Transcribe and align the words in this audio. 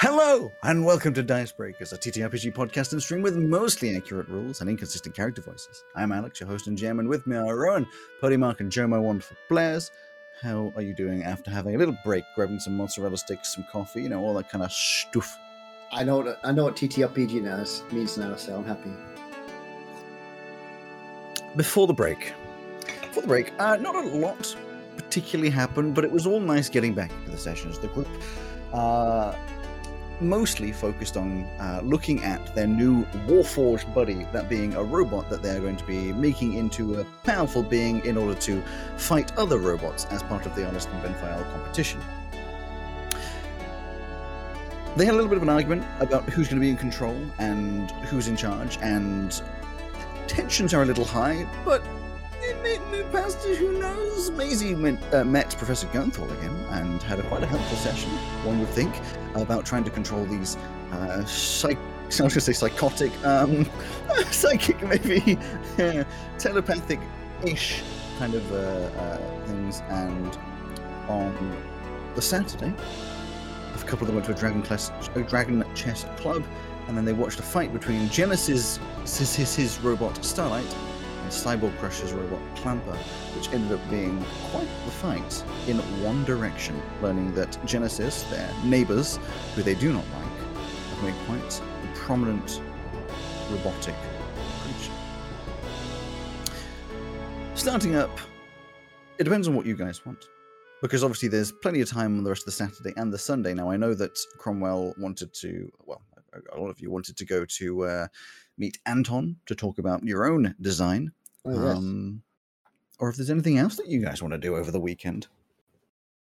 Hello, 0.00 0.52
and 0.62 0.84
welcome 0.84 1.12
to 1.14 1.24
Dice 1.24 1.50
Breakers, 1.50 1.92
a 1.92 1.98
TTRPG 1.98 2.54
podcast 2.54 2.92
and 2.92 3.02
stream 3.02 3.20
with 3.20 3.36
mostly 3.36 3.96
accurate 3.96 4.28
rules 4.28 4.60
and 4.60 4.70
inconsistent 4.70 5.12
character 5.12 5.42
voices. 5.42 5.82
I'm 5.96 6.12
Alex, 6.12 6.38
your 6.38 6.48
host 6.48 6.68
and 6.68 6.78
GM, 6.78 7.00
and 7.00 7.08
with 7.08 7.26
me 7.26 7.34
are 7.34 7.58
Rowan, 7.58 7.84
Mark, 8.38 8.60
and 8.60 8.70
Joe, 8.70 8.86
my 8.86 8.96
wonderful 8.96 9.36
players. 9.48 9.90
How 10.40 10.72
are 10.76 10.82
you 10.82 10.94
doing 10.94 11.24
after 11.24 11.50
having 11.50 11.74
a 11.74 11.78
little 11.78 11.98
break, 12.04 12.22
grabbing 12.36 12.60
some 12.60 12.76
mozzarella 12.76 13.16
sticks, 13.16 13.56
some 13.56 13.66
coffee, 13.72 14.00
you 14.00 14.08
know, 14.08 14.20
all 14.20 14.34
that 14.34 14.48
kind 14.48 14.62
of 14.62 14.70
stuff? 14.70 15.36
I 15.90 16.04
know 16.04 16.18
what 16.18 16.38
I 16.44 16.52
know 16.52 16.62
what 16.62 16.76
TTRPG 16.76 17.42
now 17.42 17.64
means 17.92 18.16
now, 18.16 18.36
so 18.36 18.54
I'm 18.54 18.64
happy. 18.64 18.92
Before 21.56 21.88
the 21.88 21.92
break, 21.92 22.34
before 23.00 23.22
the 23.22 23.28
break, 23.28 23.52
uh, 23.58 23.74
not 23.74 23.96
a 23.96 24.08
lot 24.16 24.56
particularly 24.96 25.50
happened, 25.50 25.96
but 25.96 26.04
it 26.04 26.12
was 26.12 26.24
all 26.24 26.38
nice 26.38 26.68
getting 26.68 26.94
back 26.94 27.10
into 27.10 27.32
the 27.32 27.36
sessions. 27.38 27.80
The 27.80 27.88
group. 27.88 28.06
Uh, 28.72 29.34
mostly 30.20 30.72
focused 30.72 31.16
on 31.16 31.44
uh, 31.60 31.80
looking 31.84 32.22
at 32.24 32.54
their 32.54 32.66
new 32.66 33.04
Warforged 33.26 33.92
buddy, 33.94 34.26
that 34.32 34.48
being 34.48 34.74
a 34.74 34.82
robot 34.82 35.30
that 35.30 35.42
they're 35.42 35.60
going 35.60 35.76
to 35.76 35.84
be 35.84 36.12
making 36.12 36.54
into 36.54 37.00
a 37.00 37.04
powerful 37.24 37.62
being 37.62 38.04
in 38.04 38.16
order 38.16 38.34
to 38.40 38.62
fight 38.96 39.36
other 39.38 39.58
robots 39.58 40.06
as 40.06 40.22
part 40.24 40.46
of 40.46 40.54
the 40.54 40.66
Honest 40.66 40.88
and 40.90 41.02
Benfael 41.02 41.42
competition. 41.52 42.00
They 44.96 45.04
had 45.04 45.14
a 45.14 45.16
little 45.16 45.28
bit 45.28 45.36
of 45.36 45.42
an 45.42 45.48
argument 45.48 45.84
about 46.00 46.28
who's 46.28 46.48
going 46.48 46.56
to 46.56 46.60
be 46.60 46.70
in 46.70 46.76
control 46.76 47.16
and 47.38 47.90
who's 48.08 48.26
in 48.26 48.36
charge, 48.36 48.78
and 48.82 49.40
tensions 50.26 50.74
are 50.74 50.82
a 50.82 50.86
little 50.86 51.04
high, 51.04 51.46
but 51.64 51.82
it 52.64 52.80
may 52.80 52.98
move 52.98 53.10
past 53.12 53.38
it, 53.46 53.56
who 53.58 53.78
knows? 53.78 54.30
Maisie 54.32 54.74
met, 54.74 55.14
uh, 55.14 55.24
met 55.24 55.56
Professor 55.56 55.86
Gunthal 55.88 56.30
again 56.38 56.54
and 56.70 57.02
had 57.02 57.18
a 57.18 57.22
quite 57.24 57.42
a 57.42 57.46
helpful 57.46 57.76
session, 57.76 58.10
one 58.44 58.58
would 58.60 58.68
think, 58.70 58.94
about 59.34 59.64
trying 59.64 59.84
to 59.84 59.90
control 59.90 60.24
these 60.26 60.56
uh, 60.92 61.24
psych- 61.24 61.78
I 62.04 62.06
was 62.08 62.18
going 62.18 62.30
to 62.30 62.40
say 62.40 62.52
psychotic, 62.52 63.12
um, 63.24 63.68
psychic 64.30 64.82
maybe, 64.82 65.38
telepathic-ish 66.38 67.82
kind 68.18 68.34
of 68.34 68.50
uh, 68.50 68.56
uh, 68.56 69.46
things. 69.46 69.82
And 69.88 70.38
on 71.08 71.56
the 72.14 72.22
Saturday, 72.22 72.72
a 73.74 73.78
couple 73.80 74.00
of 74.00 74.06
them 74.06 74.14
went 74.16 74.26
to 74.26 74.32
a 74.32 74.34
Dragon, 74.34 74.62
class, 74.62 74.90
a 75.14 75.22
Dragon 75.22 75.64
Chess 75.74 76.06
Club, 76.16 76.42
and 76.88 76.96
then 76.96 77.04
they 77.04 77.12
watched 77.12 77.38
a 77.40 77.42
fight 77.42 77.72
between 77.74 78.08
Genesis, 78.08 78.80
his, 79.02 79.36
his, 79.36 79.54
his 79.54 79.78
robot 79.80 80.24
Starlight, 80.24 80.74
and 81.28 81.60
Cyborg 81.60 81.76
Crusher's 81.76 82.14
robot 82.14 82.40
Clamper, 82.56 82.96
which 83.36 83.52
ended 83.52 83.72
up 83.72 83.90
being 83.90 84.24
quite 84.50 84.68
the 84.86 84.90
fight 84.90 85.44
in 85.66 85.76
one 86.02 86.24
direction, 86.24 86.80
learning 87.02 87.34
that 87.34 87.58
Genesis, 87.66 88.22
their 88.24 88.50
neighbors, 88.64 89.18
who 89.54 89.62
they 89.62 89.74
do 89.74 89.92
not 89.92 90.04
like, 90.14 90.62
have 90.88 91.04
made 91.04 91.14
quite 91.26 91.60
a 91.60 91.96
prominent 91.98 92.62
robotic 93.50 93.94
creature. 94.62 94.92
Starting 97.54 97.94
up, 97.94 98.18
it 99.18 99.24
depends 99.24 99.48
on 99.48 99.54
what 99.54 99.66
you 99.66 99.76
guys 99.76 100.06
want. 100.06 100.28
Because 100.80 101.04
obviously 101.04 101.28
there's 101.28 101.52
plenty 101.52 101.82
of 101.82 101.90
time 101.90 102.16
on 102.16 102.24
the 102.24 102.30
rest 102.30 102.42
of 102.42 102.46
the 102.46 102.52
Saturday 102.52 102.94
and 102.96 103.12
the 103.12 103.18
Sunday. 103.18 103.52
Now 103.52 103.70
I 103.70 103.76
know 103.76 103.92
that 103.92 104.18
Cromwell 104.38 104.94
wanted 104.96 105.34
to, 105.34 105.70
well, 105.84 106.00
a 106.52 106.58
lot 106.58 106.70
of 106.70 106.80
you 106.80 106.90
wanted 106.90 107.18
to 107.18 107.26
go 107.26 107.44
to 107.44 107.84
uh, 107.84 108.06
meet 108.58 108.78
Anton 108.86 109.36
to 109.46 109.54
talk 109.54 109.78
about 109.78 110.02
your 110.04 110.30
own 110.30 110.54
design. 110.60 111.12
Oh, 111.44 111.50
yes. 111.52 111.76
um, 111.76 112.22
or 112.98 113.08
if 113.08 113.16
there's 113.16 113.30
anything 113.30 113.58
else 113.58 113.76
that 113.76 113.88
you 113.88 114.00
guys 114.00 114.22
want 114.22 114.32
to 114.32 114.38
do 114.38 114.56
over 114.56 114.70
the 114.70 114.80
weekend. 114.80 115.28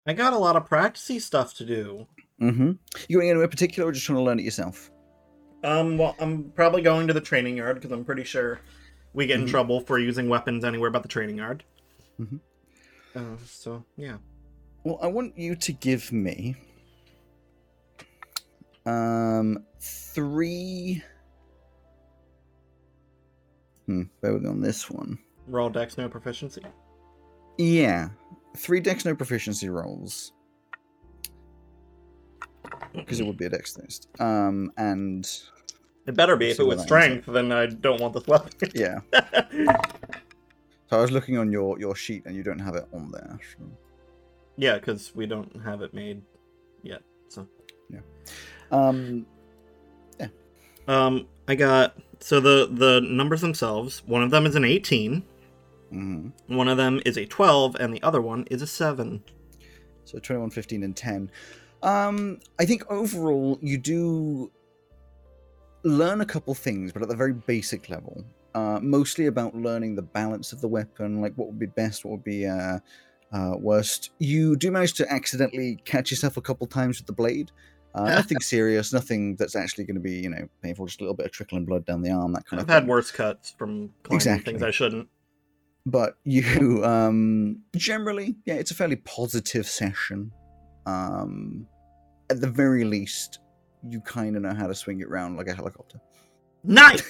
I 0.05 0.13
got 0.13 0.33
a 0.33 0.37
lot 0.37 0.55
of 0.55 0.69
practicey 0.69 1.19
stuff 1.19 1.53
to 1.55 1.65
do. 1.65 2.07
Mm-hmm. 2.41 2.71
You 3.09 3.17
going 3.17 3.29
anywhere 3.29 3.47
particular, 3.47 3.89
or 3.89 3.91
just 3.91 4.05
trying 4.05 4.17
to 4.17 4.23
learn 4.23 4.39
it 4.39 4.43
yourself? 4.43 4.91
Um, 5.63 5.97
well, 5.97 6.15
I'm 6.19 6.51
probably 6.51 6.81
going 6.81 7.07
to 7.07 7.13
the 7.13 7.21
training 7.21 7.57
yard 7.57 7.75
because 7.75 7.91
I'm 7.91 8.05
pretty 8.05 8.23
sure 8.23 8.61
we 9.13 9.25
get 9.25 9.35
in 9.35 9.41
mm-hmm. 9.41 9.51
trouble 9.51 9.81
for 9.81 9.97
using 9.97 10.29
weapons 10.29 10.63
anywhere 10.63 10.91
but 10.91 11.01
the 11.01 11.09
training 11.09 11.37
yard. 11.37 11.63
Mm-hmm. 12.19 12.37
Uh, 13.15 13.37
so 13.45 13.83
yeah. 13.95 14.17
Well, 14.83 14.99
I 15.01 15.07
want 15.07 15.37
you 15.37 15.55
to 15.55 15.73
give 15.73 16.11
me 16.11 16.55
um 18.85 19.65
three 19.79 21.03
Hmm, 23.87 24.03
bear 24.21 24.33
with 24.33 24.43
me 24.43 24.49
on 24.49 24.61
this 24.61 24.89
one. 24.89 25.17
Roll 25.47 25.69
Dex 25.69 25.97
no 25.97 26.09
proficiency. 26.09 26.61
Yeah, 27.57 28.09
three 28.55 28.79
Dex 28.79 29.05
no 29.05 29.15
proficiency 29.15 29.69
rolls. 29.69 30.33
Because 32.93 33.19
it 33.19 33.25
would 33.25 33.37
be 33.37 33.45
a 33.45 33.49
Dex 33.49 33.73
test. 33.73 34.07
Um, 34.19 34.71
and 34.77 35.27
it 36.05 36.15
better 36.15 36.35
be. 36.35 36.49
If 36.49 36.59
it 36.59 36.63
was 36.63 36.81
strength, 36.81 37.25
then 37.27 37.51
I 37.51 37.67
don't 37.67 38.01
want 38.01 38.13
this 38.13 38.27
weapon. 38.27 38.51
yeah. 38.73 38.99
so 40.89 40.97
I 40.97 40.97
was 40.97 41.11
looking 41.11 41.37
on 41.37 41.51
your 41.51 41.79
your 41.79 41.95
sheet, 41.95 42.25
and 42.25 42.35
you 42.35 42.43
don't 42.43 42.59
have 42.59 42.75
it 42.75 42.87
on 42.93 43.11
there. 43.11 43.39
So. 43.57 43.65
Yeah, 44.57 44.75
because 44.75 45.15
we 45.15 45.25
don't 45.25 45.61
have 45.63 45.81
it 45.81 45.93
made 45.93 46.21
yet. 46.83 47.01
So. 47.29 47.47
Yeah. 47.89 47.99
Um. 48.71 49.25
Yeah. 50.19 50.27
Um. 50.87 51.27
I 51.47 51.55
got 51.55 51.97
so 52.19 52.39
the 52.39 52.67
the 52.71 53.01
numbers 53.01 53.41
themselves. 53.41 54.03
One 54.05 54.23
of 54.23 54.31
them 54.31 54.45
is 54.45 54.55
an 54.55 54.65
18. 54.65 55.23
Mm-hmm. 55.93 56.55
One 56.55 56.67
of 56.67 56.77
them 56.77 57.01
is 57.05 57.17
a 57.17 57.25
12, 57.25 57.75
and 57.75 57.93
the 57.93 58.03
other 58.03 58.21
one 58.21 58.45
is 58.51 58.61
a 58.61 58.67
7. 58.67 59.23
So 60.03 60.19
21, 60.19 60.49
15, 60.49 60.83
and 60.83 60.95
10. 60.95 61.31
Um, 61.83 62.39
I 62.59 62.65
think 62.65 62.89
overall 62.89 63.57
you 63.61 63.77
do 63.77 64.51
learn 65.83 66.21
a 66.21 66.25
couple 66.25 66.53
things, 66.53 66.91
but 66.91 67.01
at 67.01 67.07
the 67.07 67.15
very 67.15 67.33
basic 67.33 67.89
level. 67.89 68.25
Uh, 68.55 68.79
mostly 68.81 69.27
about 69.27 69.55
learning 69.55 69.95
the 69.95 70.01
balance 70.01 70.51
of 70.51 70.61
the 70.61 70.67
weapon, 70.67 71.21
like 71.21 71.33
what 71.35 71.47
would 71.47 71.59
be 71.59 71.67
best, 71.67 72.03
what 72.03 72.11
would 72.11 72.23
be 72.23 72.45
uh, 72.45 72.79
uh, 73.31 73.53
worst. 73.57 74.11
You 74.19 74.55
do 74.55 74.71
manage 74.71 74.93
to 74.95 75.11
accidentally 75.11 75.77
catch 75.85 76.09
yourself 76.09 76.37
a 76.37 76.41
couple 76.41 76.65
times 76.67 76.97
with 76.97 77.07
the 77.07 77.13
blade, 77.13 77.51
uh, 77.97 78.05
nothing 78.05 78.39
serious, 78.39 78.93
nothing 78.93 79.35
that's 79.35 79.55
actually 79.55 79.85
going 79.85 79.95
to 79.95 80.01
be, 80.01 80.13
you 80.13 80.29
know, 80.29 80.47
painful. 80.61 80.85
Just 80.85 80.99
a 80.99 81.03
little 81.03 81.15
bit 81.15 81.25
of 81.25 81.31
trickling 81.31 81.65
blood 81.65 81.85
down 81.85 82.01
the 82.01 82.11
arm, 82.11 82.33
that 82.33 82.45
kind 82.45 82.59
I've 82.59 82.65
of. 82.65 82.69
I've 82.69 82.81
had 82.81 82.87
worse 82.87 83.11
cuts 83.11 83.55
from 83.57 83.91
exactly. 84.11 84.53
things 84.53 84.63
I 84.63 84.71
shouldn't. 84.71 85.09
But 85.85 86.17
you, 86.23 86.83
um, 86.85 87.61
generally, 87.75 88.35
yeah, 88.45 88.55
it's 88.55 88.71
a 88.71 88.75
fairly 88.75 88.97
positive 88.97 89.67
session. 89.67 90.31
Um, 90.85 91.67
at 92.29 92.39
the 92.39 92.49
very 92.49 92.83
least, 92.83 93.39
you 93.83 94.01
kind 94.01 94.35
of 94.35 94.43
know 94.43 94.53
how 94.53 94.67
to 94.67 94.75
swing 94.75 94.99
it 94.99 95.07
around 95.07 95.37
like 95.37 95.47
a 95.47 95.53
helicopter. 95.53 95.99
Nice. 96.63 97.09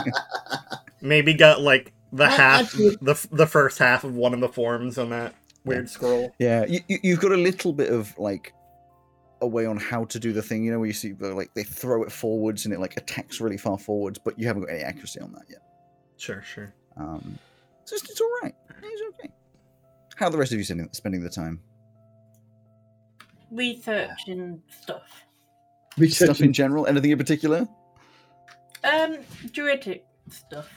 Maybe 1.00 1.34
got 1.34 1.60
like 1.60 1.92
the 2.12 2.28
half, 2.28 2.72
the 2.72 3.26
the 3.30 3.46
first 3.46 3.78
half 3.78 4.04
of 4.04 4.14
one 4.14 4.34
of 4.34 4.40
the 4.40 4.48
forms 4.48 4.98
on 4.98 5.10
that 5.10 5.34
weird 5.64 5.84
yeah. 5.84 5.90
scroll. 5.90 6.34
Yeah, 6.38 6.64
you, 6.66 6.80
you've 6.88 7.20
got 7.20 7.32
a 7.32 7.36
little 7.36 7.72
bit 7.72 7.92
of 7.92 8.16
like 8.18 8.52
a 9.40 9.46
way 9.46 9.66
on 9.66 9.76
how 9.76 10.04
to 10.06 10.18
do 10.18 10.32
the 10.32 10.42
thing. 10.42 10.64
You 10.64 10.72
know, 10.72 10.78
where 10.78 10.86
you 10.86 10.92
see 10.92 11.14
like 11.14 11.52
they 11.54 11.62
throw 11.62 12.02
it 12.02 12.12
forwards 12.12 12.64
and 12.64 12.74
it 12.74 12.80
like 12.80 12.96
attacks 12.96 13.40
really 13.40 13.58
far 13.58 13.78
forwards, 13.78 14.18
but 14.18 14.38
you 14.38 14.46
haven't 14.46 14.62
got 14.62 14.72
any 14.72 14.82
accuracy 14.82 15.20
on 15.20 15.32
that 15.32 15.44
yet. 15.48 15.62
Sure, 16.16 16.42
sure. 16.42 16.74
Um, 16.96 17.38
so 17.84 17.94
it's, 17.94 18.10
it's 18.10 18.20
all 18.20 18.30
right. 18.42 18.54
It's 18.82 19.02
okay. 19.18 19.30
How 20.16 20.26
are 20.26 20.30
the 20.30 20.38
rest 20.38 20.52
of 20.52 20.58
you 20.58 20.64
spending, 20.64 20.88
spending 20.92 21.22
the 21.22 21.30
time? 21.30 21.60
Researching 23.50 24.62
stuff. 24.68 25.24
Researching 25.98 26.34
stuff 26.34 26.40
in 26.44 26.52
general. 26.52 26.86
Anything 26.86 27.10
in 27.10 27.18
particular? 27.18 27.68
Um, 28.82 29.18
druidic 29.52 30.04
stuff. 30.30 30.70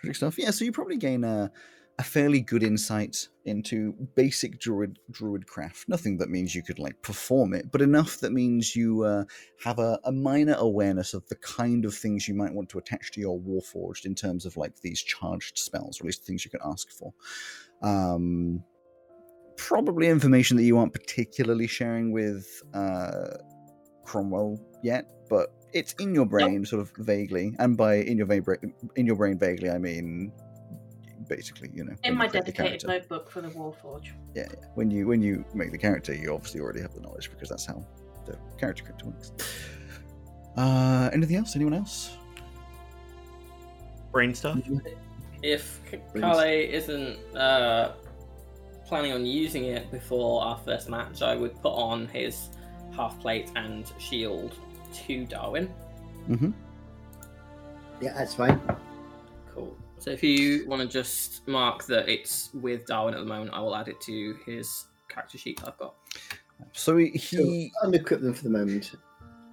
Druidic 0.00 0.16
stuff. 0.16 0.38
Yeah. 0.38 0.50
So 0.50 0.64
you 0.64 0.72
probably 0.72 0.98
gain 0.98 1.24
a 1.24 1.50
a 1.98 2.02
fairly 2.02 2.40
good 2.40 2.62
insight 2.62 3.28
into 3.46 3.94
basic 4.14 4.58
druid 4.58 4.98
druid 5.10 5.46
craft. 5.46 5.88
Nothing 5.88 6.18
that 6.18 6.28
means 6.28 6.54
you 6.54 6.62
could 6.62 6.78
like 6.78 7.00
perform 7.00 7.54
it, 7.54 7.70
but 7.70 7.80
enough 7.80 8.20
that 8.20 8.32
means 8.32 8.76
you 8.76 9.04
uh, 9.04 9.24
have 9.64 9.78
a, 9.78 9.98
a, 10.04 10.12
minor 10.12 10.56
awareness 10.58 11.14
of 11.14 11.26
the 11.28 11.36
kind 11.36 11.84
of 11.84 11.94
things 11.94 12.28
you 12.28 12.34
might 12.34 12.52
want 12.52 12.68
to 12.70 12.78
attach 12.78 13.12
to 13.12 13.20
your 13.20 13.40
warforged 13.40 14.04
in 14.04 14.14
terms 14.14 14.44
of 14.44 14.56
like 14.56 14.80
these 14.80 15.02
charged 15.02 15.58
spells, 15.58 16.00
or 16.00 16.02
at 16.02 16.06
least 16.06 16.24
things 16.24 16.44
you 16.44 16.50
can 16.50 16.60
ask 16.64 16.90
for. 16.90 17.14
Um, 17.82 18.62
probably 19.56 20.08
information 20.08 20.58
that 20.58 20.64
you 20.64 20.76
aren't 20.76 20.92
particularly 20.92 21.66
sharing 21.66 22.12
with 22.12 22.62
uh, 22.74 23.38
Cromwell 24.04 24.60
yet, 24.82 25.06
but 25.30 25.48
it's 25.72 25.94
in 25.94 26.14
your 26.14 26.26
brain, 26.26 26.60
yep. 26.60 26.66
sort 26.66 26.82
of 26.82 26.92
vaguely, 26.98 27.54
and 27.58 27.76
by 27.76 27.96
in 27.96 28.18
your, 28.18 28.26
va- 28.26 28.58
in 28.96 29.06
your 29.06 29.16
brain 29.16 29.38
vaguely, 29.38 29.70
I 29.70 29.78
mean 29.78 30.32
basically, 31.28 31.70
you 31.72 31.84
know. 31.84 31.94
In 32.04 32.16
my 32.16 32.26
dedicated 32.26 32.86
notebook 32.86 33.30
for 33.30 33.40
the 33.40 33.48
Warforge. 33.48 34.12
Yeah, 34.34 34.46
yeah, 34.50 34.66
when 34.74 34.90
you 34.90 35.06
when 35.06 35.22
you 35.22 35.44
make 35.54 35.72
the 35.72 35.78
character, 35.78 36.14
you 36.14 36.32
obviously 36.34 36.60
already 36.60 36.80
have 36.80 36.94
the 36.94 37.00
knowledge 37.00 37.30
because 37.30 37.48
that's 37.48 37.66
how 37.66 37.84
the 38.26 38.38
character 38.58 38.84
creator 38.84 39.06
works. 39.06 39.32
Uh, 40.56 41.10
anything 41.12 41.36
else? 41.36 41.54
Anyone 41.54 41.74
else? 41.74 42.16
Brain 44.12 44.34
stuff. 44.34 44.58
If 45.42 45.80
Kale 46.14 46.40
isn't 46.40 47.18
uh, 47.36 47.92
planning 48.86 49.12
on 49.12 49.26
using 49.26 49.64
it 49.64 49.90
before 49.90 50.42
our 50.42 50.58
first 50.58 50.88
match, 50.88 51.22
I 51.22 51.36
would 51.36 51.54
put 51.60 51.74
on 51.74 52.08
his 52.08 52.48
half 52.94 53.20
plate 53.20 53.50
and 53.56 53.92
shield 53.98 54.54
to 54.94 55.26
Darwin. 55.26 55.72
Mm-hmm. 56.28 56.50
Yeah, 58.00 58.14
that's 58.14 58.34
fine. 58.34 58.60
Cool. 59.54 59.76
So 59.98 60.10
if 60.10 60.22
you 60.22 60.66
want 60.68 60.82
to 60.82 60.88
just 60.88 61.46
mark 61.48 61.84
that 61.86 62.08
it's 62.08 62.50
with 62.54 62.86
Darwin 62.86 63.14
at 63.14 63.20
the 63.20 63.26
moment, 63.26 63.50
I 63.52 63.60
will 63.60 63.74
add 63.74 63.88
it 63.88 64.00
to 64.02 64.36
his 64.46 64.86
character 65.08 65.38
sheet 65.38 65.60
I've 65.66 65.76
got. 65.78 65.94
So 66.72 66.96
he, 66.96 67.08
he 67.10 67.70
So 67.72 67.88
unequip 67.88 68.20
them 68.22 68.32
for 68.34 68.44
the 68.44 68.50
moment. 68.50 68.92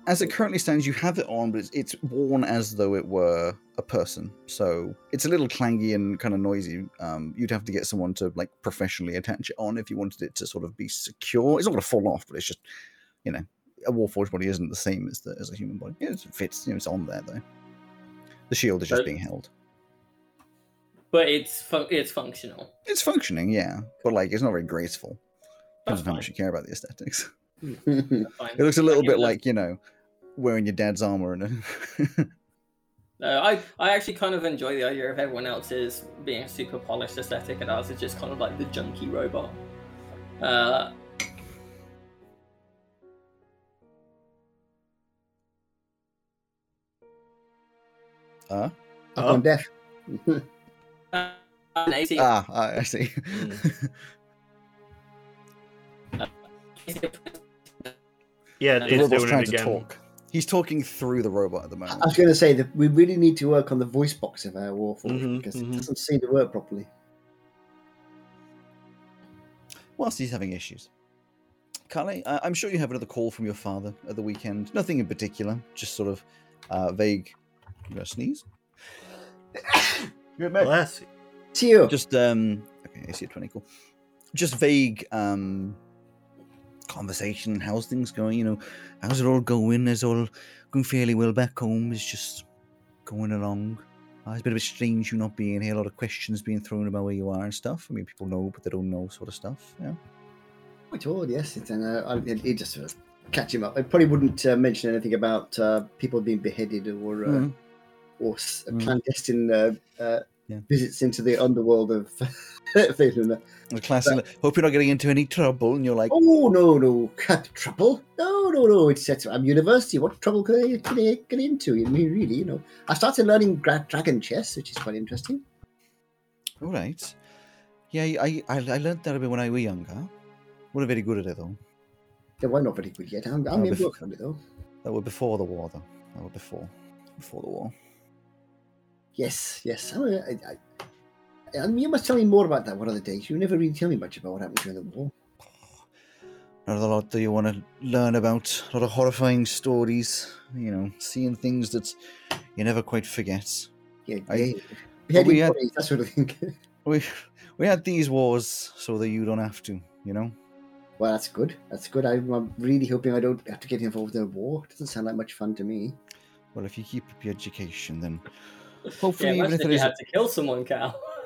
as 0.08 0.22
it 0.22 0.28
currently 0.32 0.60
stands, 0.60 0.86
you 0.86 0.94
have 0.94 1.18
it 1.18 1.26
on, 1.28 1.52
but 1.52 1.60
it's, 1.60 1.70
it's 1.72 1.96
worn 2.04 2.44
as 2.44 2.76
though 2.76 2.94
it 2.96 3.06
were 3.06 3.54
a 3.78 3.82
person. 3.82 4.32
So 4.46 4.94
it's 5.12 5.26
a 5.26 5.30
little 5.30 5.48
clangy 5.48 5.96
and 5.96 6.20
kind 6.20 6.34
of 6.34 6.40
noisy. 6.40 6.86
Um, 7.00 7.34
you'd 7.38 7.50
have 7.52 7.66
to 7.66 7.72
get 7.72 7.88
someone 7.88 8.14
to 8.16 8.32
like 8.36 8.50
professionally 8.62 9.16
attach 9.16 9.50
it 9.50 9.56
on 9.58 9.78
if 9.78 9.90
you 9.90 9.98
wanted 9.98 10.22
it 10.22 10.36
to 10.36 10.46
sort 10.48 10.66
of 10.66 10.78
be 10.78 10.88
secure. 10.88 11.58
It's 11.58 11.66
not 11.68 11.72
going 11.72 11.82
to 11.82 11.88
fall 11.88 12.08
off, 12.10 12.26
but 12.28 12.38
it's 12.38 12.46
just, 12.48 12.60
you 13.24 13.32
know, 13.32 13.44
a 13.88 13.92
warforged 13.92 14.32
body 14.32 14.48
isn't 14.48 14.70
the 14.70 14.76
same 14.76 15.08
as 15.10 15.20
the 15.22 15.36
as 15.42 15.52
a 15.52 15.56
human 15.56 15.78
body. 15.78 15.96
It 16.00 16.20
fits. 16.32 16.68
You 16.68 16.74
know, 16.74 16.78
it's 16.78 16.88
on 16.88 17.06
there 17.06 17.22
though. 17.26 17.42
The 18.50 18.56
shield 18.56 18.84
is 18.84 18.90
just 18.90 19.00
But- 19.00 19.06
being 19.06 19.18
held. 19.18 19.50
But 21.14 21.30
it's 21.30 21.62
fun- 21.62 21.86
it's 21.92 22.12
functional. 22.12 22.74
It's 22.88 23.02
functioning, 23.04 23.50
yeah, 23.52 23.82
but 24.04 24.14
like 24.14 24.32
it's 24.34 24.42
not 24.42 24.50
very 24.50 24.64
graceful. 24.64 25.20
That's 25.86 26.02
Depends 26.02 26.02
on 26.02 26.06
how 26.06 26.12
fine. 26.12 26.16
much 26.18 26.28
you 26.28 26.34
care 26.34 26.50
about 26.50 26.66
the 26.66 26.72
aesthetics. 26.74 27.30
It 27.86 28.60
looks 28.60 28.80
a 28.80 28.84
little 28.84 29.04
bit 29.04 29.20
like 29.20 29.46
you 29.46 29.54
know, 29.54 29.78
wearing 30.38 30.66
your 30.66 30.74
dad's 30.76 31.02
armor 31.04 31.34
and. 31.34 31.44
A 31.44 32.26
No, 33.20 33.40
I, 33.42 33.60
I 33.80 33.92
actually 33.96 34.16
kind 34.16 34.36
of 34.36 34.44
enjoy 34.44 34.76
the 34.76 34.84
idea 34.84 35.10
of 35.10 35.18
everyone 35.20 35.46
else's 35.46 36.04
being 36.26 36.44
a 36.44 36.50
super 36.50 36.78
polished 36.80 37.18
aesthetic 37.18 37.62
and 37.62 37.70
ours 37.70 37.90
is 37.90 37.98
just 38.00 38.20
kind 38.20 38.34
of 38.34 38.40
like 38.40 38.58
the 38.58 38.66
junky 38.66 39.10
robot. 39.10 39.50
Uh, 40.42 40.92
uh? 48.50 48.54
Up 48.54 48.72
Oh. 49.16 49.34
on 49.34 49.42
death. 49.42 49.68
Uh, 51.14 51.30
an 51.76 51.94
18 51.94 52.20
Ah, 52.22 52.46
I 52.52 52.78
I 52.80 52.84
see. 52.84 53.12
Yeah, 58.60 58.80
The 58.80 58.86
the 58.86 58.94
it's 58.94 59.02
robot's 59.04 59.10
doing 59.22 59.30
trying 59.30 59.42
it 59.44 59.46
to 59.48 59.52
again. 59.56 59.66
talk. 59.66 59.98
He's 60.32 60.46
talking 60.46 60.82
through 60.82 61.22
the 61.22 61.30
robot 61.30 61.64
at 61.66 61.70
the 61.70 61.76
moment. 61.76 61.92
I 61.92 61.96
moment. 61.96 62.06
was 62.08 62.18
going 62.18 62.30
to 62.30 62.36
say 62.36 62.54
that 62.54 62.76
we 62.76 62.88
really 62.88 63.18
need 63.18 63.38
to 63.38 63.50
work 63.50 63.72
on 63.72 63.80
the 63.80 63.86
voice 63.86 64.14
box 64.14 64.46
of 64.46 64.56
our 64.56 64.70
Warforged 64.70 65.22
Mhm, 65.22 65.38
because 65.38 65.56
mhm. 65.56 65.74
it 65.74 65.78
doesn't 65.78 65.98
seem 65.98 66.20
to 66.22 66.28
work 66.28 66.52
properly. 66.52 66.88
Whilst 69.98 70.18
he's 70.18 70.32
having 70.32 70.54
issues. 70.54 70.90
Carly, 71.90 72.26
I- 72.26 72.40
I'm 72.44 72.54
sure 72.56 72.72
you 72.72 72.80
have 72.80 72.90
another 72.90 73.06
call 73.06 73.30
from 73.30 73.46
your 73.46 73.54
father 73.54 73.94
at 74.10 74.16
the 74.16 74.22
weekend. 74.24 74.74
Nothing 74.74 74.98
in 75.00 75.06
particular, 75.06 75.62
just 75.76 75.94
sort 75.94 76.10
of 76.10 76.24
uh, 76.72 76.92
vague. 76.94 77.32
You 77.90 77.96
gonna 77.96 78.06
sneeze? 78.06 78.46
Bless 80.38 81.02
you. 81.02 81.08
See 81.54 81.70
you. 81.70 81.88
Just 81.88 82.14
um. 82.16 82.64
Okay, 82.88 83.06
I 83.08 83.12
see 83.12 83.26
a 83.26 83.28
twenty. 83.28 83.48
Cool. 83.48 83.64
Just 84.36 84.56
vague 84.56 85.06
um 85.12 85.76
conversation. 86.88 87.60
How's 87.60 87.86
things 87.86 88.12
going? 88.12 88.38
You 88.40 88.46
know, 88.46 88.60
how's 89.02 89.22
it 89.22 89.26
all 89.26 89.42
going? 89.42 89.88
Is 89.88 90.04
all 90.04 90.28
going 90.72 90.84
fairly 90.84 91.16
well 91.16 91.34
back 91.34 91.58
home? 91.60 91.92
Is 91.92 92.04
just 92.06 92.46
going 93.06 93.32
along. 93.32 93.78
Uh, 94.26 94.32
it's 94.32 94.42
a 94.42 94.44
bit 94.44 94.54
of 94.54 94.58
a 94.58 94.60
strange 94.60 95.12
you 95.12 95.18
not 95.18 95.36
being 95.36 95.62
here. 95.62 95.74
A 95.74 95.78
lot 95.78 95.86
of 95.86 95.96
questions 95.98 96.42
being 96.42 96.62
thrown 96.62 96.88
about 96.88 97.04
where 97.04 97.14
you 97.14 97.30
are 97.30 97.44
and 97.44 97.54
stuff. 97.54 97.88
I 97.90 97.94
mean, 97.94 98.06
people 98.06 98.26
know, 98.26 98.52
but 98.54 98.64
they 98.64 98.70
don't 98.70 98.90
know, 98.90 99.08
sort 99.10 99.28
of 99.28 99.36
stuff. 99.36 99.76
Yeah. 99.82 99.94
At 100.94 101.06
all, 101.08 101.30
yes. 101.30 101.58
It's, 101.58 101.70
and 101.72 101.84
uh, 101.84 102.04
I- 102.08 102.18
it, 102.30 102.46
it 102.46 102.54
just 102.54 102.72
sort 102.74 102.86
of 102.86 102.96
catch 103.32 103.54
him 103.54 103.66
up. 103.66 103.78
I 103.78 103.82
probably 103.82 104.08
wouldn't 104.08 104.46
uh, 104.46 104.56
mention 104.56 104.92
anything 104.92 105.14
about 105.16 105.60
uh, 105.60 105.82
people 105.98 106.22
being 106.22 106.38
beheaded 106.38 106.88
or 106.88 107.26
uh, 107.26 107.28
Mm. 107.28 107.54
Or 108.20 108.36
Mm. 108.36 108.82
clandestine 108.84 109.52
uh, 109.52 109.74
uh, 110.00 110.20
Yeah. 110.48 110.60
visits 110.70 111.02
into 111.02 111.22
the 111.22 111.38
underworld 111.38 111.92
of 111.92 112.12
Phaeluna. 112.76 113.42
The 113.70 113.82
classic. 113.82 114.26
Hope 114.42 114.56
you're 114.58 114.64
not 114.64 114.72
getting 114.72 114.90
into 114.90 115.10
any 115.10 115.26
trouble. 115.26 115.76
And 115.76 115.86
you're 115.86 115.96
like, 115.96 116.12
Oh 116.14 116.50
no, 116.50 116.78
no, 116.78 117.10
trouble. 117.54 118.02
No, 118.20 118.50
no, 118.50 118.66
no. 118.66 118.90
It's, 118.90 119.08
it's 119.10 119.26
I'm 119.26 119.46
university. 119.46 120.00
What 120.00 120.20
trouble 120.22 120.44
could 120.44 120.58
I, 120.64 120.78
could 120.78 121.00
I 121.00 121.18
get 121.30 121.40
into? 121.40 121.74
I 121.74 121.90
mean, 121.90 122.12
really, 122.14 122.36
you 122.36 122.46
know. 122.46 122.62
I 122.88 122.94
started 122.94 123.26
learning 123.28 123.56
gra- 123.58 123.86
dragon 123.90 124.20
chess, 124.22 124.56
which 124.58 124.72
is 124.72 124.78
quite 124.78 124.96
interesting. 124.96 125.42
all 126.62 126.72
right. 126.72 127.02
Yeah, 127.92 128.04
I, 128.22 128.44
I 128.50 128.58
I 128.58 128.78
learned 128.80 129.04
that 129.04 129.16
a 129.16 129.20
bit 129.20 129.30
when 129.30 129.40
I 129.40 129.50
was 129.50 129.62
younger. 129.62 130.00
We're 130.74 130.88
very 130.88 131.04
good 131.04 131.20
at 131.20 131.28
it 131.28 131.38
though. 131.38 131.56
Yeah, 132.42 132.50
well, 132.50 132.64
not 132.64 132.76
very 132.76 132.90
good 132.90 133.12
yet. 133.12 133.28
I'm, 133.28 133.48
I'm 133.48 133.64
in 133.66 133.74
bef- 133.76 133.84
work 133.86 134.02
on 134.02 134.12
it 134.12 134.20
though. 134.20 134.36
That 134.84 134.92
were 134.92 135.02
before 135.02 135.38
the 135.38 135.44
war 135.44 135.70
though. 135.72 135.84
That 136.16 136.24
were 136.24 136.30
before, 136.30 136.68
before 137.20 137.42
the 137.42 137.50
war. 137.50 137.72
Yes, 139.16 139.62
yes. 139.64 139.94
I, 139.96 140.00
I, 140.00 140.40
I, 140.50 141.60
I 141.62 141.68
you 141.68 141.90
must 141.90 142.06
tell 142.06 142.16
me 142.16 142.26
more 142.26 142.46
about 142.46 142.66
that 142.66 142.78
one 142.78 142.88
of 142.88 142.96
the 142.96 143.02
days. 143.02 143.30
You 143.30 143.38
never 143.38 143.58
really 143.58 143.74
tell 143.74 143.90
me 143.90 143.96
much 143.96 144.18
about 144.18 144.34
what 144.34 144.42
happened 144.42 144.60
during 144.60 144.76
the 144.76 144.98
war. 144.98 145.12
Not 146.66 146.78
a 146.78 146.86
lot 146.88 147.12
that 147.12 147.22
you 147.22 147.32
want 147.32 147.48
to 147.48 147.62
learn 147.82 148.16
about. 148.16 148.64
A 148.72 148.78
lot 148.78 148.84
of 148.84 148.92
horrifying 148.92 149.46
stories. 149.46 150.34
You 150.56 150.72
know, 150.72 150.92
seeing 150.98 151.36
things 151.36 151.70
that 151.72 151.94
you 152.56 152.64
never 152.64 152.82
quite 152.82 153.06
forget. 153.06 153.68
Yeah, 154.06 154.20
yeah. 154.34 154.54
but 155.10 155.26
we 155.26 155.40
had- 155.40 155.54
that 155.76 155.84
sort 155.84 156.00
of 156.02 156.10
thing. 156.10 156.32
We 156.86 157.02
we 157.58 157.66
had 157.66 157.86
these 157.86 158.10
wars 158.10 158.74
so 158.76 158.98
that 158.98 159.08
you 159.10 159.24
don't 159.24 159.40
have 159.40 159.62
to. 159.64 159.80
You 160.04 160.14
know. 160.14 160.32
well, 161.00 161.12
that's 161.14 161.30
good. 161.30 161.56
That's 161.70 161.88
good. 161.88 162.06
I'm, 162.06 162.30
I'm 162.34 162.54
really 162.58 162.88
hoping 162.88 163.14
I 163.14 163.22
don't 163.22 163.46
have 163.48 163.62
to 163.62 163.68
get 163.70 163.82
involved 163.82 164.16
in 164.16 164.24
a 164.24 164.26
war. 164.26 164.64
It 164.66 164.72
Doesn't 164.72 164.88
sound 164.88 165.06
like 165.06 165.16
much 165.16 165.34
fun 165.34 165.56
to 165.56 165.64
me. 165.64 165.94
Well, 166.56 166.66
if 166.66 166.78
you 166.78 166.84
keep 166.84 167.06
up 167.10 167.24
your 167.24 167.34
education, 167.34 168.02
then 168.02 168.20
yeah, 168.84 168.92
hopefully, 169.00 169.38
even 169.38 169.54
if 169.54 169.62
if 169.62 169.68
you 169.68 169.74
is, 169.74 169.82
had 169.82 169.96
to 169.96 170.06
kill 170.06 170.28
someone, 170.28 170.66
Cal. 170.66 171.00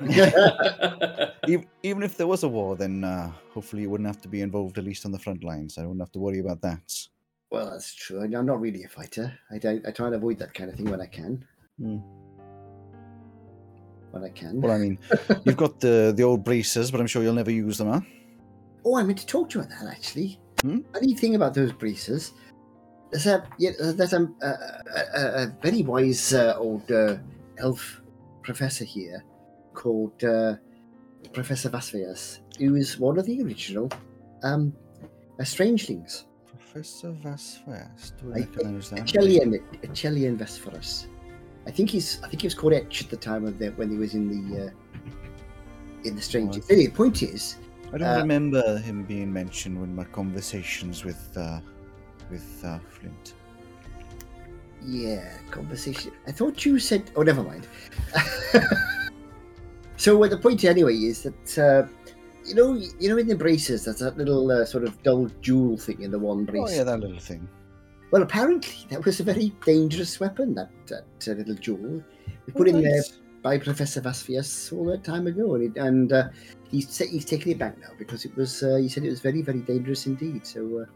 even, 1.48 1.66
even 1.82 2.02
if 2.02 2.16
there 2.16 2.26
was 2.26 2.42
a 2.42 2.48
war, 2.48 2.76
then 2.76 3.04
uh, 3.04 3.32
hopefully 3.52 3.82
you 3.82 3.90
wouldn't 3.90 4.06
have 4.06 4.20
to 4.22 4.28
be 4.28 4.40
involved 4.40 4.78
at 4.78 4.84
least 4.84 5.04
on 5.04 5.12
the 5.12 5.18
front 5.18 5.44
lines. 5.44 5.78
I 5.78 5.82
wouldn't 5.82 6.00
have 6.00 6.12
to 6.12 6.18
worry 6.18 6.38
about 6.38 6.60
that. 6.62 7.08
Well, 7.50 7.70
that's 7.70 7.94
true. 7.94 8.22
I'm 8.22 8.46
not 8.46 8.60
really 8.60 8.84
a 8.84 8.88
fighter. 8.88 9.38
I, 9.50 9.58
don't, 9.58 9.86
I 9.86 9.90
try 9.90 10.06
and 10.06 10.14
avoid 10.14 10.38
that 10.38 10.52
kind 10.52 10.70
of 10.70 10.76
thing 10.76 10.90
when 10.90 11.00
I 11.00 11.06
can. 11.06 11.44
Hmm. 11.80 11.98
When 14.10 14.24
I 14.24 14.28
can. 14.28 14.60
Well, 14.60 14.72
I 14.72 14.78
mean, 14.78 14.98
you've 15.44 15.56
got 15.56 15.80
the 15.80 16.12
the 16.16 16.22
old 16.22 16.44
braces, 16.44 16.90
but 16.90 17.00
I'm 17.00 17.06
sure 17.06 17.22
you'll 17.22 17.34
never 17.34 17.50
use 17.50 17.78
them, 17.78 17.90
huh? 17.90 18.00
Oh, 18.84 18.96
I 18.96 19.02
meant 19.02 19.18
to 19.18 19.26
talk 19.26 19.50
to 19.50 19.58
you 19.58 19.64
about 19.64 19.78
that 19.78 19.90
actually. 19.90 20.38
Hmm? 20.62 20.80
Funny 20.92 21.14
thing 21.14 21.34
about 21.34 21.54
those 21.54 21.72
braces, 21.72 22.32
there's 23.10 23.26
a 23.26 23.46
yeah, 23.58 23.70
there's 23.78 24.12
a, 24.12 24.28
a, 24.42 24.46
a, 24.46 25.42
a 25.42 25.56
very 25.62 25.82
wise 25.82 26.32
uh, 26.34 26.54
old 26.58 26.90
uh, 26.90 27.16
elf 27.58 28.00
professor 28.42 28.84
here 28.84 29.22
called 29.74 30.24
uh, 30.24 30.54
Professor 31.32 31.68
Vasvias, 31.68 32.40
who 32.58 32.74
is 32.74 32.98
one 32.98 33.18
of 33.18 33.26
the 33.26 33.42
original 33.42 33.90
um, 34.42 34.72
uh, 35.38 35.44
strangelings. 35.44 36.26
Professor 36.46 37.12
Vasfast. 37.24 38.12
Do 38.20 38.32
I 38.34 38.40
recognise 38.40 38.90
that? 38.90 39.06
Chelian, 39.06 39.60
Chelian. 39.92 41.06
I 41.66 41.70
think 41.70 41.90
he's. 41.90 42.20
I 42.22 42.28
think 42.28 42.42
he 42.42 42.46
was 42.46 42.54
called 42.54 42.72
Etch 42.72 43.02
at 43.02 43.10
the 43.10 43.16
time 43.16 43.46
of 43.46 43.58
the, 43.58 43.70
when 43.72 43.90
he 43.90 43.96
was 43.96 44.14
in 44.14 44.28
the 44.28 44.66
uh, 44.66 44.70
in 46.04 46.16
the 46.16 46.22
Strangers. 46.22 46.64
Oh, 46.64 46.72
Anyway, 46.72 46.86
the 46.86 46.96
point 46.96 47.22
is, 47.22 47.56
I 47.92 47.98
don't 47.98 48.16
uh, 48.16 48.20
remember 48.20 48.78
him 48.78 49.04
being 49.04 49.32
mentioned 49.32 49.76
in 49.78 49.94
my 49.94 50.04
conversations 50.04 51.04
with 51.04 51.36
uh, 51.36 51.60
with 52.30 52.64
uh, 52.64 52.78
Flint. 52.90 53.34
Yeah, 54.84 55.28
conversation. 55.50 56.12
I 56.26 56.32
thought 56.32 56.64
you 56.64 56.78
said. 56.78 57.10
Oh, 57.16 57.22
never 57.22 57.42
mind. 57.42 57.66
so 59.96 60.22
uh, 60.22 60.28
the 60.28 60.38
point 60.38 60.64
anyway 60.64 60.94
is 60.94 61.22
that 61.24 61.58
uh, 61.58 61.88
you 62.44 62.54
know, 62.54 62.74
you 62.98 63.08
know, 63.08 63.18
in 63.18 63.26
the 63.26 63.36
braces, 63.36 63.84
there's 63.84 63.98
that 63.98 64.16
little 64.16 64.50
uh, 64.50 64.64
sort 64.64 64.84
of 64.84 65.02
dull 65.02 65.30
jewel 65.42 65.76
thing 65.76 66.00
in 66.02 66.10
the 66.10 66.18
one 66.18 66.44
brace. 66.44 66.70
Oh 66.70 66.74
yeah, 66.74 66.84
that 66.84 67.00
little 67.00 67.18
thing. 67.18 67.48
Well, 68.10 68.22
apparently 68.22 68.86
that 68.88 69.04
was 69.04 69.20
a 69.20 69.24
very 69.24 69.52
dangerous 69.66 70.18
weapon. 70.18 70.54
That 70.54 70.70
that 70.86 71.28
uh, 71.28 71.32
little 71.32 71.54
jewel, 71.54 72.02
we 72.46 72.52
put 72.52 72.68
in 72.68 72.80
there 72.80 73.02
by 73.42 73.58
Professor 73.58 74.00
Vasvias 74.00 74.72
all 74.72 74.84
that 74.86 75.04
time 75.04 75.26
ago, 75.26 75.54
and, 75.54 75.64
it, 75.64 75.80
and 75.80 76.12
uh, 76.12 76.28
he's 76.70 76.96
he's 76.98 77.24
taken 77.24 77.52
it 77.52 77.58
back 77.58 77.78
now 77.78 77.90
because 77.98 78.24
it 78.24 78.34
was. 78.36 78.62
Uh, 78.62 78.76
he 78.76 78.88
said 78.88 79.04
it 79.04 79.10
was 79.10 79.20
very 79.20 79.42
very 79.42 79.60
dangerous 79.60 80.06
indeed. 80.06 80.46
So. 80.46 80.86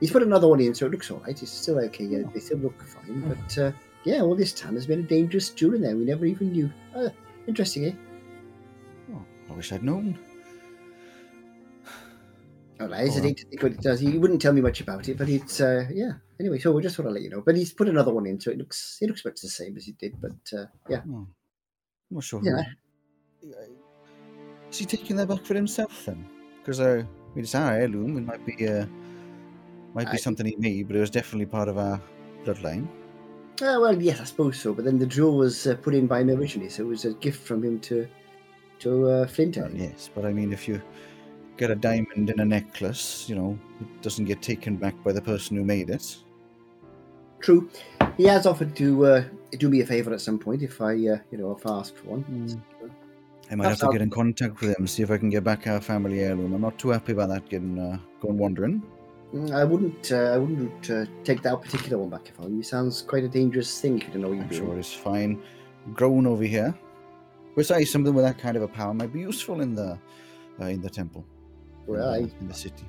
He's 0.00 0.10
put 0.10 0.22
another 0.22 0.48
one 0.48 0.60
in, 0.60 0.74
so 0.74 0.86
it 0.86 0.92
looks 0.92 1.10
all 1.10 1.18
right. 1.18 1.40
It's 1.42 1.50
still 1.50 1.78
okay. 1.80 2.04
Yeah, 2.04 2.22
they 2.32 2.40
still 2.40 2.58
look 2.58 2.82
fine. 2.82 3.20
But 3.28 3.58
uh, 3.58 3.72
yeah, 4.04 4.20
all 4.20 4.34
this 4.34 4.52
time 4.52 4.74
there's 4.74 4.86
been 4.86 5.00
a 5.00 5.02
dangerous 5.02 5.50
jewel 5.50 5.74
in 5.74 5.82
there. 5.82 5.96
We 5.96 6.04
never 6.04 6.26
even 6.26 6.52
knew. 6.52 6.70
Uh, 6.94 7.08
interesting, 7.46 7.86
eh? 7.86 7.92
Oh, 9.12 9.24
I 9.50 9.52
wish 9.54 9.72
I'd 9.72 9.82
known. 9.82 10.18
All 12.78 12.88
right, 12.88 13.00
I 13.00 13.04
hesitate 13.04 13.38
to 13.38 13.46
think 13.46 13.62
what 13.62 13.72
it 13.72 13.80
does. 13.80 14.00
He 14.00 14.18
wouldn't 14.18 14.42
tell 14.42 14.52
me 14.52 14.60
much 14.60 14.82
about 14.82 15.08
it, 15.08 15.16
but 15.16 15.30
it's 15.30 15.60
uh, 15.60 15.86
yeah. 15.90 16.12
Anyway, 16.38 16.58
so 16.58 16.72
we 16.72 16.82
just 16.82 16.98
want 16.98 17.08
to 17.08 17.12
let 17.12 17.22
you 17.22 17.30
know. 17.30 17.40
But 17.40 17.56
he's 17.56 17.72
put 17.72 17.88
another 17.88 18.12
one 18.12 18.26
in, 18.26 18.38
so 18.38 18.50
it 18.50 18.58
looks 18.58 18.98
it 19.00 19.06
looks 19.06 19.24
much 19.24 19.40
the 19.40 19.48
same 19.48 19.78
as 19.78 19.86
he 19.86 19.92
did. 19.92 20.20
But 20.20 20.58
uh, 20.58 20.66
yeah, 20.90 21.00
Oh, 21.10 21.26
I'm 22.10 22.14
not 22.16 22.24
sure. 22.24 22.42
Yeah. 22.44 22.62
Who... 23.40 23.54
Is 24.70 24.78
he 24.78 24.84
taking 24.84 25.16
that 25.16 25.28
back 25.28 25.44
for 25.44 25.54
himself 25.54 26.04
then? 26.04 26.26
Because 26.60 26.80
uh, 26.80 27.02
I 27.02 27.34
mean, 27.34 27.44
it's 27.44 27.54
our 27.54 27.72
heirloom. 27.72 28.18
It 28.18 28.26
might 28.26 28.44
be 28.44 28.68
uh, 28.68 28.84
Might 29.96 30.10
be 30.10 30.18
I- 30.18 30.20
something 30.20 30.44
he 30.44 30.54
made, 30.56 30.88
but 30.88 30.96
it 30.96 31.00
was 31.00 31.10
definitely 31.10 31.46
part 31.46 31.68
of 31.68 31.78
our 31.78 32.00
bloodline. 32.44 32.86
Uh, 33.62 33.80
well, 33.80 34.00
yes, 34.00 34.20
I 34.20 34.24
suppose 34.24 34.60
so. 34.60 34.74
But 34.74 34.84
then 34.84 34.98
the 34.98 35.06
jewel 35.06 35.38
was 35.38 35.66
uh, 35.66 35.74
put 35.76 35.94
in 35.94 36.06
by 36.06 36.20
him 36.20 36.28
originally, 36.28 36.68
so 36.68 36.82
it 36.82 36.88
was 36.88 37.06
a 37.06 37.14
gift 37.14 37.42
from 37.42 37.64
him 37.64 37.80
to 37.80 38.06
to 38.80 39.08
uh, 39.08 39.26
Flint. 39.26 39.56
Well, 39.56 39.70
yes, 39.72 40.10
but 40.14 40.26
I 40.26 40.32
mean, 40.34 40.52
if 40.52 40.68
you 40.68 40.82
get 41.56 41.70
a 41.70 41.74
diamond 41.74 42.28
in 42.28 42.38
a 42.40 42.44
necklace, 42.44 43.26
you 43.26 43.34
know, 43.34 43.58
it 43.80 44.02
doesn't 44.02 44.26
get 44.26 44.42
taken 44.42 44.76
back 44.76 44.94
by 45.02 45.12
the 45.12 45.22
person 45.22 45.56
who 45.56 45.64
made 45.64 45.88
it. 45.88 46.18
True. 47.40 47.70
He 48.18 48.24
has 48.24 48.44
offered 48.44 48.76
to 48.76 49.06
uh, 49.06 49.24
do 49.52 49.70
me 49.70 49.80
a 49.80 49.86
favour 49.86 50.12
at 50.12 50.20
some 50.20 50.38
point 50.38 50.62
if 50.62 50.82
I, 50.82 50.92
uh, 50.92 51.18
you 51.30 51.38
know, 51.38 51.52
if 51.52 51.66
I 51.66 51.78
ask 51.78 51.96
for 51.96 52.10
one. 52.10 52.22
Hmm. 52.22 52.90
I 53.50 53.54
might 53.54 53.68
have 53.68 53.78
to 53.78 53.88
get 53.92 54.02
in 54.02 54.10
contact 54.10 54.60
with 54.60 54.78
him, 54.78 54.86
see 54.86 55.02
if 55.02 55.10
I 55.10 55.16
can 55.16 55.30
get 55.30 55.44
back 55.44 55.66
our 55.66 55.80
family 55.80 56.20
heirloom. 56.20 56.52
I'm 56.52 56.60
not 56.60 56.78
too 56.78 56.90
happy 56.90 57.12
about 57.12 57.30
that 57.30 57.48
getting 57.48 57.78
uh, 57.78 57.98
going 58.20 58.36
wandering. 58.36 58.82
Mm, 59.34 59.52
I 59.52 59.64
wouldn't. 59.64 60.12
Uh, 60.12 60.34
I 60.34 60.38
wouldn't 60.38 60.90
uh, 60.90 61.04
take 61.24 61.42
that 61.42 61.60
particular 61.60 61.98
one 61.98 62.10
back 62.10 62.28
if 62.28 62.38
I 62.40 62.44
were 62.44 62.50
you. 62.50 62.62
Sounds 62.62 63.02
quite 63.02 63.24
a 63.24 63.28
dangerous 63.28 63.80
thing 63.80 63.98
if 63.98 64.06
you 64.06 64.12
don't 64.14 64.22
know 64.22 64.28
what 64.28 64.34
you're 64.34 64.44
I'm 64.44 64.50
doing. 64.50 64.66
sure 64.66 64.78
it's 64.78 64.92
fine. 64.92 65.42
Grown 65.92 66.26
over 66.26 66.44
here. 66.44 66.74
Besides, 67.56 67.90
something 67.90 68.14
with 68.14 68.24
that 68.24 68.38
kind 68.38 68.56
of 68.56 68.62
a 68.62 68.68
power 68.68 68.94
might 68.94 69.12
be 69.12 69.20
useful 69.20 69.60
in 69.60 69.74
the 69.74 69.98
uh, 70.60 70.64
in 70.66 70.80
the 70.80 70.90
temple. 70.90 71.24
Well, 71.86 72.14
in, 72.14 72.24
I, 72.24 72.26
the, 72.26 72.34
in 72.40 72.48
the 72.48 72.54
city. 72.54 72.84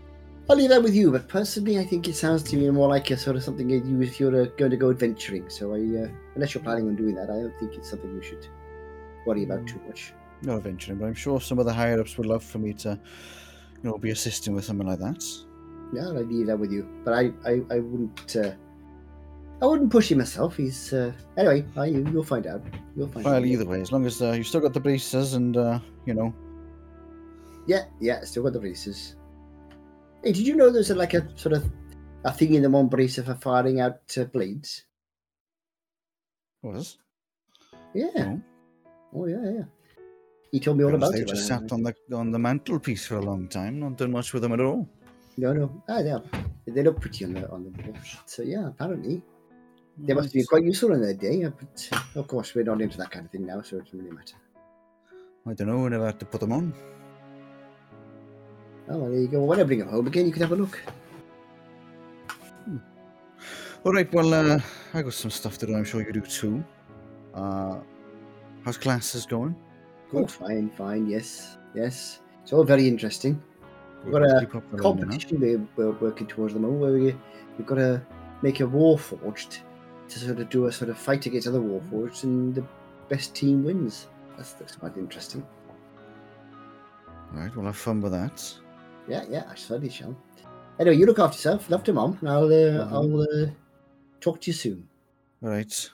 I'll 0.49 0.55
leave 0.55 0.69
that 0.69 0.81
with 0.81 0.95
you. 0.95 1.11
But 1.11 1.27
personally, 1.27 1.79
I 1.79 1.85
think 1.85 2.07
it 2.07 2.15
sounds 2.15 2.43
to 2.43 2.55
me 2.55 2.69
more 2.69 2.87
like 2.87 3.11
a 3.11 3.17
sort 3.17 3.35
of 3.35 3.43
something 3.43 3.69
you 3.69 4.01
if 4.01 4.19
you're 4.19 4.43
uh, 4.43 4.45
going 4.57 4.71
to 4.71 4.77
go 4.77 4.89
adventuring. 4.89 5.49
So 5.49 5.73
I, 5.73 5.77
uh, 5.77 6.07
unless 6.35 6.53
you're 6.53 6.63
planning 6.63 6.87
on 6.87 6.95
doing 6.95 7.15
that, 7.15 7.29
I 7.29 7.33
don't 7.33 7.57
think 7.59 7.73
it's 7.73 7.89
something 7.89 8.13
you 8.13 8.21
should 8.23 8.47
worry 9.25 9.43
about 9.43 9.67
too 9.67 9.81
much. 9.87 10.13
Not 10.43 10.57
adventuring, 10.57 10.99
but 10.99 11.07
I'm 11.07 11.15
sure 11.15 11.41
some 11.41 11.59
of 11.59 11.65
the 11.65 11.73
higher 11.73 11.99
ups 11.99 12.17
would 12.17 12.27
love 12.27 12.43
for 12.43 12.59
me 12.59 12.73
to, 12.73 12.89
you 12.91 13.89
know, 13.89 13.97
be 13.97 14.11
assisting 14.11 14.53
with 14.53 14.65
something 14.65 14.87
like 14.87 14.99
that. 14.99 15.23
Yeah, 15.93 16.07
I'll 16.07 16.23
leave 16.23 16.47
that 16.47 16.57
with 16.59 16.71
you. 16.71 16.87
But 17.03 17.13
I, 17.13 17.31
I, 17.45 17.61
I 17.71 17.79
wouldn't. 17.79 18.35
Uh, 18.35 18.51
I 19.61 19.65
wouldn't 19.65 19.91
push 19.91 20.11
him 20.11 20.19
myself. 20.19 20.57
He's 20.57 20.93
uh, 20.93 21.11
anyway. 21.37 21.65
I, 21.75 21.85
you, 21.85 22.07
you'll 22.11 22.23
find 22.23 22.45
out. 22.45 22.61
You'll 22.95 23.07
find 23.07 23.25
Well, 23.25 23.35
out. 23.35 23.45
either 23.45 23.65
way, 23.65 23.81
as 23.81 23.91
long 23.91 24.05
as 24.05 24.21
uh, 24.21 24.31
you've 24.33 24.47
still 24.47 24.61
got 24.61 24.73
the 24.73 24.79
braces 24.79 25.33
and 25.33 25.57
uh, 25.57 25.79
you 26.05 26.13
know, 26.13 26.33
Yeah, 27.67 27.85
yeah. 27.99 28.23
Still 28.23 28.43
got 28.43 28.53
the 28.53 28.59
braces. 28.59 29.15
Hey, 30.23 30.31
did 30.33 30.45
you 30.45 30.55
know 30.55 30.69
there's 30.69 30.91
a, 30.91 30.95
like 30.95 31.13
a 31.13 31.27
sort 31.37 31.53
of 31.53 31.69
a 32.25 32.31
thing 32.33 32.53
in 32.55 32.61
the 32.63 32.69
one 32.69 32.87
bracer 32.87 33.23
for 33.23 33.35
firing 33.35 33.79
out 33.79 33.99
uh, 34.17 34.25
blades? 34.25 34.83
was. 36.61 36.97
Yeah. 37.93 38.09
No. 38.15 38.41
Oh 39.13 39.25
yeah, 39.25 39.43
yeah. 39.43 39.63
He 40.51 40.59
told 40.59 40.77
me 40.77 40.83
all 40.83 40.93
about 40.95 41.13
They 41.13 41.19
it. 41.19 41.27
They 41.27 41.33
just 41.33 41.47
sat 41.47 41.71
on 41.71 41.81
the 41.83 41.95
on 42.13 42.31
the 42.31 42.39
mantelpiece 42.39 43.05
for 43.05 43.15
a 43.17 43.21
long 43.21 43.47
time, 43.47 43.79
not 43.79 43.97
done 43.97 44.11
much 44.11 44.33
with 44.33 44.43
them 44.43 44.53
at 44.53 44.59
all. 44.59 44.87
No, 45.37 45.53
no. 45.53 45.83
Ah, 45.87 45.99
yeah. 45.99 46.19
They 46.65 46.83
look 46.83 46.99
pretty 46.99 47.25
on 47.25 47.33
the 47.33 47.49
on 47.49 47.63
the 47.63 47.69
wall. 47.69 47.95
So 48.25 48.41
yeah, 48.41 48.67
apparently 48.67 49.21
they 49.97 50.13
must 50.13 50.33
be 50.33 50.43
quite 50.43 50.63
useful 50.63 50.93
in 50.93 51.01
their 51.01 51.13
day. 51.13 51.43
But 51.45 51.89
of 52.15 52.27
course, 52.27 52.53
we're 52.55 52.65
not 52.65 52.81
into 52.81 52.97
that 52.97 53.11
kind 53.11 53.25
of 53.25 53.31
thing 53.31 53.45
now, 53.45 53.61
so 53.61 53.77
it 53.77 53.85
doesn't 53.85 53.99
really 53.99 54.11
matter. 54.11 54.35
I 55.45 55.53
don't 55.53 55.67
know. 55.67 55.85
I 55.85 55.89
never 55.89 56.05
had 56.07 56.19
to 56.19 56.25
put 56.25 56.41
them 56.41 56.51
on. 56.51 56.73
Oh, 58.89 58.97
well, 58.97 59.09
there 59.11 59.19
you 59.19 59.27
go. 59.27 59.43
When 59.43 59.59
I 59.59 59.63
bring 59.63 59.79
them 59.79 59.89
home 59.89 60.07
again, 60.07 60.25
you 60.25 60.31
can 60.31 60.41
have 60.41 60.51
a 60.51 60.55
look. 60.55 60.81
All 63.83 63.93
right. 63.93 64.11
Well, 64.13 64.33
uh, 64.33 64.59
I 64.93 65.01
got 65.01 65.13
some 65.13 65.31
stuff 65.31 65.57
to 65.59 65.67
do. 65.67 65.75
I'm 65.75 65.85
sure 65.85 66.01
you 66.01 66.11
do 66.11 66.21
too. 66.21 66.63
Uh, 67.33 67.79
how's 68.65 68.77
classes 68.77 69.25
going? 69.25 69.55
Oh, 70.13 70.25
fine, 70.25 70.69
fine. 70.71 71.07
Yes, 71.07 71.57
yes. 71.75 72.19
It's 72.43 72.51
all 72.51 72.63
very 72.63 72.87
interesting. 72.87 73.41
We've 74.07 74.13
got 74.13 74.23
a 74.23 74.39
keep 74.39 74.55
up 74.55 74.63
the 74.71 74.77
learning, 74.77 74.97
huh? 74.97 75.03
competition 75.05 75.67
we're, 75.75 75.91
we're 75.91 75.97
working 75.99 76.27
towards 76.27 76.53
the 76.53 76.59
moment 76.59 76.81
where 76.81 76.93
we, 76.93 77.15
we've 77.57 77.67
got 77.67 77.75
to 77.75 78.01
make 78.41 78.59
a 78.61 78.67
war 78.67 78.97
forged 78.97 79.59
to 80.09 80.19
sort 80.19 80.39
of 80.39 80.49
do 80.49 80.65
a 80.67 80.71
sort 80.71 80.89
of 80.89 80.97
fight 80.97 81.25
against 81.25 81.47
other 81.47 81.59
war 81.61 81.81
forged 81.89 82.23
and 82.23 82.55
the 82.55 82.63
best 83.09 83.35
team 83.35 83.63
wins. 83.63 84.07
That's, 84.37 84.53
that's 84.53 84.75
quite 84.75 84.95
interesting. 84.97 85.45
All 87.33 87.39
right. 87.41 87.53
Well, 87.55 87.65
have 87.65 87.75
fun 87.77 88.01
with 88.01 88.13
that. 88.13 88.41
Yeah, 89.07 89.25
yeah, 89.29 89.43
I 89.49 89.55
certainly 89.55 89.89
shall. 89.89 90.15
Anyway, 90.79 90.95
you 90.97 91.05
look 91.05 91.19
after 91.19 91.35
yourself. 91.35 91.69
Love 91.69 91.83
to 91.85 91.93
mom, 91.93 92.17
and 92.21 92.29
I'll 92.29 92.45
uh, 92.45 92.85
Mhm. 92.87 92.91
I'll 92.91 93.21
uh, 93.21 93.51
talk 94.21 94.39
to 94.41 94.47
you 94.51 94.53
soon. 94.53 94.87
All 95.43 95.49
right. 95.49 95.89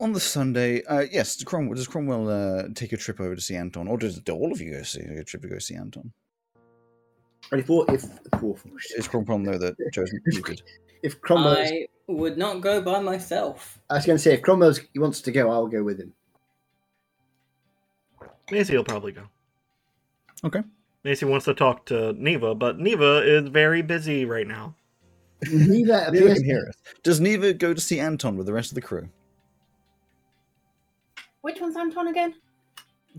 On 0.00 0.12
the 0.12 0.20
Sunday, 0.20 0.84
uh, 0.84 1.06
yes, 1.10 1.42
Cromwell, 1.42 1.74
does 1.74 1.88
Cromwell 1.88 2.28
uh, 2.28 2.68
take 2.74 2.92
a 2.92 2.96
trip 2.96 3.20
over 3.20 3.34
to 3.34 3.40
see 3.40 3.56
Anton, 3.56 3.88
or 3.88 3.98
does 3.98 4.20
all 4.30 4.52
of 4.52 4.60
you 4.60 4.72
go 4.72 4.82
see 4.82 5.00
a 5.00 5.24
trip 5.24 5.42
to 5.42 5.48
go 5.48 5.58
see 5.58 5.74
Anton? 5.74 6.12
And 7.50 7.60
if 7.60 7.68
if 7.68 8.04
if 8.32 8.64
Is 8.96 9.08
Cromwell 9.08 9.38
know 9.38 9.58
that 9.58 9.74
Joe's 9.92 10.12
muted? 10.26 10.62
if 11.02 11.20
Cromwell's, 11.20 11.68
I 11.70 11.88
would 12.06 12.38
not 12.38 12.60
go 12.60 12.80
by 12.80 13.00
myself. 13.00 13.80
I 13.90 13.94
was 13.94 14.06
going 14.06 14.16
to 14.16 14.22
say 14.22 14.34
if 14.34 14.42
Cromwell 14.42 14.74
he 14.92 14.98
wants 14.98 15.20
to 15.22 15.32
go, 15.32 15.50
I'll 15.50 15.66
go 15.66 15.82
with 15.82 15.98
him. 15.98 16.12
Maisie 18.50 18.76
will 18.76 18.84
probably 18.84 19.12
go. 19.12 19.22
Okay. 20.44 20.62
Maisie 21.04 21.26
wants 21.26 21.44
to 21.46 21.54
talk 21.54 21.86
to 21.86 22.12
Neva, 22.14 22.54
but 22.54 22.78
Neva 22.78 23.22
is 23.24 23.48
very 23.48 23.82
busy 23.82 24.24
right 24.24 24.46
now. 24.46 24.74
Neither 25.50 25.76
Neva 25.76 26.08
appears 26.08 26.34
can 26.34 26.44
hear 26.44 26.66
us. 26.68 26.74
Does 27.02 27.20
Neva 27.20 27.52
go 27.52 27.74
to 27.74 27.80
see 27.80 28.00
Anton 28.00 28.36
with 28.36 28.46
the 28.46 28.52
rest 28.52 28.70
of 28.70 28.74
the 28.74 28.80
crew? 28.80 29.08
Which 31.42 31.60
one's 31.60 31.76
Anton 31.76 32.08
again? 32.08 32.34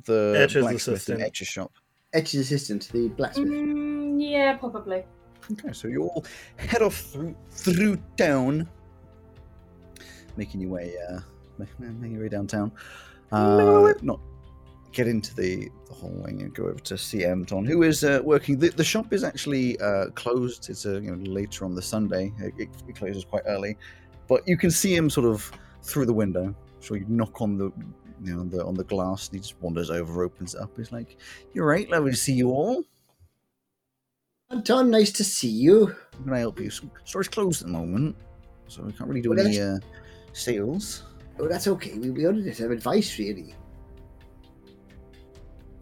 The 0.06 0.34
Etch's 0.38 0.62
blacksmith 0.62 0.88
in 0.88 0.94
assistant. 0.94 1.22
Etch's 1.22 1.48
shop. 1.48 1.72
Etch's 2.14 2.40
assistant, 2.42 2.90
the 2.92 3.10
blacksmith. 3.10 3.48
Mm, 3.48 4.18
yeah, 4.20 4.58
probably. 4.58 5.04
Okay, 5.52 5.74
so 5.74 5.88
you 5.88 6.04
all 6.04 6.26
head 6.58 6.82
off 6.82 6.96
through 6.96 7.36
through 7.50 7.98
town, 8.18 8.68
making 10.38 10.62
your 10.62 10.70
way, 10.70 10.94
uh, 11.10 11.20
ma- 11.58 11.66
ma- 11.80 11.88
making 11.88 12.14
your 12.14 12.24
way 12.24 12.30
downtown. 12.30 12.72
Uh, 13.32 13.94
not 14.02 14.20
get 14.92 15.08
into 15.08 15.36
the, 15.36 15.70
the 15.88 15.94
hallway 15.94 16.32
and 16.32 16.54
go 16.54 16.64
over 16.64 16.80
to 16.80 16.98
see 16.98 17.24
Anton, 17.26 17.66
who 17.66 17.84
is 17.84 18.04
uh, 18.04 18.22
working. 18.24 18.58
The, 18.58 18.70
the 18.70 18.84
shop 18.84 19.14
is 19.14 19.24
actually 19.24 19.80
uh, 19.80 20.08
closed. 20.12 20.70
It's 20.70 20.86
uh, 20.86 21.00
you 21.00 21.16
know 21.16 21.30
later 21.30 21.66
on 21.66 21.76
the 21.76 21.82
Sunday. 21.82 22.32
It, 22.40 22.54
it, 22.58 22.70
it 22.88 22.96
closes 22.96 23.24
quite 23.24 23.44
early, 23.46 23.78
but 24.28 24.48
you 24.48 24.58
can 24.58 24.72
see 24.72 24.96
him 24.96 25.10
sort 25.10 25.28
of 25.28 25.52
through 25.84 26.06
the 26.06 26.14
window. 26.14 26.56
So 26.80 26.96
you 26.96 27.06
knock 27.08 27.42
on 27.42 27.58
the 27.58 27.72
you 28.24 28.36
know 28.36 28.44
the 28.44 28.66
on 28.66 28.76
the 28.76 28.84
glass, 28.84 29.28
and 29.28 29.36
he 29.36 29.42
just 29.42 29.62
wanders 29.62 29.90
over, 29.90 30.24
opens 30.24 30.56
it 30.56 30.62
up. 30.62 30.72
He's 30.78 30.92
like, 30.92 31.18
"You're 31.54 31.66
right, 31.68 31.90
lovely 31.90 32.12
to 32.12 32.18
see 32.18 32.34
you 32.34 32.50
all. 32.50 32.84
Anton, 34.52 34.90
nice 34.90 35.12
to 35.12 35.24
see 35.24 35.50
you. 35.50 35.88
How 35.88 36.24
can 36.24 36.34
I 36.34 36.40
help 36.40 36.60
you? 36.60 36.72
Store's 37.04 37.28
closed 37.28 37.62
at 37.62 37.68
the 37.68 37.74
moment, 37.74 38.16
so 38.68 38.82
we 38.84 38.92
can't 38.94 39.08
really 39.08 39.22
do 39.22 39.30
Well, 39.30 39.46
any 39.46 39.62
uh, 39.62 39.78
sales. 40.34 41.04
Oh, 41.40 41.48
that's 41.48 41.68
okay. 41.68 41.94
We, 41.98 42.10
we 42.10 42.26
wanted 42.26 42.56
some 42.56 42.72
advice, 42.72 43.18
really. 43.20 43.54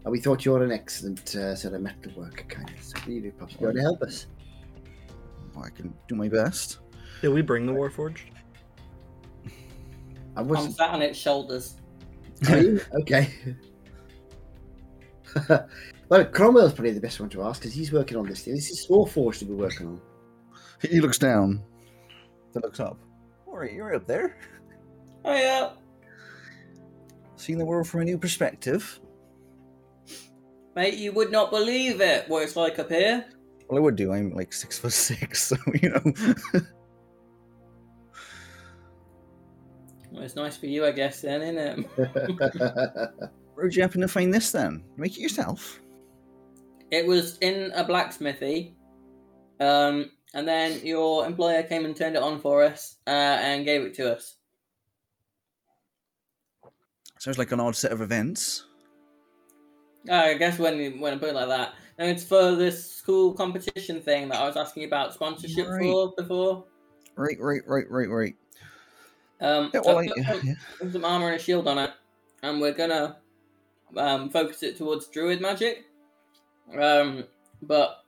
And 0.04 0.12
we 0.12 0.20
thought 0.20 0.44
you're 0.44 0.62
an 0.62 0.70
excellent 0.70 1.34
uh, 1.34 1.56
sort 1.56 1.74
of 1.74 1.80
metal 1.80 2.12
worker, 2.14 2.44
kind 2.44 2.70
of. 2.70 2.82
So 2.82 2.96
you 3.06 3.32
possibly 3.38 3.66
want 3.66 3.76
to 3.76 3.82
help 3.82 4.02
us. 4.02 4.26
I 5.56 5.70
can 5.70 5.92
do 6.06 6.14
my 6.14 6.28
best. 6.28 6.78
Did 7.20 7.30
we 7.30 7.42
bring 7.42 7.66
the 7.66 7.72
Warforged? 7.72 8.20
I 10.36 10.40
I'm 10.40 10.70
sat 10.70 10.90
on 10.90 11.02
its 11.02 11.18
shoulders. 11.18 11.74
Are 12.48 12.58
you? 12.58 12.80
okay. 13.00 13.30
well, 16.08 16.24
Cromwell's 16.26 16.72
probably 16.72 16.92
the 16.92 17.00
best 17.00 17.20
one 17.20 17.28
to 17.30 17.42
ask 17.42 17.60
because 17.60 17.74
he's 17.74 17.92
working 17.92 18.16
on 18.16 18.26
this 18.26 18.44
thing. 18.44 18.54
This 18.54 18.70
is 18.70 18.86
Warforged 18.88 19.40
to 19.40 19.44
be 19.44 19.54
working 19.54 19.86
on. 19.86 20.00
He 20.82 21.00
looks 21.00 21.18
down. 21.18 21.62
Then 22.52 22.62
looks 22.62 22.80
up. 22.80 22.98
All 23.46 23.58
right, 23.58 23.72
you're 23.72 23.94
up 23.94 24.06
there. 24.06 24.38
Oh 25.24 25.34
yeah. 25.34 25.70
Seeing 27.36 27.58
the 27.58 27.64
world 27.64 27.88
from 27.88 28.00
a 28.00 28.04
new 28.04 28.18
perspective. 28.18 29.00
Mate, 30.76 30.94
you 30.94 31.12
would 31.12 31.32
not 31.32 31.50
believe 31.50 32.00
it 32.00 32.28
what 32.28 32.44
it's 32.44 32.56
like 32.56 32.78
up 32.78 32.90
here. 32.90 33.24
Well, 33.68 33.78
I 33.78 33.80
would 33.80 33.96
do. 33.96 34.12
I'm 34.12 34.30
like 34.30 34.52
six 34.52 34.78
foot 34.78 34.92
six, 34.92 35.42
so 35.48 35.56
you 35.82 35.90
know. 35.90 36.60
Well, 40.18 40.24
it's 40.24 40.34
nice 40.34 40.56
for 40.56 40.66
you, 40.66 40.84
I 40.84 40.90
guess, 40.90 41.20
then, 41.20 41.42
isn't 41.42 41.86
it? 41.96 43.20
Where'd 43.54 43.76
you 43.76 43.82
happen 43.82 44.00
to 44.00 44.08
find 44.08 44.34
this 44.34 44.50
then? 44.50 44.82
Make 44.96 45.16
it 45.16 45.20
yourself. 45.20 45.80
It 46.90 47.06
was 47.06 47.38
in 47.38 47.70
a 47.72 47.84
blacksmithy, 47.84 48.72
um, 49.60 50.10
and 50.34 50.48
then 50.48 50.84
your 50.84 51.24
employer 51.24 51.62
came 51.62 51.84
and 51.84 51.94
turned 51.94 52.16
it 52.16 52.22
on 52.22 52.40
for 52.40 52.64
us 52.64 52.96
uh, 53.06 53.10
and 53.10 53.64
gave 53.64 53.82
it 53.82 53.94
to 53.94 54.16
us. 54.16 54.34
Sounds 57.20 57.38
like 57.38 57.52
an 57.52 57.60
odd 57.60 57.76
set 57.76 57.92
of 57.92 58.00
events. 58.00 58.64
Uh, 60.10 60.14
I 60.14 60.34
guess 60.34 60.58
when 60.58 60.78
you, 60.78 60.90
when 60.98 61.14
I 61.14 61.18
put 61.18 61.28
it 61.28 61.34
like 61.36 61.48
that, 61.48 61.74
and 61.98 62.10
it's 62.10 62.24
for 62.24 62.56
this 62.56 62.92
school 62.92 63.34
competition 63.34 64.00
thing 64.00 64.30
that 64.30 64.40
I 64.40 64.48
was 64.48 64.56
asking 64.56 64.82
about 64.82 65.14
sponsorship 65.14 65.68
Right. 65.68 65.80
for 65.80 66.12
before. 66.16 66.64
Right, 67.14 67.36
right, 67.38 67.62
right, 67.68 67.88
right, 67.88 68.08
right. 68.10 68.34
Um, 69.40 69.70
Yeah, 69.72 69.80
well, 69.84 69.98
I, 69.98 70.08
put 70.08 70.44
yeah, 70.44 70.54
some, 70.78 70.92
some 70.92 71.04
armor 71.04 71.28
and 71.28 71.36
a 71.36 71.38
shield 71.38 71.68
on 71.68 71.78
it, 71.78 71.90
and 72.42 72.60
we're 72.60 72.72
gonna 72.72 73.18
um, 73.96 74.30
focus 74.30 74.62
it 74.62 74.76
towards 74.76 75.06
druid 75.06 75.40
magic. 75.40 75.84
Um, 76.78 77.24
but 77.62 78.04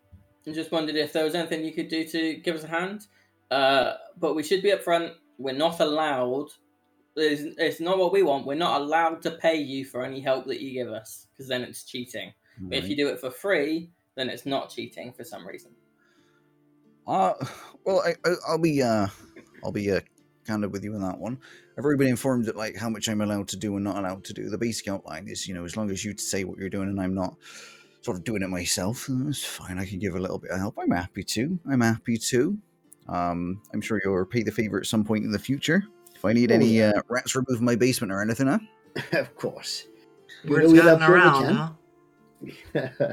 I 0.46 0.52
just 0.52 0.72
wondered 0.72 0.96
if 0.96 1.12
there 1.12 1.25
was 1.25 1.34
anything 1.34 1.64
you 1.64 1.72
could 1.72 1.88
do 1.88 2.06
to 2.06 2.34
give 2.34 2.56
us 2.56 2.64
a 2.64 2.68
hand. 2.68 3.06
Uh, 3.50 3.94
but 4.18 4.34
we 4.34 4.42
should 4.42 4.62
be 4.62 4.72
upfront. 4.72 5.12
We're 5.38 5.54
not 5.54 5.80
allowed. 5.80 6.49
It's, 7.16 7.56
it's 7.58 7.80
not 7.80 7.99
what 7.99 8.12
we 8.12 8.22
want. 8.22 8.46
We're 8.46 8.54
not 8.54 8.80
allowed 8.80 9.22
to 9.22 9.32
pay 9.32 9.56
you 9.56 9.84
for 9.84 10.04
any 10.04 10.20
help 10.20 10.46
that 10.46 10.60
you 10.60 10.72
give 10.72 10.88
us 10.88 11.26
because 11.32 11.49
then 11.49 11.62
it's 11.62 11.84
cheating. 11.84 12.32
But 12.60 12.78
if 12.78 12.88
you 12.88 12.96
do 12.96 13.08
it 13.08 13.18
for 13.18 13.30
free, 13.30 13.90
then 14.16 14.28
it's 14.28 14.44
not 14.44 14.70
cheating 14.70 15.12
for 15.12 15.25
some 15.25 15.46
reason. 15.46 15.70
Uh, 17.06 17.32
well, 17.84 18.02
I, 18.04 18.14
I, 18.28 18.34
I'll 18.46 18.58
be 18.58 18.82
uh, 18.82 19.08
I'll 19.64 19.72
be 19.72 19.90
uh, 19.90 20.00
candid 20.50 20.73
with 20.73 20.83
you 20.85 20.95
on 20.95 21.00
that 21.02 21.19
one. 21.19 21.38
I've 21.78 21.85
already 21.85 21.99
been 21.99 22.09
informed 22.09 22.45
that 22.47 22.57
like 22.57 22.76
how 22.76 22.88
much 22.88 23.09
I'm 23.09 23.21
allowed 23.21 23.49
to 23.49 23.57
do 23.57 23.76
and 23.76 23.85
not 23.85 23.97
allowed 23.97 24.25
to 24.25 24.33
do. 24.33 24.49
The 24.50 24.59
basic 24.59 24.88
outline 24.88 25.28
is, 25.28 25.47
you 25.47 25.54
know, 25.54 25.64
as 25.64 25.76
long 25.76 25.90
as 25.90 26.04
you 26.04 26.16
say 26.16 26.45
what 26.45 26.59
you're 26.59 26.69
doing 26.69 26.88
and 26.88 27.00
I'm 27.00 27.14
not 27.14 27.37
sort 28.02 28.16
of 28.16 28.25
doing 28.25 28.42
it 28.42 28.49
myself, 28.49 29.09
it's 29.28 29.45
fine. 29.45 29.78
I 29.78 29.85
can 29.87 29.99
give 29.99 30.14
a 30.16 30.19
little 30.19 30.38
bit 30.38 30.50
of 30.50 30.59
help. 30.59 30.76
I'm 30.80 30.90
happy 30.90 31.23
to. 31.25 31.59
I'm 31.71 31.80
happy 31.80 32.16
to. 32.16 32.59
Um, 33.09 33.62
I'm 33.73 33.80
sure 33.80 34.00
you'll 34.04 34.14
repay 34.16 34.42
the 34.42 34.52
favor 34.52 34.78
at 34.78 34.87
some 34.87 35.04
point 35.04 35.25
in 35.25 35.30
the 35.33 35.38
future. 35.38 35.83
If 36.14 36.25
I 36.25 36.33
need 36.33 36.50
Oh, 36.50 36.57
any 36.57 36.66
yeah. 36.66 36.92
uh, 36.97 37.02
rats 37.09 37.35
removed 37.35 37.57
from 37.59 37.64
my 37.64 37.76
basement 37.76 38.12
or 38.12 38.21
anything, 38.21 38.47
huh? 38.49 38.59
of 39.12 39.35
course. 39.37 39.87
You 40.45 40.50
Word's 40.50 40.66
know 40.66 40.73
we 40.73 40.78
gotten 40.78 41.00
love 41.00 41.09
you, 41.09 41.14
we 41.14 41.21
around, 41.21 41.54
huh? 41.54 43.12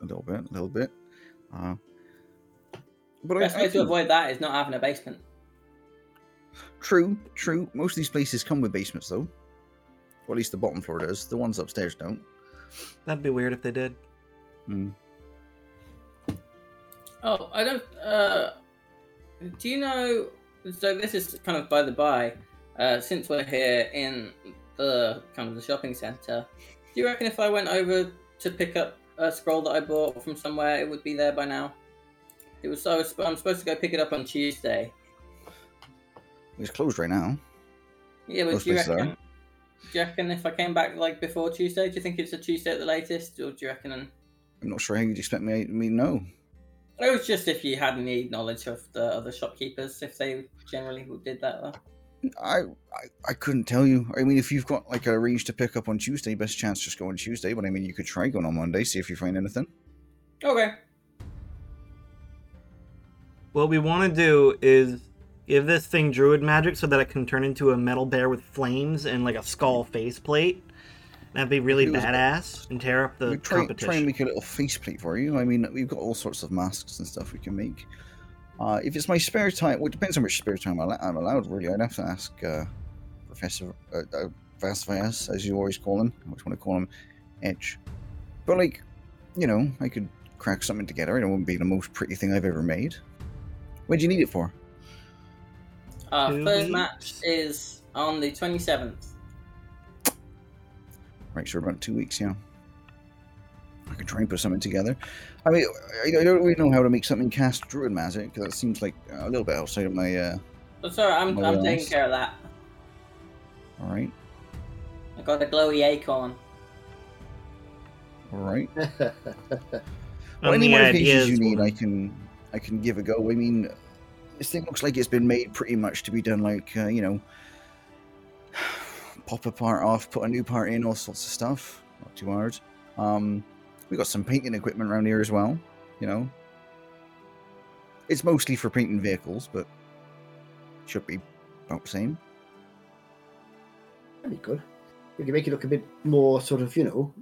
A 0.00 0.02
little 0.02 0.22
bit, 0.22 0.40
a 0.40 0.52
little 0.52 0.68
bit. 0.68 0.90
Uh, 1.54 1.74
but 3.24 3.36
I, 3.38 3.40
Best 3.40 3.56
I 3.56 3.62
way 3.62 3.68
to 3.70 3.82
avoid 3.82 4.08
that 4.08 4.30
is 4.30 4.40
not 4.40 4.52
having 4.52 4.74
a 4.74 4.78
basement. 4.78 5.18
True, 6.80 7.16
true. 7.34 7.68
Most 7.74 7.92
of 7.92 7.96
these 7.96 8.08
places 8.08 8.44
come 8.44 8.60
with 8.60 8.72
basements, 8.72 9.08
though. 9.08 9.26
Or 10.28 10.34
at 10.34 10.36
least 10.36 10.52
the 10.52 10.58
bottom 10.58 10.80
floor 10.80 10.98
does. 10.98 11.26
The 11.26 11.36
ones 11.36 11.58
upstairs 11.58 11.94
don't. 11.94 12.20
That'd 13.04 13.22
be 13.22 13.30
weird 13.30 13.52
if 13.52 13.62
they 13.62 13.70
did. 13.70 13.94
Hmm. 14.66 14.90
Oh, 17.22 17.50
I 17.52 17.64
don't. 17.64 17.82
Uh, 18.04 18.50
do 19.58 19.68
you 19.68 19.78
know? 19.78 20.28
So 20.78 20.96
this 20.96 21.14
is 21.14 21.38
kind 21.44 21.56
of 21.58 21.68
by 21.68 21.82
the 21.82 21.92
by. 21.92 22.34
Uh, 22.78 23.00
since 23.00 23.28
we're 23.28 23.44
here 23.44 23.90
in 23.94 24.32
the 24.76 25.22
kind 25.34 25.48
of 25.48 25.54
the 25.54 25.62
shopping 25.62 25.94
center, 25.94 26.46
do 26.94 27.00
you 27.00 27.06
reckon 27.06 27.26
if 27.26 27.40
I 27.40 27.48
went 27.48 27.68
over 27.68 28.12
to 28.38 28.50
pick 28.50 28.76
up 28.76 28.98
a 29.18 29.32
scroll 29.32 29.62
that 29.62 29.70
I 29.70 29.80
bought 29.80 30.22
from 30.22 30.36
somewhere, 30.36 30.78
it 30.78 30.88
would 30.88 31.02
be 31.02 31.14
there 31.14 31.32
by 31.32 31.46
now? 31.46 31.72
It 32.62 32.68
was. 32.68 32.86
I 32.86 32.96
was. 32.96 33.14
I'm 33.18 33.36
supposed 33.36 33.60
to 33.60 33.64
go 33.64 33.74
pick 33.76 33.92
it 33.92 34.00
up 34.00 34.12
on 34.12 34.24
Tuesday. 34.24 34.92
It's 36.58 36.70
closed 36.70 36.98
right 36.98 37.10
now. 37.10 37.38
Yeah, 38.28 38.44
but 38.44 38.54
Most 38.54 38.64
do 38.64 38.70
you 38.70 38.76
places 38.76 38.90
are. 38.90 39.16
Do 39.92 39.98
you 39.98 40.00
reckon 40.00 40.30
if 40.30 40.44
I 40.44 40.50
came 40.50 40.74
back 40.74 40.96
like 40.96 41.20
before 41.20 41.50
Tuesday, 41.50 41.88
do 41.88 41.94
you 41.94 42.00
think 42.00 42.18
it's 42.18 42.32
a 42.32 42.38
Tuesday 42.38 42.72
at 42.72 42.78
the 42.78 42.86
latest, 42.86 43.38
or 43.38 43.52
do 43.52 43.56
you 43.60 43.68
reckon? 43.68 43.92
I'm 43.92 44.10
not 44.62 44.80
sure 44.80 44.96
how 44.96 45.02
you'd 45.02 45.18
expect 45.18 45.42
me 45.42 45.64
me 45.66 45.88
to 45.88 45.94
know. 45.94 46.22
It 46.98 47.10
was 47.12 47.26
just 47.26 47.46
if 47.46 47.62
you 47.62 47.76
had 47.76 47.98
any 47.98 48.24
knowledge 48.24 48.66
of 48.66 48.80
the 48.92 49.04
other 49.04 49.30
shopkeepers, 49.30 50.02
if 50.02 50.16
they 50.16 50.46
generally 50.70 51.06
did 51.24 51.40
that. 51.42 51.60
Though. 51.60 51.72
I, 52.42 52.60
I 52.60 53.28
I 53.28 53.34
couldn't 53.34 53.64
tell 53.64 53.86
you. 53.86 54.10
I 54.16 54.24
mean, 54.24 54.38
if 54.38 54.50
you've 54.50 54.66
got 54.66 54.88
like 54.90 55.06
a 55.06 55.18
range 55.18 55.44
to 55.44 55.52
pick 55.52 55.76
up 55.76 55.88
on 55.88 55.98
Tuesday, 55.98 56.34
best 56.34 56.58
chance 56.58 56.80
just 56.80 56.98
go 56.98 57.08
on 57.08 57.16
Tuesday. 57.16 57.52
But 57.52 57.66
I 57.66 57.70
mean, 57.70 57.84
you 57.84 57.94
could 57.94 58.06
try 58.06 58.28
going 58.28 58.46
on 58.46 58.54
Monday, 58.54 58.82
see 58.82 58.98
if 58.98 59.10
you 59.10 59.16
find 59.16 59.36
anything. 59.36 59.66
Okay. 60.42 60.72
What 63.52 63.68
we 63.68 63.78
want 63.78 64.10
to 64.10 64.14
do 64.14 64.56
is 64.60 65.00
give 65.46 65.66
this 65.66 65.86
thing 65.86 66.10
druid 66.10 66.42
magic 66.42 66.76
so 66.76 66.86
that 66.86 67.00
it 67.00 67.08
can 67.08 67.26
turn 67.26 67.44
into 67.44 67.70
a 67.70 67.76
metal 67.76 68.06
bear 68.06 68.28
with 68.28 68.42
flames 68.42 69.06
and 69.06 69.24
like 69.24 69.36
a 69.36 69.42
skull 69.42 69.84
faceplate. 69.84 70.62
That'd 71.32 71.50
be 71.50 71.60
really 71.60 71.86
badass 71.86 72.70
and 72.70 72.80
tear 72.80 73.04
up 73.04 73.18
the 73.18 73.30
we 73.30 73.36
try 73.36 73.58
competition. 73.58 73.86
try 73.88 73.96
and 73.96 74.06
make 74.06 74.20
a 74.20 74.24
little 74.24 74.40
faceplate 74.40 75.00
for 75.00 75.18
you. 75.18 75.38
I 75.38 75.44
mean, 75.44 75.66
we've 75.72 75.86
got 75.86 75.98
all 75.98 76.14
sorts 76.14 76.42
of 76.42 76.50
masks 76.50 76.98
and 76.98 77.06
stuff 77.06 77.32
we 77.32 77.38
can 77.38 77.54
make. 77.54 77.86
Uh, 78.58 78.80
if 78.82 78.96
it's 78.96 79.06
my 79.06 79.18
spare 79.18 79.50
time, 79.50 79.78
well, 79.78 79.88
it 79.88 79.92
depends 79.92 80.16
on 80.16 80.22
which 80.22 80.38
spare 80.38 80.56
time 80.56 80.80
I'm 80.80 81.16
allowed. 81.16 81.46
Really, 81.46 81.68
I'd 81.68 81.80
have 81.80 81.94
to 81.96 82.02
ask 82.02 82.32
uh, 82.42 82.64
Professor 83.26 83.74
uh, 83.94 83.98
uh, 84.16 84.28
Vasvias, 84.60 85.28
as 85.28 85.44
you 85.44 85.56
always 85.56 85.76
call 85.76 86.00
him. 86.00 86.06
Which 86.06 86.24
I 86.24 86.30
always 86.30 86.46
want 86.46 86.58
to 86.58 86.64
call 86.64 86.76
him 86.78 86.88
Edge. 87.42 87.78
But 88.46 88.56
like, 88.56 88.82
you 89.36 89.46
know, 89.46 89.70
I 89.80 89.90
could 89.90 90.08
crack 90.38 90.62
something 90.62 90.86
together. 90.86 91.18
It 91.18 91.26
wouldn't 91.26 91.46
be 91.46 91.58
the 91.58 91.66
most 91.66 91.92
pretty 91.92 92.14
thing 92.14 92.32
I've 92.32 92.46
ever 92.46 92.62
made. 92.62 92.94
When'd 93.88 94.00
you 94.00 94.08
need 94.08 94.20
it 94.20 94.30
for? 94.30 94.54
Our 96.12 96.32
Two 96.32 96.44
first 96.44 96.60
weeks. 96.66 96.72
match 96.72 97.14
is 97.24 97.82
on 97.94 98.20
the 98.20 98.30
27th. 98.30 98.94
Right, 101.34 101.46
so 101.46 101.58
about 101.58 101.80
two 101.80 101.94
weeks, 101.94 102.20
yeah. 102.20 102.34
I 103.90 103.94
could 103.94 104.08
try 104.08 104.20
and 104.20 104.28
put 104.30 104.40
something 104.40 104.60
together. 104.60 104.96
I 105.44 105.50
mean, 105.50 105.64
I, 106.04 106.20
I 106.20 106.24
don't 106.24 106.42
really 106.42 106.54
know 106.56 106.72
how 106.72 106.82
to 106.82 106.90
make 106.90 107.04
something 107.04 107.30
cast 107.30 107.68
druid 107.68 107.92
magic 107.92 108.32
because 108.32 108.44
that 108.50 108.56
seems 108.56 108.82
like 108.82 108.94
a 109.12 109.26
little 109.28 109.44
bit 109.44 109.54
outside 109.56 109.86
of 109.86 109.92
my. 109.94 110.16
uh 110.16 110.38
So 110.82 110.88
sorry, 110.90 111.12
I'm, 111.12 111.38
I'm 111.44 111.62
taking 111.62 111.86
care 111.86 112.04
of 112.04 112.10
that. 112.10 112.34
All 113.80 113.88
right, 113.88 114.10
I 115.18 115.22
got 115.22 115.42
a 115.42 115.46
glowy 115.46 115.84
acorn. 115.84 116.34
all 118.32 118.38
right. 118.40 118.68
And 118.76 118.92
Well, 120.42 120.52
any 120.54 120.68
the 120.68 120.72
modifications 120.72 121.30
you 121.30 121.38
need, 121.38 121.60
I 121.60 121.70
can, 121.70 122.14
I 122.52 122.58
can 122.58 122.80
give 122.80 122.98
a 122.98 123.02
go. 123.02 123.30
I 123.30 123.34
mean, 123.34 123.68
this 124.38 124.50
thing 124.50 124.64
looks 124.64 124.82
like 124.82 124.96
it's 124.96 125.08
been 125.08 125.26
made 125.26 125.52
pretty 125.52 125.76
much 125.76 126.02
to 126.04 126.10
be 126.10 126.22
done 126.22 126.42
like 126.42 126.76
uh, 126.76 126.86
you 126.86 127.02
know, 127.02 127.20
pop 129.26 129.46
a 129.46 129.52
part 129.52 129.84
off, 129.84 130.10
put 130.10 130.24
a 130.24 130.28
new 130.28 130.44
part 130.44 130.70
in, 130.70 130.84
all 130.84 130.94
sorts 130.94 131.24
of 131.24 131.32
stuff. 131.32 131.82
Not 132.00 132.14
too 132.14 132.30
hard. 132.30 132.58
Um, 132.98 133.44
we 133.90 133.96
got 133.96 134.06
some 134.06 134.24
painting 134.24 134.54
equipment 134.54 134.90
around 134.90 135.06
here 135.06 135.20
as 135.20 135.30
well. 135.30 135.58
You 136.00 136.06
know, 136.06 136.30
it's 138.08 138.24
mostly 138.24 138.56
for 138.56 138.70
painting 138.70 139.00
vehicles, 139.00 139.48
but 139.52 139.66
should 140.86 141.06
be 141.06 141.20
about 141.66 141.82
the 141.82 141.88
same. 141.88 142.18
That'd 144.22 144.38
be 144.38 144.44
good. 144.44 144.62
We 145.18 145.24
can 145.24 145.32
make 145.32 145.46
it 145.46 145.50
look 145.50 145.64
a 145.64 145.68
bit 145.68 145.84
more 146.04 146.40
sort 146.40 146.60
of, 146.60 146.76
you 146.76 146.84
know, 146.84 147.14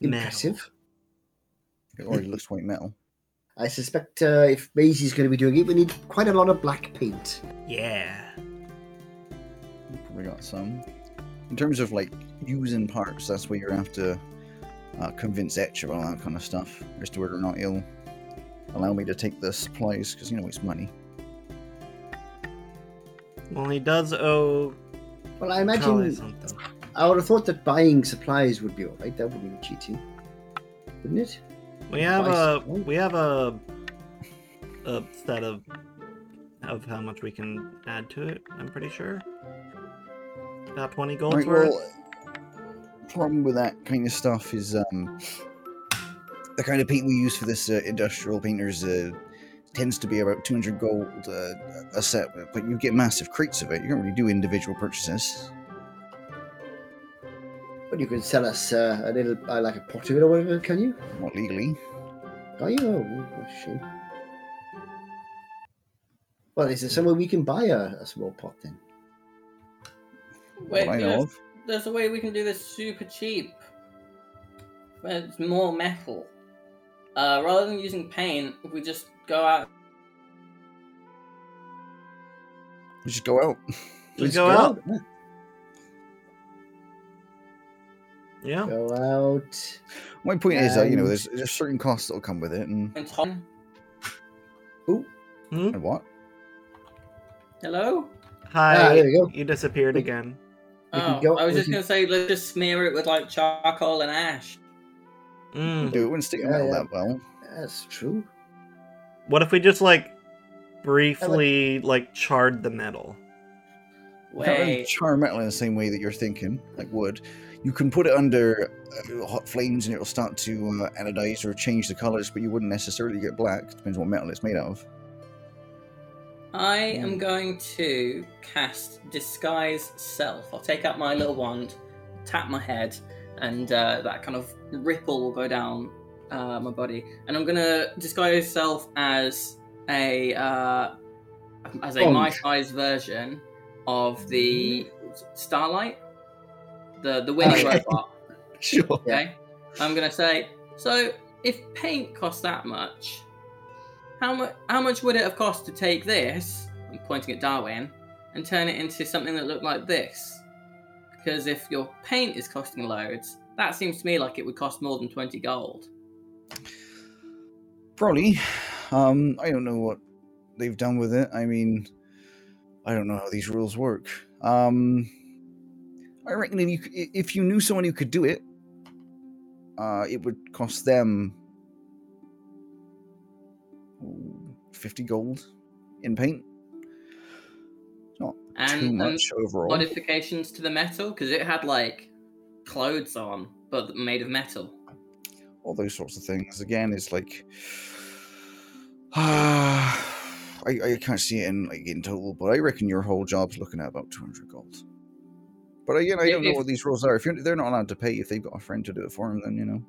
Metal. 0.00 0.18
impressive. 0.18 0.70
It 1.98 2.06
already 2.06 2.28
looks 2.28 2.48
white 2.50 2.62
metal. 2.62 2.94
I 3.58 3.68
suspect 3.68 4.20
uh, 4.20 4.42
if 4.42 4.70
Maisie's 4.74 5.14
going 5.14 5.24
to 5.24 5.30
be 5.30 5.36
doing 5.36 5.56
it, 5.56 5.66
we 5.66 5.72
need 5.72 5.92
quite 6.08 6.28
a 6.28 6.32
lot 6.32 6.50
of 6.50 6.60
black 6.60 6.92
paint. 6.92 7.40
Yeah. 7.66 8.32
Probably 10.06 10.24
got 10.24 10.44
some. 10.44 10.84
In 11.48 11.56
terms 11.56 11.80
of 11.80 11.90
like 11.90 12.12
using 12.44 12.86
parts, 12.86 13.28
that's 13.28 13.48
where 13.48 13.58
you 13.58 13.70
have 13.70 13.90
to 13.92 14.18
uh, 15.00 15.10
convince 15.12 15.56
Etch 15.56 15.84
about 15.84 16.04
that 16.04 16.22
kind 16.22 16.36
of 16.36 16.42
stuff 16.42 16.82
as 17.00 17.08
to 17.10 17.20
whether 17.20 17.34
or 17.34 17.40
not 17.40 17.56
he'll 17.56 17.82
allow 18.74 18.92
me 18.92 19.04
to 19.04 19.14
take 19.14 19.40
the 19.40 19.52
supplies 19.52 20.14
because 20.14 20.30
you 20.30 20.38
know 20.38 20.46
it's 20.46 20.62
money. 20.62 20.90
Well, 23.52 23.70
he 23.70 23.78
does 23.78 24.12
owe 24.12 24.74
Well, 25.40 25.52
I 25.52 25.62
imagine 25.62 26.14
something. 26.14 26.58
I 26.94 27.08
would 27.08 27.16
have 27.16 27.26
thought 27.26 27.46
that 27.46 27.64
buying 27.64 28.04
supplies 28.04 28.60
would 28.60 28.76
be 28.76 28.84
alright. 28.86 29.16
That 29.16 29.28
wouldn't 29.28 29.62
be 29.62 29.66
cheating, 29.66 29.98
wouldn't 31.02 31.20
it? 31.20 31.40
We 31.90 32.02
have 32.02 32.26
a 32.26 32.62
we 32.66 32.94
have 32.96 33.14
a 33.14 33.58
a 34.84 35.02
set 35.24 35.44
of 35.44 35.62
of 36.62 36.84
how 36.84 37.00
much 37.00 37.22
we 37.22 37.30
can 37.30 37.76
add 37.86 38.10
to 38.10 38.22
it. 38.22 38.42
I'm 38.58 38.68
pretty 38.68 38.88
sure. 38.88 39.20
About 40.72 40.92
twenty 40.92 41.16
gold 41.16 41.34
Right, 41.34 41.46
worth. 41.46 41.70
well, 41.70 41.92
problem 43.08 43.42
with 43.44 43.54
that 43.54 43.84
kind 43.84 44.04
of 44.06 44.12
stuff 44.12 44.52
is 44.52 44.74
um, 44.74 45.18
the 46.56 46.62
kind 46.64 46.80
of 46.80 46.88
paint 46.88 47.06
we 47.06 47.14
use 47.14 47.36
for 47.36 47.46
this 47.46 47.70
uh, 47.70 47.80
industrial 47.86 48.40
painters 48.40 48.84
uh, 48.84 49.10
tends 49.72 49.98
to 49.98 50.06
be 50.06 50.20
about 50.20 50.44
200 50.44 50.78
gold 50.78 51.06
uh, 51.28 51.52
a 51.94 52.02
set, 52.02 52.28
but 52.52 52.68
you 52.68 52.76
get 52.78 52.94
massive 52.94 53.30
crates 53.30 53.62
of 53.62 53.70
it. 53.70 53.82
You 53.82 53.88
don't 53.88 54.00
really 54.00 54.14
do 54.14 54.28
individual 54.28 54.74
purchases. 54.78 55.50
But 57.90 58.00
you 58.00 58.06
can 58.06 58.20
sell 58.20 58.44
us 58.44 58.72
uh, 58.72 59.02
a 59.04 59.12
little, 59.12 59.36
uh, 59.48 59.60
like 59.60 59.76
a 59.76 59.80
pot 59.80 60.10
of 60.10 60.16
it 60.16 60.20
or 60.20 60.28
whatever, 60.28 60.58
can 60.58 60.78
you? 60.78 60.94
Not 61.20 61.34
legally. 61.34 61.76
Are 62.60 62.70
you? 62.70 62.78
Oh, 62.80 63.26
that's 63.38 63.64
shame. 63.64 63.80
Well, 66.54 66.68
is 66.68 66.80
there 66.80 66.90
somewhere 66.90 67.14
we 67.14 67.26
can 67.26 67.42
buy 67.42 67.64
a, 67.64 67.78
a 68.00 68.06
small 68.06 68.32
pot 68.32 68.54
then? 68.62 68.78
Wait, 70.68 70.86
what 70.86 70.96
I 70.96 71.00
know 71.00 71.16
there's, 71.18 71.38
there's 71.66 71.86
a 71.86 71.92
way 71.92 72.08
we 72.08 72.18
can 72.18 72.32
do 72.32 72.44
this 72.44 72.64
super 72.64 73.04
cheap. 73.04 73.52
Where 75.02 75.18
it's 75.18 75.38
more 75.38 75.72
metal. 75.72 76.26
Uh, 77.14 77.42
rather 77.44 77.66
than 77.66 77.78
using 77.78 78.08
paint, 78.08 78.54
if 78.64 78.72
we 78.72 78.80
just 78.80 79.06
go 79.26 79.44
out 79.44 79.68
We 83.06 83.12
just 83.12 83.24
go 83.24 83.40
out. 83.40 83.56
We 83.68 83.72
Just 83.72 84.18
Let's 84.18 84.34
go 84.34 84.50
out. 84.50 84.82
Yeah. 84.84 84.98
Yeah. 88.46 88.66
Go 88.66 88.94
out. 88.94 89.80
My 90.24 90.36
point 90.36 90.58
is 90.60 90.74
that 90.76 90.90
you 90.90 90.96
know 90.96 91.06
there's 91.06 91.28
there's 91.34 91.50
certain 91.50 91.78
costs 91.78 92.08
that'll 92.08 92.20
come 92.20 92.40
with 92.40 92.52
it, 92.52 92.68
and, 92.68 92.92
and 92.96 93.06
Tom. 93.06 93.44
Hmm? 94.86 95.02
and 95.50 95.82
what? 95.82 96.02
Hello? 97.62 98.08
Hi. 98.52 98.76
Ah, 98.76 98.94
there 98.94 99.04
we 99.04 99.12
go. 99.12 99.28
You 99.34 99.44
disappeared 99.44 99.96
again. 99.96 100.36
We 100.92 101.00
can 101.00 101.14
Oh, 101.16 101.20
go- 101.20 101.38
I 101.38 101.44
was 101.44 101.54
we 101.54 101.60
just 101.60 101.66
can- 101.66 101.72
gonna 101.74 101.84
say, 101.84 102.06
let's 102.06 102.28
just 102.28 102.52
smear 102.52 102.84
it 102.86 102.94
with 102.94 103.06
like 103.06 103.28
charcoal 103.28 104.02
and 104.02 104.10
ash. 104.10 104.58
Mm. 105.54 105.90
Do 105.92 106.02
it 106.02 106.06
wouldn't 106.06 106.24
stick 106.24 106.40
in 106.40 106.46
Yeah, 106.46 106.52
metal 106.52 106.66
yeah. 106.68 106.72
that 106.74 106.92
well. 106.92 107.20
That's 107.56 107.86
true. 107.88 108.22
What 109.28 109.42
if 109.42 109.50
we 109.52 109.58
just 109.60 109.80
like 109.80 110.12
briefly 110.84 111.80
like 111.80 112.14
charred 112.14 112.62
the 112.62 112.70
metal? 112.70 113.16
You 114.36 114.44
can't 114.44 114.58
really 114.60 114.76
Wait. 114.78 114.86
char 114.88 115.16
metal 115.16 115.38
in 115.40 115.46
the 115.46 115.52
same 115.52 115.74
way 115.74 115.88
that 115.88 115.98
you're 115.98 116.12
thinking, 116.12 116.60
like 116.76 116.88
wood. 116.92 117.22
You 117.66 117.72
can 117.72 117.90
put 117.90 118.06
it 118.06 118.14
under 118.14 118.70
uh, 118.92 119.26
hot 119.26 119.48
flames 119.48 119.86
and 119.86 119.92
it'll 119.92 120.06
start 120.06 120.36
to 120.36 120.84
uh, 120.84 121.02
anodize 121.02 121.44
or 121.44 121.52
change 121.52 121.88
the 121.88 121.96
colors, 121.96 122.30
but 122.30 122.40
you 122.40 122.48
wouldn't 122.48 122.70
necessarily 122.70 123.18
get 123.18 123.36
black. 123.36 123.68
Depends 123.68 123.98
what 123.98 124.06
metal 124.06 124.30
it's 124.30 124.44
made 124.44 124.54
out 124.54 124.68
of. 124.68 124.86
I 126.54 126.76
am 126.76 127.18
going 127.18 127.58
to 127.58 128.24
cast 128.40 129.00
Disguise 129.10 129.90
Self. 129.96 130.54
I'll 130.54 130.60
take 130.60 130.84
out 130.84 130.96
my 130.96 131.14
little 131.14 131.34
wand, 131.34 131.74
tap 132.24 132.48
my 132.50 132.60
head, 132.60 132.96
and 133.38 133.72
uh, 133.72 134.00
that 134.00 134.22
kind 134.22 134.36
of 134.36 134.54
ripple 134.70 135.20
will 135.20 135.32
go 135.32 135.48
down 135.48 135.90
uh, 136.30 136.60
my 136.60 136.70
body. 136.70 137.04
And 137.26 137.36
I'm 137.36 137.44
going 137.44 137.56
to 137.56 137.90
disguise 137.98 138.48
self 138.48 138.86
as 138.94 139.56
a 139.88 140.34
uh, 140.34 140.94
as 141.82 141.96
a 141.96 142.08
my 142.12 142.30
size 142.30 142.70
version 142.70 143.40
of 143.88 144.28
the 144.28 144.86
Starlight, 145.34 145.98
the 147.02 147.22
the 147.22 147.32
winning 147.32 147.66
Okay. 147.66 147.78
robot. 147.86 148.10
Sure. 148.60 148.84
Okay. 148.90 149.32
I'm 149.80 149.94
gonna 149.94 150.10
say. 150.10 150.48
So, 150.76 151.12
if 151.44 151.60
paint 151.74 152.14
costs 152.14 152.40
that 152.40 152.64
much, 152.64 153.20
how 154.18 154.34
much 154.34 154.54
how 154.70 154.80
much 154.80 155.02
would 155.02 155.14
it 155.14 155.22
have 155.22 155.36
cost 155.36 155.66
to 155.66 155.72
take 155.72 156.04
this? 156.04 156.66
I'm 156.90 156.98
pointing 157.00 157.34
at 157.34 157.40
Darwin 157.40 157.90
and 158.34 158.46
turn 158.46 158.68
it 158.68 158.80
into 158.80 159.04
something 159.04 159.34
that 159.36 159.46
looked 159.46 159.62
like 159.62 159.86
this. 159.86 160.40
Because 161.12 161.46
if 161.46 161.66
your 161.70 161.90
paint 162.02 162.36
is 162.36 162.48
costing 162.48 162.84
loads, 162.88 163.36
that 163.58 163.74
seems 163.74 164.00
to 164.00 164.06
me 164.06 164.18
like 164.18 164.38
it 164.38 164.46
would 164.46 164.56
cost 164.56 164.80
more 164.80 164.98
than 164.98 165.08
twenty 165.10 165.38
gold. 165.38 165.88
Probably. 167.96 168.38
Um, 168.90 169.38
I 169.40 169.50
don't 169.50 169.64
know 169.64 169.76
what 169.78 169.98
they've 170.58 170.76
done 170.76 170.96
with 170.98 171.12
it. 171.14 171.28
I 171.34 171.44
mean, 171.44 171.88
I 172.84 172.94
don't 172.94 173.06
know 173.06 173.16
how 173.18 173.28
these 173.30 173.48
rules 173.48 173.76
work. 173.76 174.08
Um, 174.42 175.10
I 176.28 176.32
reckon 176.32 176.58
if 176.60 176.68
you 176.92 177.08
if 177.14 177.36
you 177.36 177.44
knew 177.44 177.60
someone 177.60 177.84
who 177.84 177.92
could 177.92 178.10
do 178.10 178.24
it, 178.24 178.42
uh, 179.78 180.04
it 180.08 180.22
would 180.22 180.36
cost 180.52 180.84
them 180.84 181.34
fifty 184.72 185.02
gold 185.02 185.46
in 186.02 186.16
paint. 186.16 186.42
Not 188.20 188.34
And, 188.56 188.80
too 188.80 188.86
and 188.88 188.98
much 188.98 189.30
overall. 189.38 189.68
modifications 189.68 190.50
to 190.52 190.62
the 190.62 190.70
metal 190.70 191.10
because 191.10 191.30
it 191.30 191.42
had 191.42 191.64
like 191.64 192.08
clothes 192.64 193.16
on, 193.16 193.48
but 193.70 193.94
made 193.94 194.22
of 194.22 194.28
metal. 194.28 194.72
all 195.62 195.74
those 195.74 195.94
sorts 195.94 196.16
of 196.16 196.24
things. 196.24 196.60
Again, 196.60 196.92
it's 196.92 197.12
like 197.12 197.44
I, 199.14 199.94
I 200.66 200.98
can't 201.00 201.20
see 201.20 201.40
it 201.40 201.48
in 201.48 201.68
like 201.68 201.86
in 201.86 202.02
total, 202.02 202.34
but 202.34 202.46
I 202.46 202.58
reckon 202.58 202.88
your 202.88 203.02
whole 203.02 203.24
job's 203.24 203.58
looking 203.58 203.80
at 203.80 203.88
about 203.88 204.10
two 204.10 204.20
hundred 204.22 204.48
gold. 204.48 204.76
But 205.86 205.96
again, 205.96 206.18
I 206.20 206.24
If- 206.24 206.30
don't 206.32 206.44
know 206.44 206.52
what 206.52 206.66
these 206.66 206.84
rules 206.84 207.04
are. 207.04 207.14
If 207.16 207.24
you're, 207.24 207.40
they're 207.42 207.56
not 207.56 207.68
allowed 207.68 207.88
to 207.88 207.96
pay, 207.96 208.14
if 208.14 208.28
they've 208.28 208.42
got 208.42 208.54
a 208.56 208.58
friend 208.60 208.84
to 208.84 208.92
do 208.92 209.02
it 209.04 209.12
for 209.12 209.28
them, 209.28 209.40
then 209.44 209.56
you 209.56 209.64
know. 209.64 209.82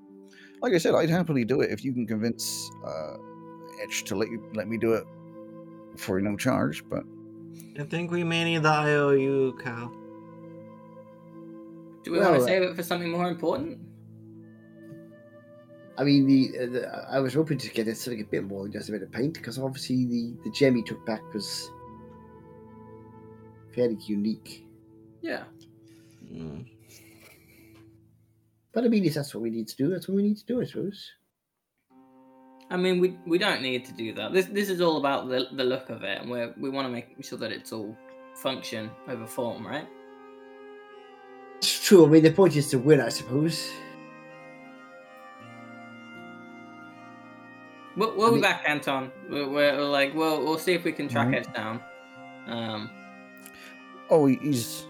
Like 0.62 0.74
I 0.74 0.78
said, 0.78 0.96
I'd 0.96 1.10
happily 1.10 1.46
do 1.46 1.62
it 1.62 1.72
if 1.72 1.84
you 1.86 1.94
can 1.94 2.06
convince 2.08 2.70
uh, 2.86 3.16
Etch 3.84 4.04
to 4.06 4.16
let 4.16 4.30
you 4.30 4.44
let 4.56 4.68
me 4.68 4.78
do 4.78 4.94
it 4.94 5.04
for 5.98 6.20
no 6.22 6.36
charge. 6.36 6.84
But 6.90 7.04
I 7.80 7.84
think 7.84 8.12
we 8.12 8.24
may 8.24 8.44
need 8.44 8.64
the 8.64 8.70
IOU, 8.70 9.58
Cal. 9.64 9.92
Do 12.04 12.12
we 12.12 12.20
want 12.20 12.36
to 12.36 12.44
save 12.44 12.62
it 12.64 12.76
for 12.76 12.84
something 12.84 13.12
more 13.12 13.28
important? 13.28 13.80
I 16.00 16.04
mean, 16.04 16.28
the, 16.28 16.60
uh, 16.60 16.66
the 16.68 17.08
I 17.12 17.20
was 17.20 17.34
hoping 17.34 17.58
to 17.58 17.70
get 17.70 17.88
it 17.88 17.98
something 17.98 18.22
a 18.22 18.26
bit 18.26 18.44
more 18.44 18.64
than 18.64 18.72
just 18.72 18.90
a 18.90 18.92
bit 18.92 19.02
of 19.02 19.12
paint 19.12 19.34
because 19.34 19.58
obviously 19.60 20.06
the 20.06 20.34
the 20.44 20.52
gem 20.52 20.76
he 20.76 20.84
took 20.84 21.04
back 21.06 21.22
was 21.34 21.70
fairly 23.74 23.98
unique. 24.06 24.66
Yeah. 25.22 25.44
Mm. 26.32 26.66
But 28.74 28.84
I 28.84 28.88
mean, 28.90 29.12
that's 29.12 29.34
what 29.34 29.42
we 29.42 29.50
need 29.50 29.68
to 29.70 29.76
do, 29.76 29.90
that's 29.90 30.08
what 30.08 30.16
we 30.16 30.24
need 30.24 30.38
to 30.38 30.46
do, 30.46 30.62
I 30.62 30.66
suppose. 30.66 31.12
I 32.70 32.76
mean, 32.76 33.00
we 33.00 33.18
we 33.26 33.38
don't 33.38 33.62
need 33.62 33.86
to 33.86 33.94
do 33.94 34.14
that. 34.14 34.34
This 34.34 34.48
this 34.48 34.70
is 34.70 34.82
all 34.82 34.98
about 34.98 35.30
the 35.30 35.48
the 35.54 35.64
look 35.64 35.90
of 35.90 36.04
it, 36.04 36.22
and 36.22 36.30
we 36.30 36.48
we 36.58 36.70
want 36.70 36.86
to 36.86 36.92
make 36.92 37.16
sure 37.22 37.40
that 37.40 37.52
it's 37.52 37.72
all 37.72 37.98
function 38.36 38.92
over 39.08 39.26
form, 39.26 39.66
right? 39.66 39.88
It's 41.58 41.86
true. 41.86 42.06
I 42.06 42.10
mean, 42.10 42.24
the 42.24 42.32
point 42.32 42.56
is 42.56 42.70
to 42.70 42.78
win, 42.78 43.00
I 43.02 43.10
suppose. 43.10 43.72
We'll, 47.96 48.16
we'll 48.16 48.32
I 48.32 48.36
be 48.36 48.42
back, 48.42 48.64
Anton. 48.68 49.12
We're, 49.30 49.50
we're 49.50 49.82
like, 49.82 50.14
we'll 50.14 50.44
we'll 50.44 50.60
see 50.60 50.74
if 50.74 50.84
we 50.84 50.92
can 50.92 51.08
track 51.08 51.34
it 51.34 51.52
down. 51.54 51.82
Um, 52.48 52.90
oh, 54.10 54.28
he's 54.28 54.86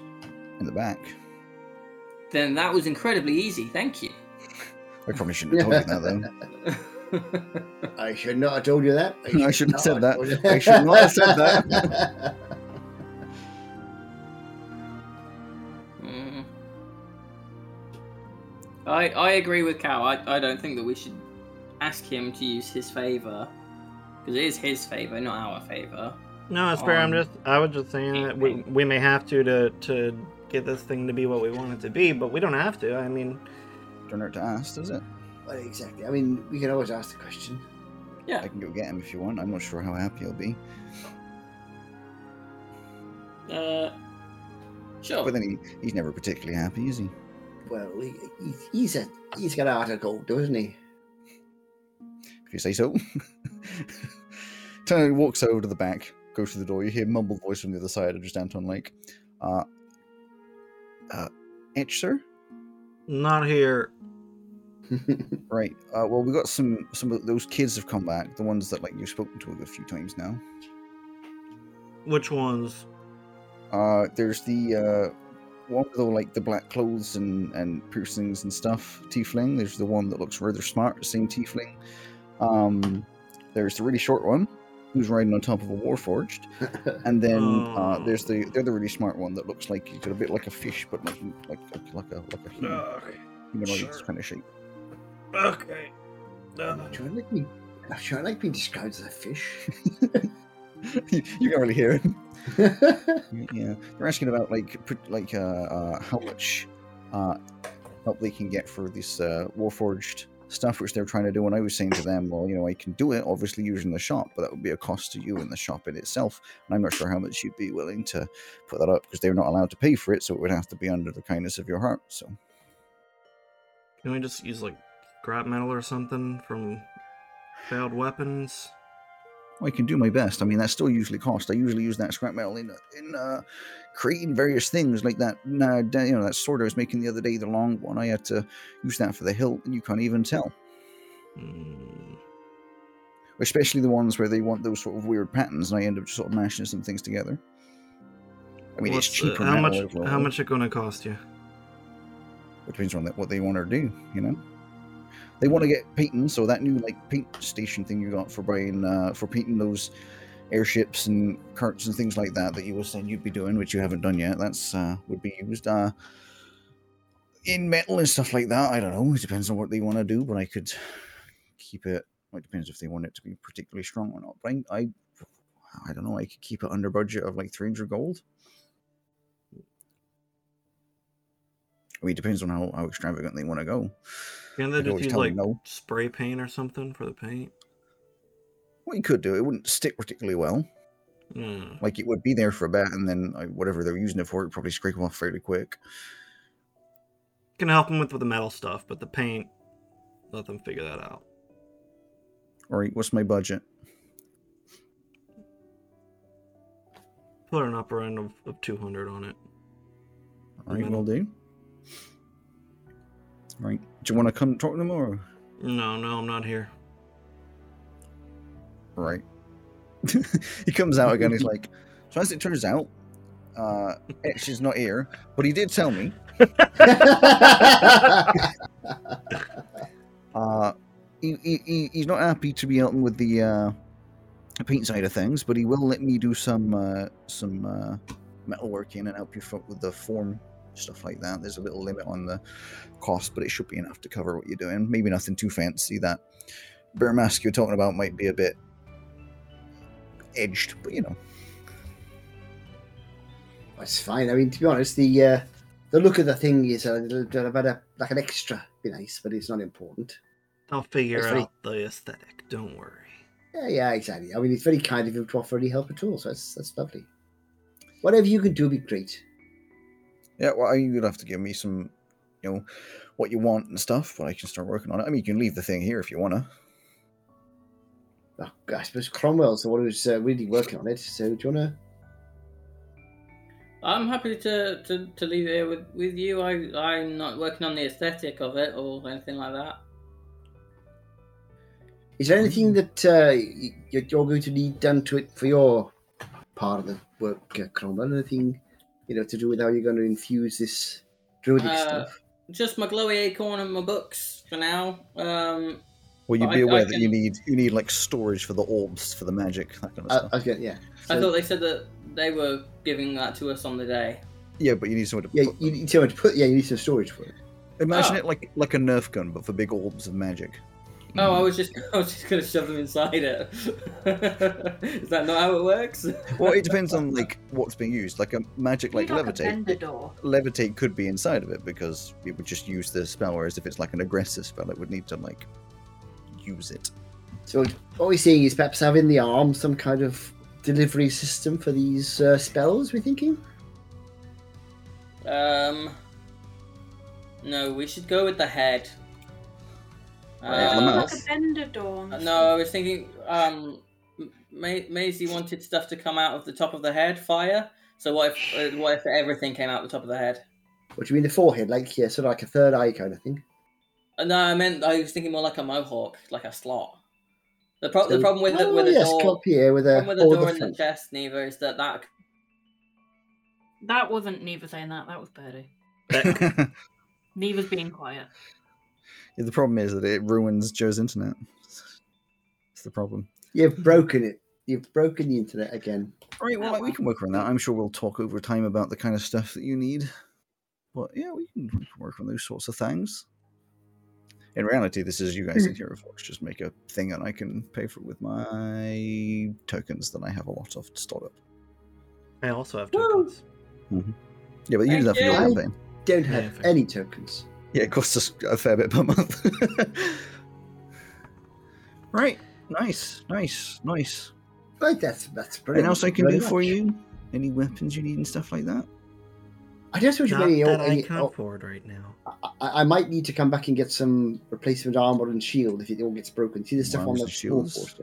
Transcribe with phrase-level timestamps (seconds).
[0.60, 1.00] in the back.
[2.32, 3.66] Then that was incredibly easy.
[3.66, 4.10] Thank you.
[5.08, 7.64] I probably shouldn't have told you that though.
[7.98, 9.16] I should not have told you that.
[9.26, 10.42] I shouldn't have said that.
[10.46, 12.36] I should not have said that.
[16.04, 16.44] Mm.
[18.86, 20.04] I I agree with Cal.
[20.04, 21.14] I, I don't think that we should
[21.82, 23.48] ask him to use his favor
[24.20, 26.14] because it is his favor, not our favor.
[26.50, 26.98] No, that's fair.
[26.98, 27.30] I'm Um, just.
[27.46, 31.08] I was just saying that we, we may have to to to get this thing
[31.08, 32.96] to be what we want it to be, but we don't have to.
[32.98, 33.40] I mean,
[34.10, 35.04] Don't hurt to ask, does it?
[35.46, 36.06] Well, exactly.
[36.06, 37.60] I mean, we can always ask the question.
[38.26, 38.42] Yeah.
[38.42, 39.40] I can go get him if you want.
[39.40, 40.56] I'm not sure how happy he'll be.
[43.50, 43.92] Uh,
[45.02, 45.24] sure.
[45.24, 47.10] But then he, he's never particularly happy, is he?
[47.70, 49.08] Well, he, he's he's a
[49.38, 50.76] he's got a heart of gold, doesn't he?
[52.46, 52.94] If you say so.
[54.86, 56.84] Turner walks over to the back, goes to the door.
[56.84, 58.94] You hear mumbled voice from the other side of just Anton Lake.
[59.42, 59.64] Uh,
[61.12, 61.30] uh,
[61.76, 62.22] Etch, sir?
[63.08, 63.92] not here.
[65.50, 65.76] Right.
[65.96, 66.88] Uh, well, we got some.
[66.94, 68.36] Some of those kids have come back.
[68.36, 70.38] The ones that like you've spoken to a few times now.
[72.06, 72.86] Which ones?
[73.72, 78.54] Uh, there's the uh, one with all like the black clothes and and piercings and
[78.54, 79.02] stuff.
[79.10, 79.58] Tiefling.
[79.58, 81.06] There's the one that looks rather smart.
[81.06, 81.76] Same Tiefling.
[82.40, 83.06] Um,
[83.54, 84.48] there's the really short one
[84.98, 86.42] who's riding on top of a warforged,
[87.06, 87.42] and then
[87.76, 88.04] uh, Oh.
[88.06, 90.48] there's the the other really smart one that looks like he's got a bit like
[90.48, 93.18] a fish, but like like like, like a like a human, Okay.
[93.52, 94.06] humanoid sure.
[94.06, 94.44] kind of shape.
[95.34, 95.92] Okay.
[96.60, 97.46] I'm not trying to like me.
[97.90, 99.70] I'm trying to like being described as a fish.
[101.12, 102.16] you, you can't really hear him.
[103.54, 104.78] Yeah, they're asking about like
[105.10, 106.68] like uh, uh how much
[107.14, 107.36] uh
[108.06, 111.56] help they can get for this uh warforged stuff which they're trying to do and
[111.56, 114.00] I was saying to them well you know I can do it obviously using the
[114.00, 116.76] shop but that would be a cost to you in the shop in itself and
[116.76, 118.28] I'm not sure how much you'd be willing to
[118.70, 120.68] put that up because they're not allowed to pay for it so it would have
[120.68, 122.32] to be under the kindness of your heart so
[124.02, 124.78] Can we just use like
[125.22, 126.82] scrap metal or something from
[127.70, 128.70] failed weapons?
[129.62, 132.14] I can do my best I mean that still usually cost I usually use that
[132.14, 133.42] scrap metal in in uh
[133.96, 137.22] creating various things like that uh, you know that sword I was making the other
[137.22, 138.46] day the long one I had to
[138.84, 140.52] use that for the hilt and you can't even tell
[141.40, 142.16] Hmm.
[143.40, 146.06] especially the ones where they want those sort of weird patterns, and I end up
[146.06, 147.38] just sort of mashing some things together.
[148.78, 149.44] I mean, What's it's cheaper.
[149.46, 149.76] how metal much?
[149.96, 150.08] overall.
[150.08, 151.12] How much it gonna cost you?
[152.68, 153.92] It depends on what they want to do.
[154.16, 154.40] You know,
[155.40, 158.42] they want to get painting, so that new like paint station thing you got for
[158.42, 159.92] buying uh, for painting those
[160.52, 163.74] airships and carts and things like that that you were saying you'd be doing, which
[163.74, 164.38] you haven't done yet.
[164.38, 165.92] That's uh, would be used uh,
[167.46, 168.72] in metal and stuff like that.
[168.72, 169.14] I don't know.
[169.14, 170.72] It depends on what they want to do, but I could
[171.58, 172.04] keep it.
[172.32, 174.36] Well, it depends if they want it to be particularly strong or not.
[174.42, 174.88] But I, I,
[175.90, 176.18] I don't know.
[176.18, 178.22] I could keep it under budget of like three hundred gold.
[182.02, 183.92] I mean, it depends on how, how extravagant they want to go.
[184.58, 185.60] Can they just use like no.
[185.66, 187.52] spray paint or something for the paint?
[188.86, 190.68] What you could do, it wouldn't stick particularly well.
[191.34, 191.74] Hmm.
[191.80, 194.28] Like it would be there for a bit, and then uh, whatever they're using it
[194.28, 195.78] for, it probably scrape them off fairly quick.
[197.60, 199.48] Can help them with, with the metal stuff, but the paint,
[200.32, 201.24] let them figure that out.
[202.72, 203.62] All right, what's my budget?
[207.52, 209.36] Put an upper end of, of 200 on it.
[210.68, 211.28] All right, will do.
[213.62, 215.20] All right, do you want to come talk to them or?
[215.62, 216.70] No, no, I'm not here.
[218.96, 219.22] Right.
[220.66, 221.32] he comes out again.
[221.32, 221.70] He's like,
[222.10, 222.88] so as it turns out,
[223.58, 226.12] uh, Etch is not here, but he did tell me
[230.36, 230.74] uh,
[231.22, 233.72] he, he, he- he's not happy to be helping with the uh,
[234.66, 237.98] paint side of things, but he will let me do some uh, some uh,
[238.48, 240.40] metalworking and help you fo- with the form
[240.78, 241.42] stuff like that.
[241.42, 242.40] There's a little limit on the
[243.00, 244.90] cost, but it should be enough to cover what you're doing.
[244.90, 245.98] Maybe nothing too fancy.
[246.00, 246.20] That
[246.96, 248.58] bear mask you're talking about might be a bit
[250.36, 251.16] edged, but you know.
[253.78, 254.30] That's fine.
[254.30, 255.40] I mean, to be honest, the uh,
[255.92, 258.66] the look of the thing is a little bit of a, like an extra.
[258.84, 260.18] Be nice, but it's not important.
[260.72, 262.44] I'll figure That's very- out the aesthetic.
[262.50, 262.92] Don't worry.
[263.54, 264.36] Yeah, yeah, exactly.
[264.36, 266.18] I mean, it's very kind of you to offer any help at all.
[266.18, 267.06] So that's that's lovely.
[268.02, 269.24] Whatever you can do, would be great.
[270.40, 271.90] Yeah, well, you'd have to give me some,
[272.44, 272.66] you know,
[273.16, 275.04] what you want and stuff, but I can start working on it.
[275.04, 276.46] I mean, you can leave the thing here if you want to.
[278.40, 281.00] Oh, I suppose Cromwell's the one who's uh, really working on it.
[281.00, 281.78] So do you want to?
[283.84, 286.42] I'm happy to, to, to leave it here with, with you.
[286.42, 289.78] I I'm not working on the aesthetic of it or anything like that.
[292.20, 293.32] Is there anything that uh,
[293.92, 295.92] you're you're going to need done to it for your
[296.56, 298.14] part of the work, uh, Cromwell?
[298.14, 298.60] Anything
[299.08, 301.02] you know to do with how you're going to infuse this
[301.44, 302.22] druidic Uh, stuff?
[302.52, 305.00] Just my glowy acorn and my books for now.
[305.18, 305.82] Um,
[306.28, 308.64] Well, you'd I- be I aware that you need you need like storage for the
[308.64, 310.78] orbs for the magic that kind of Uh, okay, yeah.
[311.10, 314.20] I thought they said that they were giving that to us on the day.
[314.60, 316.36] Yeah, but you need somewhere to yeah, put you need somewhere to put.
[316.36, 317.34] Yeah, you need some storage for it.
[317.80, 318.20] Imagine Oh.
[318.20, 320.52] it like like a Nerf gun, but for big orbs of magic.
[321.18, 323.50] Oh, I was just I was just gonna shove them inside it.
[324.04, 326.06] Is that not how it works?
[326.38, 328.20] Well, it depends on like what's being used.
[328.20, 329.80] Like a magic like You'd like a levitate.
[329.80, 330.12] door.
[330.22, 333.66] levitate could be inside of it because it would just use the spell, whereas if
[333.66, 335.46] it's like an aggressive spell, it would need to like
[336.40, 336.92] use it.
[337.46, 337.64] So
[337.96, 340.32] what we're seeing is perhaps having the arm some kind of
[340.64, 342.92] delivery system for these uh, spells.
[342.94, 343.38] We're thinking.
[345.26, 345.90] Um,
[347.44, 348.90] no, we should go with the head.
[350.50, 351.12] Right, the mouth.
[351.12, 352.10] like a bender door.
[352.12, 353.10] on no, I was thinking.
[353.28, 353.82] Um,
[354.52, 357.70] Ma- Maisie wanted stuff to come out of the top of the head, fire.
[357.98, 360.44] So what if uh, what if everything came out the top of the head?
[360.96, 361.70] What do you mean the forehead?
[361.70, 363.44] Like yeah, sort of like a third eye kind of thing.
[364.18, 366.98] Uh, no, I meant I was thinking more like a mohawk, like a slot.
[367.82, 370.04] The, pro- the problem with the oh, with the yes, door, club here with a
[370.08, 372.06] with the door at in the chest, Neva, is that that
[373.84, 375.08] That wasn't Neva saying that.
[375.08, 375.70] That was Birdie.
[377.36, 378.28] Neva's being quiet.
[379.52, 381.34] Problem is that it ruins Joe's internet.
[382.74, 383.28] It's the problem.
[383.54, 384.40] You've broken it.
[384.66, 386.12] You've broken the internet again.
[386.42, 387.46] Right, well, we can work around that.
[387.46, 390.10] I'm sure we'll talk over time about the kind of stuff that you need.
[390.94, 393.26] But yeah, we can, we can work on those sorts of things.
[394.56, 395.78] In reality, this is you guys in hmm.
[395.78, 396.24] Hero Forge.
[396.24, 400.32] Just make a thing and I can pay for it with my tokens that I
[400.32, 401.34] have a lot of stored up.
[402.42, 403.08] I also have Woo!
[403.08, 403.44] tokens.
[403.94, 404.12] Mm-hmm.
[404.68, 405.40] Yeah, but you do Thank that for your you.
[405.40, 405.74] campaign.
[406.06, 407.46] Don't have thank any tokens.
[407.74, 409.46] Yeah, it costs us a fair bit per month.
[412.12, 414.32] right, nice, nice, nice.
[414.80, 416.66] Right, that's that's Anything else I can Very do for much.
[416.66, 416.96] you?
[417.34, 418.86] Any weapons you need and stuff like that?
[419.94, 422.14] I don't suppose you Not any, that I any, can oh, afford right now.
[422.62, 425.90] I, I might need to come back and get some replacement armor and shield if
[425.90, 426.64] it all gets broken.
[426.66, 427.96] See the stuff on Arms the and floor shields?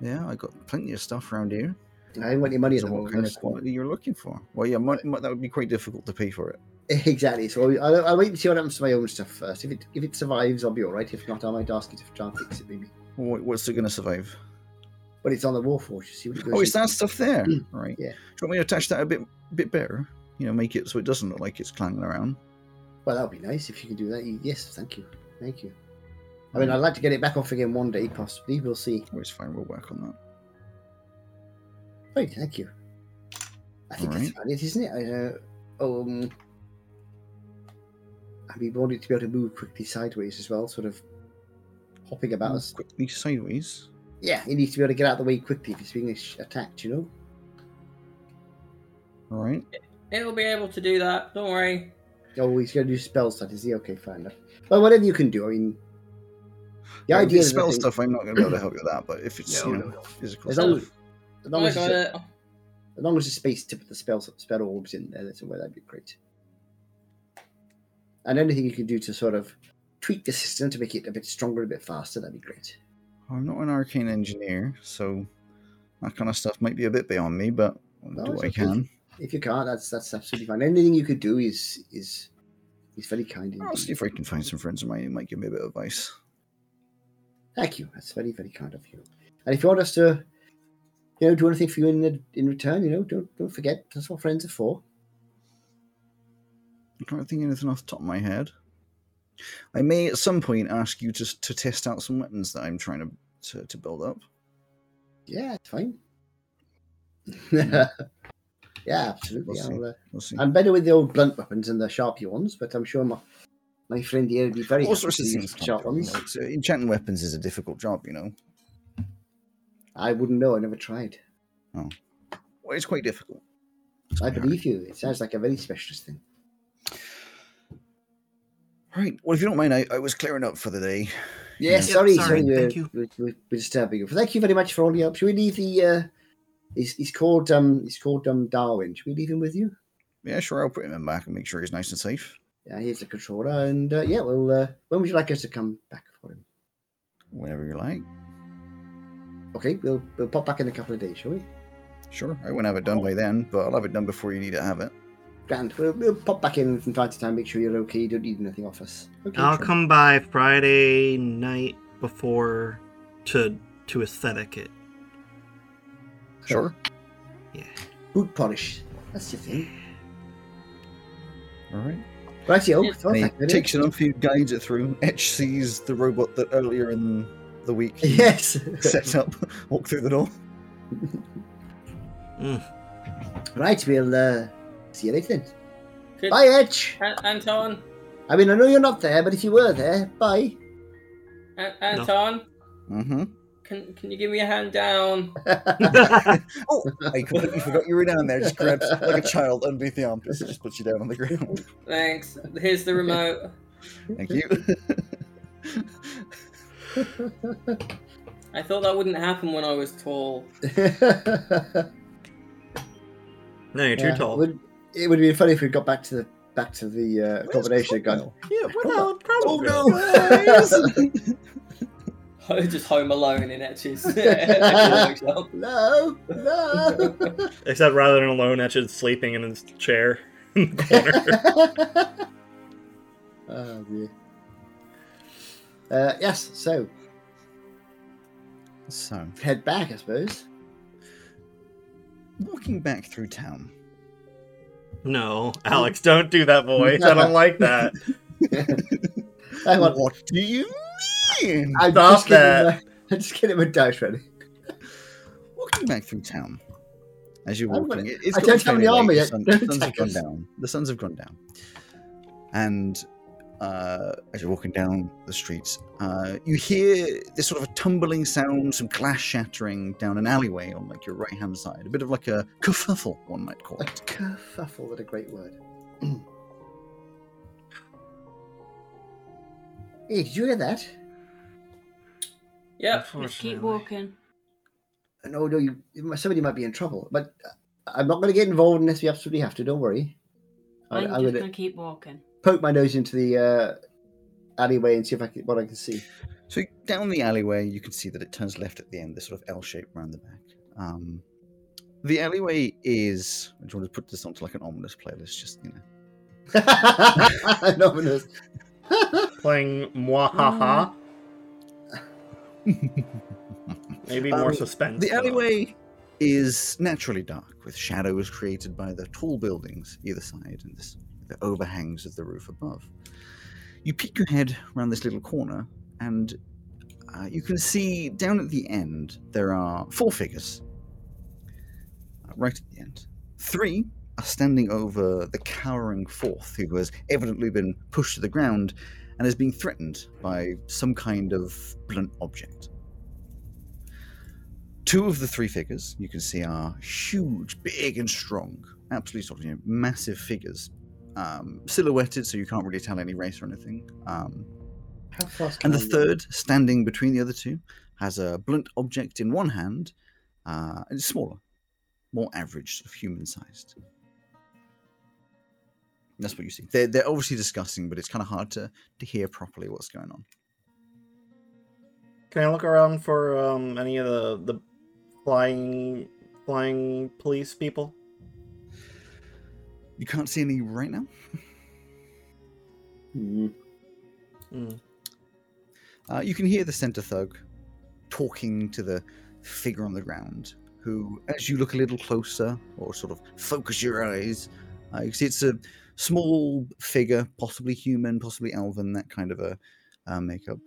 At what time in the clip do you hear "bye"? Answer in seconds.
186.30-186.46, 190.18-190.54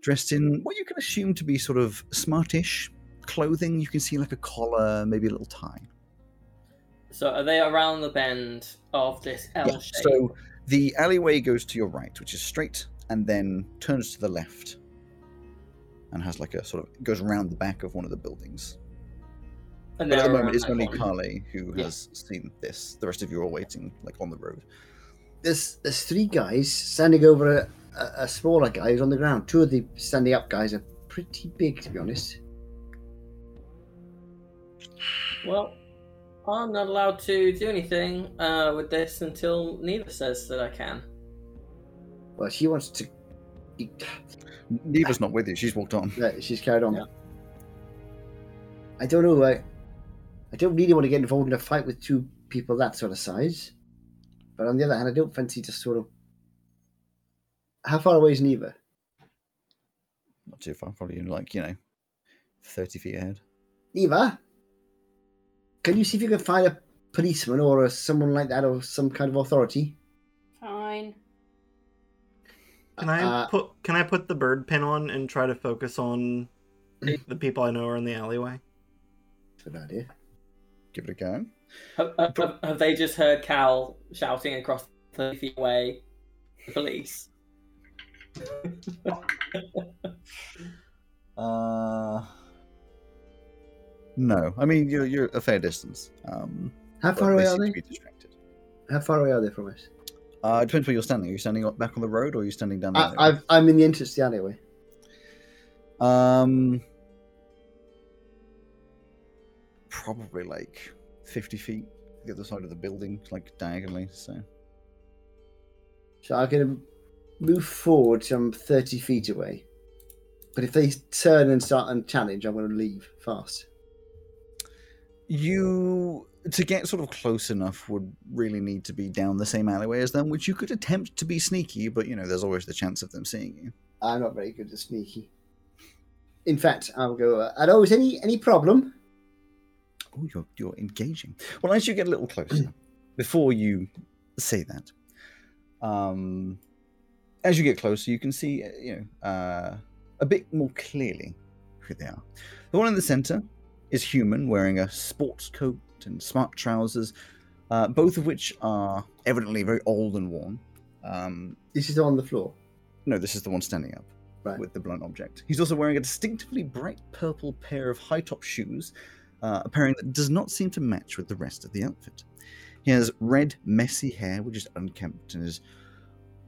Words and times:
dressed 0.00 0.32
in 0.32 0.60
what 0.62 0.76
you 0.76 0.84
can 0.84 0.96
assume 0.96 1.34
to 1.34 1.44
be 1.44 1.58
sort 1.58 1.76
of 1.76 2.04
smartish 2.12 2.90
clothing. 3.22 3.80
You 3.80 3.88
can 3.88 4.00
see 4.00 4.16
like 4.16 4.32
a 4.32 4.36
collar, 4.36 5.04
maybe 5.04 5.26
a 5.26 5.30
little 5.30 5.46
tie. 5.46 5.80
So 7.16 7.30
are 7.30 7.42
they 7.42 7.60
around 7.60 8.02
the 8.02 8.10
bend 8.10 8.76
of 8.92 9.22
this 9.22 9.48
L 9.54 9.68
Yeah, 9.68 9.78
shape? 9.78 10.02
So 10.02 10.34
the 10.66 10.94
alleyway 10.98 11.40
goes 11.40 11.64
to 11.64 11.78
your 11.78 11.86
right, 11.86 12.12
which 12.20 12.34
is 12.34 12.42
straight, 12.42 12.84
and 13.08 13.26
then 13.26 13.64
turns 13.80 14.12
to 14.12 14.20
the 14.20 14.28
left, 14.28 14.76
and 16.12 16.22
has 16.22 16.38
like 16.40 16.52
a 16.52 16.62
sort 16.62 16.84
of 16.84 17.02
goes 17.02 17.22
around 17.22 17.48
the 17.48 17.56
back 17.56 17.84
of 17.84 17.94
one 17.94 18.04
of 18.04 18.10
the 18.10 18.18
buildings. 18.18 18.76
and 19.98 20.10
But 20.10 20.18
at 20.18 20.24
the 20.26 20.32
moment, 20.34 20.56
it's 20.56 20.66
only. 20.66 20.86
Carly 20.88 21.42
who 21.52 21.72
Yeah. 21.74 21.84
has 21.84 22.10
seen 22.12 22.50
this. 22.60 22.98
The 23.00 23.06
rest 23.06 23.22
of 23.22 23.30
you 23.32 23.40
are 23.40 23.46
waiting, 23.48 23.90
like 24.02 24.16
on 24.20 24.28
the 24.28 24.36
road. 24.36 24.60
There's 25.40 25.76
there's 25.76 26.02
three 26.04 26.26
guys 26.26 26.70
standing 26.70 27.24
over 27.24 27.56
a, 27.56 27.68
a, 27.98 28.24
a 28.24 28.28
smaller 28.28 28.68
guy 28.68 28.90
who's 28.90 29.00
on 29.00 29.08
the 29.08 29.16
ground. 29.16 29.48
Two 29.48 29.62
of 29.62 29.70
the 29.70 29.86
standing 29.94 30.34
up 30.34 30.50
guys 30.50 30.74
are 30.74 30.84
pretty 31.08 31.50
big, 31.56 31.80
to 31.80 31.88
be 31.88 31.98
honest. 31.98 32.40
Well, 35.46 35.72
I'm 36.48 36.72
not 36.72 36.86
allowed 36.86 37.18
to 37.20 37.52
do 37.52 37.68
anything 37.68 38.28
uh, 38.40 38.72
with 38.76 38.90
this 38.90 39.20
until 39.20 39.78
Neva 39.82 40.10
says 40.10 40.48
that 40.48 40.60
I 40.60 40.68
can. 40.68 41.02
Well, 42.36 42.50
she 42.50 42.68
wants 42.68 42.88
to. 42.90 43.06
Neva's 44.84 45.20
not 45.20 45.32
with 45.32 45.48
you. 45.48 45.56
She's 45.56 45.74
walked 45.74 45.94
on. 45.94 46.12
Uh, 46.22 46.40
she's 46.40 46.60
carried 46.60 46.82
on. 46.82 46.94
Yeah. 46.94 47.04
I 49.00 49.06
don't 49.06 49.24
know. 49.24 49.42
I, 49.42 49.62
I 50.52 50.56
don't 50.56 50.76
really 50.76 50.92
want 50.92 51.04
to 51.04 51.08
get 51.08 51.20
involved 51.20 51.48
in 51.48 51.54
a 51.54 51.58
fight 51.58 51.84
with 51.84 52.00
two 52.00 52.26
people 52.48 52.76
that 52.76 52.96
sort 52.96 53.12
of 53.12 53.18
size. 53.18 53.72
But 54.56 54.66
on 54.66 54.76
the 54.76 54.84
other 54.84 54.96
hand, 54.96 55.08
I 55.08 55.12
don't 55.12 55.34
fancy 55.34 55.60
just 55.60 55.82
sort 55.82 55.98
of. 55.98 56.06
How 57.84 57.98
far 57.98 58.16
away 58.16 58.32
is 58.32 58.40
Neva? 58.40 58.74
Not 60.46 60.60
too 60.60 60.74
far, 60.74 60.92
probably 60.92 61.18
in 61.18 61.26
like 61.26 61.54
you 61.54 61.62
know, 61.62 61.76
thirty 62.64 62.98
feet 62.98 63.16
ahead. 63.16 63.40
Neva, 63.94 64.38
can 65.86 65.96
you 65.96 66.02
see 66.02 66.16
if 66.16 66.22
you 66.24 66.28
can 66.28 66.40
find 66.40 66.66
a 66.66 66.76
policeman 67.12 67.60
or 67.60 67.84
a, 67.84 67.90
someone 67.90 68.34
like 68.34 68.48
that 68.48 68.64
or 68.64 68.82
some 68.82 69.08
kind 69.08 69.30
of 69.30 69.36
authority? 69.36 69.96
Fine. 70.60 71.14
Can 72.98 73.08
I 73.08 73.22
Uh, 73.22 73.46
put 73.46 73.70
Can 73.84 73.94
I 73.94 74.02
put 74.02 74.26
the 74.26 74.34
bird 74.34 74.66
pin 74.66 74.82
on 74.82 75.10
and 75.10 75.30
try 75.30 75.46
to 75.46 75.54
focus 75.54 75.96
on 76.00 76.48
the 77.00 77.36
people 77.36 77.62
I 77.62 77.70
know 77.70 77.86
are 77.86 77.96
in 77.96 78.04
the 78.04 78.14
alleyway? 78.14 78.60
Good 79.62 79.76
idea. 79.76 80.08
Give 80.92 81.04
it 81.04 81.10
a 81.10 81.14
go. 81.14 81.46
Have, 81.96 82.14
have, 82.18 82.58
have 82.64 82.78
they 82.80 82.94
just 82.94 83.14
heard 83.14 83.42
Cal 83.42 83.96
shouting 84.12 84.54
across 84.54 84.88
30 85.14 85.38
feet 85.38 85.54
away? 85.56 86.02
The 86.66 86.72
police. 86.72 87.28
Uh, 91.36 92.24
no. 94.16 94.54
I 94.58 94.64
mean, 94.64 94.88
you're 94.88 95.06
you're 95.06 95.26
a 95.26 95.40
fair 95.40 95.58
distance. 95.58 96.10
Um, 96.26 96.72
How 97.02 97.14
far 97.14 97.32
away 97.32 97.46
are 97.46 97.58
they? 97.58 97.72
How 98.90 99.00
far 99.00 99.20
away 99.20 99.32
are 99.32 99.40
they 99.40 99.50
from 99.50 99.68
us? 99.68 99.88
Uh, 100.42 100.60
it 100.62 100.66
depends 100.66 100.86
where 100.86 100.94
you're 100.94 101.02
standing. 101.02 101.28
Are 101.28 101.32
you 101.32 101.38
standing 101.38 101.68
back 101.78 101.96
on 101.96 102.00
the 102.00 102.08
road, 102.08 102.34
or 102.34 102.40
are 102.40 102.44
you 102.44 102.50
standing 102.50 102.80
down 102.80 102.92
the 102.92 103.00
I, 103.00 103.28
I've, 103.28 103.44
I'm 103.48 103.68
in 103.68 103.76
the 103.76 103.84
entrance 103.84 104.14
to 104.14 104.20
the 104.20 104.26
alleyway. 104.26 104.58
Um, 106.00 106.82
probably 109.88 110.44
like 110.44 110.92
fifty 111.24 111.56
feet 111.56 111.84
the 112.26 112.32
other 112.32 112.44
side 112.44 112.62
of 112.62 112.70
the 112.70 112.76
building, 112.76 113.20
like 113.30 113.56
diagonally. 113.58 114.08
So 114.12 114.34
So 116.22 116.36
I'm 116.36 116.50
to 116.50 116.80
move 117.40 117.64
forward 117.64 118.24
some 118.24 118.52
30 118.52 118.98
feet 118.98 119.28
away. 119.28 119.64
But 120.54 120.64
if 120.64 120.72
they 120.72 120.90
turn 121.10 121.50
and 121.50 121.62
start 121.62 121.90
and 121.90 122.06
challenge, 122.06 122.44
I'm 122.44 122.54
going 122.54 122.68
to 122.68 122.74
leave 122.74 123.08
fast. 123.20 123.66
You 125.28 126.26
to 126.50 126.64
get 126.64 126.86
sort 126.86 127.02
of 127.02 127.10
close 127.10 127.50
enough 127.50 127.88
would 127.88 128.14
really 128.32 128.60
need 128.60 128.84
to 128.84 128.92
be 128.92 129.08
down 129.08 129.36
the 129.36 129.46
same 129.46 129.68
alleyway 129.68 130.00
as 130.00 130.12
them, 130.12 130.28
which 130.28 130.46
you 130.46 130.54
could 130.54 130.70
attempt 130.70 131.16
to 131.16 131.24
be 131.24 131.38
sneaky, 131.38 131.88
but 131.88 132.06
you 132.06 132.14
know 132.14 132.26
there's 132.26 132.44
always 132.44 132.66
the 132.66 132.74
chance 132.74 133.02
of 133.02 133.10
them 133.10 133.24
seeing 133.24 133.56
you. 133.56 133.72
I'm 134.00 134.20
not 134.20 134.34
very 134.34 134.52
good 134.52 134.72
at 134.72 134.78
sneaky. 134.78 135.30
In 136.44 136.56
fact, 136.56 136.92
I'll 136.96 137.16
go. 137.16 137.40
Uh, 137.40 137.52
hello, 137.56 137.82
is 137.82 137.92
any 137.92 138.22
any 138.22 138.38
problem? 138.38 138.94
Oh, 140.16 140.26
you're 140.32 140.46
you're 140.56 140.76
engaging. 140.78 141.34
Well, 141.62 141.72
as 141.72 141.86
you 141.88 141.94
get 141.94 142.06
a 142.06 142.10
little 142.10 142.28
closer, 142.28 142.72
before 143.16 143.52
you 143.52 143.88
say 144.38 144.64
that, 144.64 144.92
um, 145.86 146.58
as 147.42 147.58
you 147.58 147.64
get 147.64 147.78
closer, 147.78 148.10
you 148.10 148.18
can 148.18 148.30
see 148.30 148.62
uh, 148.62 148.68
you 148.80 148.96
know 148.96 149.28
uh, 149.28 149.76
a 150.20 150.26
bit 150.26 150.52
more 150.52 150.70
clearly 150.76 151.34
who 151.80 151.94
they 151.94 152.06
are. 152.06 152.22
The 152.70 152.78
one 152.78 152.88
in 152.88 152.94
the 152.94 153.02
center 153.02 153.42
is 153.90 154.02
human, 154.02 154.48
wearing 154.48 154.78
a 154.80 154.90
sports 154.90 155.48
coat 155.48 155.78
and 156.06 156.22
smart 156.22 156.52
trousers, 156.56 157.12
uh, 157.70 157.88
both 157.88 158.16
of 158.16 158.26
which 158.26 158.54
are 158.62 159.04
evidently 159.26 159.62
very 159.62 159.80
old 159.86 160.16
and 160.16 160.30
worn. 160.30 160.58
Um, 161.04 161.56
This 161.72 161.90
is 161.90 161.98
on 161.98 162.16
the 162.16 162.22
floor. 162.22 162.52
no, 163.06 163.18
this 163.18 163.34
is 163.36 163.42
the 163.42 163.50
one 163.50 163.60
standing 163.60 163.94
up 163.94 164.04
Right. 164.44 164.58
with 164.58 164.72
the 164.72 164.80
blunt 164.80 165.02
object. 165.02 165.42
He's 165.48 165.58
also 165.60 165.74
wearing 165.74 165.96
a 165.96 166.00
distinctively 166.00 166.62
bright 166.62 167.00
purple 167.12 167.52
pair 167.54 167.90
of 167.90 167.98
high 167.98 168.20
top 168.20 168.42
shoes, 168.44 168.92
uh, 169.42 169.62
a 169.64 169.68
pairing 169.68 169.94
that 169.98 170.12
does 170.12 170.30
not 170.30 170.50
seem 170.50 170.70
to 170.70 170.80
match 170.80 171.16
with 171.16 171.26
the 171.28 171.34
rest 171.36 171.64
of 171.64 171.72
the 171.72 171.82
outfit. 171.84 172.22
He 172.82 172.92
has 172.92 173.10
red, 173.20 173.56
messy 173.64 174.10
hair, 174.10 174.42
which 174.44 174.56
is 174.56 174.68
unkempt 174.76 175.34
and 175.34 175.42
is 175.44 175.60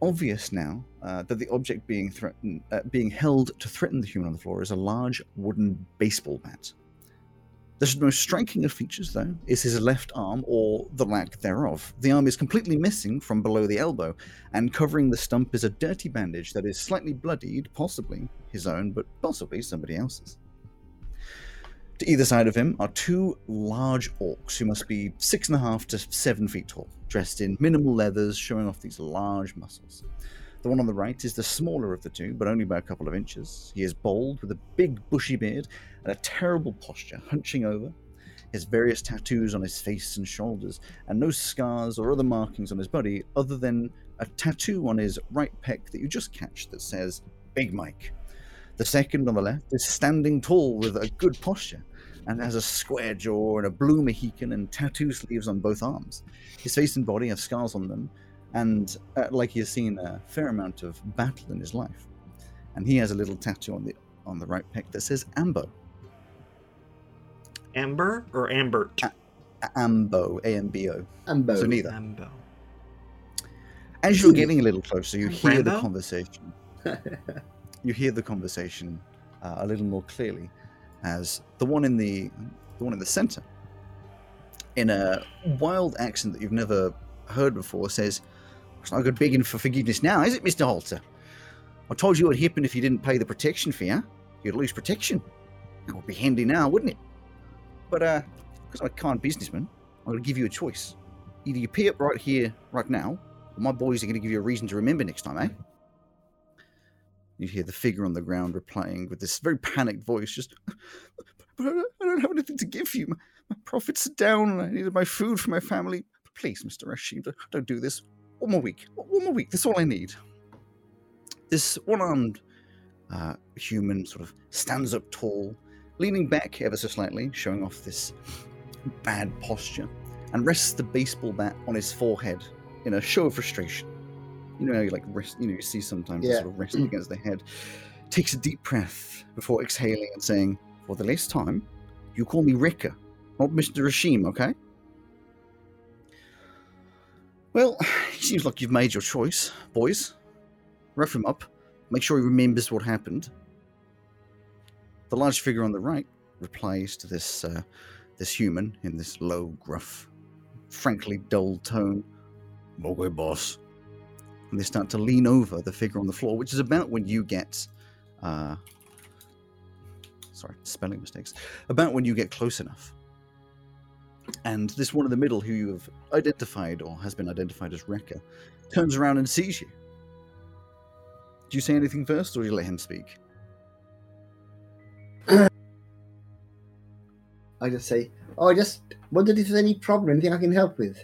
obvious 0.00 0.52
now 0.52 0.84
uh, 1.02 1.22
that 1.24 1.40
the 1.40 1.48
object 1.48 1.86
being 1.88 2.08
threatened, 2.10 2.62
uh, 2.70 2.82
being 2.90 3.10
held 3.10 3.58
to 3.58 3.68
threaten 3.68 4.00
the 4.00 4.06
human 4.06 4.28
on 4.28 4.32
the 4.32 4.38
floor 4.38 4.62
is 4.62 4.70
a 4.70 4.76
large 4.76 5.20
wooden 5.36 5.84
baseball 5.98 6.38
bat. 6.38 6.72
The 7.78 7.96
most 8.00 8.20
striking 8.20 8.64
of 8.64 8.72
features, 8.72 9.12
though, 9.12 9.36
is 9.46 9.62
his 9.62 9.80
left 9.80 10.10
arm, 10.16 10.44
or 10.48 10.88
the 10.94 11.06
lack 11.06 11.38
thereof. 11.38 11.94
The 12.00 12.10
arm 12.10 12.26
is 12.26 12.36
completely 12.36 12.76
missing 12.76 13.20
from 13.20 13.40
below 13.40 13.68
the 13.68 13.78
elbow, 13.78 14.16
and 14.52 14.74
covering 14.74 15.10
the 15.10 15.16
stump 15.16 15.54
is 15.54 15.62
a 15.62 15.70
dirty 15.70 16.08
bandage 16.08 16.52
that 16.54 16.66
is 16.66 16.80
slightly 16.80 17.12
bloodied, 17.12 17.68
possibly 17.74 18.28
his 18.50 18.66
own, 18.66 18.90
but 18.90 19.06
possibly 19.22 19.62
somebody 19.62 19.94
else's. 19.94 20.38
To 21.98 22.10
either 22.10 22.24
side 22.24 22.48
of 22.48 22.56
him 22.56 22.74
are 22.80 22.88
two 22.88 23.38
large 23.46 24.12
orcs 24.18 24.56
who 24.56 24.64
must 24.64 24.88
be 24.88 25.12
six 25.18 25.48
and 25.48 25.56
a 25.56 25.60
half 25.60 25.86
to 25.88 25.98
seven 25.98 26.48
feet 26.48 26.68
tall, 26.68 26.88
dressed 27.08 27.40
in 27.40 27.56
minimal 27.60 27.94
leathers, 27.94 28.36
showing 28.36 28.68
off 28.68 28.80
these 28.80 28.98
large 28.98 29.54
muscles. 29.54 30.02
The 30.62 30.68
one 30.68 30.80
on 30.80 30.86
the 30.86 30.94
right 30.94 31.24
is 31.24 31.34
the 31.34 31.42
smaller 31.42 31.92
of 31.92 32.02
the 32.02 32.08
two, 32.08 32.34
but 32.34 32.48
only 32.48 32.64
by 32.64 32.78
a 32.78 32.82
couple 32.82 33.06
of 33.06 33.14
inches. 33.14 33.72
He 33.74 33.82
is 33.82 33.94
bald, 33.94 34.40
with 34.40 34.50
a 34.50 34.58
big 34.76 35.00
bushy 35.08 35.36
beard 35.36 35.68
and 36.04 36.12
a 36.12 36.20
terrible 36.20 36.72
posture, 36.74 37.22
hunching 37.28 37.64
over. 37.64 37.92
Has 38.52 38.64
various 38.64 39.02
tattoos 39.02 39.54
on 39.54 39.60
his 39.60 39.80
face 39.80 40.16
and 40.16 40.26
shoulders, 40.26 40.80
and 41.06 41.20
no 41.20 41.30
scars 41.30 41.98
or 41.98 42.10
other 42.10 42.24
markings 42.24 42.72
on 42.72 42.78
his 42.78 42.88
body 42.88 43.22
other 43.36 43.58
than 43.58 43.90
a 44.20 44.26
tattoo 44.26 44.88
on 44.88 44.96
his 44.96 45.18
right 45.30 45.52
pec 45.62 45.90
that 45.90 46.00
you 46.00 46.08
just 46.08 46.32
catch 46.32 46.68
that 46.70 46.80
says 46.80 47.20
Big 47.54 47.74
Mike. 47.74 48.12
The 48.78 48.86
second 48.86 49.28
on 49.28 49.34
the 49.34 49.42
left 49.42 49.66
is 49.72 49.86
standing 49.86 50.40
tall 50.40 50.78
with 50.78 50.96
a 50.96 51.10
good 51.18 51.38
posture 51.40 51.84
and 52.26 52.40
has 52.40 52.54
a 52.54 52.62
square 52.62 53.14
jaw 53.14 53.58
and 53.58 53.66
a 53.66 53.70
blue 53.70 54.02
Mohican 54.02 54.52
and 54.52 54.70
tattoo 54.72 55.12
sleeves 55.12 55.48
on 55.48 55.60
both 55.60 55.82
arms. 55.82 56.22
His 56.58 56.74
face 56.74 56.96
and 56.96 57.04
body 57.04 57.28
have 57.28 57.40
scars 57.40 57.74
on 57.74 57.86
them, 57.86 58.08
and 58.54 58.96
uh, 59.16 59.28
like 59.30 59.50
he 59.50 59.58
has 59.60 59.68
seen 59.68 59.98
a 59.98 60.20
fair 60.26 60.48
amount 60.48 60.82
of 60.82 61.00
battle 61.16 61.52
in 61.52 61.60
his 61.60 61.74
life. 61.74 62.06
And 62.76 62.86
he 62.86 62.96
has 62.98 63.10
a 63.10 63.14
little 63.14 63.36
tattoo 63.36 63.74
on 63.74 63.84
the 63.84 63.94
on 64.26 64.38
the 64.38 64.46
right 64.46 64.64
pec 64.74 64.84
that 64.92 65.00
says 65.00 65.26
Ambo. 65.36 65.68
Amber 67.74 68.26
or 68.32 68.50
Ambert? 68.50 69.02
A- 69.02 69.12
Ambo, 69.76 70.40
A 70.44 70.56
M 70.56 70.68
B 70.68 70.88
O. 70.90 71.04
Ambo. 71.26 71.56
So 71.56 71.66
neither. 71.66 71.90
Ambo. 71.90 72.30
As 74.02 74.22
you're 74.22 74.32
getting 74.32 74.60
a 74.60 74.62
little 74.62 74.82
closer, 74.82 75.18
you 75.18 75.28
hear 75.28 75.62
the 75.62 75.80
conversation. 75.80 76.52
you 77.84 77.92
hear 77.92 78.12
the 78.12 78.22
conversation 78.22 79.00
uh, 79.42 79.56
a 79.58 79.66
little 79.66 79.84
more 79.84 80.02
clearly, 80.02 80.48
as 81.02 81.42
the 81.58 81.66
one 81.66 81.84
in 81.84 81.96
the 81.96 82.30
the 82.78 82.84
one 82.84 82.92
in 82.92 82.98
the 83.00 83.06
center, 83.06 83.42
in 84.76 84.90
a 84.90 85.24
wild 85.58 85.96
accent 85.98 86.34
that 86.34 86.42
you've 86.42 86.52
never 86.52 86.94
heard 87.26 87.54
before, 87.54 87.90
says, 87.90 88.22
"It's 88.88 88.92
not 88.94 89.02
good 89.02 89.18
begging 89.18 89.42
for 89.42 89.58
forgiveness 89.58 90.02
now, 90.02 90.22
is 90.22 90.34
it, 90.34 90.42
Mister 90.42 90.64
Halter? 90.64 91.02
I 91.90 91.94
told 91.94 92.18
you 92.18 92.24
what 92.24 92.30
would 92.30 92.40
happen 92.40 92.64
if 92.64 92.74
you 92.74 92.80
didn't 92.80 93.02
pay 93.02 93.18
the 93.18 93.26
protection 93.26 93.70
fee. 93.70 93.92
You'd 94.42 94.54
lose 94.54 94.72
protection. 94.72 95.20
That 95.86 95.94
would 95.94 96.06
be 96.06 96.14
handy 96.14 96.46
now, 96.46 96.70
wouldn't 96.70 96.92
it? 96.92 96.96
But 97.90 98.02
uh, 98.02 98.22
because 98.64 98.80
I'm 98.80 98.86
a 98.86 98.90
kind 98.90 99.20
businessman, 99.20 99.68
I'm 100.06 100.12
going 100.12 100.22
to 100.22 100.26
give 100.26 100.38
you 100.38 100.46
a 100.46 100.48
choice. 100.48 100.96
Either 101.44 101.58
you 101.58 101.68
pay 101.68 101.90
up 101.90 102.00
right 102.00 102.18
here, 102.18 102.54
right 102.72 102.88
now, 102.88 103.18
or 103.54 103.60
my 103.60 103.72
boys 103.72 104.02
are 104.02 104.06
going 104.06 104.14
to 104.14 104.20
give 104.20 104.30
you 104.30 104.38
a 104.38 104.42
reason 104.42 104.66
to 104.68 104.76
remember 104.76 105.04
next 105.04 105.20
time, 105.20 105.36
eh? 105.36 105.48
You 107.36 107.46
hear 107.46 107.64
the 107.64 107.72
figure 107.72 108.06
on 108.06 108.14
the 108.14 108.22
ground 108.22 108.54
replying 108.54 109.10
with 109.10 109.20
this 109.20 109.38
very 109.38 109.58
panicked 109.58 110.02
voice, 110.02 110.32
just, 110.32 110.54
but 110.64 111.66
I 111.66 111.82
don't, 112.00 112.22
have 112.22 112.30
anything 112.30 112.56
to 112.56 112.64
give 112.64 112.94
you. 112.94 113.06
My, 113.06 113.16
my 113.50 113.56
profits 113.66 114.06
are 114.06 114.14
down 114.14 114.58
I 114.60 114.70
needed 114.70 114.94
my 114.94 115.04
food 115.04 115.38
for 115.38 115.50
my 115.50 115.60
family. 115.60 116.04
Please, 116.34 116.64
Mr. 116.64 116.86
Rashid, 116.86 117.28
don't 117.50 117.66
do 117.66 117.80
this. 117.80 118.00
One 118.38 118.50
more 118.50 118.60
week. 118.60 118.86
One 118.94 119.24
more 119.24 119.32
week. 119.32 119.50
That's 119.50 119.66
all 119.66 119.78
I 119.78 119.84
need. 119.84 120.12
This 121.50 121.76
one 121.86 122.00
armed 122.00 122.40
uh, 123.12 123.34
human 123.56 124.04
sort 124.06 124.22
of 124.22 124.34
stands 124.50 124.94
up 124.94 125.10
tall, 125.10 125.54
leaning 125.98 126.26
back 126.26 126.60
ever 126.60 126.76
so 126.76 126.88
slightly, 126.88 127.30
showing 127.32 127.64
off 127.64 127.84
this 127.84 128.12
bad 129.02 129.32
posture, 129.40 129.88
and 130.32 130.46
rests 130.46 130.72
the 130.72 130.82
baseball 130.82 131.32
bat 131.32 131.56
on 131.66 131.74
his 131.74 131.92
forehead 131.92 132.44
in 132.84 132.94
a 132.94 133.00
show 133.00 133.26
of 133.26 133.34
frustration. 133.34 133.88
You 134.60 134.66
know, 134.66 134.74
how 134.74 134.80
you 134.80 134.90
like 134.90 135.04
rest. 135.08 135.36
You 135.40 135.46
know, 135.48 135.54
you 135.54 135.62
see 135.62 135.80
sometimes 135.80 136.24
yeah. 136.24 136.36
Sort 136.36 136.48
of 136.48 136.58
resting 136.58 136.84
against 136.84 137.08
the 137.08 137.16
head. 137.16 137.42
Takes 138.10 138.34
a 138.34 138.36
deep 138.36 138.62
breath 138.62 139.24
before 139.34 139.62
exhaling 139.62 140.10
and 140.12 140.22
saying, 140.22 140.58
"For 140.86 140.96
the 140.96 141.04
last 141.04 141.30
time, 141.30 141.66
you 142.14 142.24
call 142.24 142.42
me 142.42 142.54
Rika, 142.54 142.94
not 143.38 143.52
Mister 143.52 143.84
Rashim, 143.84 144.26
okay?" 144.26 144.54
Well, 147.58 147.76
it 147.80 148.22
seems 148.22 148.44
like 148.44 148.60
you've 148.60 148.70
made 148.70 148.94
your 148.94 149.00
choice, 149.00 149.50
boys. 149.72 150.14
Rough 150.94 151.12
him 151.12 151.26
up. 151.26 151.42
Make 151.90 152.04
sure 152.04 152.16
he 152.16 152.22
remembers 152.22 152.70
what 152.70 152.84
happened. 152.84 153.30
The 155.08 155.16
large 155.16 155.40
figure 155.40 155.64
on 155.64 155.72
the 155.72 155.80
right 155.80 156.06
replies 156.38 156.96
to 156.98 157.08
this 157.08 157.42
uh, 157.42 157.62
this 158.16 158.32
human 158.32 158.78
in 158.84 158.96
this 158.96 159.20
low, 159.20 159.46
gruff, 159.58 160.08
frankly 160.68 161.18
dull 161.30 161.58
tone. 161.64 162.04
Okay, 162.84 163.08
boss. 163.08 163.58
And 164.52 164.60
they 164.60 164.62
start 164.62 164.88
to 164.90 164.98
lean 164.98 165.26
over 165.26 165.60
the 165.60 165.72
figure 165.72 165.98
on 165.98 166.06
the 166.06 166.12
floor, 166.12 166.36
which 166.36 166.52
is 166.52 166.60
about 166.60 166.90
when 166.90 167.08
you 167.08 167.24
get. 167.24 167.66
Uh, 168.22 168.54
sorry, 170.30 170.54
spelling 170.62 171.00
mistakes. 171.00 171.34
About 171.70 171.92
when 171.92 172.04
you 172.04 172.14
get 172.14 172.30
close 172.30 172.60
enough. 172.60 172.94
And 174.44 174.70
this 174.70 174.94
one 174.94 175.04
in 175.06 175.10
the 175.10 175.16
middle, 175.16 175.40
who 175.40 175.52
you 175.52 175.72
have 175.72 175.88
identified 176.12 176.82
or 176.82 176.96
has 176.98 177.14
been 177.14 177.28
identified 177.28 177.72
as 177.72 177.84
Rekka, 177.84 178.20
turns 178.72 178.96
around 178.96 179.18
and 179.18 179.28
sees 179.28 179.60
you. 179.60 179.68
Do 181.50 181.56
you 181.56 181.60
say 181.60 181.74
anything 181.74 182.04
first, 182.04 182.36
or 182.36 182.40
do 182.40 182.46
you 182.46 182.54
let 182.54 182.66
him 182.66 182.78
speak? 182.78 183.16
I 187.60 187.68
just 187.70 187.88
say, 187.88 188.10
oh, 188.36 188.48
I 188.48 188.54
just 188.54 188.82
wondered 189.10 189.38
if 189.38 189.48
there's 189.48 189.58
any 189.58 189.74
problem, 189.74 190.10
anything 190.10 190.32
I 190.32 190.38
can 190.38 190.52
help 190.52 190.78
with. 190.78 191.02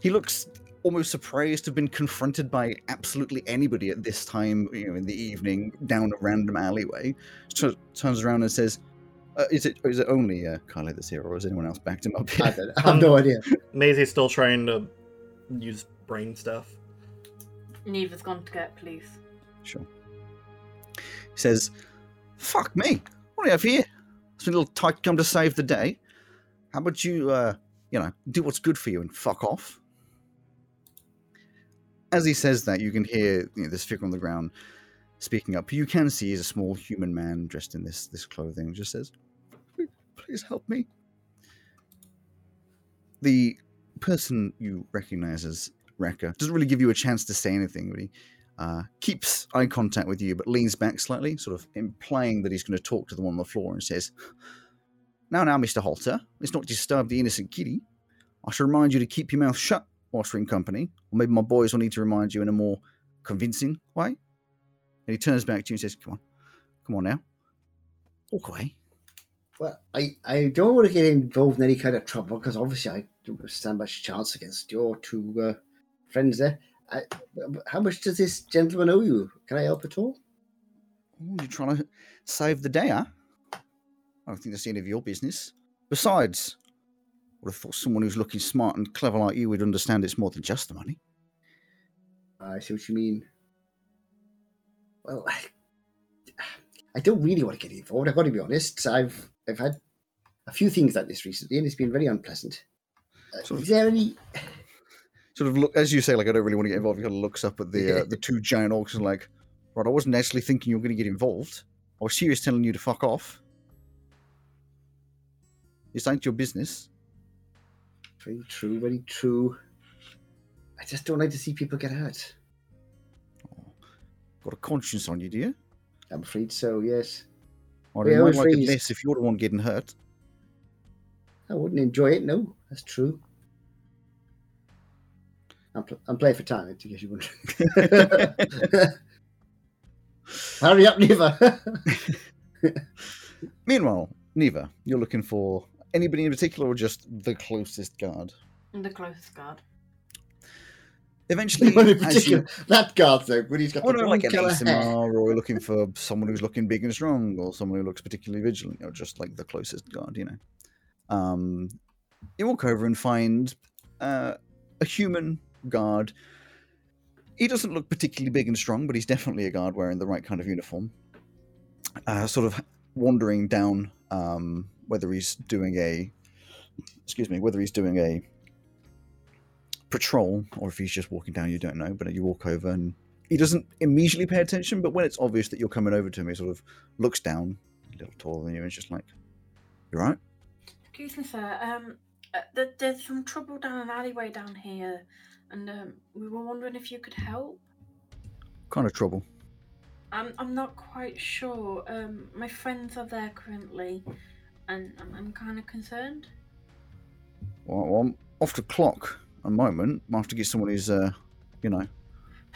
He 0.00 0.10
looks 0.10 0.48
almost 0.82 1.10
surprised 1.10 1.64
to 1.64 1.70
have 1.70 1.74
been 1.74 1.88
confronted 1.88 2.50
by 2.50 2.74
absolutely 2.88 3.42
anybody 3.46 3.90
at 3.90 4.02
this 4.02 4.24
time, 4.24 4.68
you 4.72 4.88
know, 4.88 4.94
in 4.94 5.04
the 5.04 5.14
evening, 5.14 5.72
down 5.86 6.12
a 6.12 6.16
random 6.20 6.56
alleyway. 6.56 7.14
So 7.54 7.74
turns 7.94 8.24
around 8.24 8.42
and 8.42 8.50
says, 8.50 8.78
uh, 9.38 9.44
"Is 9.50 9.64
it 9.64 9.78
is 9.84 10.00
it 10.00 10.06
only 10.08 10.46
uh, 10.46 10.58
Kylie 10.66 10.94
that's 10.94 11.08
here, 11.08 11.22
or 11.22 11.34
has 11.34 11.46
anyone 11.46 11.66
else 11.66 11.78
backed 11.78 12.04
him 12.04 12.14
up 12.16 12.28
I, 12.40 12.50
here?" 12.50 12.54
don't, 12.56 12.72
I 12.84 12.90
have 12.92 13.00
no 13.00 13.16
idea. 13.16 13.40
Maisie's 13.72 14.10
still 14.10 14.28
trying 14.28 14.66
to 14.66 14.86
use 15.58 15.86
brain 16.06 16.34
stuff. 16.34 16.70
Neva's 17.86 18.20
gone 18.20 18.42
to 18.44 18.52
get 18.52 18.76
police. 18.76 19.18
Sure. 19.62 19.86
He 20.96 21.36
says, 21.36 21.70
"Fuck 22.36 22.74
me! 22.76 23.00
What 23.34 23.44
do 23.44 23.48
you 23.48 23.52
have 23.52 23.62
here? 23.62 23.84
It's 24.34 24.44
been 24.44 24.54
a 24.54 24.58
little 24.58 24.72
tight 24.74 25.02
come 25.02 25.16
to 25.16 25.24
save 25.24 25.54
the 25.54 25.62
day. 25.62 25.98
How 26.72 26.80
about 26.80 27.02
you, 27.04 27.30
uh, 27.30 27.54
you 27.90 27.98
know, 27.98 28.12
do 28.30 28.42
what's 28.42 28.58
good 28.58 28.76
for 28.76 28.90
you 28.90 29.00
and 29.00 29.14
fuck 29.14 29.44
off?" 29.44 29.80
As 32.10 32.24
he 32.24 32.34
says 32.34 32.64
that, 32.64 32.80
you 32.80 32.90
can 32.90 33.04
hear 33.04 33.50
you 33.54 33.64
know, 33.64 33.68
this 33.68 33.84
figure 33.84 34.04
on 34.04 34.10
the 34.10 34.18
ground 34.18 34.50
speaking 35.18 35.56
up. 35.56 35.72
You 35.72 35.86
can 35.86 36.08
see 36.10 36.30
he's 36.30 36.40
a 36.40 36.44
small 36.44 36.74
human 36.74 37.14
man 37.14 37.46
dressed 37.46 37.74
in 37.74 37.84
this 37.84 38.06
this 38.08 38.26
clothing. 38.26 38.74
Just 38.74 38.92
says, 38.92 39.12
"Please, 40.28 40.42
help 40.42 40.68
me." 40.68 40.86
The 43.22 43.58
person 44.00 44.52
you 44.58 44.86
recognize 44.92 45.44
as 45.44 45.72
Rekka 45.98 46.36
doesn't 46.36 46.54
really 46.54 46.66
give 46.66 46.80
you 46.80 46.90
a 46.90 46.94
chance 46.94 47.24
to 47.24 47.34
say 47.34 47.52
anything, 47.52 47.90
but 47.90 47.98
he 47.98 48.10
uh, 48.58 48.82
keeps 49.00 49.48
eye 49.54 49.66
contact 49.66 50.06
with 50.06 50.20
you, 50.20 50.36
but 50.36 50.46
leans 50.46 50.74
back 50.74 51.00
slightly, 51.00 51.36
sort 51.36 51.58
of 51.58 51.66
implying 51.74 52.42
that 52.42 52.52
he's 52.52 52.62
going 52.62 52.76
to 52.76 52.82
talk 52.82 53.08
to 53.08 53.14
the 53.14 53.22
one 53.22 53.32
on 53.32 53.38
the 53.38 53.44
floor, 53.44 53.72
and 53.72 53.82
says, 53.82 54.12
"Now, 55.30 55.44
now, 55.44 55.56
Mister 55.58 55.80
Halter, 55.80 56.20
let's 56.40 56.52
not 56.52 56.66
disturb 56.66 57.08
the 57.08 57.18
innocent 57.18 57.50
kitty. 57.50 57.80
I 58.46 58.52
shall 58.52 58.66
remind 58.66 58.92
you 58.92 59.00
to 59.00 59.06
keep 59.06 59.32
your 59.32 59.40
mouth 59.40 59.56
shut 59.56 59.86
whilst 60.12 60.32
we're 60.32 60.40
in 60.40 60.46
company, 60.46 60.90
or 61.10 61.18
maybe 61.18 61.32
my 61.32 61.42
boys 61.42 61.72
will 61.72 61.80
need 61.80 61.92
to 61.92 62.00
remind 62.00 62.34
you 62.34 62.42
in 62.42 62.48
a 62.48 62.52
more 62.52 62.80
convincing 63.24 63.80
way." 63.94 64.08
And 64.08 64.16
he 65.06 65.18
turns 65.18 65.44
back 65.44 65.64
to 65.64 65.70
you 65.70 65.74
and 65.74 65.80
says, 65.80 65.96
"Come 65.96 66.12
on, 66.12 66.20
come 66.86 66.96
on 66.96 67.04
now, 67.04 67.20
walk 68.30 68.48
away." 68.48 68.76
Well, 69.58 69.80
I, 69.92 70.16
I 70.24 70.48
don't 70.48 70.74
want 70.76 70.86
to 70.86 70.94
get 70.94 71.04
involved 71.04 71.58
in 71.58 71.64
any 71.64 71.74
kind 71.74 71.96
of 71.96 72.04
trouble 72.04 72.38
because 72.38 72.56
obviously 72.56 72.92
I 72.92 73.04
don't 73.24 73.50
stand 73.50 73.78
much 73.78 74.02
chance 74.04 74.36
against 74.36 74.70
your 74.70 74.96
two 74.98 75.34
uh, 75.42 75.52
friends 76.08 76.38
there. 76.38 76.60
I, 76.90 77.00
how 77.66 77.80
much 77.80 78.00
does 78.00 78.18
this 78.18 78.42
gentleman 78.42 78.88
owe 78.88 79.00
you? 79.00 79.30
Can 79.46 79.58
I 79.58 79.62
help 79.62 79.84
at 79.84 79.98
all? 79.98 80.16
Oh, 81.20 81.36
you're 81.40 81.48
trying 81.48 81.76
to 81.76 81.86
save 82.24 82.62
the 82.62 82.68
day, 82.68 82.88
huh? 82.88 83.04
I 83.52 83.58
don't 84.26 84.36
think 84.36 84.54
that's 84.54 84.66
any 84.66 84.78
of 84.78 84.86
your 84.86 85.02
business. 85.02 85.54
Besides, 85.90 86.56
I 86.64 86.68
would 87.40 87.52
have 87.52 87.60
thought 87.60 87.74
someone 87.74 88.04
who's 88.04 88.16
looking 88.16 88.40
smart 88.40 88.76
and 88.76 88.92
clever 88.94 89.18
like 89.18 89.36
you 89.36 89.48
would 89.48 89.62
understand 89.62 90.04
it's 90.04 90.18
more 90.18 90.30
than 90.30 90.42
just 90.42 90.68
the 90.68 90.74
money. 90.74 90.98
I 92.40 92.60
see 92.60 92.74
what 92.74 92.88
you 92.88 92.94
mean. 92.94 93.24
Well, 95.04 95.24
I, 95.26 95.34
I 96.94 97.00
don't 97.00 97.22
really 97.22 97.42
want 97.42 97.58
to 97.58 97.68
get 97.68 97.76
involved. 97.76 98.08
I've 98.08 98.14
got 98.14 98.24
to 98.24 98.30
be 98.30 98.38
honest. 98.38 98.86
I've 98.86 99.30
I've 99.48 99.58
had 99.58 99.76
a 100.46 100.52
few 100.52 100.70
things 100.70 100.94
like 100.94 101.08
this 101.08 101.24
recently, 101.24 101.58
and 101.58 101.66
it's 101.66 101.76
been 101.76 101.92
very 101.92 102.06
unpleasant. 102.06 102.64
Uh, 103.34 103.42
Sort 103.44 103.50
of- 103.52 103.62
is 103.62 103.68
there 103.68 103.88
any? 103.88 104.16
Sort 105.36 105.48
of 105.48 105.56
look, 105.58 105.76
as 105.76 105.92
you 105.92 106.00
say, 106.00 106.16
like 106.16 106.26
I 106.28 106.32
don't 106.32 106.42
really 106.42 106.56
want 106.56 106.66
to 106.66 106.70
get 106.70 106.78
involved. 106.78 106.98
He 106.98 107.04
kind 107.04 107.14
of 107.14 107.20
looks 107.20 107.44
up 107.44 107.60
at 107.60 107.70
the 107.70 108.00
uh, 108.00 108.04
the 108.08 108.16
two 108.16 108.40
giant 108.40 108.72
orcs 108.72 108.94
and 108.94 109.04
like, 109.04 109.28
right, 109.76 109.86
I 109.86 109.90
wasn't 109.90 110.16
actually 110.16 110.40
thinking 110.40 110.70
you 110.70 110.76
were 110.78 110.82
going 110.82 110.96
to 110.96 111.00
get 111.02 111.06
involved. 111.06 111.62
I 112.00 112.04
was 112.04 112.16
serious 112.16 112.40
telling 112.42 112.64
you 112.64 112.72
to 112.72 112.78
fuck 112.78 113.04
off. 113.04 113.40
This 115.94 116.06
ain't 116.08 116.24
your 116.24 116.32
business. 116.32 116.88
Very 118.24 118.42
true. 118.48 118.80
Very 118.80 119.02
true. 119.06 119.56
I 120.80 120.84
just 120.84 121.04
don't 121.04 121.18
like 121.18 121.30
to 121.30 121.38
see 121.38 121.54
people 121.54 121.78
get 121.78 121.92
hurt. 121.92 122.34
Got 124.42 124.52
a 124.52 124.56
conscience 124.56 125.08
on 125.08 125.20
you, 125.20 125.28
do 125.28 125.38
you? 125.38 125.54
I'm 126.10 126.22
afraid 126.22 126.50
so. 126.52 126.80
Yes, 126.80 127.24
Or 127.94 128.06
Yeah, 128.06 128.14
you 128.14 128.18
I 128.18 128.22
might 128.22 128.28
was 128.28 128.36
like 128.38 128.48
it 128.48 128.56
raised- 128.56 128.68
less 128.68 128.90
if 128.90 129.02
you're 129.04 129.14
the 129.14 129.20
one 129.22 129.36
getting 129.36 129.58
hurt. 129.58 129.94
I 131.50 131.54
wouldn't 131.54 131.80
enjoy 131.80 132.10
it. 132.12 132.24
No, 132.24 132.54
that's 132.68 132.82
true. 132.82 133.20
I'm, 135.74 135.82
pl- 135.84 136.00
I'm 136.08 136.16
playing 136.18 136.34
for 136.36 136.42
time, 136.42 136.68
in 136.68 136.76
case 136.76 137.00
you 137.02 137.08
wondering. 137.08 138.88
Hurry 140.60 140.86
up, 140.86 140.98
Neva. 140.98 141.60
Meanwhile, 143.66 144.10
Neva, 144.34 144.70
you're 144.84 144.98
looking 144.98 145.22
for 145.22 145.64
anybody 145.94 146.24
in 146.24 146.30
particular 146.32 146.68
or 146.68 146.74
just 146.74 147.06
the 147.24 147.34
closest 147.34 147.98
guard? 147.98 148.32
The 148.72 148.90
closest 148.90 149.34
guard. 149.34 149.62
Eventually, 151.30 151.72
One 151.72 151.88
in 151.88 151.98
particular, 151.98 152.42
you, 152.42 152.64
that 152.68 152.94
guard 152.94 153.26
though, 153.26 153.42
when 153.42 153.60
he's 153.60 153.72
got 153.72 153.84
oh, 153.84 153.92
the 153.92 153.98
no, 153.98 154.08
like 154.08 154.24
an. 154.24 154.30
ASMR, 154.30 155.12
or 155.14 155.34
looking 155.34 155.60
for 155.60 155.86
someone 155.94 156.28
who's 156.28 156.40
looking 156.40 156.66
big 156.66 156.84
and 156.84 156.92
strong, 156.92 157.36
or 157.38 157.52
someone 157.52 157.80
who 157.80 157.86
looks 157.86 158.00
particularly 158.00 158.42
vigilant, 158.42 158.80
or 158.82 158.90
just 158.90 159.20
like 159.20 159.36
the 159.36 159.44
closest 159.44 159.92
guard, 159.92 160.16
you 160.16 160.24
know. 160.24 160.36
Um, 161.10 161.68
you 162.38 162.46
walk 162.46 162.64
over 162.64 162.86
and 162.86 162.96
find 162.96 163.54
uh, 164.00 164.34
a 164.80 164.84
human 164.84 165.38
guard. 165.68 166.12
He 167.36 167.46
doesn't 167.46 167.72
look 167.72 167.88
particularly 167.88 168.30
big 168.30 168.48
and 168.48 168.56
strong, 168.56 168.86
but 168.86 168.96
he's 168.96 169.06
definitely 169.06 169.46
a 169.46 169.50
guard 169.50 169.74
wearing 169.74 169.98
the 169.98 170.06
right 170.06 170.24
kind 170.24 170.40
of 170.40 170.46
uniform. 170.46 170.90
Uh, 172.06 172.26
sort 172.26 172.46
of 172.46 172.60
wandering 172.94 173.48
down, 173.48 173.90
um, 174.10 174.68
whether 174.86 175.12
he's 175.12 175.34
doing 175.34 175.76
a, 175.78 176.10
excuse 177.04 177.28
me, 177.28 177.38
whether 177.38 177.60
he's 177.60 177.70
doing 177.70 177.98
a 177.98 178.22
patrol 179.90 180.44
or 180.56 180.68
if 180.68 180.78
he's 180.78 180.90
just 180.90 181.10
walking 181.10 181.32
down, 181.34 181.50
you 181.50 181.58
don't 181.58 181.76
know. 181.76 181.94
But 181.94 182.12
you 182.12 182.22
walk 182.22 182.46
over 182.46 182.70
and 182.70 182.94
he 183.28 183.36
doesn't 183.36 183.66
immediately 183.80 184.26
pay 184.26 184.40
attention, 184.40 184.80
but 184.80 184.92
when 184.92 185.04
it's 185.04 185.18
obvious 185.18 185.48
that 185.48 185.58
you're 185.58 185.68
coming 185.68 185.94
over 185.94 186.08
to 186.10 186.20
him, 186.20 186.28
he 186.28 186.34
sort 186.34 186.50
of 186.50 186.62
looks 186.98 187.20
down, 187.20 187.58
a 187.94 187.98
little 187.98 188.14
taller 188.18 188.44
than 188.44 188.54
you, 188.54 188.60
and 188.60 188.68
is 188.68 188.74
just 188.74 188.90
like, 188.90 189.04
You're 189.92 190.02
right?" 190.02 190.18
Excuse 190.84 191.16
me, 191.16 191.24
sir. 191.24 191.58
Um, 191.60 191.96
uh, 192.34 192.40
there, 192.54 192.70
there's 192.78 193.06
some 193.06 193.24
trouble 193.24 193.58
down 193.58 193.82
an 193.82 193.90
alleyway 193.90 194.30
down 194.30 194.54
here, 194.54 195.04
and 195.50 195.68
um, 195.68 195.94
we 196.14 196.28
were 196.28 196.42
wondering 196.42 196.74
if 196.74 196.90
you 196.90 196.98
could 196.98 197.14
help. 197.14 197.58
Kind 198.70 198.86
of 198.86 198.92
trouble. 198.92 199.22
I'm, 200.10 200.32
I'm 200.38 200.54
not 200.54 200.74
quite 200.74 201.20
sure. 201.20 201.84
Um, 201.86 202.28
my 202.34 202.48
friends 202.48 202.96
are 202.96 203.06
there 203.06 203.30
currently, 203.34 204.02
and 204.68 204.92
I'm, 205.00 205.14
I'm 205.14 205.32
kind 205.32 205.58
of 205.58 205.66
concerned. 205.66 206.26
Well, 207.66 208.00
I'm 208.00 208.16
off 208.40 208.54
the 208.54 208.62
clock 208.62 209.20
a 209.48 209.50
moment. 209.50 210.02
I 210.12 210.16
have 210.16 210.28
to 210.28 210.34
get 210.34 210.46
someone 210.46 210.70
who's, 210.70 210.88
uh, 210.90 211.10
you 211.62 211.70
know, 211.70 211.86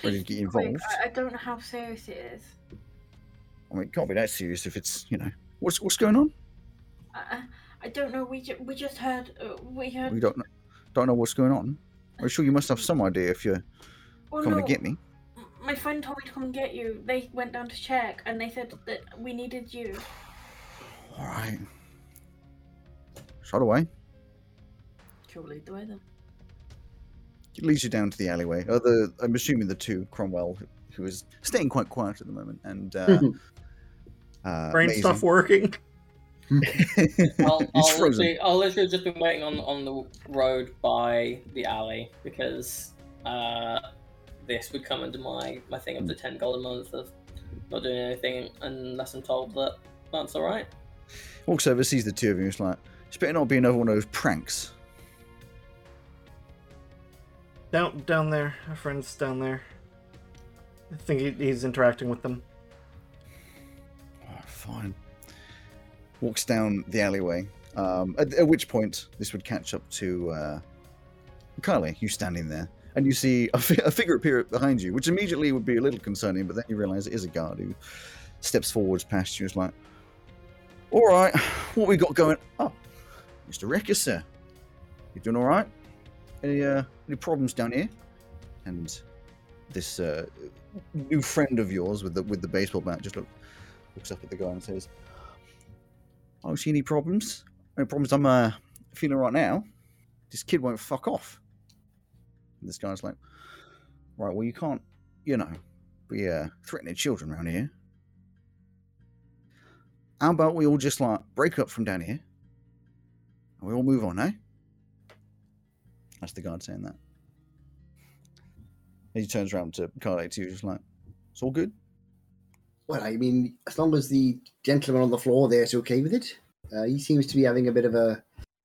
Ready 0.03 0.19
to 0.19 0.25
get 0.25 0.39
involved? 0.39 0.83
I, 1.01 1.05
I 1.05 1.09
don't 1.09 1.33
know 1.33 1.39
how 1.39 1.59
serious 1.61 2.09
it 2.09 2.17
is. 2.35 2.43
I 3.71 3.75
mean, 3.75 3.85
it 3.85 3.93
can't 3.93 4.09
be 4.09 4.15
that 4.15 4.31
serious 4.31 4.67
if 4.67 4.77
it's, 4.77 5.07
you 5.11 5.19
know, 5.19 5.31
what's 5.61 5.81
what's 5.81 5.97
going 5.97 6.17
on? 6.17 6.33
I, 7.15 7.43
I 7.83 7.89
don't 7.89 8.13
know. 8.13 8.25
We, 8.25 8.41
ju- 8.41 8.57
we 8.61 8.75
just 8.75 8.99
heard. 8.99 9.31
Uh, 9.41 9.57
we 9.63 9.91
heard. 9.91 10.13
We 10.13 10.21
don't 10.21 10.37
know, 10.37 10.45
don't 10.93 11.07
know 11.07 11.15
what's 11.15 11.35
going 11.35 11.53
on. 11.53 11.79
I'm 12.21 12.29
sure 12.29 12.45
you 12.45 12.53
must 12.53 12.69
have 12.69 12.81
some 12.81 13.01
idea 13.03 13.31
if 13.31 13.45
you're 13.45 13.63
well, 14.31 14.43
coming 14.43 14.59
no, 14.59 14.67
to 14.67 14.73
get 14.73 14.83
me. 14.83 14.97
My 15.63 15.75
friend 15.75 16.03
told 16.03 16.19
me 16.19 16.27
to 16.27 16.33
come 16.33 16.43
and 16.43 16.55
get 16.55 16.75
you. 16.75 17.03
They 17.07 17.31
went 17.33 17.53
down 17.53 17.69
to 17.69 17.77
check, 17.77 18.23
and 18.27 18.41
they 18.41 18.49
said 18.49 18.73
that 18.87 19.01
we 19.19 19.33
needed 19.33 19.73
you. 19.73 19.97
All 21.17 21.27
right. 21.27 21.59
Shot 23.43 23.63
away. 23.63 23.87
Shall 25.29 25.43
we 25.43 25.51
lead 25.51 25.67
the 25.67 25.73
way 25.75 25.85
then? 25.85 26.01
It 27.57 27.65
leads 27.65 27.85
you 27.85 27.91
down 27.91 28.11
to 28.11 28.19
the 28.19 28.29
alleyway. 28.29 28.63
The, 28.65 29.13
I'm 29.23 29.35
assuming 29.35 29.69
the 29.69 29.75
two 29.75 30.07
Cromwell, 30.11 30.55
who- 30.59 30.67
who 30.95 31.05
is 31.07 31.25
staying 31.43 31.69
quite 31.71 31.89
quiet 31.89 32.21
at 32.21 32.27
the 32.27 32.33
moment, 32.33 32.61
and 32.65 32.95
uh, 32.97 33.21
uh, 34.45 34.71
Brain 34.73 34.89
Maisie. 34.89 35.01
stuff 35.01 35.23
working. 35.23 35.75
I'll, 37.41 37.63
I'll, 37.75 37.83
frozen. 37.89 38.25
literally, 38.27 38.39
I'll 38.41 38.59
literally 38.59 38.89
just 38.89 39.05
been 39.05 39.19
waiting 39.19 39.43
on, 39.43 39.59
on 39.61 39.85
the 39.87 40.05
road 40.29 40.75
by 40.83 41.41
the 41.55 41.65
alley 41.65 42.11
because 42.23 42.93
uh, 43.25 43.79
this 44.47 44.71
would 44.73 44.85
come 44.85 45.03
under 45.03 45.19
my, 45.19 45.61
my 45.71 45.79
thing 45.79 45.97
of 45.97 46.07
the 46.07 46.15
10 46.15 46.37
gold 46.37 46.57
a 46.57 46.61
month 46.61 46.93
of 46.93 47.11
not 47.71 47.83
doing 47.83 47.97
anything 47.97 48.51
unless 48.61 49.15
I'm 49.15 49.23
told 49.23 49.55
that 49.55 49.77
that's 50.13 50.35
alright. 50.37 50.67
Walks 51.47 51.67
over, 51.67 51.83
sees 51.85 52.05
the 52.05 52.13
two 52.13 52.31
of 52.31 52.37
you, 52.37 52.45
and 52.45 52.53
is 52.53 52.61
like, 52.61 52.77
"It's 53.09 53.17
better 53.17 53.33
not 53.33 53.49
be 53.49 53.57
another 53.57 53.77
one 53.79 53.89
of 53.89 53.95
those 53.95 54.07
pranks." 54.07 54.73
Down, 57.73 58.03
down 58.07 58.29
there. 58.29 58.55
Our 58.69 58.77
friend's 58.77 59.15
down 59.17 59.41
there. 59.41 59.63
I 60.93 60.97
think 60.97 61.21
he, 61.21 61.31
he's 61.31 61.65
interacting 61.65 62.11
with 62.11 62.21
them. 62.21 62.43
Oh, 64.29 64.43
fine. 64.47 64.95
Walks 66.21 66.45
down 66.45 66.85
the 66.89 67.01
alleyway. 67.01 67.49
Um, 67.75 68.15
at, 68.19 68.35
at 68.35 68.47
which 68.47 68.69
point, 68.69 69.07
this 69.19 69.33
would 69.33 69.43
catch 69.43 69.73
up 69.73 69.89
to 69.91 70.31
uh, 70.31 70.61
Carly, 71.63 71.97
you 72.01 72.09
standing 72.09 72.47
there, 72.47 72.69
and 72.95 73.07
you 73.07 73.13
see 73.13 73.49
a, 73.55 73.59
fi- 73.59 73.83
a 73.83 73.91
figure 73.91 74.17
appear 74.17 74.45
behind 74.45 74.83
you, 74.83 74.93
which 74.93 75.09
immediately 75.09 75.51
would 75.53 75.65
be 75.65 75.79
a 75.79 75.81
little 75.81 75.99
concerning. 75.99 76.47
But 76.47 76.57
then 76.57 76.65
you 76.69 76.77
realise 76.77 77.07
it 77.07 77.15
is 77.15 77.25
a 77.25 77.29
guard 77.29 77.59
who 77.59 77.75
steps 78.41 78.71
forwards 78.71 79.05
past 79.05 79.41
you. 79.41 79.47
Is 79.47 79.57
like, 79.57 79.73
"All 80.91 81.07
right, 81.07 81.35
what 81.75 81.89
we 81.89 81.97
got 81.97 82.13
going? 82.13 82.37
Oh, 82.59 82.71
Mister 83.47 83.67
Rekka, 83.67 83.97
sir, 83.97 84.23
you 85.15 85.23
doing 85.23 85.37
all 85.37 85.45
right? 85.45 85.67
Any 86.43 86.63
uh, 86.63 86.83
any 87.13 87.19
problems 87.19 87.53
down 87.53 87.73
here?" 87.73 87.89
And 88.65 89.01
this 89.71 90.01
uh, 90.01 90.27
new 90.95 91.23
friend 91.23 91.59
of 91.59 91.71
yours 91.71 92.03
with 92.03 92.15
the 92.15 92.23
with 92.23 92.41
the 92.41 92.49
baseball 92.49 92.81
bat 92.81 93.03
just 93.03 93.17
look, 93.17 93.27
looks 93.97 94.11
up 94.11 94.23
at 94.25 94.31
the 94.31 94.37
guy 94.37 94.47
and 94.47 94.63
says, 94.63 94.89
"I 96.45 96.49
don't 96.49 96.57
see 96.57 96.71
any 96.71 96.83
problems. 96.83 97.45
Any 97.77 97.87
problems 97.87 98.13
I'm 98.13 98.27
uh, 98.27 98.53
feeling 98.95 99.19
right 99.19 99.33
now. 99.33 99.65
This 100.31 100.43
kid 100.43 100.61
won't 100.63 100.81
fuck 100.81 101.07
off." 101.07 101.41
And 102.61 102.69
this 102.69 102.79
guy's 102.79 103.03
like, 103.03 103.17
"Right, 104.17 104.35
well 104.35 104.45
you 104.45 104.53
can't, 104.53 104.81
you 105.25 105.37
know, 105.37 105.51
be 106.09 106.29
uh, 106.29 106.49
threatening 106.67 106.95
children 106.95 107.31
around 107.31 107.47
here. 107.47 107.71
How 110.21 110.31
about 110.31 110.55
we 110.55 110.67
all 110.67 110.79
just 110.79 111.01
like 111.01 111.21
break 111.35 111.59
up 111.59 111.69
from 111.69 111.85
down 111.85 112.01
here, 112.01 112.21
and 113.61 113.69
we 113.69 113.75
all 113.75 113.83
move 113.83 114.05
on, 114.05 114.19
eh?" 114.19 114.33
That's 116.21 116.33
the 116.33 116.41
guard 116.41 116.63
saying 116.63 116.83
that. 116.83 116.95
And 119.15 119.23
he 119.23 119.27
turns 119.27 119.53
around 119.53 119.75
to 119.75 119.91
Carly 120.01 120.29
too, 120.29 120.51
just 120.51 120.65
like, 120.65 120.81
"It's 121.33 121.43
all 121.43 121.51
good." 121.51 121.73
Well, 122.89 123.03
I 123.03 123.17
mean, 123.17 123.57
as 123.67 123.79
long 123.79 123.95
as 123.95 124.09
the 124.09 124.39
gentleman 124.65 125.03
on 125.03 125.11
the 125.11 125.19
floor 125.19 125.49
there 125.49 125.63
is 125.63 125.75
okay 125.75 126.03
with 126.03 126.13
it, 126.13 126.39
uh, 126.77 126.85
he 126.85 126.99
seems 126.99 127.27
to 127.29 127.37
be 127.37 127.43
having 127.43 127.69
a 127.69 127.73
bit 127.73 127.85
of 127.85 127.95
a 127.95 128.23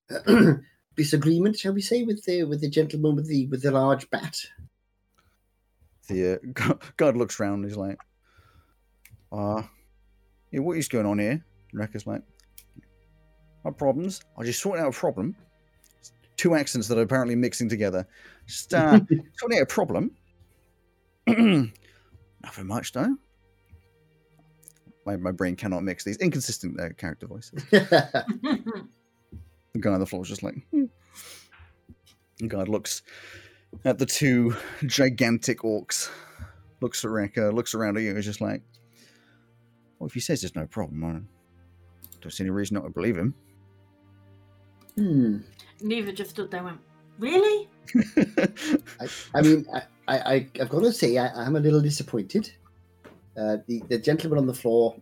disagreement, 0.96 1.58
shall 1.58 1.74
we 1.74 1.82
say, 1.82 2.04
with 2.04 2.24
the 2.26 2.44
with 2.44 2.62
the 2.62 2.70
gentleman 2.70 3.16
with 3.16 3.28
the 3.28 3.48
with 3.48 3.62
the 3.62 3.72
large 3.72 4.10
bat. 4.10 4.38
The 6.10 6.36
uh, 6.36 6.74
guard 6.98 7.18
looks 7.18 7.40
round. 7.40 7.66
He's 7.66 7.78
like, 7.78 7.98
"Uh, 9.32 9.64
yeah, 10.52 10.60
what 10.60 10.78
is 10.78 10.88
going 10.88 11.06
on 11.06 11.20
here?" 11.20 11.46
And 11.72 11.82
Rekka's 11.82 12.08
like, 12.08 12.22
"No 13.64 13.72
problems. 13.72 14.22
I 14.38 14.44
just 14.44 14.62
sorted 14.62 14.84
out 14.84 14.96
a 14.96 14.98
problem. 14.98 15.36
Two 16.38 16.56
accents 16.56 16.88
that 16.88 16.98
are 16.98 17.02
apparently 17.02 17.36
mixing 17.36 17.70
together. 17.70 18.08
Just 18.46 18.74
uh, 18.74 19.00
sorting 19.38 19.58
out 19.58 19.64
a 19.64 19.66
problem. 19.66 20.12
Nothing 22.44 22.68
much 22.68 22.92
though. 22.94 23.16
My 25.06 25.18
my 25.18 25.32
brain 25.32 25.56
cannot 25.56 25.84
mix 25.84 26.04
these 26.04 26.18
inconsistent 26.18 26.80
uh, 26.80 26.90
character 26.98 27.28
voices. 27.28 27.64
The 29.74 29.82
guy 29.82 29.92
on 29.92 30.00
the 30.00 30.06
floor 30.08 30.24
is 30.24 30.30
just 30.30 30.42
like. 30.42 30.56
Hmm. 30.72 30.86
The 32.40 32.48
guy 32.48 32.64
looks 32.64 33.04
at 33.86 34.00
the 34.00 34.08
two 34.08 34.56
gigantic 34.88 35.60
orcs, 35.60 36.10
looks 36.82 37.04
at 37.06 37.12
Rekka, 37.12 37.54
looks 37.54 37.76
around 37.76 37.98
at 37.98 38.04
you, 38.04 38.16
is 38.18 38.26
just 38.26 38.42
like, 38.42 38.64
well, 40.00 40.08
if 40.08 40.14
he 40.14 40.20
says 40.20 40.42
there's 40.42 40.56
no 40.56 40.66
problem, 40.66 41.04
I 41.04 41.20
don't 42.22 42.32
see 42.32 42.44
any 42.44 42.50
reason 42.50 42.76
not 42.76 42.86
to 42.86 42.90
believe 42.90 43.18
him. 43.18 43.36
hmm. 44.96 45.38
Neva 45.82 46.12
just 46.12 46.32
stood 46.32 46.50
there 46.50 46.62
and 46.62 46.70
went, 46.70 46.80
Really? 47.20 47.70
I, 49.00 49.08
I 49.36 49.42
mean, 49.42 49.66
I, 49.74 49.84
I, 50.08 50.18
I- 50.36 50.50
I've 50.62 50.70
got 50.70 50.82
to 50.82 50.92
say, 50.94 51.18
I, 51.18 51.28
I'm 51.46 51.56
a 51.56 51.60
little 51.60 51.82
disappointed. 51.82 52.52
Uh, 53.38 53.58
the 53.68 53.84
the 53.88 53.98
gentleman 54.00 54.40
on 54.40 54.48
the 54.48 54.54
floor, 54.54 54.96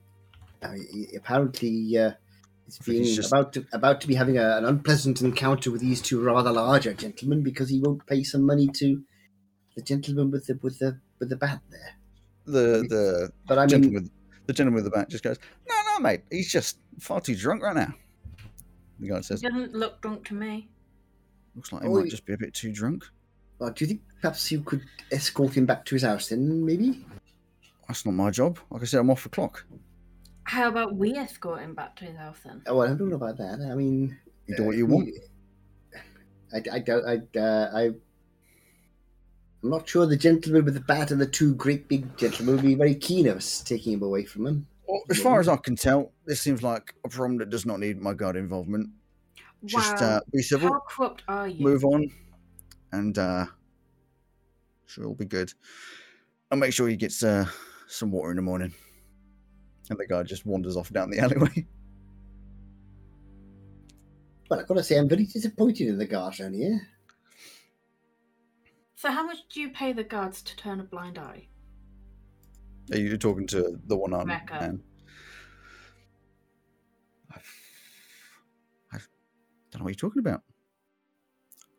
uh, 0.62 0.72
he- 0.91 1.16
apparently, 1.16 1.97
uh, 1.97 2.12
is 2.68 2.80
being 2.80 3.03
just- 3.03 3.32
about 3.32 3.53
to 3.53 3.66
about 3.72 4.01
to 4.01 4.08
be 4.08 4.16
having 4.16 4.38
a, 4.38 4.58
an 4.58 4.66
unpleasant 4.66 5.22
encounter 5.22 5.72
with 5.72 5.82
these 5.82 6.01
two 6.01 6.22
rather 6.22 6.51
larger 6.51 6.93
gentlemen 6.93 7.43
because 7.43 7.70
he 7.70 7.80
won't 7.80 8.06
pay 8.08 8.24
some 8.24 8.41
money 8.45 8.68
to 8.68 9.01
the 9.76 9.82
gentleman 9.82 10.32
with 10.32 10.45
the 10.47 10.60
with 10.62 10.80
the 10.80 10.99
with 11.20 11.30
the 11.30 11.36
bat 11.38 11.62
there. 11.70 11.93
the 12.45 12.86
the 12.89 13.32
But 13.47 13.60
I 13.60 13.66
gentleman 13.68 13.93
mean, 13.93 14.03
with 14.03 14.47
the 14.47 14.53
gentleman 14.53 14.76
with 14.84 14.86
the 14.86 14.97
bat 14.97 15.10
just 15.10 15.24
goes, 15.24 15.38
no, 15.70 15.76
no, 15.93 15.99
mate, 15.99 16.22
he's 16.30 16.51
just 16.51 16.80
far 16.99 17.22
too 17.22 17.36
drunk 17.36 17.64
right 17.64 17.76
now. 17.76 17.93
The 18.99 19.10
guy 19.10 19.18
He 19.18 19.24
says, 19.24 19.41
doesn't 19.41 19.74
look 19.74 20.01
drunk 20.01 20.26
to 20.28 20.34
me. 20.34 20.70
looks 21.56 21.72
like 21.72 21.84
he 21.84 21.88
Oh, 21.88 21.95
might 21.95 22.06
he- 22.06 22.10
just 22.10 22.26
be 22.26 22.34
a 22.34 22.38
bit 22.38 22.53
too 22.53 22.72
drunk. 22.74 23.06
well, 23.60 23.72
do 23.72 23.86
you 23.86 23.88
think 23.89 24.01
perhaps 24.26 24.51
you 24.51 24.61
could 24.61 24.82
escort 25.11 25.53
him 25.53 25.67
back 25.67 25.86
to 25.86 25.93
his 25.93 26.01
house 26.01 26.30
then? 26.30 26.65
Maybe. 26.65 27.05
That's 27.88 28.07
not 28.07 28.13
my 28.13 28.32
job. 28.32 28.57
Like 28.71 28.82
I 28.82 28.86
said, 28.86 28.99
I'm 28.99 29.11
off 29.11 29.21
the 29.21 29.30
clock. 29.30 29.63
How 30.45 30.67
about 30.67 30.95
we 30.95 31.13
escort 31.13 31.61
him 31.61 31.76
back 31.76 31.95
to 31.97 32.05
his 32.05 32.17
house 32.17 32.39
then? 32.43 32.63
Oh, 32.65 32.78
well, 32.78 32.91
I 32.91 32.95
don't 32.95 33.09
know 33.09 33.17
about 33.17 33.38
that. 33.38 33.59
I 33.71 33.76
mean, 33.76 34.17
You 34.47 34.55
do 34.57 34.63
what 34.63 34.73
uh, 34.73 34.78
you 34.78 34.86
want. 34.88 35.09
I, 36.51 36.61
I 36.73 36.80
don't. 36.80 37.05
I, 37.05 37.39
uh, 37.39 37.69
I. 37.71 37.82
I'm 39.63 39.69
not 39.69 39.88
sure 39.88 40.07
the 40.07 40.17
gentleman 40.17 40.65
with 40.65 40.73
the 40.73 40.80
bat 40.80 41.11
and 41.11 41.21
the 41.21 41.28
two 41.28 41.53
great 41.53 41.88
big 41.88 42.17
gentlemen 42.17 42.55
will 42.55 42.63
be 42.63 42.76
very 42.76 42.95
keen 42.95 43.28
of 43.28 43.38
us 43.38 43.61
taking 43.61 43.93
him 43.93 44.01
away 44.01 44.26
from 44.26 44.47
him. 44.47 44.67
Well, 44.88 45.01
as 45.09 45.19
far 45.19 45.39
as 45.39 45.47
I 45.47 45.57
can 45.57 45.76
tell, 45.76 46.13
this 46.26 46.41
seems 46.41 46.63
like 46.63 46.95
a 47.03 47.09
problem 47.09 47.38
that 47.39 47.49
does 47.51 47.65
not 47.65 47.80
need 47.80 48.01
my 48.01 48.13
guard 48.13 48.36
involvement. 48.36 48.89
Just 49.65 49.99
wow. 50.01 50.17
uh, 50.17 50.19
be 50.32 50.41
civil, 50.41 50.69
How 50.69 50.80
corrupt 50.88 51.23
are 51.28 51.47
you? 51.47 51.63
move 51.63 51.84
on, 51.84 52.11
and 52.91 53.17
uh, 53.17 53.45
sure, 54.86 55.03
it'll 55.03 55.15
be 55.15 55.25
good. 55.25 55.53
I'll 56.51 56.57
make 56.57 56.73
sure 56.73 56.88
he 56.88 56.95
gets 56.95 57.23
uh, 57.23 57.45
some 57.88 58.11
water 58.11 58.31
in 58.31 58.36
the 58.36 58.41
morning. 58.41 58.73
And 59.89 59.99
the 59.99 60.07
guy 60.07 60.23
just 60.23 60.45
wanders 60.45 60.77
off 60.77 60.91
down 60.91 61.09
the 61.09 61.19
alleyway. 61.21 61.67
Well, 64.49 64.59
I've 64.59 64.67
got 64.67 64.75
to 64.75 64.83
say, 64.83 64.97
I'm 64.97 65.09
very 65.09 65.25
disappointed 65.25 65.88
in 65.88 65.97
the 65.97 66.05
guards 66.05 66.39
around 66.39 66.53
here. 66.53 66.79
So, 68.95 69.11
how 69.11 69.25
much 69.25 69.38
do 69.53 69.59
you 69.59 69.69
pay 69.69 69.93
the 69.93 70.03
guards 70.03 70.41
to 70.43 70.55
turn 70.55 70.79
a 70.79 70.83
blind 70.83 71.17
eye? 71.17 71.47
Are 72.91 72.97
you 72.97 73.17
talking 73.17 73.47
to 73.47 73.79
the 73.88 73.97
one 73.97 74.13
armed 74.13 74.27
Mecca. 74.27 74.53
man? 74.59 74.83
I 77.31 77.38
I 78.93 78.99
don't 79.71 79.81
know 79.81 79.86
what 79.86 79.89
you're 80.01 80.09
talking 80.09 80.19
about. 80.19 80.43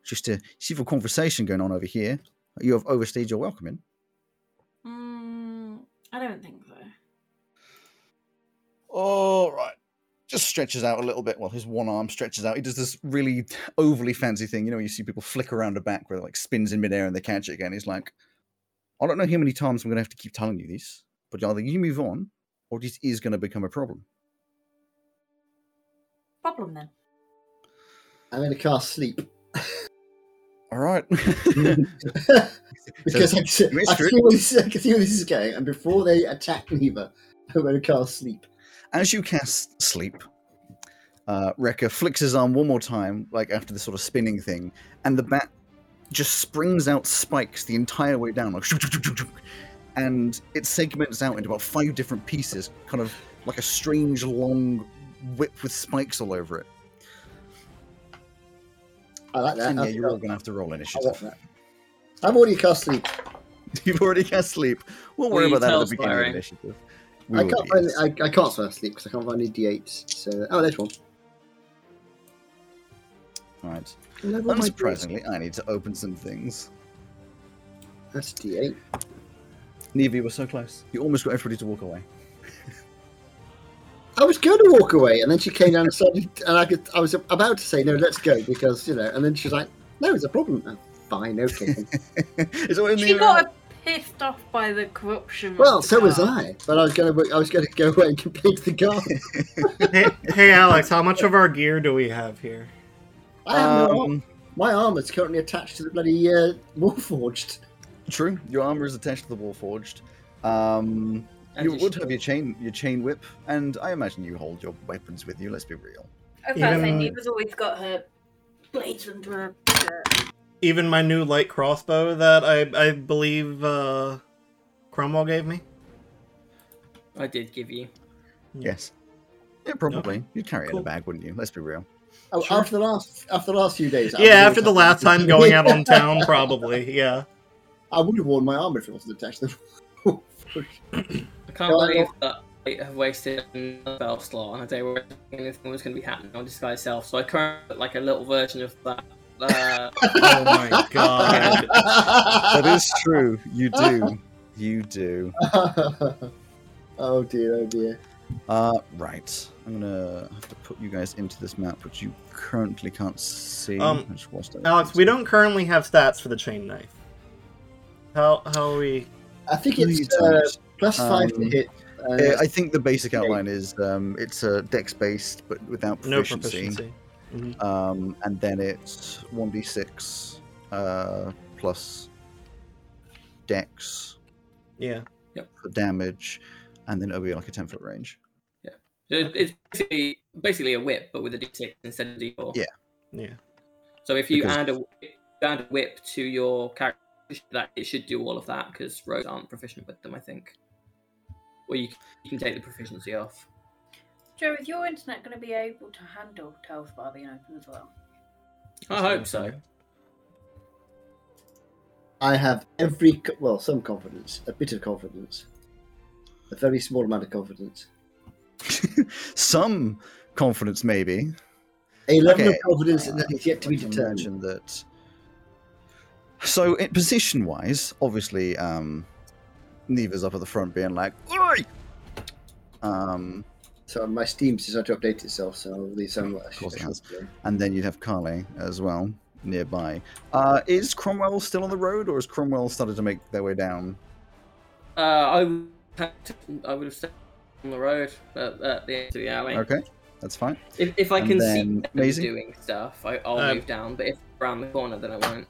Just 0.05 0.29
a 0.29 0.41
civil 0.59 0.85
conversation 0.85 1.47
going 1.47 1.61
on 1.61 1.73
over 1.73 1.87
here. 1.87 2.21
You 2.61 2.73
have 2.73 2.87
overstayed 2.87 3.31
your 3.31 3.39
welcoming. 3.39 3.79
Mm, 4.87 5.81
I 6.13 6.19
don't 6.19 6.43
think 6.43 6.63
so. 6.67 6.75
All 8.89 9.53
right. 9.53 9.75
Just 10.27 10.47
stretches 10.47 10.83
out 10.83 10.99
a 10.99 11.07
little 11.07 11.23
bit. 11.23 11.39
Well, 11.39 11.51
his 11.51 11.67
one 11.67 11.89
arm 11.89 12.09
stretches 12.09 12.45
out. 12.45 12.57
He 12.57 12.63
does 12.63 12.77
this 12.77 12.99
really 13.03 13.45
overly 13.79 14.13
fancy 14.13 14.47
thing. 14.47 14.65
You 14.65 14.73
know, 14.73 14.79
you 14.79 14.89
see 14.89 15.03
people 15.03 15.23
flick 15.23 15.53
around 15.53 15.75
the 15.75 15.81
back 15.81 16.09
where 16.09 16.19
it 16.19 16.23
like 16.23 16.37
spins 16.37 16.73
in 16.73 16.81
midair 16.81 17.07
and 17.07 17.15
they 17.15 17.21
catch 17.21 17.49
it 17.49 17.53
again. 17.53 17.73
He's 17.73 17.87
like, 17.87 18.13
I 19.01 19.07
don't 19.07 19.19
know 19.19 19.27
how 19.27 19.39
many 19.39 19.53
times 19.53 19.85
I'm 19.85 19.91
going 19.91 19.97
to 19.97 20.01
have 20.01 20.09
to 20.09 20.17
keep 20.17 20.33
telling 20.33 20.59
you 20.59 20.67
this, 20.67 21.05
but 21.31 21.45
either 21.45 21.61
you 21.61 21.79
move 21.79 22.01
on 22.01 22.31
or 22.71 22.81
this 22.81 22.99
is 23.03 23.21
going 23.21 23.33
to 23.33 23.39
become 23.39 23.65
a 23.65 23.69
problem. 23.69 24.05
Problem 26.43 26.75
then. 26.75 26.89
I'm 28.33 28.41
going 28.41 28.51
to 28.51 28.59
cast 28.59 28.91
sleep. 28.91 29.21
All 30.73 30.79
right. 30.79 31.09
because 33.05 33.35
I, 33.35 33.39
can 33.39 33.47
see- 33.47 33.67
I, 33.67 33.71
missed 33.71 33.97
can 33.97 34.07
it. 34.07 34.11
see 34.11 34.23
this, 34.31 34.57
I 34.59 34.69
can 34.69 34.81
see 34.81 34.91
where 34.91 34.99
this 34.99 35.13
is 35.13 35.25
going, 35.25 35.55
and 35.55 35.65
before 35.65 36.05
they 36.05 36.25
attack 36.25 36.71
Neva, 36.71 37.13
I'm 37.55 37.63
going 37.63 37.75
to 37.75 37.81
cast 37.81 38.17
sleep. 38.17 38.47
As 38.93 39.13
you 39.13 39.23
cast 39.23 39.81
sleep, 39.81 40.23
uh, 41.29 41.53
Rekka 41.59 41.91
flicks 41.91 42.21
his 42.21 42.35
arm 42.35 42.55
one 42.55 42.67
more 42.67 42.81
time, 42.81 43.27
like 43.31 43.51
after 43.51 43.73
this 43.73 43.83
sort 43.83 43.95
of 43.95 44.01
spinning 44.01 44.41
thing, 44.41 44.73
and 45.05 45.19
the 45.19 45.23
bat 45.23 45.49
just 46.13 46.35
springs 46.35 46.89
out 46.89 47.07
spikes 47.07 47.65
the 47.65 47.75
entire 47.75 48.19
way 48.19 48.33
down, 48.33 48.53
like 48.53 48.65
and 49.97 50.41
it 50.55 50.67
segments 50.67 51.23
out 51.23 51.37
into 51.37 51.49
about 51.49 51.63
five 51.63 51.95
different 51.95 52.25
pieces, 52.27 52.71
kind 52.87 53.01
of 53.01 53.15
like 53.45 53.59
a 53.59 53.63
strange 53.63 54.25
long 54.25 54.87
whip 55.37 55.63
with 55.63 55.73
spikes 55.73 56.21
all 56.21 56.33
over 56.33 56.59
it. 56.59 56.67
I 59.37 59.41
like 59.41 59.57
that. 59.57 59.71
And 59.71 59.79
yeah, 59.81 59.87
you're 59.87 60.09
all 60.09 60.17
gonna 60.17 60.33
have 60.33 60.43
to 60.45 60.53
roll 60.55 60.69
I 60.69 60.71
like 60.71 60.81
initiative. 60.81 61.35
I've 62.23 62.35
already 62.35 62.57
cast 62.57 62.85
sleep. 62.85 63.07
You've 63.85 64.01
already 64.01 64.25
cast 64.25 64.53
sleep. 64.53 64.83
We'll 65.19 65.31
worry 65.31 65.49
you 65.49 65.55
about 65.55 65.67
that 65.67 65.75
at 65.75 65.79
the 65.81 65.97
beginning 65.97 66.13
of 66.13 66.25
Spyro? 66.25 66.31
initiative. 66.31 66.75
We 67.29 67.39
I 67.41 67.43
can't, 67.43 67.69
find, 67.69 67.85
yes. 67.85 67.99
I, 67.99 68.05
I 68.05 68.31
can't 68.31 68.53
spell 68.53 68.71
sleep 68.71 68.93
because 68.93 69.07
I 69.09 69.11
can't 69.11 69.25
find 69.25 69.41
any 69.41 69.51
d8s. 69.51 70.11
So, 70.11 70.47
oh, 70.51 70.63
there's 70.63 70.79
one. 70.79 70.89
All 73.63 73.71
right. 73.71 73.97
Level 74.23 74.55
Unsurprisingly, 74.55 75.29
I 75.29 75.39
need 75.39 75.53
to 75.55 75.69
open 75.69 75.95
some 75.95 76.15
things. 76.15 76.71
That's 78.15 78.33
d8. 78.33 78.75
Neve, 79.93 80.15
you 80.15 80.23
were 80.23 80.31
so 80.31 80.47
close. 80.47 80.85
You 80.93 81.03
almost 81.03 81.25
got 81.25 81.35
everybody 81.35 81.59
to 81.59 81.67
walk 81.67 81.83
away. 81.83 82.03
I 84.19 84.25
was 84.25 84.39
going 84.39 84.59
to 84.59 84.71
walk 84.79 84.95
away, 84.95 85.21
and 85.21 85.31
then 85.31 85.39
she 85.39 85.51
came 85.51 85.73
down 85.73 85.83
and 85.85 85.93
started, 85.93 86.29
and 86.47 86.57
I 86.57 86.65
could, 86.65 86.89
I 86.95 87.01
was 87.01 87.15
about 87.15 87.59
to 87.59 87.65
say 87.65 87.83
no, 87.85 87.95
let's 87.97 88.19
go 88.19 88.43
because 88.43 88.89
you 88.89 88.95
know, 88.95 89.11
and 89.11 89.25
then 89.25 89.35
she's 89.35 89.53
like, 89.53 89.69
no, 90.01 90.15
it's 90.15 90.25
a 90.25 90.29
problem. 90.29 90.63
Oh, 90.67 90.77
fine, 91.11 91.39
okay. 91.41 91.67
Is 92.37 92.79
it 92.79 92.83
in 92.85 92.99
She 92.99 93.13
the, 93.13 93.19
got 93.19 93.53
pissed 93.85 94.23
off 94.23 94.41
by 94.53 94.73
the 94.73 94.87
corruption. 94.87 95.57
well, 95.59 95.81
the 95.81 95.87
so 95.87 96.01
was. 96.01 96.19
I, 96.19 96.57
but 96.67 96.79
I 96.79 96.83
was 96.83 96.95
going 96.95 97.13
to, 97.13 97.35
I 97.35 97.39
was 97.39 97.51
going 97.51 97.67
to 97.67 97.73
go 97.73 97.91
away 97.97 98.09
and 98.09 98.19
complete 98.19 98.65
the 98.65 98.73
guard. 98.73 99.03
hey, 99.93 100.07
hey, 100.35 100.53
Alex, 100.53 100.89
how 100.89 101.03
much 101.03 101.23
of 101.23 101.35
our 101.35 101.49
gear 101.49 101.79
do 101.81 101.93
we 101.95 102.09
have 102.09 102.39
here? 102.41 102.69
I 103.47 103.59
have 103.61 103.89
no 103.91 104.01
arm. 104.01 104.11
Um, 104.13 104.23
My 104.57 104.73
arm 104.73 104.97
is 104.97 105.11
currently 105.11 105.39
attached 105.39 105.77
to 105.77 105.85
the 105.85 105.91
bloody 105.91 106.29
uh, 106.29 106.55
Warforged. 106.79 107.59
True, 108.11 108.39
your 108.49 108.63
armor 108.63 108.87
is 108.87 108.95
attached 108.95 109.25
to 109.25 109.29
the 109.29 109.37
Warforged. 109.37 110.01
Um, 110.43 111.29
And 111.57 111.65
you 111.65 111.73
your 111.73 111.81
would 111.81 111.95
have 111.97 112.11
your 112.11 112.21
chain, 112.21 112.55
your 112.61 112.71
chain 112.71 113.03
whip, 113.03 113.25
and 113.49 113.77
I 113.83 113.93
imagine 113.93 114.23
you 114.25 114.37
hold 114.37 114.63
your 114.63 114.75
weapons 114.87 115.27
with 115.27 115.41
you. 115.41 115.51
Let's 115.51 115.65
be 115.65 115.75
real. 115.75 116.07
I 116.47 116.53
was 116.53 116.61
about 116.61 116.71
to 116.71 116.77
say, 116.77 116.89
Even- 116.89 116.99
Neva's 116.99 117.27
always 117.27 117.55
got 117.55 117.79
her 117.79 118.05
blades 118.73 119.09
under 119.09 119.33
her 119.33 119.55
shirt. 119.81 120.33
Even 120.63 120.89
my 120.89 121.03
new 121.03 121.25
light 121.25 121.49
crossbow 121.49 122.15
that 122.15 122.45
I 122.45 122.89
I 122.89 122.93
believe 122.93 123.63
uh, 123.65 124.19
Cromwell 124.91 125.25
gave 125.25 125.47
me. 125.47 125.61
I 127.19 127.27
did 127.27 127.53
give 127.53 127.71
you. 127.71 127.89
Yes. 128.59 128.93
Yeah, 129.67 129.75
probably. 129.75 130.17
Okay. 130.19 130.25
You'd 130.35 130.47
carry 130.47 130.65
it 130.67 130.69
in 130.69 130.73
Cool. 130.73 130.81
a 130.81 130.85
bag, 130.85 131.07
wouldn't 131.07 131.25
you? 131.25 131.35
Let's 131.37 131.51
be 131.51 131.61
real. 131.61 131.85
Oh, 132.33 132.43
Sure. 132.43 132.59
after 132.61 132.73
the 132.73 132.81
last, 132.85 133.27
after 133.31 133.53
the 133.53 133.59
last 133.59 133.77
few 133.77 133.91
days. 133.91 134.15
I 134.15 134.23
Yeah, 134.23 134.47
after 134.47 134.61
the 134.61 134.73
last 134.73 135.03
happy. 135.03 135.19
time 135.19 135.27
going 135.29 135.53
out 135.53 135.71
on 135.71 135.85
town, 135.97 136.21
probably. 136.25 136.91
Yeah. 136.95 137.25
I 137.93 138.01
would 138.01 138.17
have 138.17 138.27
worn 138.27 138.45
my 138.45 138.57
armor 138.57 138.79
if 138.81 138.89
it 138.89 138.93
wasn't 138.93 139.21
attached 139.23 139.43
to 141.57 141.63
the 141.65 141.69
Warforged. 141.69 141.69
I 141.69 141.69
can't 141.69 141.71
No, 141.71 141.87
believe 141.87 142.07
that 142.21 142.37
I 142.67 142.85
have 142.85 142.95
wasted 142.97 143.45
a 143.55 143.95
spell 143.97 144.21
slot 144.21 144.55
on 144.55 144.61
a 144.63 144.67
day 144.67 144.83
where 144.83 145.05
anything 145.33 145.71
was 145.71 145.83
going 145.83 145.95
to 145.95 146.01
be 146.01 146.05
happening 146.07 146.35
on 146.35 146.45
disguise 146.45 146.83
self. 146.83 147.07
So 147.07 147.19
I 147.19 147.23
currently 147.23 147.63
put 147.69 147.79
like 147.79 147.95
a 147.95 148.01
little 148.01 148.25
version 148.25 148.63
of 148.63 148.75
that. 148.85 149.05
Uh, 149.41 149.91
Oh 150.03 150.45
my 150.45 150.87
god. 150.91 151.67
That 151.73 152.67
is 152.67 152.91
true. 153.05 153.39
You 153.53 153.69
do. 153.71 154.19
You 154.57 154.83
do. 154.83 155.33
oh 156.99 157.23
dear, 157.23 157.57
oh 157.57 157.67
dear. 157.67 158.01
Uh, 158.49 158.79
right. 158.97 159.49
I'm 159.67 159.81
gonna 159.81 160.29
have 160.33 160.49
to 160.49 160.55
put 160.57 160.81
you 160.81 160.89
guys 160.89 161.15
into 161.15 161.39
this 161.41 161.59
map, 161.59 161.85
which 161.85 162.03
you 162.03 162.13
currently 162.33 162.91
can't 162.91 163.19
see. 163.21 163.79
Um, 163.79 164.07
I 164.11 164.15
just 164.15 164.33
watched 164.33 164.53
that. 164.53 164.67
Alex, 164.67 164.95
we 164.95 165.05
don't 165.05 165.25
currently 165.25 165.65
have 165.67 165.89
stats 165.89 166.21
for 166.21 166.29
the 166.29 166.37
chain 166.37 166.67
knife. 166.67 166.93
How 168.15 168.43
how 168.55 168.73
are 168.73 168.79
we? 168.79 169.07
I 169.53 169.57
think 169.57 169.79
you 169.79 169.89
it's 169.89 170.13
uh, 170.17 170.31
don't. 170.31 170.59
Plus 170.79 170.97
five 170.99 171.29
to 171.31 171.37
Um, 171.37 171.51
hit. 171.51 171.69
Uh, 172.09 172.37
I 172.39 172.47
think 172.47 172.73
the 172.73 172.79
basic 172.79 173.15
outline 173.15 173.47
is 173.47 173.75
um, 173.81 174.17
it's 174.19 174.45
uh, 174.45 174.61
dex 174.71 174.93
based, 174.93 175.43
but 175.49 175.63
without 175.65 176.01
proficiency. 176.03 176.11
No 176.11 176.41
proficiency. 176.41 176.93
proficiency. 177.31 177.57
Mhm. 177.59 177.63
Um, 177.65 178.17
and 178.23 178.41
then 178.41 178.61
it's 178.61 179.23
one 179.33 179.51
d 179.51 179.63
six 179.63 180.41
uh, 180.73 181.33
plus 181.59 182.09
dex 183.47 184.19
Yeah. 184.79 185.03
Yep. 185.35 185.49
for 185.63 185.69
damage, 185.71 186.41
and 186.87 187.01
then 187.01 187.11
it'll 187.11 187.23
be 187.23 187.35
like 187.35 187.49
a 187.49 187.51
ten 187.51 187.67
foot 187.67 187.81
range. 187.81 188.19
it- 189.09 189.37
it's 189.37 189.53
basically, 189.71 190.19
basically 190.43 190.73
a 190.75 190.81
whip, 190.81 191.11
but 191.13 191.23
with 191.23 191.33
a 191.33 191.39
d6 191.39 191.77
instead 191.85 192.09
of 192.09 192.17
d4. 192.19 192.57
Yeah. 192.57 192.65
Yeah. 193.13 193.35
So 194.03 194.17
if 194.17 194.29
you 194.31 194.43
Because- 194.43 194.57
add 194.57 194.69
a 194.69 194.83
add 195.43 195.61
a 195.61 195.65
whip 195.71 196.01
to 196.15 196.23
your 196.25 196.73
character, 196.75 196.99
that 197.53 197.71
it 197.77 197.85
should 197.85 198.07
do 198.07 198.21
all 198.21 198.37
of 198.37 198.47
that 198.47 198.73
because 198.73 199.07
rogues 199.07 199.27
aren't 199.27 199.49
proficient 199.49 199.87
with 199.87 200.01
them. 200.03 200.13
I 200.15 200.19
think. 200.19 200.55
Or 201.69 201.77
you, 201.77 201.89
you 202.23 202.31
can 202.31 202.39
take 202.39 202.55
the 202.55 202.61
proficiency 202.61 203.15
off. 203.15 203.47
Joe, 204.37 204.55
is 204.61 204.69
your 204.69 204.87
internet 204.87 205.25
going 205.25 205.35
to 205.35 205.41
be 205.41 205.53
able 205.53 205.91
to 205.91 206.01
handle 206.05 206.55
TaleSpire 206.69 207.15
being 207.15 207.27
open 207.27 207.57
as 207.59 207.67
well? 207.67 207.91
I 208.91 209.01
hope 209.01 209.27
so. 209.27 209.53
I 212.21 212.37
have 212.37 212.67
every, 212.79 213.23
well, 213.41 213.59
some 213.59 213.83
confidence, 213.83 214.41
a 214.47 214.53
bit 214.53 214.73
of 214.73 214.81
confidence, 214.81 215.47
a 216.51 216.57
very 216.57 216.81
small 216.81 217.05
amount 217.05 217.25
of 217.25 217.31
confidence. 217.31 217.87
Some 219.35 220.01
confidence, 220.35 220.83
maybe. 220.83 221.33
A 222.09 222.21
level 222.21 222.47
Okay. 222.47 222.57
of 222.57 222.63
confidence 222.65 223.07
that 223.07 223.27
is 223.31 223.45
yet 223.45 223.61
to 223.63 223.69
be 223.69 223.77
determined. 223.77 224.41
that. 224.43 224.85
So, 226.43 226.75
in 226.77 226.91
position 226.93 227.45
wise, 227.45 227.93
obviously, 228.01 228.57
um, 228.57 229.07
Neva's 229.89 230.25
up 230.25 230.35
at 230.35 230.41
the 230.41 230.47
front 230.47 230.75
being 230.75 230.95
like, 230.95 231.13
Oi! 231.33 231.57
Um, 232.83 233.45
So 233.87 234.07
my 234.07 234.25
Steam 234.25 234.57
decided 234.57 234.87
to 234.87 234.97
update 234.97 235.25
itself, 235.25 235.57
so 235.57 235.73
I'll 235.73 235.91
leave 235.91 236.11
some. 236.11 236.35
Of 236.37 236.57
course 236.59 236.75
it 236.75 236.83
has. 236.83 237.03
and 237.45 237.59
then 237.59 237.73
you'd 237.73 237.85
have 237.85 238.01
Carly 238.01 238.45
as 238.59 238.81
well 238.81 239.11
nearby. 239.45 240.03
Uh, 240.33 240.61
is 240.67 240.93
Cromwell 240.93 241.39
still 241.41 241.63
on 241.63 241.71
the 241.71 241.77
road, 241.77 242.09
or 242.09 242.17
has 242.17 242.27
Cromwell 242.27 242.69
started 242.69 242.97
to 242.97 243.03
make 243.03 243.19
their 243.31 243.43
way 243.45 243.55
down? 243.55 243.97
Uh, 244.97 245.01
I 245.01 245.45
would 245.45 245.69
have 245.99 246.13
I 246.65 246.75
would 246.75 246.85
have 246.87 246.95
stayed 246.95 247.11
on 247.65 247.71
the 247.71 247.79
road 247.79 248.11
at, 248.35 248.61
at 248.61 248.87
the 248.87 248.97
end 248.97 249.07
of 249.09 249.13
the 249.15 249.29
alley. 249.29 249.57
Okay, 249.57 249.83
that's 250.21 250.35
fine. 250.35 250.57
If, 250.79 250.93
if 250.97 251.13
I 251.13 251.19
And 251.21 251.29
can 251.29 251.39
then 251.39 251.87
see 251.95 252.11
them 252.11 252.23
doing 252.35 252.55
stuff, 252.61 253.05
I, 253.07 253.19
I'll 253.19 253.39
Uh, 253.39 253.55
move 253.55 253.67
down. 253.67 253.95
But 253.95 254.07
if 254.07 254.17
around 254.41 254.63
the 254.63 254.67
corner, 254.69 254.99
then 254.99 255.13
I 255.13 255.17
won't. 255.19 255.47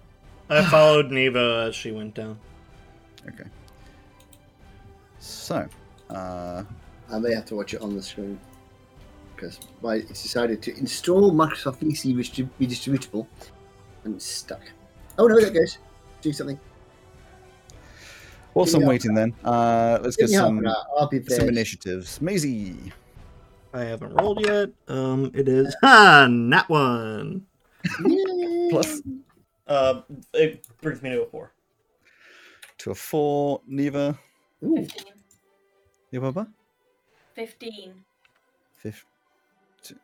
I 0.51 0.63
followed 0.67 1.11
Neva 1.11 1.67
as 1.69 1.75
she 1.75 1.91
went 1.91 2.15
down. 2.15 2.39
Okay. 3.27 3.49
So, 5.27 5.69
uh, 6.09 6.63
I 7.11 7.19
may 7.19 7.35
have 7.35 7.47
to 7.47 7.57
watch 7.57 7.75
it 7.75 7.81
on 7.81 7.97
the 7.97 8.03
screen 8.03 8.39
because 9.35 9.59
it's 9.83 10.23
decided 10.23 10.63
to 10.63 10.77
install 10.79 11.33
Microsoft 11.33 11.81
PC 11.81 12.17
which 12.17 12.33
to 12.37 12.45
be 12.45 12.67
distributable, 12.67 13.27
and 14.05 14.15
it's 14.15 14.25
stuck. 14.25 14.63
Oh 15.19 15.27
no, 15.27 15.39
there 15.39 15.49
it 15.49 15.55
goes. 15.55 15.79
Do 16.23 16.33
something. 16.33 16.61
whilst 18.55 18.73
Give 18.73 18.81
me 18.81 18.85
I'm 18.85 18.89
waiting, 18.89 19.15
then 19.15 19.35
uh, 19.45 19.99
let's 20.01 20.17
get 20.17 20.31
some. 20.31 20.65
I'll 20.97 21.09
be 21.09 21.23
some 21.25 21.49
initiatives. 21.49 22.21
Maisie, 22.21 22.93
I 23.75 23.83
haven't 23.83 24.15
rolled 24.15 24.47
yet. 24.47 24.71
Um, 24.87 25.33
it 25.35 25.49
is 25.49 25.75
ha 25.83 26.27
nat 26.31 26.69
one. 26.69 27.45
Plus 28.71 29.03
Uh, 29.67 30.03
it 30.35 30.65
brings 30.81 31.03
me 31.03 31.11
to 31.11 31.23
a 31.23 31.27
four. 31.27 31.53
to 32.79 32.93
a 32.93 32.95
four. 32.95 33.61
Neva, 33.67 34.17
Ooh, 34.65 34.77
15. 34.77 35.16
Yababa, 36.13 36.47
15. 37.35 37.95
fifth. 38.77 39.05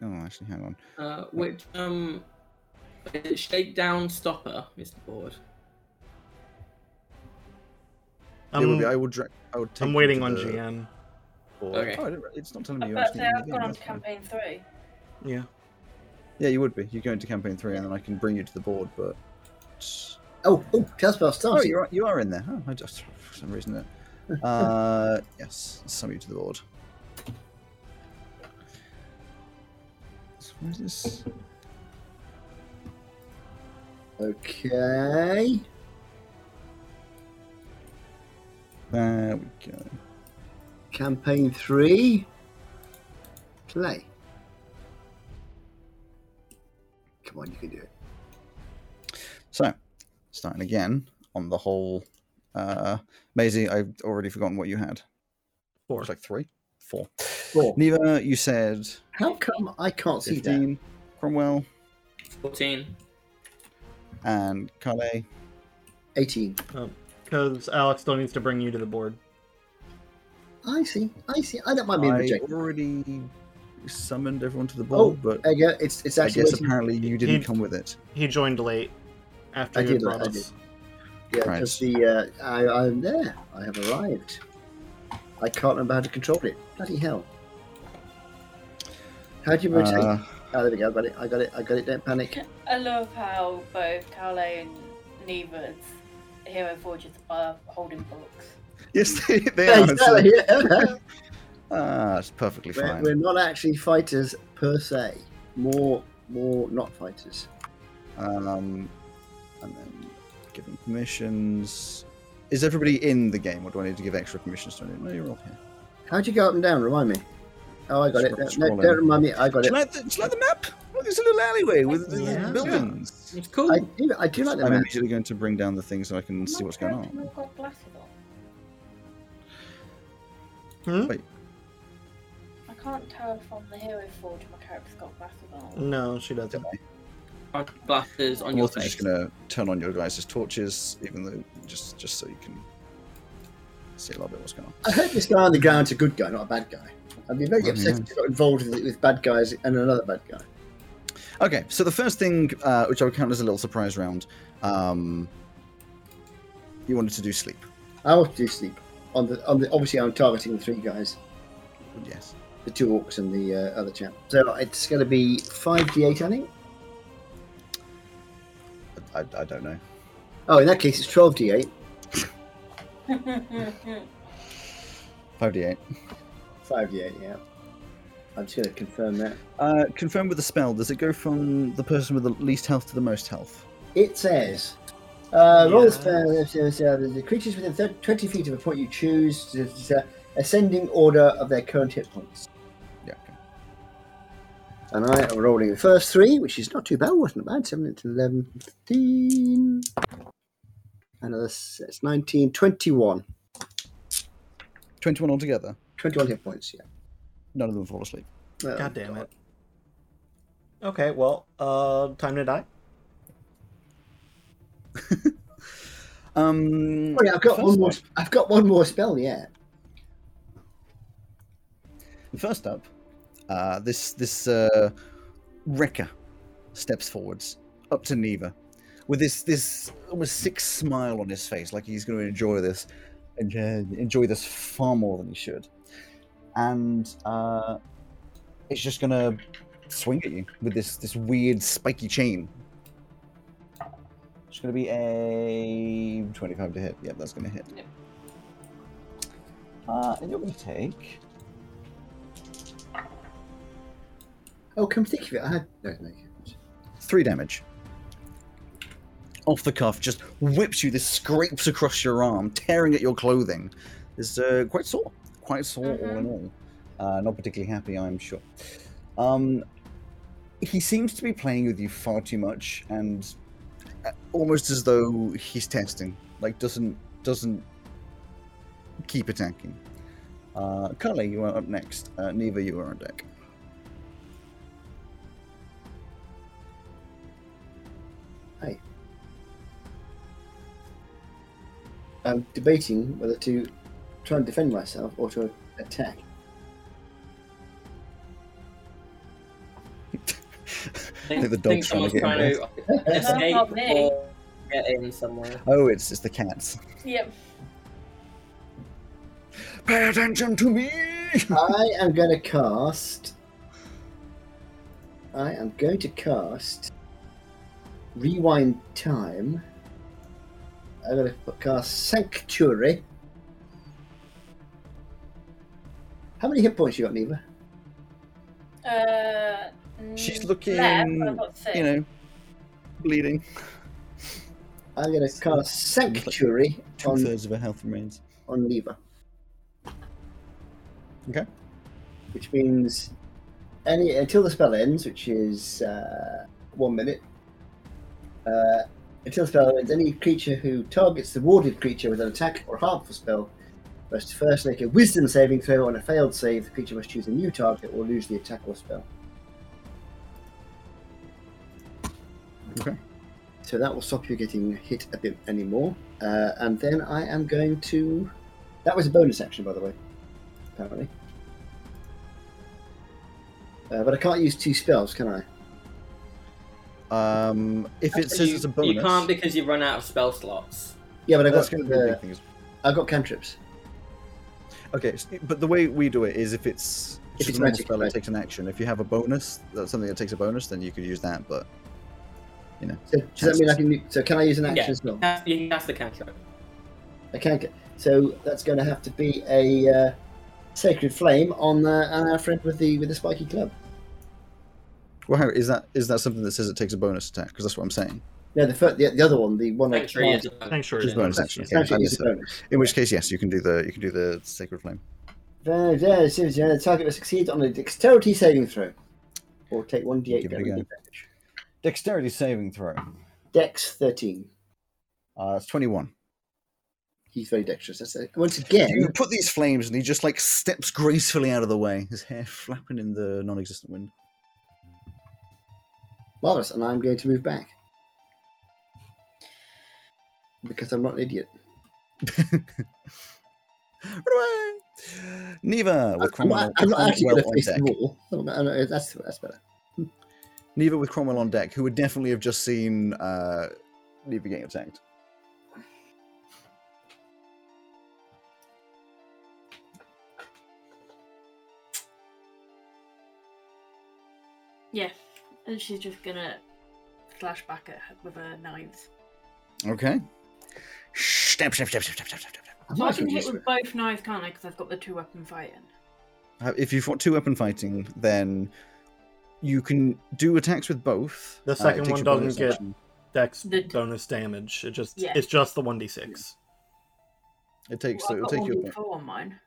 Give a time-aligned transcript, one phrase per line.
[0.02, 0.76] Oh, actually, hang on.
[1.04, 2.22] Uh, which um,
[3.12, 5.34] is it shakedown stopper is the board.
[8.52, 9.08] It will I'm, be- I will.
[9.08, 10.86] Dra- I will take I'm waiting on the GM.
[11.58, 11.88] board.
[11.88, 11.96] Okay.
[11.98, 13.20] Oh, it's not telling me you was actually.
[13.22, 14.62] about to say, in the I've gone on to campaign 3.
[15.24, 15.42] Yeah.
[16.38, 16.88] Yeah, you would be.
[16.90, 18.88] You go into campaign three, and then I can bring you to the board.
[18.96, 19.14] But
[20.44, 22.44] oh, oh, TaleSpire oh, you're you are in there.
[22.48, 23.86] Oh, I just for some reason it.
[24.42, 26.60] Uh, yes, sum you to the board.
[30.38, 31.24] So where's this?
[34.20, 35.60] Okay.
[38.90, 39.84] There we go.
[40.92, 42.26] Campaign three.
[43.68, 44.04] Play.
[47.24, 47.90] Come on, you can do it.
[49.50, 49.72] So,
[50.30, 52.04] starting again on the whole.
[52.54, 52.98] Uh,
[53.34, 55.00] Maisie, I've already forgotten what you had.
[55.88, 56.00] Four.
[56.00, 56.48] It's like three,
[56.78, 57.08] four.
[57.18, 57.74] Four.
[57.76, 60.44] Neva, you said How come I can't see that?
[60.44, 60.78] fifteen.
[61.20, 61.64] Cromwell
[62.40, 62.86] Fourteen.
[64.24, 65.24] and Calais.
[66.16, 66.56] 18.
[67.24, 69.14] Because Alex still needs to bring you to the board.
[70.66, 71.10] I see.
[71.34, 71.58] I see.
[71.66, 72.52] I don't mind being I rejected.
[72.52, 73.22] already
[73.86, 75.76] summoned everyone to the Oh, board, but there you go.
[75.80, 76.42] It's, it's I actually.
[76.44, 77.96] guess apparently you didn't He- come with it.
[78.14, 78.90] He joined late
[79.54, 80.52] after I you did, brought I us.
[81.34, 81.54] Yeah, Right.
[81.56, 82.04] because the
[82.42, 83.34] uh, I, I'm there.
[83.54, 84.40] I have arrived.
[85.40, 86.56] I can't remember how to control it.
[86.76, 87.24] Bloody hell!
[89.44, 89.94] How do you rotate?
[89.94, 90.18] Uh,
[90.54, 90.88] oh, there we go.
[90.88, 91.14] I got it.
[91.18, 91.50] I got it.
[91.56, 91.86] I got it.
[91.86, 92.38] Don't panic.
[92.68, 94.70] I love how both Calais and
[95.26, 95.74] Neva's
[96.44, 98.46] Hero Forges are holding books.
[98.92, 99.96] yes, they, they Yeah, are.
[99.96, 100.32] so- exactly,
[100.88, 100.94] yeah.
[101.74, 103.02] Ah, it's perfectly we're, fine.
[103.02, 105.16] we're not actually fighters per se.
[105.56, 107.48] More, more not fighters.
[108.18, 108.88] Um,
[109.62, 110.10] and then
[110.52, 112.04] giving permissions.
[112.50, 115.04] Is everybody in the game, or do I need to give extra permissions to anyone?
[115.04, 115.58] No, you're all here.
[116.10, 116.82] How'd you go up and down?
[116.82, 117.16] Remind me.
[117.90, 118.50] Oh, I got it.
[118.52, 118.98] Scroll- No, don't in.
[118.98, 119.32] remind me.
[119.32, 119.72] I got Do it.
[119.72, 120.66] you, like the, do you like the map?
[120.94, 122.50] Look, it's a little alleyway with with Yeah.
[122.50, 123.32] buildings.
[123.36, 123.72] It's cool.
[123.72, 124.12] I do.
[124.18, 124.80] I do like the I'm map.
[124.82, 127.10] immediately going to bring down the thing so I can see what's going on.
[127.14, 127.78] not got glasses
[130.84, 131.02] on.
[131.02, 131.06] Hmm?
[131.08, 131.20] Wait,
[132.68, 135.38] I can't tell if on the Hero Forge my character's got glasses
[135.76, 135.90] on.
[135.90, 136.64] No, she doesn't.
[137.86, 138.94] Blasters on I'm your also face.
[138.94, 142.58] just going to turn on your guys' torches, even though just just so you can
[143.96, 144.74] see a little bit what's going on.
[144.86, 146.88] I hope this guy on the ground's a good guy, not a bad guy.
[147.30, 148.00] I'd be very upset yeah.
[148.00, 150.40] if he got involved with, with bad guys and another bad guy.
[151.40, 154.26] Okay, so the first thing, uh, which I would count as a little surprise round,
[154.62, 155.28] um,
[156.86, 157.58] you wanted to do sleep.
[158.04, 158.76] I want to do sleep.
[159.14, 161.16] On the, on the, obviously, I'm targeting the three guys,
[162.06, 162.34] Yes.
[162.64, 164.14] the two orcs and the uh, other chap.
[164.28, 166.50] So it's going to be five d8, I think.
[169.14, 169.78] I, I don't know.
[170.48, 171.68] Oh, in that case, it's twelve d8.
[175.40, 175.76] 5d8.
[176.62, 177.36] Five d8, yeah.
[178.36, 179.36] I'm just going to confirm that.
[179.58, 180.72] Uh, confirm with the spell.
[180.72, 183.66] Does it go from the person with the least health to the most health?
[183.94, 184.76] It says,
[185.32, 185.90] uh, roll Yeah.
[185.90, 186.38] spell.
[186.40, 189.90] uh, says, uh, the creatures within 30, 20 feet of a point you choose, it's,
[189.90, 190.02] uh,
[190.36, 192.48] ascending order of their current hit points.
[194.92, 194.98] Yeah.
[194.98, 195.06] Okay.
[195.10, 197.66] And I am rolling the first three, which is not too bad, wasn't bad.
[197.66, 199.80] 7 to 11, 15.
[201.22, 203.24] Another, s- it's 19, 21.
[205.00, 205.76] 21 altogether.
[205.98, 206.80] 21 hit points, yeah.
[207.54, 208.24] None of them fall asleep.
[208.64, 209.28] Oh, God damn it.
[210.82, 212.64] Okay, well, uh, time to die.
[216.34, 217.90] Um, Oh, yeah, I've got one more.
[217.90, 219.50] up- I've got one more spell yet.
[222.38, 222.82] First up,
[223.52, 224.90] uh, this this uh,
[225.68, 226.08] Rekka
[226.72, 227.58] steps forwards
[227.90, 228.54] up to Neva
[229.08, 232.86] with this this almost sick smile on his face, like he's going to enjoy this
[233.38, 233.54] and
[234.06, 235.68] enjoy this far more than he should.
[236.56, 237.78] And uh,
[238.70, 239.36] it's just going to
[239.88, 242.48] swing at you with this this weird spiky chain.
[244.48, 246.96] It's going to be a twenty-five to hit.
[247.02, 247.66] Yep, that's going to hit.
[247.74, 247.86] Yep.
[249.88, 251.20] Uh, and you're going to take.
[254.76, 255.42] Oh, come think of it.
[255.42, 255.66] I had.
[255.82, 256.10] No, no.
[257.00, 257.62] three damage.
[259.46, 260.90] off the cuff, just whips you.
[260.90, 263.70] This scrapes across your arm, tearing at your clothing.
[264.16, 265.10] Is uh, quite sore,
[265.40, 266.52] quite sore all in all.
[267.00, 268.40] Uh, not particularly happy, I'm sure.
[269.18, 269.64] Um,
[270.60, 273.34] he seems to be playing with you far too much, and
[274.06, 276.16] uh, almost as though he's testing.
[276.40, 277.62] Like doesn't doesn't
[279.06, 279.76] keep attacking.
[280.54, 282.10] Uh, Cully, you are up next.
[282.18, 283.24] Uh, Neva, you are on deck.
[292.24, 293.66] I'm debating whether to
[294.24, 296.18] try and defend myself or to attack.
[300.14, 300.18] I
[301.28, 302.68] think the dog's trying to get trying to
[303.06, 304.10] escape not me.
[304.10, 304.28] or
[304.70, 305.60] get in somewhere.
[305.66, 306.78] Oh, it's just the cats.
[307.04, 307.32] Yep.
[309.86, 310.90] Pay attention to me.
[311.50, 313.34] I am going to cast.
[315.34, 316.92] I am going to cast.
[318.14, 319.62] Rewind time.
[321.08, 323.02] I'm going to cast Sanctuary.
[326.38, 327.40] How many hit points you got, Neva?
[328.88, 329.70] Uh,
[330.16, 331.76] She's looking, left, I've got six.
[331.76, 332.04] you know,
[333.00, 333.42] bleeding.
[334.96, 338.20] I'm going to cast Sanctuary Two on, thirds of her health remains.
[338.48, 338.96] on Neva,
[341.30, 341.46] Okay.
[342.32, 343.10] which means
[343.86, 347.22] any until the spell ends, which is uh, one minute.
[348.46, 348.82] Uh,
[349.24, 353.14] until spell ends, any creature who targets the warded creature with an attack or harmful
[353.14, 353.50] spell
[354.10, 355.86] must first make a Wisdom saving throw.
[355.88, 358.60] On a failed save, the creature must choose a new target or lose the attack
[358.66, 359.04] or spell.
[362.80, 362.96] Okay.
[363.62, 365.94] So that will stop you getting hit a bit anymore.
[366.20, 368.30] Uh, and then I am going to.
[368.84, 369.92] That was a bonus action, by the way.
[370.74, 371.08] Apparently.
[373.90, 375.42] Uh, but I can't use two spells, can I?
[377.12, 380.04] Um, if it says you, it's a bonus, you can't because you've run out of
[380.04, 380.94] spell slots.
[381.26, 382.38] Yeah, but I that's got going to be a big
[382.84, 383.58] I got cantrips.
[384.94, 387.86] Okay, but the way we do it is if it's If it's a normal magic,
[387.86, 388.08] spell, right.
[388.08, 388.66] it takes an action.
[388.66, 391.20] If you have a bonus, that's something that takes a bonus, then you could use
[391.20, 391.46] that.
[391.48, 391.66] But
[392.80, 394.10] you know, So does that mean I can?
[394.10, 394.90] So can I use an action Yeah.
[394.90, 395.16] as well?
[395.16, 396.34] That's- the cantrip.
[397.34, 397.72] I can't get.
[397.98, 400.12] So that's going to have to be a uh,
[400.74, 403.70] sacred flame on, uh, on our friend with the with the spiky club.
[405.28, 407.48] Well, how, is that is that something that says it takes a bonus attack?
[407.48, 408.20] Because that's what I'm saying.
[408.54, 411.14] No, the fir- the, the other one, the one I Sanctuary is can't- Thanks, sure.
[411.14, 411.62] Bonus action.
[411.62, 412.62] Okay, Sanctuary is a bonus.
[412.70, 415.00] In which case, yes, you can do the you can do the sacred flame.
[415.64, 416.56] Very, very serious.
[416.56, 418.92] The target will succeed on a dexterity saving throw,
[419.70, 421.28] or take one d8 Give it a damage.
[421.82, 422.94] Dexterity saving throw.
[423.52, 424.44] Dex thirteen.
[425.40, 426.12] Uh, it's twenty one.
[427.30, 428.00] He's very dexterous.
[428.00, 428.30] That's it.
[428.36, 431.78] Once again, You put these flames, and he just like steps gracefully out of the
[431.78, 434.10] way, his hair flapping in the non-existent wind.
[436.42, 437.68] Marvelous, and I'm going to move back
[440.64, 441.48] because I'm not an idiot.
[444.04, 445.56] Run away!
[445.62, 447.76] Neva with I'm Cromwell, not, I'm not actually going to on face deck.
[447.78, 448.16] the wall.
[448.32, 449.60] I'm not- that's that's better.
[450.76, 453.68] Neva with Cromwell on deck, who would definitely have just seen uh,
[454.26, 455.00] Neva getting attacked.
[464.92, 465.08] Yeah,
[465.66, 466.56] and she's just gonna
[467.40, 469.08] slash back at her with her knives.
[469.86, 470.20] Okay.
[471.14, 472.64] Step, step, step, step, step, step, step, step.
[472.90, 474.48] I So might I as can well hit use with both knives, can't I?
[474.50, 475.80] Because I've got the two weapon fighting.
[476.60, 478.70] Uh, If you've got two weapon fighting, then
[479.60, 481.60] you can do attacks with both.
[481.64, 482.94] The Uh, it second takes one your doesn't get- action.
[483.34, 484.84] Dex The- bonus damage.
[484.84, 485.32] It just Yeah.
[485.34, 486.56] it's just the one d six.
[487.90, 488.28] It takes.
[488.28, 488.76] Well, it'll I've take got your.
[488.76, 489.60] one before on mine.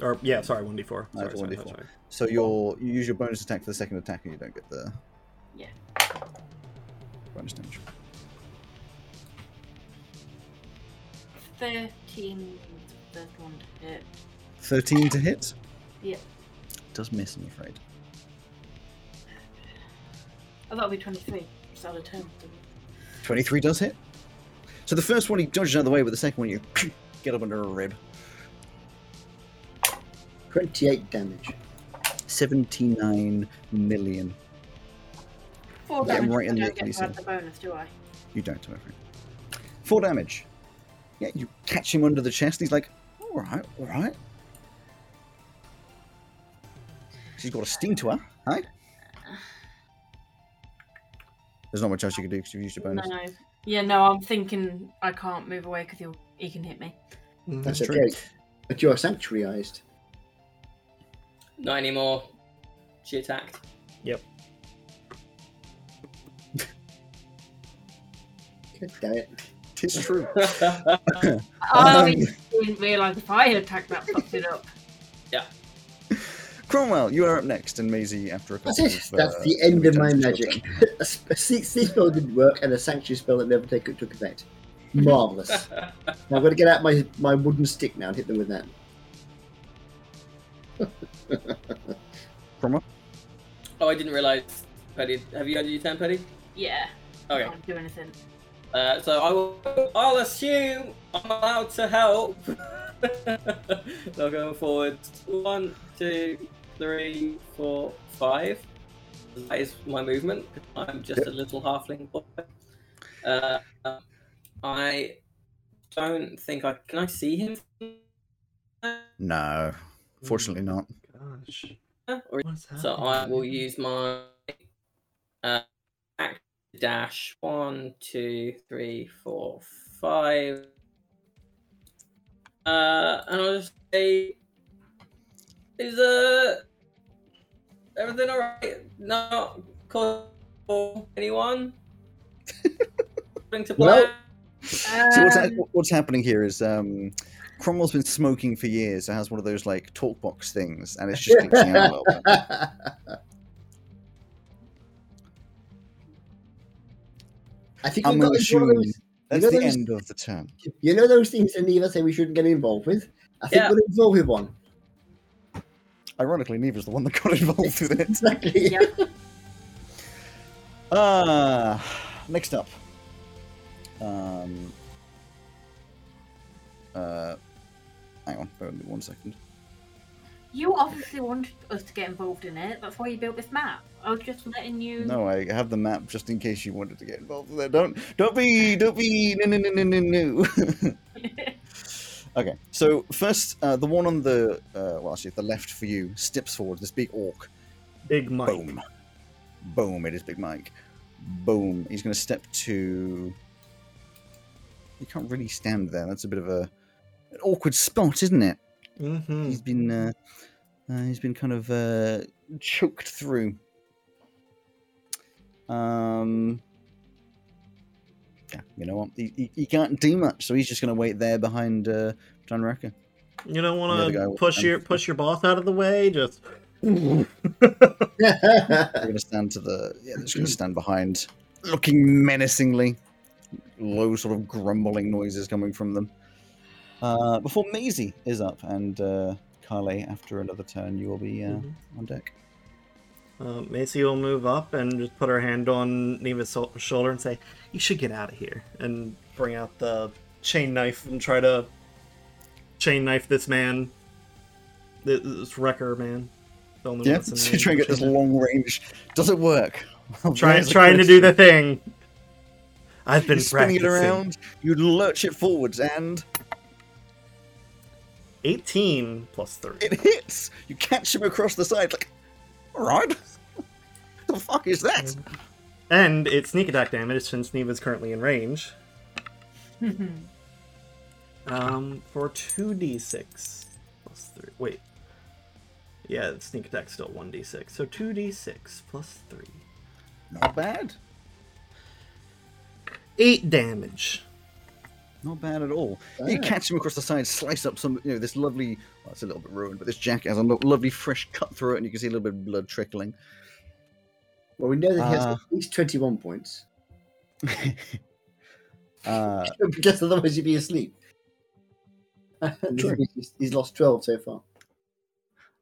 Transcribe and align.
Or 0.00 0.16
yeah, 0.22 0.40
sorry, 0.42 0.62
one 0.64 0.76
d 0.76 0.82
four. 0.84 1.08
No, 1.12 1.20
Sorry, 1.22 1.30
it's 1.32 1.40
sorry, 1.40 1.56
1d4. 1.56 1.68
sorry. 1.68 1.86
So 2.10 2.28
your 2.28 2.76
you 2.80 2.92
use 2.92 3.06
your 3.08 3.16
bonus 3.16 3.40
attack 3.42 3.60
for 3.60 3.66
the 3.70 3.74
second 3.74 3.96
attack, 3.98 4.24
and 4.24 4.32
you 4.34 4.38
don't 4.38 4.54
get 4.54 4.68
the. 4.70 4.92
Yeah. 5.56 5.66
Bonus 7.34 7.52
damage. 7.52 7.80
Thirteen. 11.58 12.58
the 13.12 13.20
First 13.20 13.38
one 13.38 13.52
to 13.80 13.86
hit. 13.86 14.02
Thirteen 14.60 15.08
to 15.10 15.18
hit. 15.18 15.54
Yeah. 16.02 16.16
Does 16.94 17.12
miss, 17.12 17.36
I'm 17.36 17.46
afraid. 17.46 17.78
Oh, 20.70 20.74
that'll 20.74 20.90
be 20.90 20.96
twenty-three. 20.98 21.46
It's 21.72 21.84
out 21.84 21.96
of 21.96 22.04
ten. 22.04 22.24
23 23.24 23.60
does 23.60 23.78
hit. 23.78 23.94
So 24.84 24.96
the 24.96 25.02
first 25.02 25.30
one 25.30 25.38
he 25.38 25.46
dodges 25.46 25.76
out 25.76 25.80
of 25.80 25.84
the 25.84 25.90
way, 25.92 26.02
but 26.02 26.10
the 26.10 26.16
second 26.16 26.40
one 26.40 26.48
you 26.48 26.60
get 27.22 27.34
up 27.34 27.42
under 27.42 27.62
a 27.62 27.66
rib. 27.68 27.94
twenty-eight 30.50 31.08
damage. 31.10 31.50
79 32.26 33.46
million. 33.70 34.34
Four 35.92 36.06
Get 36.06 36.20
him 36.20 36.24
damage. 36.30 36.36
right 36.36 36.48
in 36.48 36.52
I 36.56 36.58
don't 36.60 36.66
get 36.68 36.74
to 36.76 36.80
Achilles 36.80 37.00
add 37.02 37.14
the 37.14 37.22
bonus, 37.22 37.58
do 37.58 37.72
I? 37.74 37.86
You 38.32 38.40
don't, 38.40 38.66
I'm 38.66 38.74
afraid. 38.76 38.94
Four 39.84 40.00
damage. 40.00 40.46
Yeah, 41.20 41.28
you 41.34 41.46
catch 41.66 41.94
him 41.94 42.02
under 42.04 42.22
the 42.22 42.30
chest. 42.30 42.60
He's 42.60 42.72
like, 42.72 42.88
all 43.20 43.40
right, 43.42 43.62
all 43.78 43.84
right. 43.86 44.14
She's 47.36 47.50
got 47.50 47.62
a 47.62 47.66
sting 47.66 47.94
to 47.96 48.08
her, 48.10 48.20
right? 48.46 48.64
There's 51.70 51.82
not 51.82 51.90
much 51.90 52.04
else 52.04 52.16
you 52.16 52.22
can 52.22 52.30
do 52.30 52.36
because 52.38 52.54
you've 52.54 52.62
used 52.62 52.76
your 52.76 52.84
bonus. 52.84 53.06
No. 53.08 53.18
Yeah, 53.66 53.82
no. 53.82 54.02
I'm 54.04 54.20
thinking 54.22 54.90
I 55.02 55.12
can't 55.12 55.46
move 55.46 55.66
away 55.66 55.82
because 55.82 55.98
he'll 55.98 56.16
he 56.38 56.48
can 56.50 56.64
hit 56.64 56.80
me. 56.80 56.94
Mhm. 57.48 57.62
That's 57.64 57.80
That's 57.80 57.90
okay. 57.90 57.98
true. 58.00 58.18
But 58.68 58.80
you're 58.82 58.94
sanctuarized. 58.94 59.82
Not 61.58 61.76
anymore. 61.76 62.24
She 63.04 63.18
attacked. 63.18 63.60
Damn 69.00 69.12
it. 69.14 69.30
Tis 69.76 70.04
true. 70.04 70.26
Oh, 71.74 72.02
Um, 72.02 72.08
you 72.08 72.26
didn't 72.50 72.80
realise 72.80 73.16
if 73.16 73.30
I 73.30 73.48
had 73.48 73.56
attacked 73.56 73.88
that 73.90 74.06
fucked 74.08 74.34
it 74.34 74.46
up. 74.46 74.66
Yeah. 75.32 75.44
Cromwell, 76.68 77.10
you 77.12 77.24
are 77.24 77.38
up 77.38 77.44
next, 77.44 77.78
and 77.78 77.90
Maisie 77.90 78.30
after 78.30 78.54
a 78.56 78.58
couple 78.58 78.74
That's 78.76 78.94
it. 78.96 79.04
of, 79.12 79.16
That's 79.16 79.34
uh, 79.36 79.42
the 79.44 79.62
end 79.62 79.86
of 79.86 79.96
my 79.96 80.12
magic. 80.12 80.62
go 80.80 80.86
a 81.00 81.04
sp- 81.08 81.32
sleep 81.36 81.64
sleep 81.64 81.88
spell 81.88 82.10
didn't 82.10 82.34
work, 82.34 82.58
and 82.62 82.70
a 82.72 82.78
sanctuary 82.78 83.16
spell 83.16 83.38
that 83.38 83.48
never 83.48 83.64
take, 83.66 83.84
took 83.98 84.12
effect. 84.12 84.44
Marvelous. 84.92 85.70
now 85.70 85.90
I've 86.36 86.42
got 86.42 86.50
to 86.50 86.54
get 86.54 86.68
out 86.68 86.82
my, 86.82 87.02
my 87.18 87.34
wooden 87.34 87.64
stick 87.64 87.96
now 87.96 88.08
and 88.08 88.16
hit 88.16 88.26
them 88.26 88.36
with 88.36 88.48
that. 88.48 88.64
Cromwell? 92.60 92.82
oh, 93.80 93.88
I 93.88 93.94
didn't 93.94 94.12
realise. 94.12 94.66
Petty, 94.96 95.22
have 95.32 95.48
you 95.48 95.56
had 95.56 95.66
your 95.66 95.80
turn, 95.80 95.96
Petty? 95.96 96.20
Yeah. 96.54 96.88
Okay. 97.30 97.44
Can't 97.48 97.66
do 97.66 97.74
anything. 97.76 98.10
Uh, 98.74 99.00
so 99.00 99.20
I 99.22 99.32
will. 99.32 99.90
I'll 99.94 100.16
assume 100.18 100.94
I'm 101.12 101.30
allowed 101.30 101.70
to 101.70 101.88
help. 101.88 102.38
so 104.14 104.30
going 104.30 104.54
forward, 104.54 104.98
one, 105.26 105.74
two, 105.98 106.38
three, 106.78 107.38
four, 107.56 107.92
five. 108.12 108.58
That 109.36 109.60
is 109.60 109.74
my 109.86 110.02
movement. 110.02 110.46
I'm 110.76 111.02
just 111.02 111.26
a 111.26 111.30
little 111.30 111.60
halfling 111.60 112.10
boy. 112.10 112.22
Uh, 113.24 113.58
I 114.62 115.16
don't 115.94 116.38
think 116.38 116.64
I 116.64 116.76
can. 116.86 117.00
I 117.00 117.06
see 117.06 117.36
him. 117.36 117.56
No, 119.18 119.72
fortunately 120.22 120.62
not. 120.62 120.86
Gosh. 121.12 121.76
What's 122.30 122.66
So 122.80 122.94
I 122.94 123.26
will 123.26 123.44
use 123.44 123.78
my 123.78 124.22
uh, 125.42 125.60
action 126.18 126.40
dash. 126.78 127.36
One, 127.40 127.94
two, 128.00 128.54
three, 128.68 129.08
four, 129.22 129.60
five. 130.00 130.66
Uh, 132.64 133.22
and 133.28 133.40
I'll 133.40 133.58
just 133.58 133.72
say, 133.92 134.36
is 135.78 135.98
uh 135.98 136.60
everything 137.98 138.30
alright? 138.30 138.82
Not 138.98 139.60
call 139.88 140.30
for 140.66 141.06
anyone? 141.16 141.72
According 143.36 143.64
to 143.66 143.74
Well- 143.74 144.04
plan? 144.04 144.10
So 144.64 145.24
what's, 145.24 145.36
Um, 145.36 145.56
what's 145.72 145.90
happening 145.90 146.22
here 146.22 146.44
is 146.44 146.62
um, 146.62 147.10
Cromwell's 147.58 147.90
been 147.90 148.04
smoking 148.04 148.54
for 148.54 148.68
years. 148.68 149.08
It 149.08 149.12
has 149.12 149.28
one 149.28 149.40
of 149.40 149.44
those 149.44 149.66
like 149.66 149.92
talk 149.92 150.20
box 150.20 150.52
things, 150.52 150.96
and 150.96 151.10
it's 151.10 151.20
just 151.20 151.36
glitching 151.38 151.76
out 151.76 151.90
a 151.90 151.96
little 151.96 152.22
bit. 152.24 153.18
I 157.84 157.90
think 157.90 158.06
I'm 158.06 158.14
we've 158.14 158.22
going 158.22 158.32
got 158.32 158.40
to 158.40 158.56
into 158.56 158.64
assume 158.66 158.74
those, 158.76 159.00
that's 159.28 159.42
know 159.44 159.50
the 159.50 159.58
those- 159.60 159.74
end 159.76 159.88
of 159.90 160.06
the 160.06 160.14
turn. 160.14 160.48
you 160.80 160.94
know 160.94 161.06
those 161.08 161.30
things 161.30 161.52
that 161.54 161.66
Neva 161.66 161.88
say 161.90 162.02
we 162.02 162.12
shouldn't 162.12 162.34
get 162.34 162.46
involved 162.46 162.86
with? 162.86 163.08
I 163.42 163.48
think 163.48 163.62
Yeah. 163.62 163.70
we're 163.70 163.78
involved 163.88 164.16
with 164.18 164.26
one. 164.26 164.54
Ironically, 166.20 166.58
Neva's 166.58 166.84
the 166.84 166.90
one 166.90 167.02
that 167.04 167.20
got 167.22 167.32
involved 167.32 167.80
with 167.80 167.90
it. 167.92 168.00
Exactly. 168.00 168.68
Yep. 168.70 169.10
Uh, 170.92 171.78
next 172.28 172.52
up. 172.52 172.68
Um, 174.02 174.70
uh, 176.94 177.36
hang 178.26 178.36
on, 178.36 178.50
bear 178.58 178.68
with 178.68 178.78
me 178.78 178.84
one 178.84 179.00
second. 179.00 179.34
You 180.52 180.74
obviously 180.76 181.20
wanted 181.20 181.54
us 181.70 181.82
to 181.82 181.92
get 181.94 182.08
involved 182.10 182.44
in 182.44 182.58
it. 182.58 182.80
That's 182.82 182.98
why 182.98 183.08
you 183.08 183.16
built 183.16 183.36
this 183.36 183.50
map. 183.50 183.84
I 184.04 184.10
was 184.10 184.20
just 184.20 184.46
letting 184.46 184.80
you. 184.80 185.04
No, 185.06 185.26
I 185.26 185.50
have 185.50 185.70
the 185.70 185.76
map 185.76 186.06
just 186.06 186.28
in 186.28 186.38
case 186.38 186.66
you 186.66 186.74
wanted 186.74 186.98
to 186.98 187.06
get 187.06 187.20
involved 187.20 187.50
with 187.50 187.64
it. 187.64 187.72
Don't, 187.72 187.96
don't 188.18 188.34
be, 188.34 188.76
don't 188.76 188.96
be, 188.96 189.34
no, 189.38 189.46
no, 189.46 189.56
no, 189.56 189.82
no, 189.82 190.00
no, 190.00 190.44
no. 190.80 190.96
okay, 192.36 192.54
so 192.70 193.06
first, 193.12 193.56
uh, 193.62 193.76
the 193.76 193.86
one 193.86 194.06
on 194.06 194.20
the, 194.20 194.60
uh, 194.74 195.00
well, 195.00 195.14
actually, 195.14 195.30
the 195.30 195.42
left 195.42 195.70
for 195.70 195.86
you 195.86 196.12
steps 196.16 196.54
forward. 196.54 196.80
This 196.80 196.90
big 196.90 197.08
orc. 197.12 197.48
Big 198.08 198.30
Mike. 198.30 198.48
Boom. 198.48 198.82
Boom. 199.74 200.04
It 200.04 200.14
is 200.14 200.22
Big 200.22 200.38
Mike. 200.38 200.72
Boom. 201.46 201.86
He's 201.88 202.02
going 202.02 202.12
to 202.12 202.20
step 202.20 202.44
to. 202.52 203.32
You 205.00 205.06
can't 205.06 205.30
really 205.30 205.48
stand 205.48 205.90
there. 205.90 206.06
That's 206.06 206.24
a 206.24 206.28
bit 206.28 206.38
of 206.38 206.48
a 206.48 206.68
an 207.32 207.38
awkward 207.42 207.74
spot, 207.74 208.22
isn't 208.22 208.42
it? 208.42 208.58
Mm-hmm. 209.00 209.44
He's 209.46 209.60
been 209.60 209.90
uh, 209.90 210.12
uh, 210.90 211.02
he's 211.02 211.20
been 211.20 211.34
kind 211.34 211.52
of 211.52 211.70
uh, 211.70 212.20
choked 212.60 213.08
through. 213.08 213.56
Um. 215.68 216.62
Yeah, 218.52 218.60
you 218.76 218.84
know 218.84 218.96
what? 218.96 219.08
He, 219.16 219.32
he, 219.34 219.50
he 219.54 219.66
can't 219.66 219.98
do 219.98 220.16
much, 220.16 220.46
so 220.46 220.54
he's 220.54 220.68
just 220.68 220.82
going 220.82 220.94
to 220.94 220.94
wait 220.94 221.18
there 221.18 221.38
behind 221.38 221.88
uh, 221.88 222.12
John 222.46 222.60
Rekka. 222.60 222.92
You 223.46 223.62
don't 223.62 223.78
want 223.78 224.12
to 224.12 224.34
push 224.36 224.62
your 224.62 224.78
push 224.78 225.06
your 225.06 225.14
boss 225.14 225.42
out 225.42 225.56
of 225.58 225.64
the 225.64 225.72
way. 225.72 226.10
Just 226.10 226.42
They're 226.82 226.92
going 227.00 227.26
to 228.18 229.18
stand 229.18 229.52
to 229.52 229.60
the 229.60 229.94
yeah. 230.02 230.14
They're 230.16 230.24
just 230.24 230.34
going 230.34 230.46
to 230.46 230.52
stand 230.52 230.74
behind, 230.74 231.28
looking 231.64 232.24
menacingly. 232.24 232.96
Low 233.78 234.14
sort 234.16 234.34
of 234.34 234.46
grumbling 234.46 235.10
noises 235.10 235.48
coming 235.48 235.72
from 235.72 235.94
them. 235.94 236.10
Uh, 237.02 237.40
before 237.40 237.64
Maisie 237.72 238.14
is 238.24 238.40
up, 238.40 238.62
and 238.62 239.00
uh, 239.00 239.34
Kale, 239.68 240.04
after 240.08 240.40
another 240.40 240.62
turn, 240.62 240.96
you 240.98 241.08
will 241.08 241.18
be 241.18 241.44
uh, 241.44 241.48
Mhm. 241.48 241.72
on 241.98 242.04
deck. 242.06 242.32
uh, 243.40 243.62
Maisie 243.68 244.04
will 244.04 244.14
move 244.16 244.46
up 244.46 244.72
and 244.72 244.96
just 245.00 245.16
put 245.18 245.28
her 245.28 245.40
hand 245.40 245.68
on 245.68 246.22
Neva's 246.22 246.56
shoulder 246.76 247.10
and 247.10 247.20
say, 247.20 247.38
"You 247.72 247.80
should 247.80 247.98
get 247.98 248.12
out 248.12 248.30
of 248.32 248.38
here." 248.38 248.62
And 248.78 249.16
bring 249.36 249.56
out 249.56 249.76
the 249.80 250.12
chain 250.42 250.72
knife 250.74 251.04
and 251.06 251.20
try 251.20 251.40
to 251.40 251.64
chain 252.78 253.04
knife 253.04 253.26
this 253.26 253.48
man, 253.48 253.90
this, 255.04 255.20
this 255.24 255.54
Rekka 255.54 255.98
man. 255.98 256.28
The 256.84 256.90
only 256.90 257.10
Yeah, 257.10 257.20
so 257.22 257.50
you 257.52 257.58
try 257.64 257.72
and 257.72 257.80
get 257.80 257.88
this 257.88 258.00
knife. 258.00 258.10
long 258.12 258.38
range. 258.38 258.80
Does 259.16 259.28
it 259.28 259.38
work? 259.38 259.84
Try, 260.36 260.54
There's 260.54 260.68
trying 260.68 260.98
to 260.98 261.04
do 261.04 261.20
the 261.20 261.32
thing. 261.32 261.80
I've 263.06 263.26
been 263.26 263.38
You're 263.38 263.44
spinning 263.44 263.76
it 263.76 263.84
around. 263.84 264.36
You 264.62 264.74
lurch 264.74 265.24
it 265.24 265.34
forwards, 265.34 265.80
and 265.80 266.22
18 268.44 269.28
plus 269.32 269.56
3. 269.56 269.76
it 269.80 270.00
hits. 270.00 270.50
You 270.68 270.76
catch 270.76 271.14
him 271.14 271.22
across 271.22 271.54
the 271.54 271.64
side. 271.64 271.92
Like, 271.92 272.08
all 272.74 272.86
right. 272.86 273.16
the 274.26 274.38
fuck 274.38 274.66
is 274.66 274.80
that? 274.80 275.14
And 275.90 276.26
it's 276.26 276.50
sneak 276.50 276.68
attack 276.68 276.90
damage 276.90 277.22
since 277.24 277.52
Neva's 277.52 277.80
currently 277.80 278.12
in 278.12 278.20
range. 278.20 278.72
Um, 281.46 282.02
for 282.12 282.28
2d6 282.28 283.64
plus 284.04 284.30
3. 284.36 284.50
Wait. 284.58 284.80
Yeah, 286.06 286.34
sneak 286.38 286.66
attack's 286.66 286.92
still 286.92 287.08
1d6. 287.08 287.70
So 287.70 287.84
2d6 287.84 288.82
plus 288.90 289.18
3. 289.28 289.40
Not 290.30 290.54
bad. 290.54 290.94
8 293.18 293.50
damage. 293.50 294.24
Not 295.24 295.40
bad 295.40 295.62
at 295.62 295.70
all. 295.70 295.98
You 296.26 296.38
Ah. 296.38 296.42
catch 296.46 296.70
him 296.70 296.76
across 296.76 296.94
the 296.96 297.02
side, 297.02 297.26
slice 297.26 297.64
up 297.64 297.78
some, 297.78 298.00
you 298.04 298.12
know, 298.14 298.18
this 298.18 298.34
lovely. 298.36 298.76
Well, 299.04 299.12
it's 299.12 299.22
a 299.22 299.26
little 299.26 299.40
bit 299.42 299.52
ruined, 299.52 299.78
but 299.78 299.86
this 299.86 299.96
jacket 299.96 300.28
has 300.30 300.38
a 300.38 300.42
lo- 300.42 300.58
lovely 300.64 300.90
fresh 300.90 301.28
cut 301.32 301.54
through 301.54 301.74
it, 301.74 301.76
and 301.78 301.84
you 301.86 301.90
can 301.90 302.00
see 302.00 302.06
a 302.08 302.10
little 302.10 302.22
bit 302.22 302.30
of 302.34 302.44
blood 302.44 302.66
trickling. 302.68 303.14
well, 304.58 304.68
we 304.70 304.76
know 304.76 304.94
that 304.94 305.08
he 305.08 305.14
has 305.14 305.24
Uh, 305.26 305.32
at 305.32 305.38
least 305.52 305.72
21 305.72 306.16
points. 306.18 306.66
uh, 309.06 309.44
because 309.70 310.02
otherwise 310.02 310.36
he'd 310.36 310.44
be 310.44 310.56
asleep. 310.56 310.94
True. 312.76 312.96
he's, 313.14 313.34
he's 313.38 313.54
lost 313.54 313.74
12 313.76 314.04
so 314.04 314.18
far. 314.18 314.42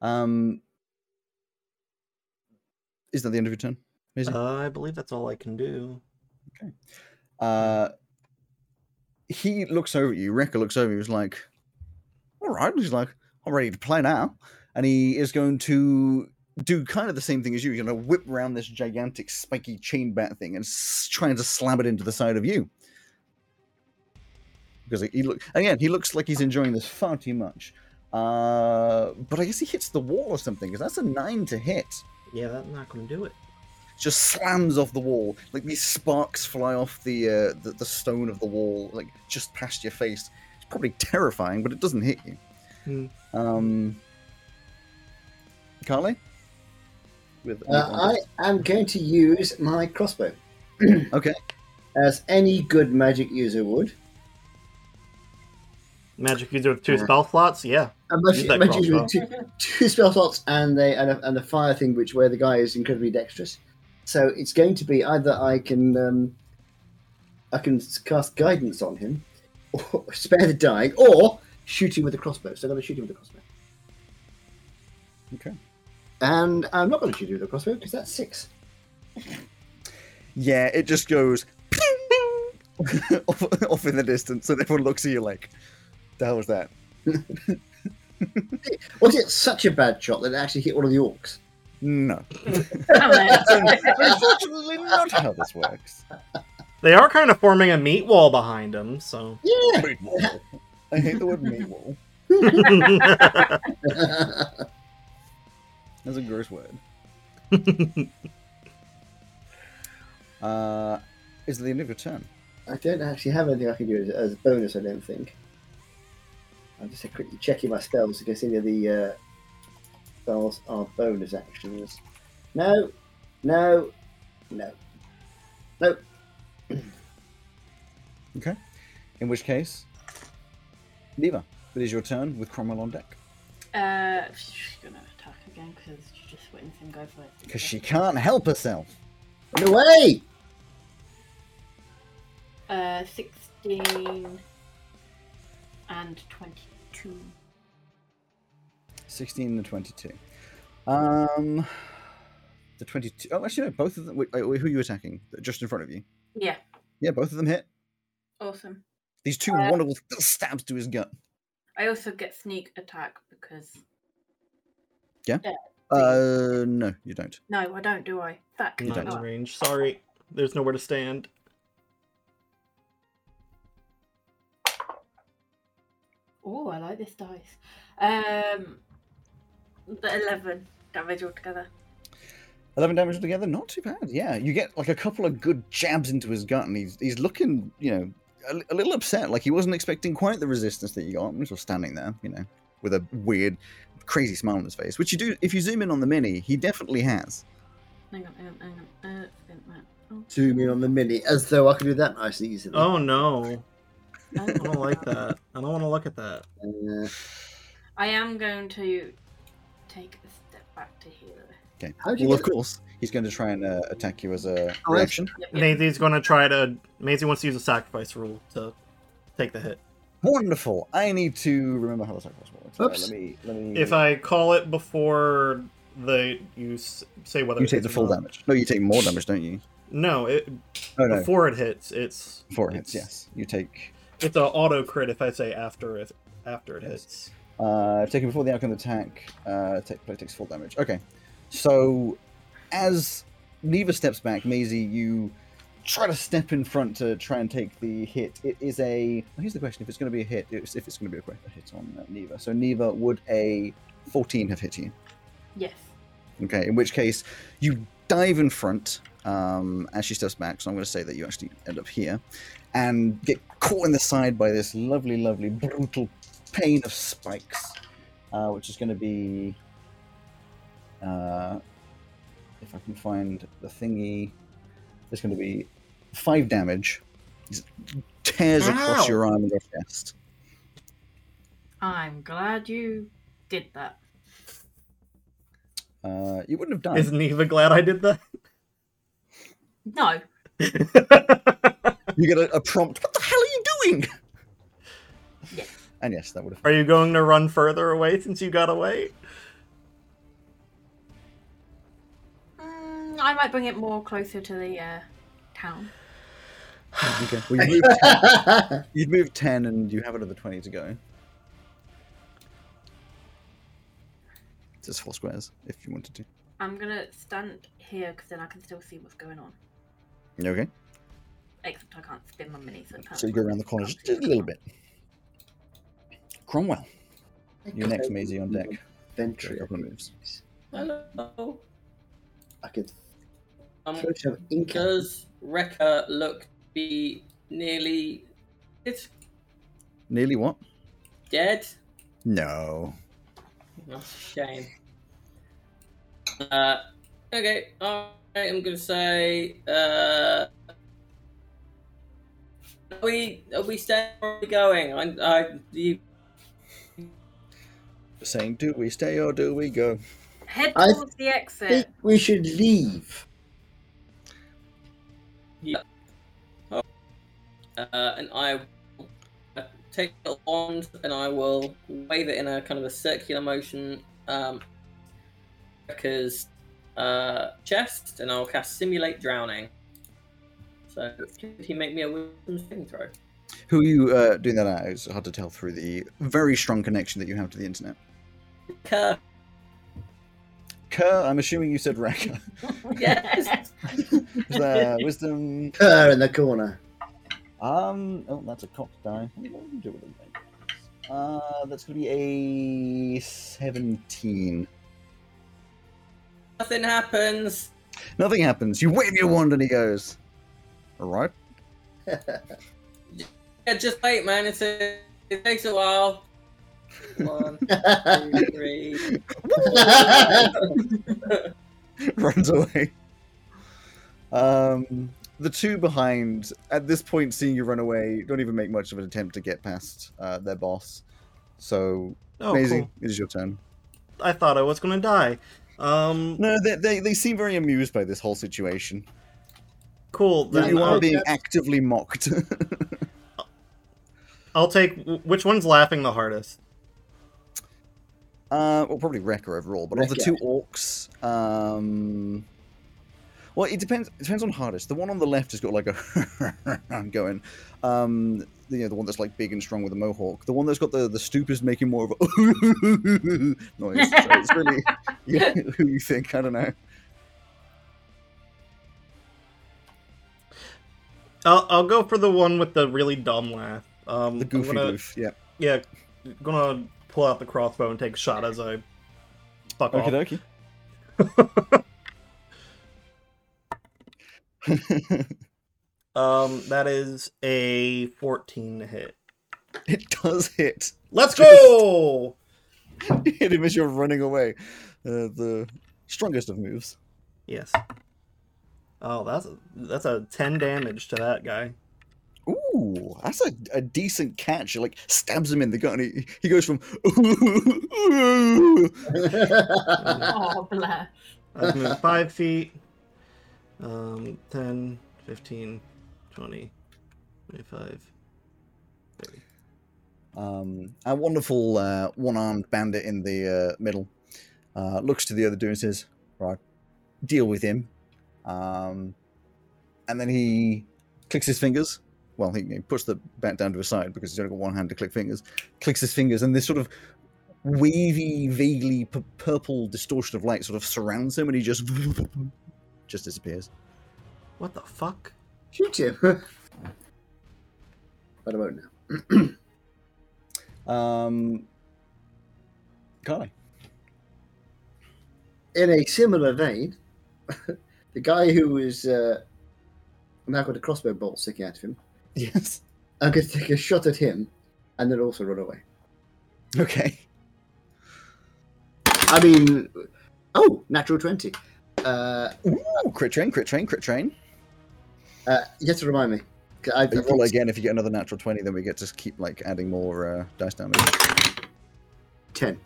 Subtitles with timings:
[0.01, 0.61] um,
[3.11, 3.77] is that the end of your turn?
[4.17, 6.01] Uh, I believe that's all I can do.
[6.61, 6.71] Okay.
[7.39, 7.89] Uh,
[9.31, 10.31] he looks over at you.
[10.33, 10.91] Rekka looks over.
[10.91, 11.37] you, He's like,
[12.41, 13.09] "All right." He's like,
[13.45, 14.35] "I'm ready to play now,"
[14.75, 16.27] and he is going to
[16.63, 17.71] do kind of the same thing as you.
[17.71, 21.43] He's going to whip around this gigantic spiky chain bat thing and s- trying to
[21.43, 22.69] slam it into the side of you.
[24.83, 27.73] Because he look again, he looks like he's enjoying this far too much.
[28.11, 31.57] Uh, but I guess he hits the wall or something because that's a nine to
[31.57, 31.85] hit
[32.33, 33.31] Yeah, that's not going to do it.
[34.01, 35.37] Just slams off the wall.
[35.53, 37.31] Like these sparks fly off the, uh,
[37.63, 40.29] the the stone of the wall, like just past your face.
[40.57, 42.37] It's probably terrifying, but it doesn't hit you.
[42.85, 43.05] Hmm.
[43.37, 43.95] Um,
[45.85, 46.15] Carly,
[47.45, 50.31] with, with Uh, I am going to use my crossbow.
[51.13, 51.33] okay,
[52.03, 53.93] as any good magic user would.
[56.17, 57.03] Magic user with two Yeah.
[57.03, 57.65] spell slots?
[57.65, 57.89] Yeah.
[58.11, 59.25] Magic, magic user with two,
[59.57, 62.57] two spell slots and a, and a and a fire thing, which where the guy
[62.57, 63.57] is incredibly dexterous.
[64.11, 66.35] So it's going to be either I can um,
[67.53, 69.23] I can cast guidance on him,
[69.71, 72.53] or spare the dying, or shoot him with a crossbow.
[72.55, 73.39] So I'm going to shoot him with a crossbow.
[75.35, 75.53] Okay.
[76.19, 78.49] And I'm not going to shoot him with a crossbow because that's six.
[80.33, 81.45] Yeah, it just goes
[83.27, 85.49] off, off in the distance, and everyone looks at you like,
[86.19, 86.69] "The hell was that?"
[89.01, 91.39] Was it such a bad shot that it actually hit one of the orcs?
[91.81, 92.55] No, Damn
[93.67, 93.81] it.
[93.97, 96.05] unfortunately, not how this works.
[96.81, 99.39] They are kind of forming a meat wall behind him, so.
[99.43, 99.81] Yeah.
[99.81, 100.41] Meat wall.
[100.91, 101.97] I hate the word meat wall.
[106.05, 106.77] That's a gross word.
[110.41, 110.97] Uh,
[111.45, 112.25] is it the end of your turn?
[112.67, 114.75] I don't actually have anything I can do as, as a bonus.
[114.75, 115.35] I don't think.
[116.81, 119.11] I'm just quickly checking my spells because any of the uh,
[120.31, 121.99] spells are bonus actions.
[122.55, 122.89] No,
[123.43, 123.91] no,
[124.49, 124.71] no,
[125.79, 125.97] no.
[128.37, 128.55] Okay.
[129.19, 129.83] In which case,
[131.17, 131.43] Neva,
[131.75, 133.17] it is your turn with Cromwell on deck.
[133.73, 137.29] Uh, she's gonna attack again because she's just witnessed him go for it.
[137.43, 138.87] Because she can't help herself.
[139.59, 140.21] Run away!
[142.69, 144.39] Uh, 16
[145.89, 147.19] and 22.
[149.11, 150.09] 16 and 22.
[150.87, 151.67] Um,
[152.79, 153.29] the 22.
[153.31, 154.15] Oh, actually, no, both of them.
[154.15, 155.19] Wait, wait, wait, who are you attacking?
[155.41, 156.03] Just in front of you.
[156.33, 156.55] Yeah,
[157.01, 157.65] Yeah, both of them hit.
[158.39, 158.83] awesome.
[159.23, 161.11] These two Uh, wonderful stabs to his gut.
[161.77, 163.77] I also get sneak attack because.
[165.27, 165.39] Yeah?
[165.91, 167.37] Uh, no, you don't.
[167.49, 168.39] No, I don't, do I?
[168.57, 168.79] Fuck.
[168.81, 169.13] You Not don't.
[169.17, 169.57] in range.
[169.57, 170.01] Sorry.
[170.31, 171.27] There's nowhere to stand.
[176.43, 177.57] Oh, I like this dice.
[177.99, 178.77] Um,
[180.01, 181.67] the 11 damage altogether.
[182.77, 183.97] 11 damage altogether, not too bad.
[184.07, 187.19] Yeah, you get like a couple of good jabs into his gut, and he's he's
[187.19, 188.11] looking, you know,
[188.49, 189.29] a, a little upset.
[189.29, 191.33] Like he wasn't expecting quite the resistance that you got.
[191.35, 192.45] He's just standing there, you know,
[192.81, 193.57] with a weird,
[194.05, 196.39] crazy smile on his face, which you do if you zoom in on the mini,
[196.39, 197.45] he definitely has.
[198.11, 199.17] Hang on, hang on, hang on.
[199.17, 199.81] Uh, that.
[200.11, 202.75] Oh, Zoom in on the mini as though I could do that nice and easily.
[202.75, 203.43] Oh no.
[203.43, 203.63] no.
[204.43, 205.37] I don't like that.
[205.55, 206.43] I don't want to look at that.
[206.63, 207.07] Uh,
[207.97, 209.13] I am going to
[209.93, 211.27] take a step back to here.
[211.81, 211.93] Okay.
[211.97, 214.45] How'd you Well, of get- course, he's going to try and uh, attack you as
[214.45, 215.27] a Oh, reaction.
[215.39, 215.61] Yep, yep.
[215.61, 216.75] Maisie's going to try to.
[216.99, 218.73] Maisie wants to use a sacrifice rule to
[219.37, 219.79] take the hit.
[220.23, 220.87] Wonderful.
[220.93, 222.79] I need to remember how the sacrifice works.
[222.79, 223.01] Uh, Oops.
[223.09, 223.37] let me.
[223.43, 223.79] Let me.
[223.79, 225.63] If I call it before
[226.05, 228.15] the you say whether you it take the full not.
[228.15, 228.43] damage.
[228.47, 229.59] No, you take more damage, don't you?
[229.89, 230.47] No, it
[230.99, 232.93] Oh no, before it hits, it's before it hits.
[232.95, 233.93] Yes, you take.
[234.21, 236.11] It's an auto crit if I say after it
[236.45, 236.91] after it Yes.
[236.91, 237.31] hits.
[237.61, 240.75] Uh, taken before the outcome of the attack, uh, take, player takes full damage.
[240.79, 240.99] Okay,
[241.49, 242.17] so
[242.71, 243.23] as
[243.61, 245.29] Neva steps back, Maisie, you
[245.83, 248.39] try to step in front to try and take the hit.
[248.43, 249.23] It is a.
[249.39, 251.17] Here's the question: If it's going to be a hit, it's- if it's going to
[251.17, 252.39] be a hit on uh, Neva.
[252.39, 253.73] So Neva, would a
[254.11, 254.91] 14 have hit you?
[255.55, 255.73] Yes.
[256.43, 257.23] Okay, in which case
[257.59, 260.61] you dive in front um, as she steps back.
[260.61, 262.19] So I'm going to say that you actually end up here
[262.73, 266.09] and get caught in the side by this lovely, lovely, brutal
[266.51, 267.73] pain of spikes,
[268.33, 269.55] uh, which is going to be.
[271.01, 271.59] Uh,
[272.61, 274.31] if I can find the thingy,
[275.11, 275.67] it's going to be
[276.13, 277.01] five damage.
[277.49, 277.63] It
[278.23, 280.15] tears across your arm and your chest.
[281.81, 283.09] I'm glad you
[283.49, 283.97] did that.
[286.03, 286.97] Uh, you wouldn't have done.
[286.97, 288.19] Isn't Neva glad I did that?
[289.85, 290.21] No.
[292.17, 293.01] You get a, a prompt.
[293.01, 294.07] What the hell are you doing?
[296.01, 296.05] Yeah.
[296.05, 296.65] And yes, that would have.
[296.65, 299.09] Are you going to run further away since you got away?
[302.59, 304.99] Mm, I might bring it more closer to the uh,
[305.53, 305.89] town.
[307.23, 307.41] Okay.
[307.49, 310.97] Well, you moved, 10, you'd moved 10 and you have another 20 to go.
[314.83, 316.25] Just four squares if you wanted to.
[316.59, 319.51] I'm gonna stand here because then I can still see what's going on.
[320.37, 320.67] You okay?
[321.63, 324.09] Except I can't spin my mini, so, it So you go around the corner just
[324.09, 324.59] a little bit.
[326.51, 326.85] Cromwell,
[327.73, 328.67] you're next, Maisie, on deck.
[329.15, 330.11] For a couple of moves.
[330.73, 331.57] Hello.
[332.61, 332.91] I could
[333.85, 334.73] Um, throw some ink.
[334.73, 338.25] does Rekka look to be nearly
[338.83, 339.07] it's
[340.09, 340.57] Nearly what?
[341.29, 341.65] dead?
[342.25, 342.93] No.
[343.87, 344.65] That's a shame.
[346.51, 346.77] Uh,
[347.33, 350.47] okay, alright, I'm gonna say, uh,
[352.91, 354.93] Are we are we staying or are we going?
[354.93, 355.99] I I you
[358.23, 359.97] Saying, do we stay or do we go?
[360.45, 361.69] Head I towards the exit.
[361.69, 363.27] think we should leave.
[365.63, 365.81] Yeah.
[366.71, 366.81] uh,
[367.77, 368.59] and I
[368.97, 369.07] will
[369.57, 369.61] uh,
[369.91, 374.01] take a wand and I will wave it in a kind of a circular motion
[374.27, 374.61] um
[375.87, 376.47] because
[376.97, 379.69] uh chest and I'll cast simulate drowning.
[380.87, 383.07] So could he make me a wisdom saving throw?
[383.67, 384.85] Who are you uh, doing that at?
[384.87, 387.95] It's hard to tell through the very strong connection that you have to the internet.
[388.83, 389.17] Kerr.
[390.89, 392.39] Kerr, I'm assuming you said Rekka.
[392.99, 393.71] Yes.
[394.11, 395.71] Is there wisdom?
[395.79, 396.79] Her in the corner.
[397.61, 399.29] Um, oh, that's a cocked die.
[399.35, 400.13] What do you do with them?
[401.09, 404.67] Uh, that's gonna be a 17.
[406.59, 407.71] Nothing happens.
[408.17, 408.81] Nothing happens.
[408.81, 410.17] You wave your wand and he goes.
[410.99, 411.31] Alright.
[413.67, 414.47] Yeah, just wait, man.
[414.47, 414.97] It's a,
[415.29, 416.23] it takes a while.
[417.17, 419.17] One, two, three.
[422.15, 422.91] runs away.
[424.31, 425.09] Um,
[425.39, 428.99] the two behind, at this point, seeing you run away, don't even make much of
[428.99, 431.03] an attempt to get past uh, their boss.
[431.57, 432.89] So, Oh, Maisie, cool.
[433.01, 433.57] it is your turn.
[434.19, 435.37] I thought I was gonna die.
[435.77, 439.05] Um, No, they, they, they seem very amused by this whole situation.
[440.11, 440.45] cool.
[440.45, 442.29] Then you are I'll, being actively mocked.
[444.55, 444.95] I'll take.
[445.23, 446.59] Which one's laughing the hardest?
[448.51, 452.43] Uh, well, probably Rekka overall, but of the two orcs, um,
[453.55, 454.09] well, it depends.
[454.19, 454.89] It depends on hardest.
[454.89, 457.41] The one on the left has got like a going.
[457.81, 460.45] Um, the, you know, the one that's like big and strong with a mohawk.
[460.45, 462.15] The one that's got the the stoop is making more of a
[463.79, 464.09] noise.
[464.09, 464.83] So it's really
[465.25, 466.35] yeah, who you think.
[466.35, 466.73] I don't know.
[471.45, 473.83] I'll, I'll go for the one with the really dumb laugh.
[474.07, 475.15] Um, The goofy gonna, goof.
[475.17, 475.31] Yeah.
[475.57, 475.81] Yeah,
[476.43, 478.81] gonna pull out the crossbow and take a shot as I
[479.77, 480.05] fuck off.
[480.05, 480.39] Okie
[484.67, 485.35] dokie.
[486.15, 489.15] Um, that is a 14 to hit.
[489.87, 490.91] it does hit.
[491.11, 492.35] Let's go!
[493.25, 494.53] Hit him as you're running away.
[495.05, 495.67] Uh, the
[496.07, 496.97] strongest of moves.
[497.47, 497.71] Yes.
[499.01, 501.71] Oh, that's a, that's a 10 damage to that guy.
[502.49, 504.75] Ooh, that's a, a decent catch.
[504.75, 506.79] It like stabs him in the gut, and he, he goes from.
[510.23, 511.07] Oh, bless.
[511.55, 512.71] I've moved 5 feet.
[513.81, 515.81] Um, 10, 15,
[516.35, 516.71] 20,
[517.49, 517.99] 25,
[519.23, 519.41] 30.
[520.37, 524.07] um, a wonderful uh, one-armed bandit in the uh, middle
[524.75, 526.05] uh, looks to the other two and says,
[526.39, 526.59] "Right,
[527.25, 527.89] deal with him."
[528.45, 529.15] Um,
[530.07, 530.85] and then he
[531.29, 531.99] clicks his fingers.
[532.37, 534.73] Well, he, he puts the bat down to his side because he's only got one
[534.73, 535.43] hand to click fingers.
[535.79, 536.89] Clicks his fingers, and this sort of
[537.63, 541.83] wavy, vaguely p- purple distortion of light sort of surrounds him, and he just
[543.07, 543.69] just disappears.
[544.57, 545.33] What the fuck?
[545.71, 546.17] Shoot him.
[546.21, 546.41] but
[548.53, 549.49] I won't now.
[550.87, 551.67] Um,
[553.23, 553.51] Carly.
[555.75, 556.97] In a similar vein,
[558.13, 559.41] the guy who is uh,
[560.47, 561.95] now got a crossbow bolt sticking out of him,
[562.35, 562.81] Yes.
[563.21, 564.47] I'm going to take a shot at him
[564.97, 565.79] and then also run away.
[566.77, 567.19] Okay.
[569.05, 569.89] I mean,
[570.55, 571.51] oh, natural 20.
[572.03, 574.35] Uh, Ooh, crit train, crit train, crit train.
[575.47, 576.39] uh, you have to remind me.
[576.95, 579.39] I, I roll again if you get another natural 20, then we get to keep
[579.39, 580.99] like adding more uh, dice damage.
[582.55, 582.79] 10.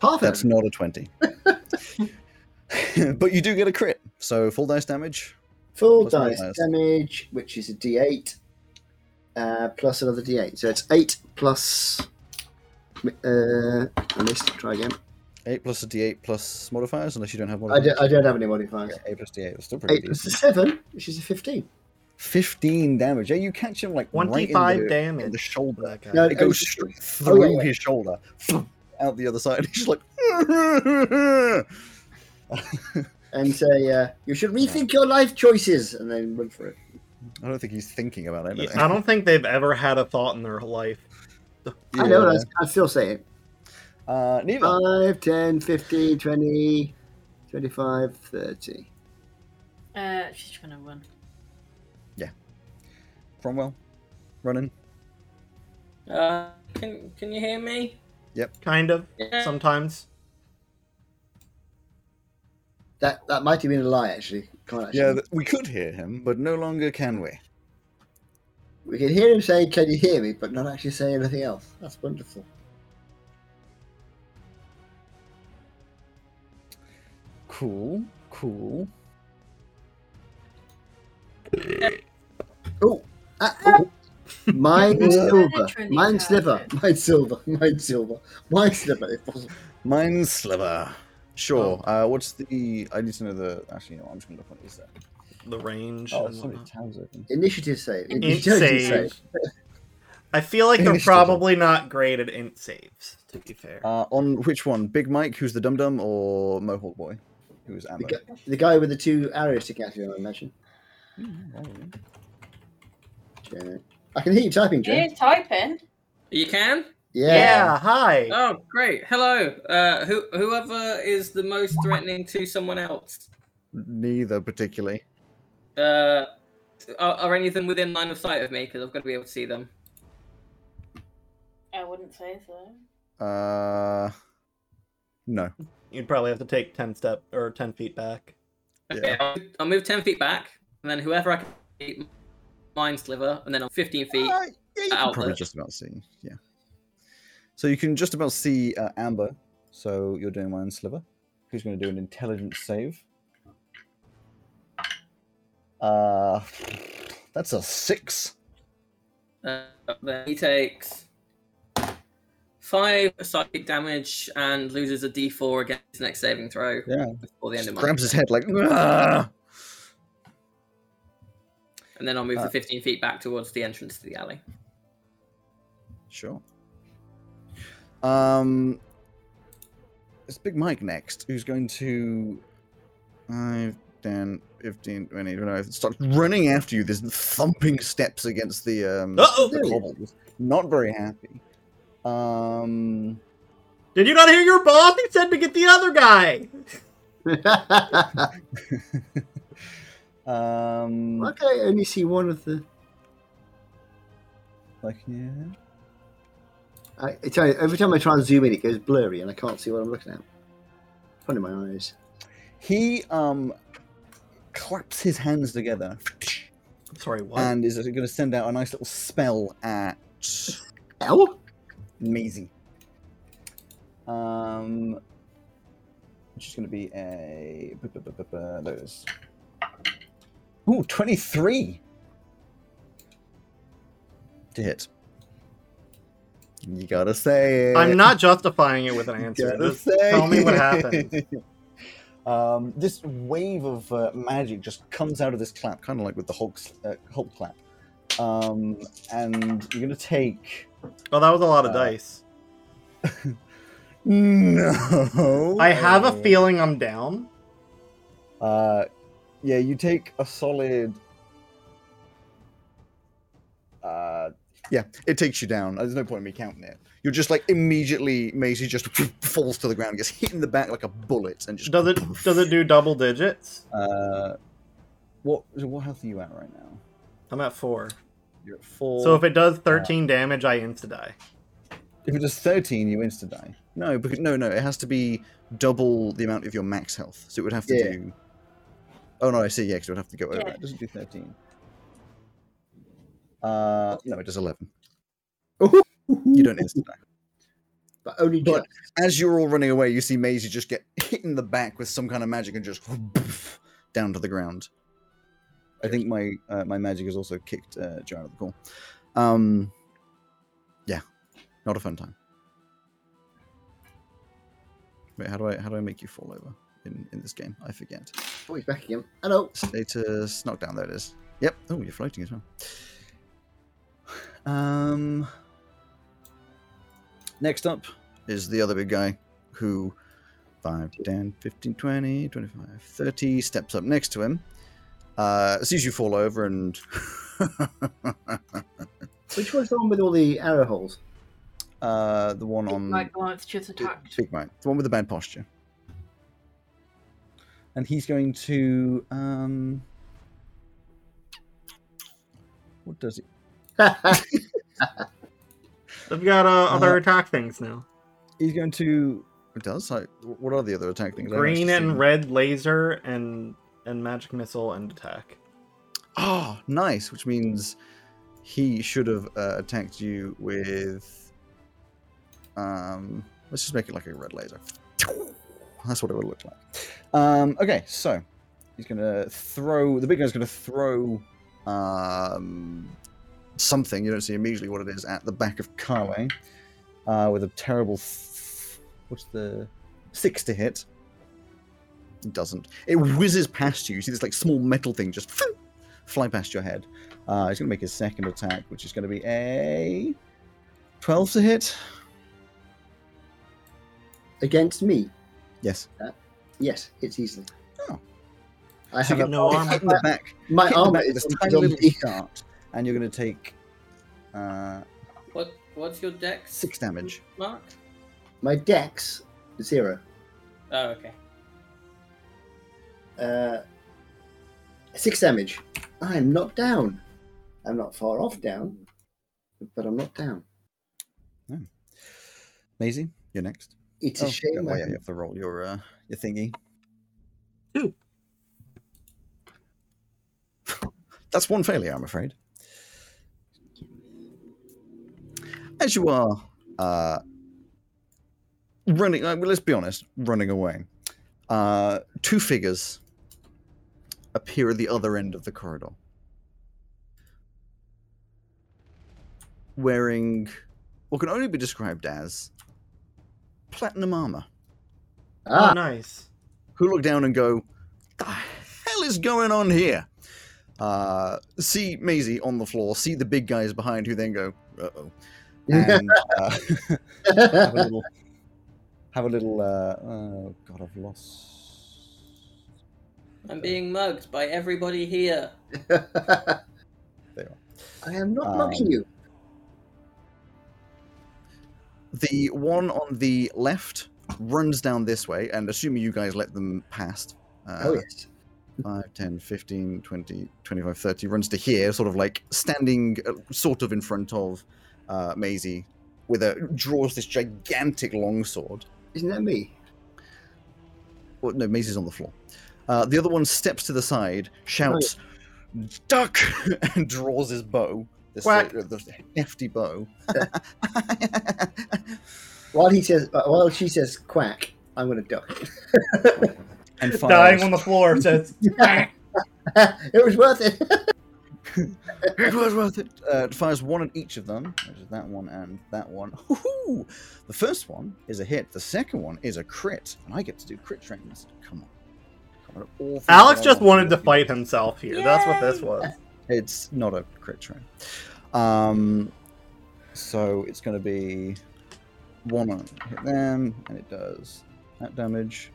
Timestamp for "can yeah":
116.46-117.34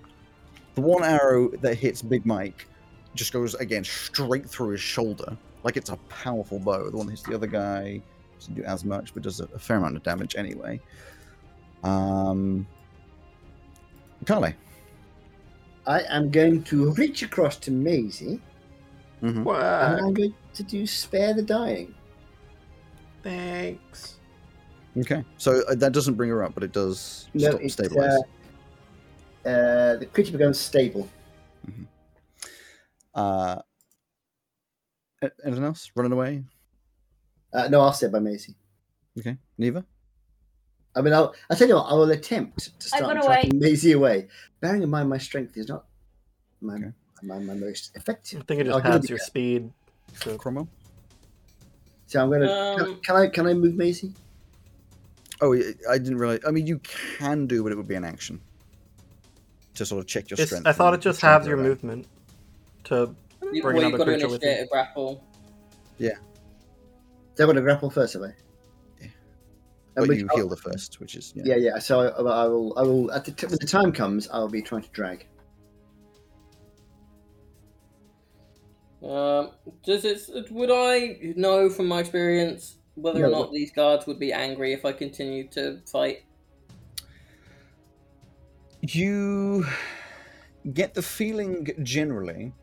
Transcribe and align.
The 0.75 0.81
one 0.81 1.03
arrow 1.03 1.49
that 1.61 1.75
hits 1.75 2.01
Big 2.01 2.25
Mike 2.25 2.67
just 3.15 3.31
goes 3.31 3.55
again 3.55 3.83
straight 3.83 4.47
through 4.47 4.69
his 4.69 4.81
shoulder, 4.81 5.37
like 5.65 5.75
it's 5.77 5.89
a 5.89 5.97
powerful 6.07 6.59
bow. 6.59 6.89
The 6.89 6.95
one 6.95 7.07
that 7.07 7.11
hits 7.13 7.23
the 7.23 7.33
other 7.35 7.47
guy 7.47 8.01
doesn't 8.39 8.53
do 8.53 8.63
as 8.63 8.85
much, 8.85 9.13
but 9.13 9.23
does 9.23 9.39
a, 9.41 9.45
a 9.53 9.59
fair 9.59 9.77
amount 9.77 9.97
of 9.97 10.03
damage 10.03 10.35
anyway. 10.37 10.79
Um, 11.83 12.65
Carly. 14.25 14.53
I 15.87 16.01
am 16.09 16.29
going 16.31 16.63
to 16.65 16.91
reach 16.93 17.21
across 17.23 17.57
to 17.57 17.71
Maisie, 17.71 18.39
Mhm. 19.21 19.37
and 19.45 20.05
I'm 20.05 20.13
going 20.13 20.33
to 20.53 20.63
do 20.63 20.85
spare 20.87 21.33
the 21.33 21.41
dying. 21.43 21.93
Thanks. 23.23 24.19
Okay, 24.97 25.23
so 25.37 25.61
uh, 25.67 25.75
that 25.75 25.91
doesn't 25.91 26.13
bring 26.13 26.29
her 26.29 26.43
up, 26.43 26.53
but 26.53 26.63
it 26.63 26.71
does 26.71 27.27
No, 27.33 27.49
stop 27.49 27.61
it's, 27.61 27.73
stabilize. 27.73 28.21
uh, 29.45 29.49
uh, 29.49 29.95
the 29.97 30.05
creature 30.05 30.31
becomes 30.31 30.59
stable. 30.59 31.07
Uh, 33.13 33.57
a- 33.57 33.63
anything 35.45 35.63
else? 35.63 35.91
Running 35.95 36.11
away? 36.11 36.43
Uh, 37.53 37.67
no, 37.69 37.81
I'll 37.81 37.93
stay 37.93 38.07
by 38.07 38.19
Maisie. 38.19 38.55
Okay, 39.17 39.37
Neither? 39.57 39.85
I 40.95 41.01
mean, 41.01 41.13
I'll, 41.13 41.33
I'll 41.49 41.57
tell 41.57 41.67
you 41.67 41.75
what, 41.75 41.83
I 41.89 41.93
will 41.93 42.09
attempt 42.11 42.59
to 42.79 42.89
I 42.93 42.97
start 42.99 43.15
run 43.17 43.25
tracking 43.25 43.59
Maisie 43.59 43.91
away. 43.93 44.27
Bearing 44.61 44.81
in 44.83 44.89
mind 44.89 45.09
my 45.09 45.17
strength 45.17 45.57
is 45.57 45.67
not 45.69 45.85
my, 46.61 46.75
Okay. 46.75 46.91
my, 47.23 47.39
my 47.39 47.53
most 47.53 47.95
effective. 47.95 48.41
I 48.41 48.43
think 48.45 48.61
it 48.61 48.67
I'll 48.67 48.75
just 48.79 48.83
give 48.83 48.91
halves 48.93 49.05
it- 49.05 49.09
your 49.09 49.19
speed. 49.19 49.71
So 50.15 50.37
Cromwell. 50.37 50.67
So 52.07 52.21
I'm 52.21 52.29
gonna. 52.29 52.49
Um, 52.51 52.77
can, 52.77 52.95
can 53.01 53.15
I 53.15 53.27
can 53.27 53.47
I 53.47 53.53
move 53.53 53.75
Maisie? 53.75 54.13
Oh, 55.41 55.53
I 55.53 55.73
I 55.89 55.97
didn't 55.97 56.17
realize. 56.17 56.39
I 56.47 56.51
mean, 56.51 56.67
you 56.67 56.79
can 56.79 57.47
do, 57.47 57.63
but 57.63 57.71
it 57.71 57.75
would 57.75 57.87
be 57.87 57.95
an 57.95 58.05
action 58.05 58.39
to 59.73 59.85
sort 59.85 59.99
of 60.01 60.07
check 60.07 60.29
your 60.29 60.39
it's, 60.39 60.51
strength. 60.51 60.67
I 60.67 60.71
thought 60.71 60.93
it 60.93 61.01
just 61.01 61.19
try 61.19 61.31
halves 61.31 61.47
your 61.47 61.57
around. 61.57 61.67
movement. 61.67 62.07
To 62.85 63.13
You, 63.55 63.61
Bring 63.61 63.77
well, 63.77 63.85
another 63.87 63.91
you've 63.91 63.97
got 63.99 64.05
to 64.05 64.11
creature 64.11 64.27
with 64.29 64.43
you. 64.43 64.49
initiate 64.49 64.65
a 64.65 64.69
grapple. 64.69 65.23
So 65.99 67.43
I'm 67.43 67.47
gonna 67.49 67.61
grapple 67.61 67.89
first, 67.89 68.15
am 68.15 68.23
I? 68.23 68.27
Yeah. 68.99 69.05
And 69.07 69.11
But 69.95 70.07
which- 70.07 70.19
you 70.19 70.27
heal 70.35 70.47
the 70.49 70.55
first, 70.57 70.99
which 71.01 71.15
is 71.15 71.33
yeah. 71.35 71.43
Yeah, 71.47 71.55
yeah. 71.55 71.79
So 71.79 71.99
I, 72.01 72.07
I 72.07 72.47
will. 72.47 72.77
I 72.77 72.81
will. 72.83 73.11
At 73.11 73.25
the 73.25 73.31
t- 73.31 73.45
when 73.47 73.57
the 73.59 73.67
time 73.67 73.91
comes, 73.91 74.27
I'll 74.29 74.47
be 74.49 74.61
trying 74.61 74.83
to 74.83 74.89
drag. 74.91 75.27
Um, 79.03 79.51
does 79.85 80.05
it? 80.05 80.49
Would 80.51 80.71
I 80.71 81.19
know 81.35 81.69
from 81.69 81.87
my 81.87 81.99
experience 81.99 82.77
whether 82.95 83.23
or 83.23 83.29
No. 83.29 83.39
not 83.43 83.51
these 83.51 83.71
guards 83.71 84.05
would 84.07 84.19
be 84.19 84.31
angry 84.33 84.73
if 84.73 84.85
I 84.85 84.93
continued 84.93 85.51
to 85.53 85.81
fight? 85.91 86.23
You 88.81 89.65
get 90.73 90.93
the 90.93 91.01
feeling 91.01 91.67
generally 91.83 92.53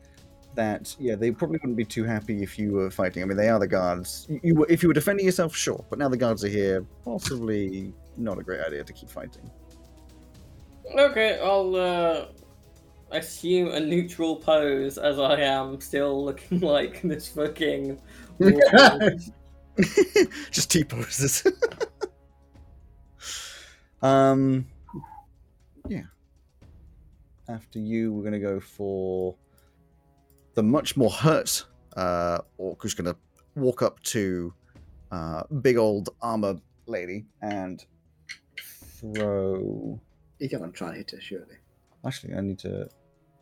that 0.55 0.95
yeah, 0.99 1.15
they 1.15 1.31
probably 1.31 1.57
wouldn't 1.57 1.77
be 1.77 1.85
too 1.85 2.03
happy 2.03 2.43
if 2.43 2.57
you 2.59 2.71
were 2.71 2.91
fighting. 2.91 3.23
I 3.23 3.25
mean, 3.25 3.37
they 3.37 3.49
are 3.49 3.59
the 3.59 3.67
guards. 3.67 4.27
You, 4.29 4.39
you 4.43 4.55
were, 4.55 4.67
if 4.69 4.83
you 4.83 4.89
were 4.89 4.93
defending 4.93 5.25
yourself, 5.25 5.55
sure, 5.55 5.83
but 5.89 5.99
now 5.99 6.09
the 6.09 6.17
guards 6.17 6.43
are 6.43 6.49
here. 6.49 6.85
Possibly 7.03 7.93
not 8.17 8.39
a 8.39 8.43
great 8.43 8.61
idea 8.61 8.83
to 8.83 8.93
keep 8.93 9.09
fighting. 9.09 9.49
Okay, 10.97 11.39
I'll 11.41 11.75
uh, 11.75 12.25
assume 13.11 13.69
a 13.69 13.79
neutral 13.79 14.35
pose 14.35 14.97
as 14.97 15.19
I 15.19 15.39
am 15.39 15.79
still 15.81 16.23
looking 16.25 16.59
like 16.61 17.01
this 17.01 17.27
fucking. 17.29 17.99
Just 20.51 20.71
T 20.71 20.83
poses. 20.83 21.47
um, 24.01 24.67
yeah. 25.87 26.03
After 27.47 27.79
you, 27.79 28.13
we're 28.13 28.23
gonna 28.23 28.39
go 28.39 28.59
for 28.59 29.35
the 30.53 30.63
much 30.63 30.95
more 30.97 31.09
hurt 31.11 31.65
uh, 31.95 32.39
orc 32.57 32.81
who's 32.81 32.93
gonna 32.93 33.15
walk 33.55 33.81
up 33.81 34.01
to 34.03 34.53
uh, 35.11 35.43
big 35.61 35.77
old 35.77 36.09
armor 36.21 36.59
lady 36.87 37.25
and 37.41 37.85
throw. 38.57 39.99
Going 40.51 40.71
to 40.71 40.77
try 40.77 40.89
and 40.89 40.97
hit 40.97 41.11
her, 41.11 41.21
surely. 41.21 41.55
Actually, 42.05 42.33
I 42.33 42.41
need 42.41 42.59
to. 42.59 42.89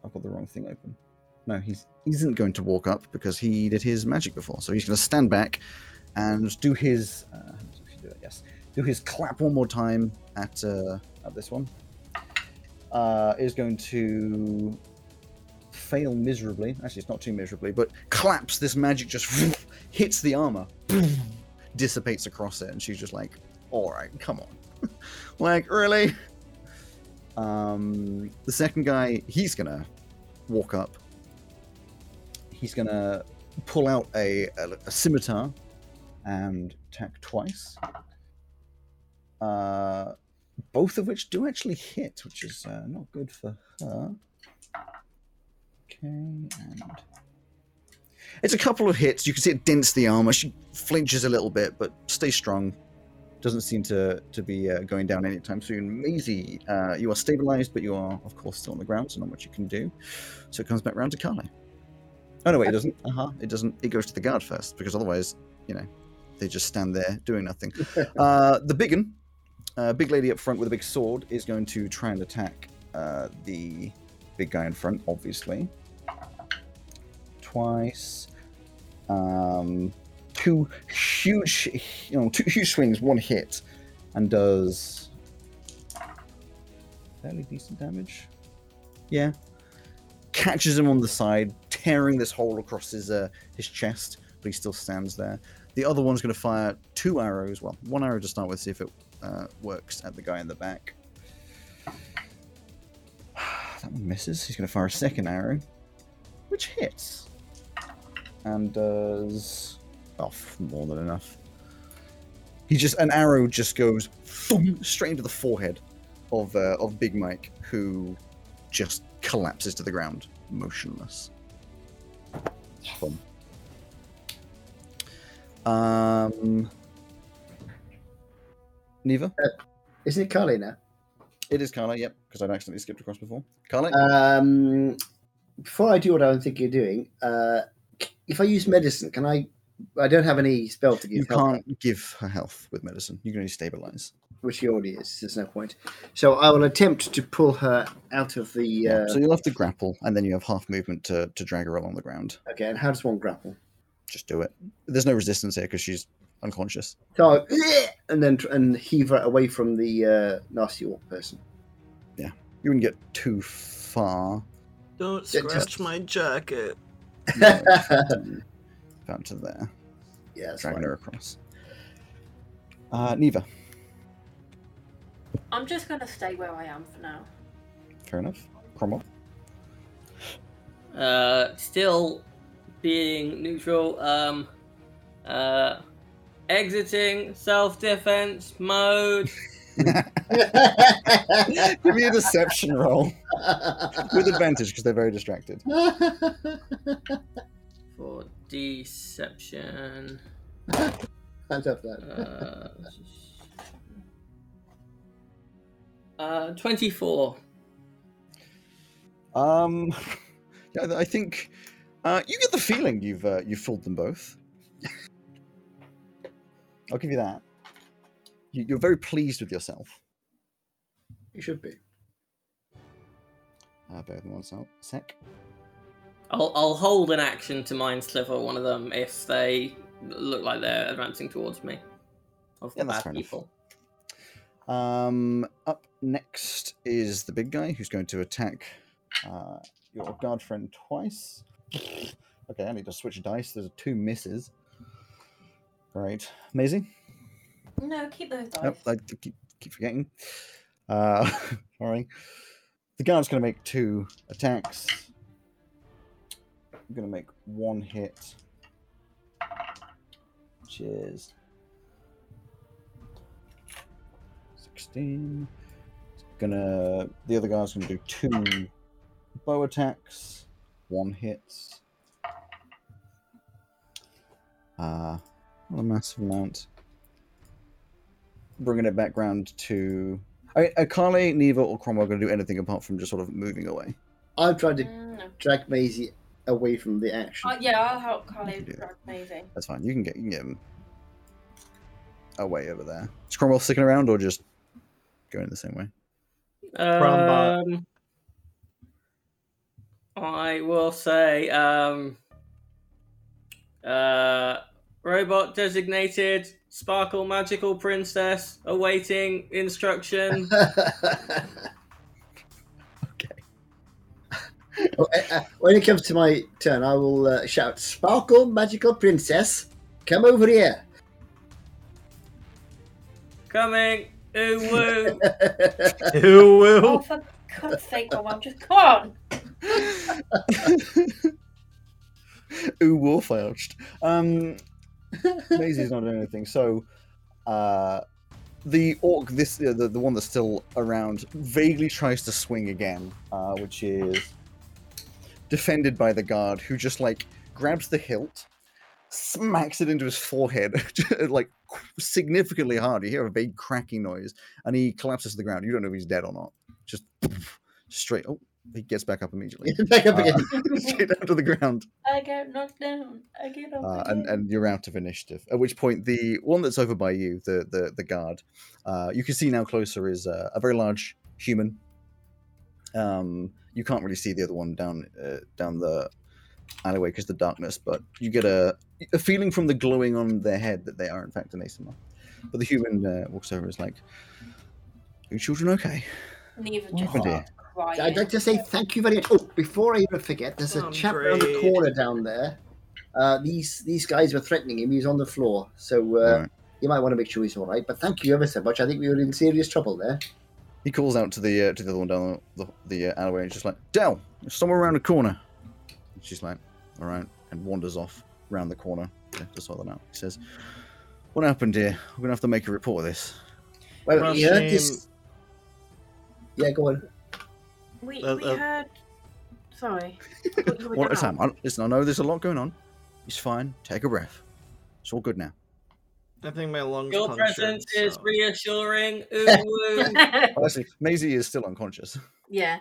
I've 0.04 0.14
got 0.14 0.22
the 0.22 0.30
wrong 0.30 0.46
thing 0.46 0.68
open. 0.68 0.96
No, 1.48 1.58
he's 1.58 1.88
he 2.06 2.12
isn't 2.12 2.36
going 2.36 2.54
to 2.54 2.64
walk 2.64 2.86
up 2.86 3.12
because 3.12 3.40
he 3.40 3.70
did 3.70 3.82
his 3.82 4.06
magic 4.06 4.36
before. 4.36 4.62
So 4.62 4.72
he's 4.72 4.86
going 4.86 4.96
to 4.96 5.02
stand 5.02 5.32
back 5.32 5.62
and 6.16 6.60
do 6.60 6.76
his. 6.76 7.26
Uh, 7.34 7.38
how 7.38 7.52
does 7.54 7.82
he 7.90 7.98
do 8.02 8.08
it? 8.10 8.18
Yes, 8.22 8.44
do 8.76 8.84
his 8.84 9.00
clap 9.00 9.42
one 9.42 9.54
more 9.54 9.66
time 9.66 10.12
at 10.36 10.64
uh, 10.64 11.00
at 11.26 11.34
this 11.34 11.50
one. 11.50 11.68
Uh, 12.92 13.34
is 13.40 13.56
going 13.56 13.78
to 13.78 14.78
fail 15.92 16.16
miserably. 16.16 16.76
Actually, 16.84 17.02
it's 17.02 17.10
not 17.10 17.20
too 17.20 17.34
miserably, 17.34 17.72
but 17.72 17.90
claps. 18.10 18.58
This 18.58 18.76
magic 18.78 19.10
just 19.10 19.26
hits 19.92 20.22
the 20.22 20.34
armor, 20.34 20.66
dissipates 21.76 22.26
across 22.26 22.62
it, 22.62 22.70
and 22.70 22.82
she's 22.82 22.98
just 22.98 23.12
like, 23.12 23.32
"All 23.72 23.92
right, 23.92 24.10
come 24.20 24.40
on, 24.40 24.90
like 25.40 25.70
really." 25.70 26.16
Um, 27.38 28.30
the 28.46 28.52
second 28.52 28.86
guy, 28.86 29.22
he's 29.28 29.54
gonna 29.54 29.86
walk 30.48 30.74
up. 30.74 30.98
He's 32.54 32.74
gonna 32.74 33.24
pull 33.66 33.88
out 33.88 34.08
a, 34.16 34.48
a, 34.58 34.72
a 34.86 34.92
scimitar 34.92 35.54
and 36.26 36.74
attack 36.90 37.20
twice. 37.22 37.76
Uh, 39.42 40.14
both 40.72 40.98
of 40.98 41.08
which 41.08 41.30
do 41.30 41.48
actually 41.48 41.76
hit, 41.76 42.22
which 42.24 42.44
is 42.44 42.66
uh, 42.66 42.84
not 42.88 43.12
good 43.12 43.30
for 43.32 43.58
her. 43.82 44.16
Okay, 45.98 46.08
and 46.08 46.54
it's 48.44 48.54
a 48.54 48.58
couple 48.58 48.90
of 48.90 48.96
hits. 48.96 49.28
You 49.28 49.34
can 49.34 49.42
see 49.42 49.52
it 49.52 49.66
dents 49.66 49.94
the 49.94 50.08
armor. 50.08 50.34
She 50.34 50.54
flinches 50.74 51.26
a 51.26 51.30
little 51.30 51.50
bit, 51.50 51.78
but 51.78 51.94
stays 52.08 52.36
strong. 52.36 52.76
Doesn't 53.42 53.62
seem 53.62 53.84
to 53.84 54.22
to 54.32 54.44
be 54.44 54.70
uh, 54.70 54.80
going 54.82 55.08
down 55.08 55.26
anytime 55.26 55.62
soon. 55.62 56.02
Maisie, 56.02 56.60
uh, 56.68 56.96
you 56.96 57.12
are 57.12 57.16
stabilized, 57.16 57.74
but 57.74 57.82
you 57.82 57.96
are, 57.96 58.20
of 58.24 58.36
course, 58.36 58.58
still 58.58 58.74
on 58.74 58.80
the 58.80 58.86
ground, 58.86 59.12
so 59.12 59.20
not 59.20 59.30
much 59.30 59.46
you 59.46 59.52
can 59.52 59.68
do. 59.68 59.92
So 60.52 60.62
it 60.62 60.68
comes 60.68 60.82
back 60.82 60.96
round 60.96 61.12
to 61.14 61.18
Carly. 61.18 61.50
Oh 62.46 62.52
no, 62.52 62.60
wait, 62.60 62.70
it 62.70 62.74
doesn't. 62.74 62.96
Uh 63.06 63.12
huh. 63.12 63.32
It 63.40 63.50
doesn't. 63.50 63.76
It 63.84 63.90
goes 63.90 64.06
to 64.08 64.14
the 64.14 64.22
guard 64.22 64.44
first 64.44 64.78
because 64.78 64.96
otherwise, 64.96 65.36
you 65.68 65.74
know, 65.74 65.86
they 66.40 66.48
just 66.48 66.68
stand 66.68 66.96
there 66.96 67.20
doing 67.26 67.46
nothing. 67.46 67.72
uh, 68.18 68.60
the 68.66 68.74
big 68.74 68.94
one, 68.94 69.14
uh, 69.78 69.94
big 69.94 70.12
lady 70.12 70.32
up 70.32 70.40
front 70.40 70.60
with 70.60 70.68
a 70.68 70.72
big 70.72 70.84
sword, 70.84 71.26
is 71.30 71.44
going 71.46 71.66
to 71.68 71.88
try 71.88 72.12
and 72.12 72.22
attack 72.22 72.68
uh, 72.94 73.30
the 73.44 73.92
big 74.38 74.52
guy 74.52 74.66
in 74.66 74.74
front. 74.74 75.02
Obviously, 75.08 75.68
twice. 77.52 78.28
Um, 79.10 79.94
two 80.34 80.70
huge, 80.90 81.70
you 82.10 82.20
know, 82.20 82.30
two 82.30 82.44
huge 82.48 82.72
swings, 82.72 83.02
one 83.02 83.18
hit, 83.18 83.62
and 84.16 84.30
does 84.30 85.10
fairly 87.22 87.44
decent 87.44 87.80
damage. 87.80 88.28
Yeah, 89.10 89.34
catches 90.32 90.80
him 90.80 90.88
on 90.88 91.00
the 91.00 91.08
side, 91.08 91.54
tearing 91.70 92.18
this 92.18 92.32
hole 92.32 92.60
across 92.60 92.92
his 92.92 93.12
uh, 93.12 93.28
his 93.58 93.68
chest, 93.68 94.18
but 94.42 94.48
he 94.48 94.54
still 94.54 94.74
stands 94.74 95.16
there. 95.16 95.40
The 95.76 95.86
other 95.86 96.02
one's 96.02 96.22
going 96.22 96.34
to 96.34 96.40
fire 96.40 96.76
two 96.96 97.22
arrows. 97.22 97.62
Well, 97.62 97.78
one 97.88 98.04
arrow 98.04 98.20
to 98.20 98.28
start 98.28 98.50
with, 98.50 98.60
see 98.60 98.72
if 98.72 98.82
it 98.82 98.90
uh, 99.22 99.48
works 99.62 100.04
at 100.04 100.16
the 100.16 100.22
guy 100.22 100.40
in 100.40 100.48
the 100.48 100.56
back. 100.56 100.94
That 103.82 103.94
one 103.94 104.08
misses. 104.08 104.46
He's 104.46 104.56
going 104.56 104.68
to 104.68 104.72
fire 104.72 104.86
a 104.86 104.92
second 104.92 105.28
arrow, 105.28 105.60
which 106.50 106.68
hits 106.68 107.31
and 108.46 108.72
does 108.74 109.80
oh 110.20 110.32
more 110.60 110.86
than 110.88 111.00
enough. 111.00 111.38
He 112.68 112.78
just 112.78 112.98
an 113.00 113.12
arrow 113.12 113.48
just 113.48 113.76
goes 113.76 114.08
thump, 114.24 114.84
straight 114.86 115.12
into 115.12 115.24
the 115.24 115.30
forehead 115.30 115.80
of 116.32 116.56
uh, 116.56 116.78
of 116.80 117.00
Big 117.00 117.14
Mike, 117.16 117.52
who 117.62 118.16
just 118.72 119.04
collapses 119.22 119.74
to 119.76 119.84
the 119.84 119.92
ground, 119.92 120.28
motionless. 120.50 121.32
Fun. 123.00 123.18
Um, 125.66 126.70
Neva, 129.04 129.32
Isn't 130.06 130.24
it 130.26 130.30
Carly 130.30 130.58
now? 130.58 130.76
it 131.50 131.62
is 131.62 131.70
Carla. 131.72 131.96
Yep, 131.98 132.16
because 132.28 132.42
I'd 132.42 132.50
accidentally 132.50 132.80
skipped 132.80 133.02
across 133.02 133.18
before. 133.18 133.44
Carla, 133.70 133.92
Um, 133.92 134.98
before 135.62 135.92
I 135.92 136.00
do 136.00 136.14
what 136.14 136.24
I 136.24 136.30
was 136.30 136.44
thinking 136.44 136.68
of 136.68 136.72
doing, 136.72 137.10
uh, 137.22 137.62
if 138.28 138.40
I 138.42 138.46
use 138.46 138.68
medicine, 138.68 139.12
can 139.12 139.26
I? 139.26 139.48
I 140.00 140.08
don't 140.08 140.24
have 140.24 140.38
any 140.38 140.68
spell 140.68 140.96
to 140.98 141.08
give. 141.08 141.18
you 141.18 141.26
can't 141.26 141.80
give 141.80 142.16
her 142.20 142.28
health 142.28 142.68
with 142.72 142.84
medicine. 142.84 143.20
You 143.24 143.32
can 143.32 143.40
only 143.42 143.50
stabilize. 143.50 144.14
which 144.42 144.58
she 144.58 144.68
already 144.70 144.92
is. 144.92 145.20
There's 145.22 145.38
no 145.38 145.46
point. 145.46 145.76
So 146.14 146.34
I 146.36 146.50
will 146.52 146.64
attempt 146.66 147.12
to 147.14 147.24
pull 147.24 147.54
her 147.54 147.88
out 148.12 148.38
of 148.38 148.54
the. 148.54 148.68
Yeah. 148.68 148.94
Uh, 148.98 149.08
So 149.08 149.18
you'll 149.20 149.32
have 149.32 149.42
to 149.44 149.52
grapple, 149.52 149.98
and 150.04 150.16
then 150.16 150.24
you 150.24 150.34
have 150.34 150.44
half 150.44 150.70
movement 150.70 151.04
to, 151.06 151.32
to 151.36 151.44
drag 151.44 151.66
her 151.66 151.76
along 151.78 151.96
the 151.96 152.02
ground. 152.02 152.38
Okay, 152.52 152.66
and 152.70 152.78
how 152.78 152.90
does 152.92 153.04
one 153.04 153.18
grapple? 153.18 153.56
Just 154.08 154.28
do 154.28 154.42
it. 154.42 154.52
There's 154.88 155.06
no 155.06 155.14
resistance 155.14 155.56
here 155.56 155.64
because 155.66 155.82
she's 155.82 156.08
unconscious. 156.44 156.98
So, 157.18 157.46
I- 157.50 157.88
and 158.10 158.22
then 158.22 158.38
and 158.52 158.78
heave 158.78 159.10
her 159.10 159.18
away 159.22 159.48
from 159.48 159.76
the 159.78 160.06
uh, 160.06 160.40
nasty 160.52 160.86
orc 160.86 161.08
person. 161.10 161.40
Yeah, 162.18 162.32
you 162.62 162.70
wouldn't 162.72 162.82
get 162.84 162.96
too 163.14 163.42
far. 163.42 164.44
Don't 165.00 165.24
Yeah, 165.34 165.42
just- 165.42 165.72
scratch 165.72 165.80
my 165.80 166.00
jacket. 166.00 166.78
About 167.38 169.26
to 169.26 169.36
there, 169.36 169.70
yeah, 170.36 170.48
that's 170.48 170.62
dragging 170.62 170.78
fine. 170.82 170.84
her 170.84 170.94
across. 170.94 171.38
Uh, 172.92 173.16
Neva, 173.16 173.44
I'm 175.52 175.66
just 175.66 175.88
gonna 175.90 176.08
stay 176.08 176.36
where 176.36 176.52
I 176.54 176.66
am 176.66 176.84
for 176.86 177.02
now. 177.02 177.20
fair 178.06 178.20
enough. 178.20 178.48
Cromwell, 178.76 179.04
Uh, 180.96 181.56
still 181.58 182.22
being 182.82 183.42
neutral. 183.42 184.00
Um, 184.00 184.48
uh, 185.26 185.82
exiting 186.50 187.34
self-defense 187.34 188.56
mode. 188.60 189.30
give 191.84 191.96
me 191.96 192.04
a 192.04 192.12
deception 192.12 192.74
roll 192.74 193.14
with 194.14 194.28
advantage 194.28 194.70
because 194.70 194.84
they're 194.84 194.94
very 194.94 195.12
distracted. 195.12 195.62
for 197.98 198.26
deception. 198.50 200.20
I 200.74 200.92
love 201.50 201.82
that. 201.82 202.72
Uh, 206.20 206.22
uh, 206.22 206.54
24. 206.54 207.36
Um, 209.34 209.92
yeah, 210.76 210.96
I 210.96 211.04
think 211.04 211.50
uh, 212.04 212.22
you 212.28 212.38
get 212.40 212.52
the 212.52 212.58
feeling 212.58 213.02
you've 213.02 213.26
uh, 213.26 213.42
you've 213.46 213.60
fooled 213.60 213.84
them 213.84 213.96
both. 213.96 214.38
I'll 216.92 216.98
give 216.98 217.12
you 217.12 217.18
that. 217.18 217.42
You, 218.52 218.66
you're 218.68 218.78
very 218.80 218.98
pleased 218.98 219.42
with 219.42 219.52
yourself. 219.52 219.88
You 221.34 221.42
should 221.42 221.62
be. 221.62 221.74
Uh, 223.94 224.02
bear 224.04 224.16
with 224.18 224.26
me 224.26 224.32
one 224.32 224.44
sec- 224.44 224.60
sec. 224.82 225.16
I'll, 226.32 226.52
I'll 226.56 226.74
hold 226.76 227.12
an 227.12 227.20
action 227.20 227.64
to 227.66 227.76
mind 227.76 228.04
sliver 228.04 228.40
one 228.40 228.56
of 228.58 228.64
them 228.64 228.94
if 228.94 229.26
they 229.28 229.76
look 230.08 230.44
like 230.44 230.62
they're 230.62 230.88
advancing 230.90 231.30
towards 231.30 231.64
me. 231.64 231.78
Of 232.62 232.74
Yeah, 232.76 232.84
the 232.84 232.88
that's 232.88 233.00
bad 233.00 233.04
fair 233.04 233.12
enough. 233.12 233.24
people. 233.24 233.50
Um, 234.68 235.46
up 235.68 235.86
next 236.02 236.76
is 236.86 237.24
the 237.24 237.32
big 237.34 237.52
guy 237.52 237.72
who's 237.74 237.90
going 237.90 238.06
to 238.08 238.22
attack 238.22 238.64
uh, 239.28 239.58
your 239.94 240.18
guard 240.22 240.42
friend 240.42 240.74
twice. 240.88 241.44
Okay, 242.50 242.66
I 242.66 242.72
need 242.72 242.86
to 242.86 242.92
switch 242.94 243.22
dice. 243.22 243.52
There's 243.52 243.70
two 243.76 243.96
misses. 243.96 244.52
Right, 245.94 246.30
Maisie. 246.54 246.88
No, 247.82 248.08
keep 248.10 248.30
those 248.30 248.50
dice. 248.50 248.64
Yep, 248.64 248.78
I 248.88 248.96
keep, 249.22 249.36
keep 249.60 249.74
forgetting. 249.74 250.10
Uh, 250.90 251.30
sorry. 251.78 252.08
The 252.98 253.04
guard's 253.04 253.28
going 253.28 253.42
to 253.42 253.48
make 253.48 253.64
two 253.64 254.08
attacks. 254.30 254.88
I'm 256.74 256.96
going 256.96 257.08
to 257.08 257.12
make 257.12 257.28
one 257.46 257.82
hit, 257.82 258.36
which 260.62 260.82
is 260.82 261.34
16. 264.76 265.48
Gonna 266.40 267.08
the 267.28 267.38
other 267.38 267.48
guy's 267.48 267.74
gonna 267.74 267.86
do 267.86 268.00
two 268.08 268.68
bow 269.46 269.62
attacks, 269.62 270.48
one 270.88 271.14
hits. 271.14 271.82
Uh 274.80 275.20
Not 275.70 275.80
a 275.80 275.84
massive 275.84 276.24
amount. 276.24 276.66
Bringing 278.64 278.86
it 278.86 278.96
back 278.96 279.18
round 279.18 279.56
to. 279.58 280.20
I 280.56 280.62
mean, 280.62 280.72
are 280.78 280.86
Carly, 280.86 281.34
Neva, 281.34 281.62
or 281.62 281.78
Cromwell 281.80 282.08
going 282.08 282.20
to 282.20 282.26
do 282.28 282.32
anything 282.32 282.60
apart 282.60 282.84
from 282.84 283.00
just 283.00 283.10
sort 283.10 283.22
of 283.22 283.30
moving 283.34 283.68
away? 283.68 283.96
I'm 284.38 284.58
trying 284.58 284.78
to 284.78 284.84
Mm, 284.86 285.18
no. 285.18 285.26
drag 285.40 285.68
Maisie 285.70 286.12
away 286.48 286.78
from 286.78 287.00
the 287.00 287.14
action. 287.14 287.50
Oh, 287.54 287.58
yeah, 287.60 287.80
I'll 287.80 288.00
help 288.00 288.28
Carly 288.28 288.54
can 288.54 288.64
do 288.66 288.74
drag 288.74 288.96
Maisie. 289.08 289.44
That's 289.54 289.66
fine. 289.66 289.84
You 289.84 289.94
can 289.94 290.04
get 290.04 290.16
you 290.16 290.22
can 290.24 290.30
get 290.32 290.42
him 290.42 290.60
away 292.40 292.70
over 292.70 292.84
there. 292.84 293.10
Is 293.30 293.38
Cromwell 293.38 293.60
sticking 293.60 293.84
around 293.84 294.10
or 294.10 294.18
just 294.18 294.42
going 295.32 295.48
the 295.50 295.56
same 295.56 295.74
way? 295.76 295.88
Crombot. 296.78 297.64
Um, 297.74 297.86
I 300.16 300.62
will 300.62 300.92
say, 300.92 301.50
um, 301.50 302.18
uh, 303.84 304.58
robot 305.04 305.56
designated 305.56 306.48
sparkle 306.70 307.26
magical 307.26 307.76
princess 307.76 308.60
awaiting 308.66 309.48
instruction. 309.52 310.50
Okay. 313.14 313.28
Uh, 314.98 315.04
uh, 315.32 315.42
when 315.60 315.76
it 315.76 315.82
comes 315.82 316.02
to 316.04 316.14
my 316.14 316.42
turn, 316.60 316.82
I 316.82 316.94
will 316.94 317.28
uh, 317.28 317.46
shout, 317.46 317.78
"Sparkle, 317.80 318.46
magical 318.48 318.96
princess, 318.96 319.68
come 320.08 320.26
over 320.26 320.48
here!" 320.48 320.84
Coming, 323.50 324.08
ooh 324.36 324.60
woo. 324.72 325.20
Ew, 326.16 326.66
ew. 326.66 326.82
Oh, 326.84 327.00
for 327.00 327.22
God's 327.60 327.84
sake, 327.84 328.08
oh, 328.14 328.22
well, 328.22 328.40
just 328.40 328.60
come 328.62 328.78
on. 328.78 329.14
Ooh, 332.84 332.98
warforged. 332.98 333.76
Um, 334.02 334.58
Maisie's 335.52 335.92
not 335.92 336.02
doing 336.02 336.18
anything. 336.18 336.46
So, 336.46 336.84
uh, 337.48 338.02
the 338.66 338.96
orc, 339.02 339.30
this 339.30 339.60
uh, 339.60 339.74
the 339.76 339.88
the 339.88 340.00
one 340.00 340.14
that's 340.14 340.26
still 340.26 340.64
around, 340.76 341.26
vaguely 341.34 341.90
tries 341.90 342.22
to 342.24 342.32
swing 342.32 342.70
again, 342.70 343.12
uh, 343.32 343.56
which 343.56 343.84
is 343.84 344.18
defended 345.50 345.98
by 345.98 346.14
the 346.14 346.24
guard, 346.24 346.62
who 346.62 346.78
just 346.78 347.00
like 347.00 347.26
grabs 347.56 347.88
the 347.88 347.98
hilt, 347.98 348.46
smacks 349.10 349.82
it 349.82 349.90
into 349.90 350.06
his 350.06 350.18
forehead, 350.18 350.74
like 351.30 351.50
significantly 352.00 352.78
hard. 352.78 353.04
You 353.04 353.10
hear 353.10 353.26
a 353.26 353.32
big 353.32 353.56
cracking 353.56 354.04
noise, 354.04 354.34
and 354.66 354.76
he 354.76 354.92
collapses 354.92 355.34
to 355.34 355.38
the 355.38 355.44
ground. 355.44 355.66
You 355.66 355.72
don't 355.72 355.82
know 355.82 355.90
if 355.90 355.94
he's 355.94 356.06
dead 356.06 356.24
or 356.24 356.34
not. 356.34 356.52
Just 356.86 357.04
straight. 357.90 358.26
Oh, 358.28 358.40
he 358.76 358.82
gets 358.82 359.04
back 359.04 359.22
up 359.24 359.34
immediately. 359.34 359.74
Back 359.90 360.06
up 360.06 360.18
Uh, 360.18 360.22
again. 360.22 360.38
straight 360.78 361.10
down 361.10 361.28
to 361.28 361.36
the 361.36 361.44
ground. 361.44 361.86
I 362.12 362.22
get 362.22 362.52
knocked 362.54 362.80
down. 362.80 363.22
I 363.44 363.50
get 363.50 363.74
up 363.74 363.84
uh, 363.84 364.04
and, 364.08 364.22
again. 364.22 364.34
and 364.34 364.50
you're 364.50 364.68
out 364.68 364.88
of 364.88 364.96
initiative. 364.96 365.44
At 365.52 365.60
which 365.60 365.76
point, 365.76 366.06
the 366.06 366.38
one 366.44 366.62
that's 366.62 366.78
over 366.78 366.96
by 366.96 367.12
you, 367.12 367.42
the 367.46 367.66
the, 367.70 367.92
the 367.96 368.04
guard, 368.04 368.44
uh, 368.86 369.12
you 369.14 369.24
can 369.24 369.36
see 369.36 369.50
now 369.50 369.64
closer 369.66 370.10
is 370.10 370.28
uh, 370.28 370.50
a 370.54 370.60
very 370.60 370.76
large 370.76 371.18
human. 371.38 371.78
Um, 372.94 373.52
you 373.74 373.84
can't 373.84 374.04
really 374.04 374.16
see 374.16 374.34
the 374.34 374.44
other 374.44 374.54
one 374.54 374.76
down 374.76 375.06
uh, 375.24 375.38
down 375.58 375.80
the 375.80 376.10
alleyway 376.86 377.10
because 377.10 377.26
the 377.26 377.34
darkness, 377.34 377.78
but 377.78 378.02
you 378.20 378.30
get 378.30 378.46
a 378.46 378.78
a 379.14 379.20
feeling 379.20 379.50
from 379.52 379.68
the 379.68 379.74
glowing 379.74 380.16
on 380.16 380.42
their 380.42 380.60
head 380.60 380.86
that 380.86 380.98
they 380.98 381.10
are 381.10 381.24
in 381.24 381.32
fact 381.32 381.54
an 381.54 381.62
Aasimar. 381.62 381.96
But 382.52 382.60
the 382.60 382.66
human 382.66 383.06
uh, 383.06 383.26
walks 383.30 383.52
over 383.52 383.62
and 383.62 383.70
is 383.70 383.80
like, 383.80 383.96
"Are 384.44 385.34
you 385.34 385.40
children 385.40 385.70
okay?" 385.74 386.04
Neither 386.60 386.88
What 386.88 387.00
just 387.00 387.14
happened 387.16 387.24
starts 387.34 387.52
crying. 387.74 388.00
I'd 388.02 388.18
like 388.18 388.30
to 388.30 388.40
say 388.40 388.58
thank 388.58 388.96
you 388.96 389.02
very 389.02 389.16
much. 389.16 389.28
Oh, 389.32 389.38
before 389.56 389.96
I 389.96 390.00
even 390.00 390.20
forget, 390.20 390.58
there's 390.58 390.76
a 390.76 390.88
Oh, 390.88 390.92
chap 390.92 391.16
around 391.16 391.40
the 391.42 391.60
corner 391.62 391.92
down 391.92 392.24
there. 392.24 392.60
Uh, 393.16 393.40
these 393.44 393.80
these 393.86 394.06
guys 394.06 394.34
were 394.34 394.40
threatening 394.40 394.80
him. 394.80 394.92
He 394.92 394.98
was 394.98 395.06
on 395.06 395.18
the 395.18 395.26
floor, 395.26 395.70
so 395.76 396.00
uh, 396.18 396.40
Right. 396.42 396.50
you 396.82 396.90
might 396.90 397.00
want 397.00 397.12
to 397.12 397.16
make 397.18 397.30
sure 397.30 397.44
he's 397.44 397.58
all 397.58 397.66
right. 397.66 397.86
But 397.86 398.00
thank 398.00 398.24
you 398.24 398.34
ever 398.34 398.48
so 398.48 398.62
much. 398.62 398.80
I 398.80 398.86
think 398.88 399.00
we 399.00 399.10
were 399.10 399.20
in 399.20 399.34
serious 399.34 399.68
trouble 399.68 399.98
there. 399.98 400.20
He 400.84 400.92
calls 400.92 401.16
out 401.16 401.32
to 401.34 401.40
the 401.42 401.70
uh, 401.70 401.74
to 401.74 401.84
the 401.84 401.90
other 401.90 402.00
one 402.00 402.08
down 402.08 402.40
the, 402.56 402.66
the, 402.66 402.72
the 402.88 403.08
uh, 403.18 403.22
alleyway 403.22 403.44
and 403.44 403.52
just 403.52 403.66
like, 403.66 403.76
Dell, 403.92 404.20
somewhere 404.50 404.80
around 404.80 404.94
the 404.94 405.00
corner. 405.02 405.40
And 405.90 406.24
she's 406.24 406.42
like, 406.42 406.58
all 407.02 407.08
right, 407.08 407.26
and 407.52 407.66
wanders 407.66 407.98
off 407.98 408.24
round 408.50 408.72
the 408.72 408.76
corner 408.76 409.10
to, 409.34 409.46
to 409.54 409.62
sort 409.62 409.84
that 409.86 409.92
out. 409.92 410.02
He 410.12 410.18
says, 410.18 410.40
what 411.34 411.46
happened 411.46 411.76
here? 411.76 411.98
We're 412.18 412.22
gonna 412.24 412.32
have 412.34 412.42
to 412.42 412.48
make 412.48 412.68
a 412.68 412.72
report 412.72 413.02
of 413.02 413.06
this. 413.06 413.34
Well, 414.06 414.20
Well, 414.22 414.36
you 414.36 414.48
heard 414.50 414.64
this. 414.72 415.08
Yeah, 416.56 416.72
go 416.72 416.88
on. 416.90 417.02
We, 418.02 418.22
Uh, 418.24 418.36
we 418.36 418.44
uh, 418.44 418.56
heard. 418.56 418.86
Sorry. 419.78 420.18
I 420.58 420.62
thought 420.62 420.80
you 420.80 420.90
were 420.90 420.96
One 420.96 421.08
at 421.12 421.18
a 421.18 421.22
time. 421.22 421.40
I, 421.40 421.50
listen, 421.64 421.84
I 421.84 421.88
know 421.88 422.04
there's 422.04 422.20
a 422.20 422.24
lot 422.24 422.42
going 422.42 422.58
on. 422.58 422.72
It's 423.28 423.38
fine. 423.38 423.74
Take 423.84 424.04
a 424.04 424.10
breath. 424.10 424.42
It's 425.02 425.14
all 425.14 425.22
good 425.22 425.38
now. 425.38 425.52
I 426.44 426.50
think 426.52 426.72
my 426.72 426.82
lungs 426.82 427.14
Your 427.14 427.28
punctured, 427.28 427.56
presence 427.56 427.86
is 427.96 428.16
so- 428.16 428.22
reassuring. 428.24 429.24
Ooh 429.34 429.46
woo. 429.46 430.04
Oh, 430.58 430.66
actually, 430.66 430.86
Maisie 431.00 431.36
is 431.36 431.48
still 431.48 431.64
unconscious. 431.66 432.18
yeah. 432.50 432.80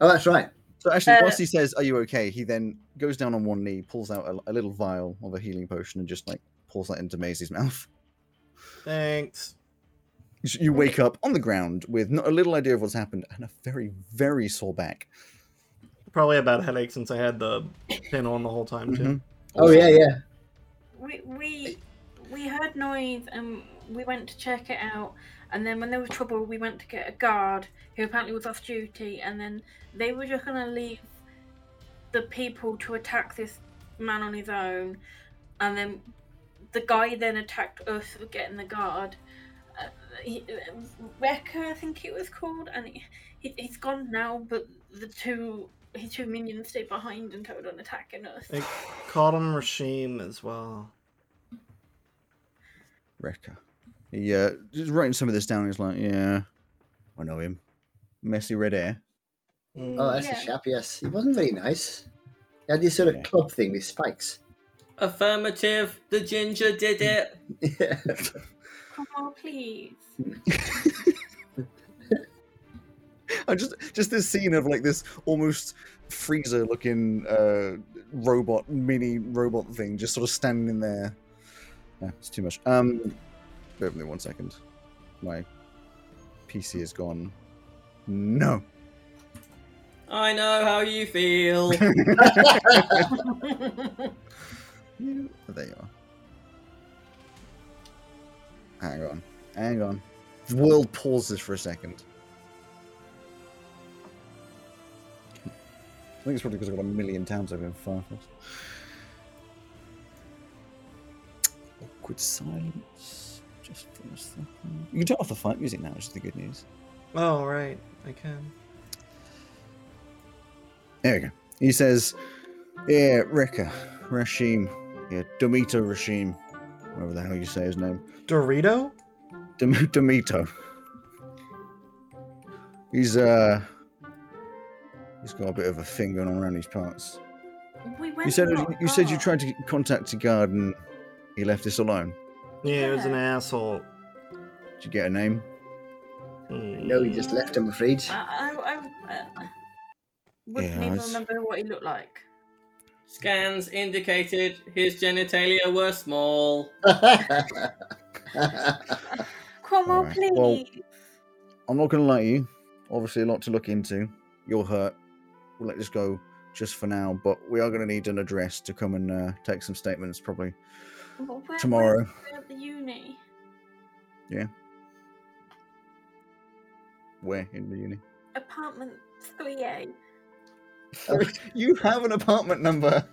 Oh, 0.00 0.08
that's 0.08 0.26
right. 0.26 0.48
So 0.78 0.92
actually, 0.92 1.14
Uh, 1.14 1.22
whilst 1.22 1.38
he 1.38 1.46
says, 1.46 1.74
"Are 1.74 1.82
you 1.82 1.96
okay?" 1.98 2.30
he 2.30 2.44
then 2.44 2.78
goes 2.98 3.16
down 3.16 3.34
on 3.34 3.44
one 3.44 3.64
knee, 3.64 3.82
pulls 3.82 4.10
out 4.12 4.26
a, 4.28 4.38
a 4.50 4.52
little 4.52 4.70
vial 4.70 5.16
of 5.24 5.34
a 5.34 5.40
healing 5.40 5.66
potion, 5.66 5.98
and 6.00 6.08
just 6.08 6.28
like 6.28 6.40
pours 6.68 6.86
that 6.88 6.98
into 6.98 7.16
Maisie's 7.16 7.50
mouth. 7.50 7.86
Thanks. 8.84 9.56
You- 10.42 10.60
You 10.60 10.72
wake 10.72 10.98
up 10.98 11.18
on 11.22 11.32
the 11.32 11.40
ground 11.40 11.84
with 11.88 12.10
not 12.10 12.26
a 12.26 12.30
little 12.30 12.54
idea 12.54 12.74
of 12.74 12.80
what's 12.80 12.94
happened 12.94 13.26
and 13.34 13.44
a 13.44 13.50
very, 13.64 13.88
very 14.12 14.48
sore 14.48 14.72
back. 14.74 15.08
Probably 16.12 16.36
a 16.38 16.42
bad 16.42 16.62
headache 16.64 16.90
since 16.90 17.10
I 17.10 17.16
had 17.16 17.38
the 17.38 17.62
pin 18.10 18.26
on 18.26 18.42
the 18.42 18.48
whole 18.48 18.64
time 18.64 18.96
too. 18.96 19.02
Mhm. 19.02 19.20
Oh 19.56 19.70
yeah, 19.70 19.88
yeah. 19.88 20.18
We 20.98 21.20
we 21.24 21.78
we 22.30 22.46
heard 22.48 22.76
noise 22.76 23.24
and 23.32 23.62
we 23.90 24.04
went 24.04 24.28
to 24.28 24.38
check 24.38 24.70
it 24.70 24.78
out. 24.80 25.14
And 25.50 25.66
then 25.66 25.80
when 25.80 25.90
there 25.90 26.00
was 26.00 26.10
trouble, 26.10 26.44
we 26.44 26.58
went 26.58 26.78
to 26.80 26.86
get 26.86 27.08
a 27.08 27.12
guard 27.12 27.66
who 27.96 28.04
apparently 28.04 28.32
was 28.34 28.46
off 28.46 28.62
duty. 28.64 29.20
And 29.20 29.40
then 29.40 29.62
they 29.94 30.12
were 30.12 30.26
just 30.26 30.44
gonna 30.44 30.66
leave 30.66 31.00
the 32.12 32.22
people 32.22 32.76
to 32.78 32.94
attack 32.94 33.34
this 33.36 33.58
man 33.98 34.22
on 34.22 34.34
his 34.34 34.48
own. 34.48 34.98
And 35.60 35.76
then 35.76 36.00
the 36.72 36.80
guy 36.80 37.14
then 37.16 37.36
attacked 37.36 37.86
us 37.88 38.04
for 38.18 38.26
getting 38.26 38.56
the 38.56 38.64
guard. 38.64 39.16
Uh, 40.18 40.22
he, 40.22 40.44
Rekka, 41.20 41.56
I 41.66 41.74
think 41.74 42.04
it 42.04 42.12
was 42.14 42.28
called, 42.28 42.68
and 42.72 42.86
he, 42.86 43.04
he, 43.40 43.54
he's 43.56 43.76
gone 43.76 44.10
now. 44.10 44.42
But 44.48 44.66
the 44.92 45.06
two 45.08 45.68
his 45.94 46.12
two 46.12 46.26
minions 46.26 46.68
stayed 46.68 46.88
behind 46.88 47.32
and 47.32 47.44
carried 47.44 47.66
on 47.66 47.78
attacking 47.78 48.26
us. 48.26 48.46
They 48.48 48.62
called 49.08 49.34
him 49.34 49.54
Rashim 49.54 50.20
as 50.26 50.42
well. 50.42 50.90
Rekka. 53.22 53.56
Yeah, 54.10 54.36
uh, 54.36 54.50
just 54.72 54.90
writing 54.90 55.12
some 55.12 55.28
of 55.28 55.34
this 55.34 55.46
down. 55.46 55.66
He's 55.66 55.78
like, 55.78 55.96
"Yeah, 55.98 56.42
I 57.18 57.24
know 57.24 57.38
him. 57.40 57.60
Messy 58.22 58.54
red 58.54 58.72
hair. 58.72 59.02
Mm. 59.76 59.96
Oh, 59.98 60.12
that's 60.12 60.26
Yeah. 60.26 60.40
a 60.40 60.44
chap. 60.46 60.62
Yes, 60.66 61.00
he 61.00 61.06
wasn't 61.06 61.34
very 61.34 61.50
nice. 61.52 62.04
He 62.66 62.72
had 62.72 62.80
this 62.80 62.96
sort 62.96 63.08
of 63.08 63.16
Yeah. 63.16 63.22
club 63.22 63.50
thing 63.50 63.72
with 63.72 63.84
spikes. 63.84 64.40
Affirmative. 64.98 66.00
The 66.10 66.20
ginger 66.20 66.76
did 66.76 67.00
it. 67.02 67.38
Yeah. 67.78 68.00
Come 68.98 69.06
on, 69.16 69.32
please. 69.34 69.94
I 73.46 73.54
just, 73.54 73.74
just 73.92 74.10
this 74.10 74.28
scene 74.28 74.54
of 74.54 74.66
like 74.66 74.82
this 74.82 75.04
almost 75.24 75.76
freezer-looking 76.08 77.24
uh, 77.28 77.76
robot, 78.12 78.68
mini 78.68 79.20
robot 79.20 79.72
thing, 79.72 79.96
just 79.96 80.14
sort 80.14 80.24
of 80.24 80.30
standing 80.30 80.80
there. 80.80 81.14
Yeah, 82.02 82.08
it's 82.18 82.28
too 82.28 82.42
much. 82.42 82.58
Um, 82.66 83.14
bear 83.78 83.90
with 83.90 83.94
me 83.94 84.02
one 84.02 84.18
second. 84.18 84.56
My 85.22 85.44
PC 86.48 86.80
is 86.80 86.92
gone. 86.92 87.30
No. 88.08 88.60
I 90.08 90.32
know 90.32 90.64
how 90.64 90.80
you 90.80 91.06
feel. 91.06 91.70
There 95.48 95.66
you 95.66 95.74
are. 95.80 95.88
Hang 98.80 99.04
on. 99.04 99.22
Hang 99.54 99.82
on. 99.82 100.02
The 100.48 100.56
world 100.56 100.90
pauses 100.92 101.40
for 101.40 101.54
a 101.54 101.58
second. 101.58 102.02
I 105.44 106.22
think 106.24 106.34
it's 106.34 106.42
probably 106.42 106.58
because 106.58 106.68
I've 106.70 106.76
got 106.76 106.82
a 106.82 106.88
million 106.88 107.24
tabs 107.24 107.52
open 107.52 107.66
in 107.66 107.72
Firefox. 107.72 108.18
Awkward 111.82 112.20
silence. 112.20 113.40
Just 113.62 113.86
for 113.92 114.14
a 114.14 114.16
second. 114.16 114.46
You 114.92 114.98
can 114.98 115.06
turn 115.06 115.16
off 115.20 115.28
the 115.28 115.34
fight 115.34 115.60
music 115.60 115.80
now, 115.80 115.90
which 115.90 116.06
is 116.06 116.12
the 116.12 116.20
good 116.20 116.36
news. 116.36 116.64
Oh 117.14 117.44
right, 117.44 117.78
I 118.06 118.12
can. 118.12 118.50
There 121.02 121.14
we 121.14 121.20
go. 121.20 121.30
He 121.60 121.72
says, 121.72 122.14
Yeah, 122.88 123.22
Rekka, 123.22 123.70
Rashim, 124.10 124.68
yeah, 125.10 125.22
Domito 125.38 125.82
Rashim, 125.82 126.36
whatever 126.98 127.14
the 127.14 127.22
hell 127.22 127.36
you 127.36 127.44
say 127.44 127.62
his 127.62 127.76
name. 127.76 128.00
Dorito? 128.26 128.90
Dem- 129.58 129.74
Demito. 129.92 130.48
He's 132.92 133.16
uh 133.16 133.60
he's 135.22 135.32
got 135.34 135.48
a 135.48 135.52
bit 135.52 135.66
of 135.66 135.78
a 135.78 135.84
thing 135.84 136.14
going 136.14 136.28
on 136.28 136.36
around 136.38 136.54
these 136.54 136.66
parts. 136.66 137.18
we 138.00 138.10
went 138.12 138.26
You 138.26 138.32
said 138.32 138.48
and 138.48 138.56
got 138.58 138.70
a 138.70 138.76
you 138.80 138.88
said 138.88 139.10
you 139.10 139.18
tried 139.18 139.40
to 139.40 139.52
contact 139.66 140.10
the 140.10 140.16
guard 140.16 140.50
and 140.50 140.74
he 141.36 141.44
left 141.44 141.66
us 141.66 141.78
alone. 141.78 142.14
Yeah, 142.64 142.86
he 142.86 142.90
was 142.92 143.04
an 143.04 143.14
asshole. 143.14 143.80
Did 144.76 144.84
you 144.84 144.90
get 144.90 145.06
a 145.06 145.10
name? 145.10 145.42
No, 146.50 147.02
he 147.02 147.10
just 147.10 147.30
left, 147.32 147.56
I'm 147.58 147.68
afraid. 147.68 148.02
I, 148.10 148.52
I, 148.64 148.72
I 148.72 149.14
uh, 149.14 149.46
wouldn't 150.46 150.72
Yeah, 150.72 150.80
even 150.80 150.92
it's- 150.94 151.08
remember 151.08 151.42
what 151.42 151.58
he 151.58 151.64
looked 151.64 151.84
like. 151.84 152.22
Scans 153.10 153.68
indicated 153.70 154.58
his 154.74 155.00
genitalia 155.00 155.72
were 155.72 155.92
small. 155.92 156.70
Cromwell, 159.62 159.98
Alright, 159.98 160.14
please. 160.14 160.30
well- 160.34 160.64
I'm 161.68 161.76
not 161.78 161.88
going 161.88 162.02
to 162.02 162.06
lie 162.08 162.20
to 162.22 162.26
you. 162.28 162.48
Obviously, 162.90 163.22
a 163.22 163.26
lot 163.26 163.42
to 163.42 163.50
look 163.50 163.68
into. 163.68 164.08
You're 164.46 164.64
hurt. 164.64 164.94
We'll 165.58 165.68
let 165.68 165.76
this 165.78 165.88
go 165.88 166.18
just 166.54 166.76
for 166.76 166.86
now, 166.86 167.18
but 167.24 167.38
we 167.50 167.60
are 167.60 167.68
going 167.68 167.80
to 167.80 167.86
need 167.86 168.08
an 168.08 168.18
address 168.18 168.60
to 168.62 168.72
come 168.72 168.94
and 168.94 169.10
uh, 169.10 169.32
take 169.44 169.62
some 169.62 169.74
statements 169.74 170.20
probably 170.20 170.52
Well, 171.18 171.42
where- 171.46 171.58
tomorrow. 171.58 172.06
where's 172.30 172.44
the 172.48 172.54
uni. 172.54 173.16
Yeah. 174.30 174.46
Where 177.22 177.48
in 177.52 177.68
the 177.70 177.76
uni? 177.76 177.98
Apartment 178.36 178.92
3A. 179.38 179.88
you 181.54 181.74
have 181.76 182.04
an 182.04 182.12
apartment 182.12 182.60
number. 182.62 183.04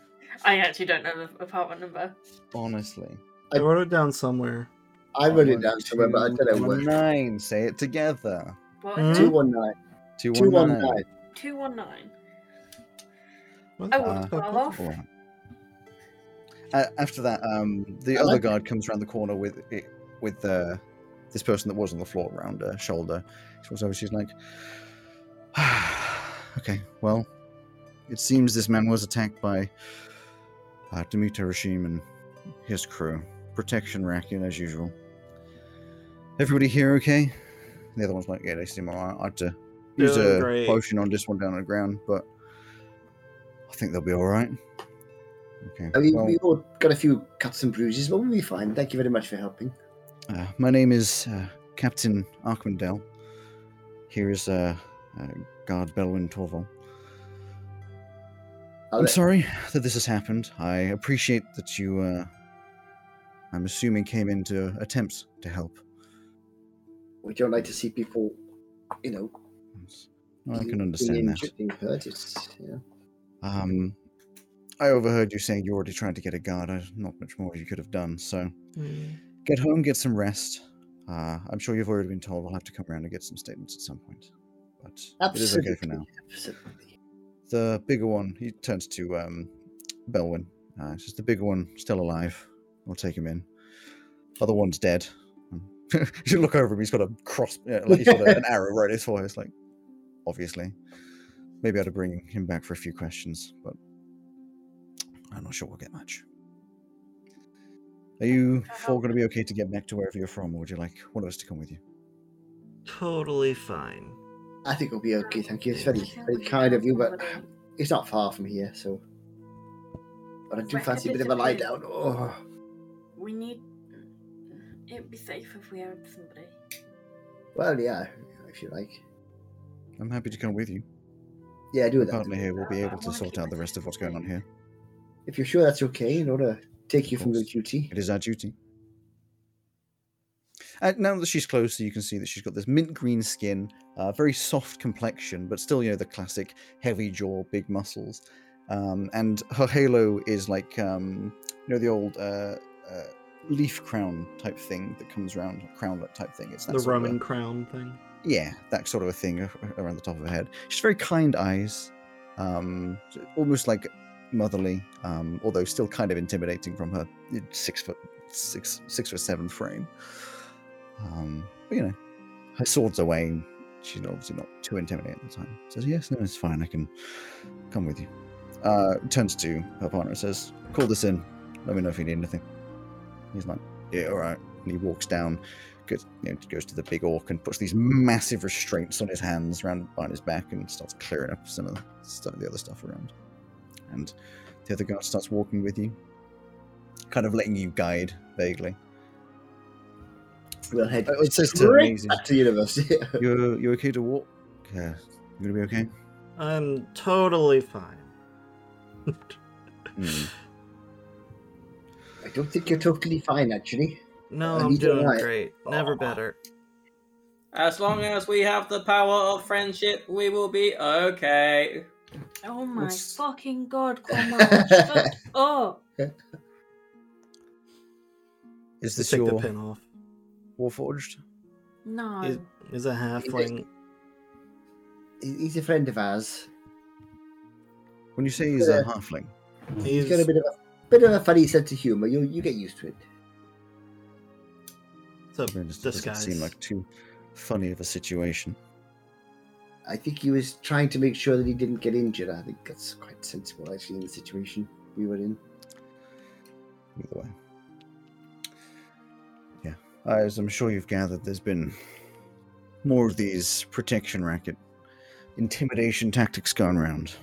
I 0.43 0.57
actually 0.57 0.85
don't 0.85 1.03
know 1.03 1.27
the 1.27 1.43
apartment 1.43 1.81
number. 1.81 2.13
Honestly. 2.53 3.07
I 3.53 3.59
wrote 3.59 3.81
it 3.81 3.89
down 3.89 4.11
somewhere. 4.11 4.69
I 5.15 5.29
wrote 5.29 5.47
it 5.47 5.61
down 5.61 5.79
somewhere, 5.81 6.09
but 6.09 6.19
I 6.23 6.27
don't 6.35 6.61
know 6.61 6.67
where. 6.67 6.77
Nine. 6.81 7.39
Say 7.39 7.63
it 7.63 7.77
together. 7.77 8.55
What 8.81 8.95
Hmm? 8.95 9.11
is 9.11 9.17
Two 9.17 9.25
it? 9.25 9.31
one 9.31 9.51
nine. 9.51 9.73
Two 10.19 10.33
Two 10.33 10.49
one 10.49 10.69
one 10.69 10.79
nine. 10.81 10.81
nine. 10.95 11.03
219. 11.35 12.11
What 13.77 13.93
I 13.93 13.97
the 13.97 14.03
Uh, 14.05 14.27
fuck? 14.27 14.43
off. 14.53 14.79
Uh, 16.73 16.83
after 16.97 17.21
that, 17.21 17.41
um, 17.43 17.85
the 18.01 18.17
I 18.17 18.21
other 18.21 18.33
like 18.33 18.41
guard 18.41 18.65
comes 18.65 18.89
around 18.89 18.99
the 18.99 19.05
corner 19.05 19.35
with 19.35 19.61
it, 19.71 19.85
with 20.21 20.43
uh, 20.43 20.75
this 21.31 21.43
person 21.43 21.69
that 21.69 21.75
was 21.75 21.93
on 21.93 21.99
the 21.99 22.05
floor 22.05 22.31
around 22.35 22.61
her 22.61 22.77
shoulder. 22.77 23.23
She 23.63 23.69
was 23.69 23.83
over. 23.83 23.93
She's 23.93 24.11
like, 24.11 24.29
"Okay, 26.57 26.81
well, 27.01 27.25
it 28.09 28.19
seems 28.19 28.53
this 28.53 28.69
man 28.69 28.87
was 28.89 29.03
attacked 29.03 29.41
by 29.41 29.69
uh, 30.91 31.03
Demeter 31.09 31.47
Rashim 31.47 31.85
and 31.85 32.01
his 32.65 32.85
crew. 32.85 33.21
Protection 33.55 34.05
racket 34.05 34.41
as 34.41 34.59
usual. 34.59 34.91
Everybody 36.39 36.67
here 36.67 36.95
okay?" 36.95 37.31
The 37.95 38.03
other 38.03 38.13
one's 38.13 38.27
like, 38.27 38.41
"Yeah, 38.43 38.55
they 38.55 38.65
seem 38.65 38.89
alright. 38.89 39.15
I 39.19 39.23
had 39.25 39.37
to 39.37 39.55
use 39.95 40.15
Doing 40.15 40.37
a 40.37 40.39
great. 40.39 40.67
potion 40.67 40.99
on 40.99 41.09
this 41.09 41.27
one 41.27 41.37
down 41.37 41.53
on 41.53 41.59
the 41.59 41.65
ground, 41.65 41.99
but 42.05 42.25
I 43.69 43.73
think 43.73 43.91
they'll 43.91 44.01
be 44.01 44.13
all 44.13 44.25
right." 44.25 44.49
Okay. 45.71 45.89
I 45.95 45.99
mean, 45.99 46.15
well- 46.15 46.25
we've 46.25 46.43
all 46.43 46.63
got 46.79 46.91
a 46.91 46.95
few 46.95 47.25
cuts 47.39 47.63
and 47.63 47.73
bruises, 47.73 48.09
but 48.09 48.17
we'll 48.17 48.29
be 48.29 48.41
fine. 48.41 48.75
Thank 48.75 48.93
you 48.93 48.97
very 48.97 49.09
much 49.09 49.29
for 49.29 49.37
helping. 49.37 49.73
Uh, 50.29 50.45
my 50.57 50.69
name 50.69 50.91
is 50.91 51.27
uh, 51.27 51.47
Captain 51.75 52.25
Arcman 52.45 52.77
Dell. 52.77 53.01
Here 54.09 54.29
is 54.29 54.47
uh, 54.47 54.75
uh, 55.19 55.27
Guard 55.65 55.93
Belwin 55.95 56.29
Torval. 56.29 56.67
I'm 58.99 59.07
sorry 59.07 59.45
that 59.73 59.81
this 59.81 59.93
has 59.95 60.05
happened. 60.05 60.51
I 60.57 60.77
appreciate 60.77 61.43
that 61.55 61.77
you, 61.77 61.99
uh, 61.99 62.25
I'm 63.51 63.65
assuming, 63.65 64.03
came 64.03 64.29
in 64.29 64.43
to 64.45 64.75
attempt 64.79 65.25
to 65.41 65.49
help. 65.49 65.77
We 67.23 67.33
don't 67.33 67.51
like 67.51 67.65
to 67.65 67.73
see 67.73 67.89
people, 67.89 68.31
you 69.03 69.11
know, 69.11 69.31
I 70.53 70.63
can 70.63 70.81
understand 70.81 71.27
that. 71.29 71.39
hurt. 71.79 72.07
It's, 72.07 72.49
know, 72.59 72.81
Um, 73.41 73.95
I 74.79 74.89
overheard 74.89 75.33
you 75.33 75.39
saying 75.39 75.65
you 75.65 75.73
already 75.73 75.93
tried 75.93 76.15
to 76.15 76.21
get 76.21 76.33
a 76.33 76.39
guard. 76.39 76.69
There's 76.69 76.91
not 76.95 77.13
much 77.19 77.37
more 77.39 77.55
you 77.55 77.65
could 77.65 77.77
have 77.77 77.91
done. 77.91 78.17
So 78.17 78.51
Hmm. 78.75 79.13
get 79.45 79.59
home, 79.59 79.81
get 79.81 79.97
some 79.97 80.15
rest. 80.15 80.61
Uh, 81.07 81.39
I'm 81.49 81.59
sure 81.59 81.75
you've 81.75 81.89
already 81.89 82.09
been 82.09 82.19
told 82.19 82.43
we'll 82.43 82.53
have 82.53 82.63
to 82.63 82.71
come 82.71 82.85
around 82.89 83.03
and 83.03 83.11
get 83.11 83.23
some 83.23 83.37
statements 83.37 83.75
at 83.75 83.81
some 83.81 83.97
point. 83.99 84.31
But 84.83 84.99
it 85.35 85.41
is 85.41 85.57
okay 85.57 85.75
for 85.75 85.87
now. 85.87 86.05
Absolutely. 86.31 86.94
The 87.49 87.81
bigger 87.87 88.07
one, 88.07 88.35
he 88.39 88.51
turns 88.51 88.87
to 88.87 89.17
um, 89.17 89.49
Belwyn. 90.11 90.45
Uh, 90.81 90.93
he 90.93 90.99
says, 90.99 91.13
the 91.13 91.23
bigger 91.23 91.45
one 91.45 91.67
still 91.77 91.99
alive. 92.01 92.47
We'll 92.85 92.95
take 92.95 93.17
him 93.17 93.27
in. 93.27 93.43
Other 94.41 94.53
one's 94.53 94.79
dead. 94.79 95.07
you 95.93 96.05
should 96.25 96.39
look 96.39 96.55
over 96.55 96.73
him. 96.73 96.79
He's 96.79 96.91
got 96.91 97.01
a 97.01 97.09
cross, 97.23 97.59
yeah, 97.65 97.79
like 97.85 97.99
he's 97.99 98.07
got 98.07 98.21
a- 98.21 98.37
an 98.37 98.43
arrow 98.49 98.73
right 98.73 98.85
in 98.85 98.91
his 98.91 99.03
forehead. 99.03 99.25
It's 99.25 99.37
like, 99.37 99.51
obviously, 100.27 100.73
maybe 101.61 101.77
I 101.77 101.81
ought 101.81 101.85
to 101.85 101.91
bring 101.91 102.25
him 102.27 102.45
back 102.45 102.63
for 102.63 102.73
a 102.73 102.77
few 102.77 102.93
questions, 102.93 103.53
but 103.63 103.73
I'm 105.31 105.43
not 105.43 105.53
sure 105.53 105.67
we'll 105.67 105.77
get 105.77 105.93
much. 105.93 106.23
Are 108.21 108.25
you 108.25 108.63
four 108.77 108.99
going 109.01 109.09
to 109.09 109.15
be 109.15 109.25
okay 109.25 109.43
to 109.43 109.53
get 109.53 109.71
back 109.71 109.87
to 109.87 109.95
wherever 109.95 110.17
you're 110.17 110.27
from, 110.27 110.55
or 110.55 110.59
would 110.59 110.69
you 110.69 110.77
like 110.77 110.97
one 111.13 111.23
of 111.23 111.27
us 111.27 111.37
to 111.37 111.45
come 111.45 111.59
with 111.59 111.69
you? 111.69 111.77
Totally 112.87 113.53
fine. 113.53 114.11
I 114.65 114.73
think 114.75 114.89
it'll 114.89 115.01
be 115.01 115.15
okay. 115.15 115.41
Thank 115.41 115.65
you. 115.65 115.73
It's 115.73 115.83
very, 115.83 115.99
very 116.25 116.43
kind 116.43 116.73
of 116.73 116.83
you, 116.83 116.95
but 116.97 117.21
it's 117.77 117.91
not 117.91 118.07
far 118.07 118.31
from 118.31 118.45
here, 118.45 118.71
so. 118.73 118.99
But 120.49 120.59
I 120.59 120.61
do 120.63 120.77
Right, 120.77 120.85
fancy 120.85 121.09
a 121.09 121.11
bit 121.13 121.21
of 121.21 121.27
a 121.27 121.35
lie 121.35 121.53
down. 121.55 121.83
Oh, 121.85 122.33
We 123.17 123.33
need. 123.33 123.61
It'd 124.91 125.09
be 125.09 125.17
safe 125.17 125.55
if 125.59 125.71
we 125.71 125.79
had 125.79 125.97
somebody. 126.07 126.45
well, 127.55 127.79
yeah, 127.79 128.05
if 128.47 128.61
you 128.61 128.69
like. 128.69 128.91
I'm 129.99 130.09
happy 130.11 130.29
to 130.29 130.37
come 130.37 130.53
with 130.53 130.69
you. 130.69 130.83
Yeah, 131.73 131.89
do 131.89 131.99
My 131.99 132.05
that. 132.05 132.11
partner 132.11 132.35
here 132.35 132.53
will 132.53 132.67
be 132.69 132.81
able 132.81 132.97
to 132.99 133.11
sort 133.11 133.37
out 133.37 133.49
the 133.49 133.55
rest 133.57 133.77
of 133.77 133.85
what's 133.85 133.97
going 133.97 134.15
on 134.15 134.23
here. 134.25 134.45
If 135.25 135.37
you're 135.37 135.45
sure 135.45 135.63
that's 135.63 135.81
okay, 135.83 136.19
in 136.19 136.29
order 136.29 136.55
to 136.55 136.61
take 136.87 137.11
you 137.11 137.17
from 137.17 137.33
your 137.33 137.43
duty. 137.43 137.89
It 137.91 137.97
is 137.97 138.09
our 138.09 138.19
duty. 138.19 138.53
Uh, 140.81 140.93
now 140.97 141.17
that 141.19 141.25
she's 141.27 141.45
closer, 141.45 141.83
you 141.83 141.91
can 141.91 142.01
see 142.01 142.17
that 142.17 142.27
she's 142.27 142.43
got 142.43 142.53
this 142.53 142.67
mint 142.67 142.93
green 142.93 143.21
skin, 143.21 143.69
uh, 143.97 144.11
very 144.11 144.33
soft 144.33 144.79
complexion, 144.79 145.47
but 145.47 145.59
still, 145.59 145.83
you 145.83 145.89
know, 145.91 145.95
the 145.95 146.05
classic 146.05 146.55
heavy 146.81 147.09
jaw, 147.09 147.43
big 147.51 147.69
muscles. 147.69 148.21
Um, 148.69 149.09
and 149.13 149.41
her 149.51 149.67
halo 149.67 150.19
is 150.25 150.49
like, 150.49 150.77
um, 150.79 151.33
you 151.67 151.73
know, 151.73 151.77
the 151.79 151.87
old 151.87 152.17
uh, 152.17 152.55
uh, 152.91 153.03
leaf 153.49 153.83
crown 153.83 154.27
type 154.37 154.57
thing 154.57 154.95
that 154.99 155.09
comes 155.09 155.35
around, 155.35 155.61
crownlet 155.79 156.13
type 156.13 156.33
thing. 156.33 156.51
It's 156.51 156.65
that 156.65 156.73
The 156.73 156.79
of 156.79 156.87
a- 156.87 156.89
Roman 156.89 157.19
crown 157.19 157.67
thing. 157.71 157.97
yeah, 158.23 158.53
that 158.71 158.87
sort 158.87 159.03
of 159.03 159.09
a 159.09 159.13
thing 159.13 159.47
around 159.77 159.95
the 159.95 160.01
top 160.01 160.15
of 160.19 160.23
her 160.27 160.33
head. 160.33 160.47
She's 160.69 160.79
very 160.81 160.95
kind 160.95 161.35
eyes, 161.35 161.91
um, 162.37 162.97
almost 163.37 163.67
like 163.67 163.87
motherly, 164.31 164.83
um, 165.03 165.39
although 165.43 165.63
still 165.63 165.87
kind 165.87 166.11
of 166.11 166.17
intimidating 166.17 166.75
from 166.75 166.91
her 166.91 167.07
six 167.51 167.81
foot 167.81 167.97
six 168.29 168.81
six 168.87 169.11
foot 169.11 169.19
seven 169.19 169.47
frame. 169.47 169.87
Um, 170.99 171.47
but 171.69 171.75
you 171.75 171.83
know, 171.83 171.93
her 172.57 172.65
sword's 172.65 172.99
away. 172.99 173.41
She's 173.81 174.05
obviously 174.05 174.35
not 174.37 174.47
too 174.61 174.77
intimidating 174.77 175.19
at 175.23 175.29
the 175.29 175.35
time. 175.35 175.59
Says, 175.69 175.85
"Yes, 175.85 176.11
no, 176.11 176.17
it's 176.19 176.37
fine. 176.37 176.63
I 176.63 176.65
can 176.65 176.87
come 177.71 177.85
with 177.85 177.99
you." 177.99 178.07
Uh, 178.63 178.95
turns 179.09 179.35
to 179.37 179.61
her 179.79 179.89
partner 179.89 180.11
and 180.11 180.17
says, 180.17 180.51
"Call 180.73 180.87
this 180.87 181.03
in. 181.03 181.23
Let 181.65 181.75
me 181.75 181.81
know 181.81 181.89
if 181.89 181.99
you 181.99 182.05
need 182.05 182.13
anything." 182.13 182.41
He's 183.33 183.45
like, 183.45 183.59
"Yeah, 183.91 184.07
all 184.07 184.17
right." 184.17 184.37
And 184.63 184.71
he 184.71 184.77
walks 184.77 185.05
down 185.05 185.39
goes, 185.87 186.05
you 186.23 186.31
know, 186.31 186.37
goes 186.49 186.65
to 186.65 186.75
the 186.75 186.83
big 186.83 187.03
orc 187.03 187.29
and 187.29 187.43
puts 187.43 187.57
these 187.57 187.73
massive 187.73 188.43
restraints 188.43 189.01
on 189.01 189.07
his 189.07 189.19
hands 189.19 189.63
around 189.63 189.93
behind 189.95 190.11
his 190.11 190.21
back 190.21 190.51
and 190.51 190.69
starts 190.69 190.95
clearing 190.99 191.31
up 191.31 191.47
some 191.47 191.67
of 191.67 191.75
the, 191.75 192.31
the 192.37 192.47
other 192.47 192.57
stuff 192.57 192.83
around. 192.83 193.13
And 193.91 194.13
the 194.65 194.73
other 194.73 194.83
guard 194.83 195.03
starts 195.03 195.31
walking 195.31 195.63
with 195.63 195.77
you, 195.77 195.95
kind 197.09 197.25
of 197.25 197.33
letting 197.33 197.55
you 197.55 197.71
guide 197.71 198.13
vaguely. 198.37 198.75
We'll 200.73 200.87
head 200.87 201.07
it 201.21 201.33
says 201.33 201.51
to 201.51 201.57
straight 201.57 202.07
back 202.07 202.23
to 202.25 202.35
university. 202.35 202.95
You're 203.21 203.59
you 203.59 203.71
okay 203.73 203.91
to 203.91 204.01
walk? 204.01 204.27
Yeah, 204.73 204.95
you 205.39 205.47
gonna 205.47 205.53
be 205.53 205.61
okay? 205.61 205.87
I'm 206.37 206.87
totally 206.93 207.61
fine. 207.61 207.97
Hmm. 209.05 210.25
I 212.25 212.29
don't 212.33 212.51
think 212.51 212.69
you're 212.69 212.79
totally 212.79 213.19
fine, 213.19 213.51
actually. 213.53 213.99
No, 214.31 214.57
I 214.57 214.63
I'm 214.63 214.75
doing 214.77 215.05
lie. 215.05 215.19
great. 215.21 215.53
Never 215.67 215.93
Aw. 215.93 215.97
better. 215.97 216.35
As 217.53 217.79
long 217.79 218.01
as 218.03 218.27
we 218.27 218.41
have 218.41 218.67
the 218.67 218.81
power 218.81 219.13
of 219.35 219.45
friendship, 219.45 220.03
we 220.09 220.29
will 220.29 220.49
be 220.49 220.75
okay. 220.77 221.85
Oh 222.43 222.65
my 222.65 222.83
What's- 222.83 223.15
fucking 223.15 223.67
god, 223.67 224.03
Cromwell. 224.03 224.39
shut 224.67 225.15
up. 225.35 225.83
Is 228.81 228.95
this 228.97 229.09
Take 229.11 229.21
the 229.21 229.25
your 229.27 229.39
pin 229.39 229.55
off. 229.57 229.79
Warforged? 230.59 231.17
No. 231.85 232.21
Is, 232.23 232.37
is 232.71 232.85
a 232.85 232.93
halfling. 232.93 233.65
He- 235.21 235.37
He's 235.37 235.57
a 235.57 235.61
friend 235.61 235.87
of 235.89 235.97
ours. 235.97 236.47
When 238.15 238.25
you 238.25 238.31
say 238.31 238.51
he's 238.51 238.67
a 238.67 238.77
Yeah. 238.77 238.83
halfling, 238.83 239.25
He's 239.77 239.85
He's 239.85 240.09
got 240.09 240.19
a 240.19 240.25
bit 240.25 240.37
of 240.37 240.43
a 240.45 240.89
bit 240.89 241.03
of 241.03 241.11
a 241.11 241.19
funny 241.19 241.47
sense 241.47 241.71
of 241.71 241.79
humor. 241.79 242.07
You 242.07 242.21
you 242.21 242.41
get 242.41 242.53
used 242.55 242.77
to 242.79 242.87
it. 242.87 242.95
it's 245.29 245.39
a 245.39 245.43
I 245.43 245.45
mean, 245.57 245.69
it 245.69 245.81
doesn't 245.81 246.15
seem 246.15 246.39
like 246.39 246.59
too 246.59 246.85
funny 247.33 247.71
of 247.71 247.79
a 247.79 247.83
situation. 247.83 248.55
I 249.87 249.95
think 249.97 250.19
he 250.19 250.31
was 250.31 250.53
trying 250.63 250.89
to 250.89 250.99
make 250.99 251.15
sure 251.15 251.37
that 251.37 251.45
he 251.45 251.53
didn't 251.53 251.77
get 251.81 251.93
injured. 251.95 252.29
I 252.29 252.41
think 252.41 252.57
that's 252.67 252.93
quite 252.95 253.23
sensible, 253.23 253.71
actually, 253.73 253.97
in 253.97 254.01
the 254.01 254.07
situation 254.09 254.67
we 254.97 255.05
were 255.07 255.15
in. 255.17 255.37
Either 256.99 257.19
way. 257.21 257.27
As 260.05 260.37
I'm 260.37 260.47
sure 260.47 260.71
you've 260.71 260.87
gathered, 260.87 261.23
there's 261.23 261.39
been 261.39 261.73
more 262.83 263.07
of 263.07 263.15
these 263.17 263.65
protection 263.71 264.23
racket, 264.23 264.55
intimidation 265.37 266.11
tactics 266.11 266.53
going 266.53 266.77
around. 266.77 267.15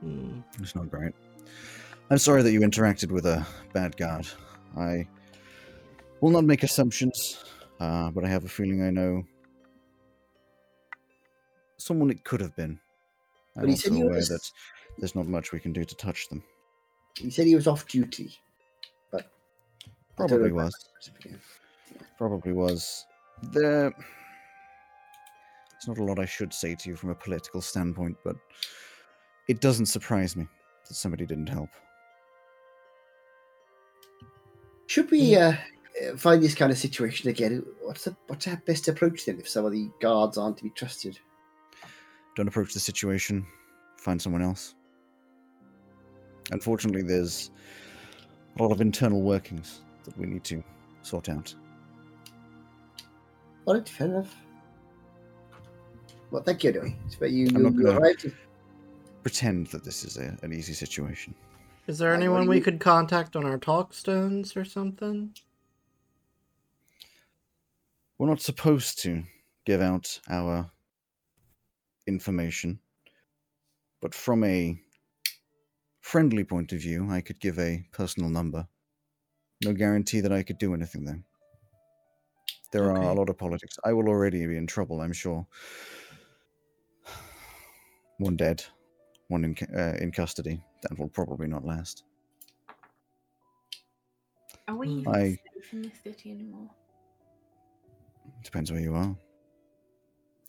Hmm. 0.00 0.40
It's 0.60 0.74
not 0.74 0.90
great. 0.90 1.14
I'm 2.10 2.18
sorry 2.18 2.42
that 2.42 2.52
you 2.52 2.60
interacted 2.60 3.10
with 3.10 3.24
a 3.24 3.46
bad 3.72 3.96
guard. 3.96 4.26
I 4.76 5.06
will 6.20 6.30
not 6.30 6.44
make 6.44 6.62
assumptions, 6.62 7.42
uh, 7.80 8.10
but 8.10 8.24
I 8.24 8.28
have 8.28 8.44
a 8.44 8.48
feeling 8.48 8.82
I 8.82 8.90
know 8.90 9.24
someone 11.78 12.10
it 12.10 12.22
could 12.24 12.40
have 12.40 12.54
been. 12.54 12.78
I'm 13.56 13.64
he 13.66 13.72
also 13.72 13.82
said 13.88 13.92
he 13.94 14.02
aware 14.02 14.16
was- 14.16 14.28
that 14.28 14.50
there's 14.98 15.14
not 15.14 15.26
much 15.26 15.52
we 15.52 15.60
can 15.60 15.72
do 15.72 15.84
to 15.84 15.94
touch 15.96 16.28
them. 16.28 16.42
He 17.16 17.30
said 17.30 17.46
he 17.46 17.54
was 17.54 17.66
off 17.66 17.86
duty. 17.86 18.38
But 19.10 19.30
Probably 20.16 20.52
was. 20.52 20.74
Probably 22.18 22.52
was. 22.52 23.06
There. 23.42 23.90
There's 25.72 25.88
not 25.88 25.98
a 25.98 26.04
lot 26.04 26.18
I 26.18 26.26
should 26.26 26.52
say 26.54 26.74
to 26.76 26.90
you 26.90 26.96
from 26.96 27.10
a 27.10 27.14
political 27.14 27.60
standpoint, 27.60 28.16
but 28.24 28.36
it 29.48 29.60
doesn't 29.60 29.86
surprise 29.86 30.36
me 30.36 30.46
that 30.88 30.94
somebody 30.94 31.26
didn't 31.26 31.48
help. 31.48 31.70
Should 34.86 35.10
we 35.10 35.34
uh, 35.36 35.52
uh, 35.52 36.16
find 36.16 36.42
this 36.42 36.54
kind 36.54 36.70
of 36.70 36.78
situation 36.78 37.30
again? 37.30 37.64
What's 37.80 38.04
the 38.04 38.14
what's 38.28 38.46
our 38.46 38.56
best 38.66 38.88
approach 38.88 39.24
then 39.24 39.38
if 39.40 39.48
some 39.48 39.64
of 39.64 39.72
the 39.72 39.90
guards 40.00 40.38
aren't 40.38 40.58
to 40.58 40.64
be 40.64 40.70
trusted? 40.70 41.18
Don't 42.36 42.48
approach 42.48 42.74
the 42.74 42.80
situation. 42.80 43.46
Find 43.98 44.20
someone 44.20 44.42
else. 44.42 44.74
Unfortunately, 46.50 47.02
there's 47.02 47.50
a 48.58 48.62
lot 48.62 48.72
of 48.72 48.80
internal 48.80 49.22
workings 49.22 49.80
that 50.04 50.16
we 50.18 50.26
need 50.26 50.44
to 50.44 50.62
sort 51.02 51.28
out. 51.28 51.54
All 53.66 53.74
right, 53.74 53.88
fair 53.88 54.08
enough. 54.08 54.34
Well, 56.30 56.42
thank 56.42 56.64
you 56.64 56.70
anyway. 56.70 56.96
But 57.20 57.30
you, 57.30 57.46
I'm 57.48 57.56
you, 57.56 57.62
not 57.62 57.74
you 57.74 57.82
gonna- 57.84 58.34
Pretend 59.22 59.68
that 59.68 59.84
this 59.84 60.04
is 60.04 60.16
a, 60.16 60.36
an 60.42 60.52
easy 60.52 60.72
situation. 60.72 61.34
Is 61.86 61.98
there 61.98 62.10
Like, 62.10 62.18
what 62.18 62.24
do 62.24 62.24
anyone 62.32 62.48
we 62.48 62.56
mean? 62.56 62.64
could 62.64 62.80
contact 62.80 63.36
on 63.36 63.44
our 63.44 63.58
talk 63.58 63.94
stones 63.94 64.56
or 64.56 64.64
something? 64.64 65.32
We're 68.18 68.28
not 68.28 68.40
supposed 68.40 69.00
to 69.02 69.22
give 69.64 69.80
out 69.80 70.18
our 70.28 70.70
information, 72.06 72.80
but 74.00 74.12
from 74.14 74.42
a 74.44 74.76
friendly 76.00 76.42
point 76.44 76.72
of 76.72 76.80
view, 76.80 77.08
I 77.10 77.20
could 77.20 77.38
give 77.40 77.58
a 77.60 77.84
personal 77.92 78.28
number. 78.28 78.66
No 79.64 79.72
guarantee 79.72 80.20
that 80.20 80.32
I 80.32 80.42
could 80.42 80.58
do 80.58 80.74
anything 80.74 81.04
though. 81.04 81.22
There 82.72 82.90
are 82.90 83.02
a 83.02 83.12
lot 83.14 83.28
of 83.28 83.36
politics. 83.36 83.78
I 83.84 83.92
will 83.92 84.08
already 84.08 84.46
be 84.46 84.56
in 84.56 84.66
trouble, 84.66 85.00
I'm 85.02 85.12
sure. 85.12 85.46
One 88.18 88.36
dead, 88.36 88.64
one 89.28 89.44
in 89.44 89.56
uh, 89.76 89.96
in 90.00 90.10
custody. 90.12 90.62
That 90.82 90.98
will 90.98 91.08
probably 91.08 91.46
not 91.46 91.64
last. 91.64 92.04
Are 94.68 94.76
we 94.76 94.88
even 94.88 95.14
I- 95.14 95.38
safe 95.54 95.72
in 95.72 95.82
this 95.82 95.92
city 96.02 96.30
anymore? 96.30 96.70
Depends 98.42 98.72
where 98.72 98.80
you 98.80 98.94
are. 98.94 99.16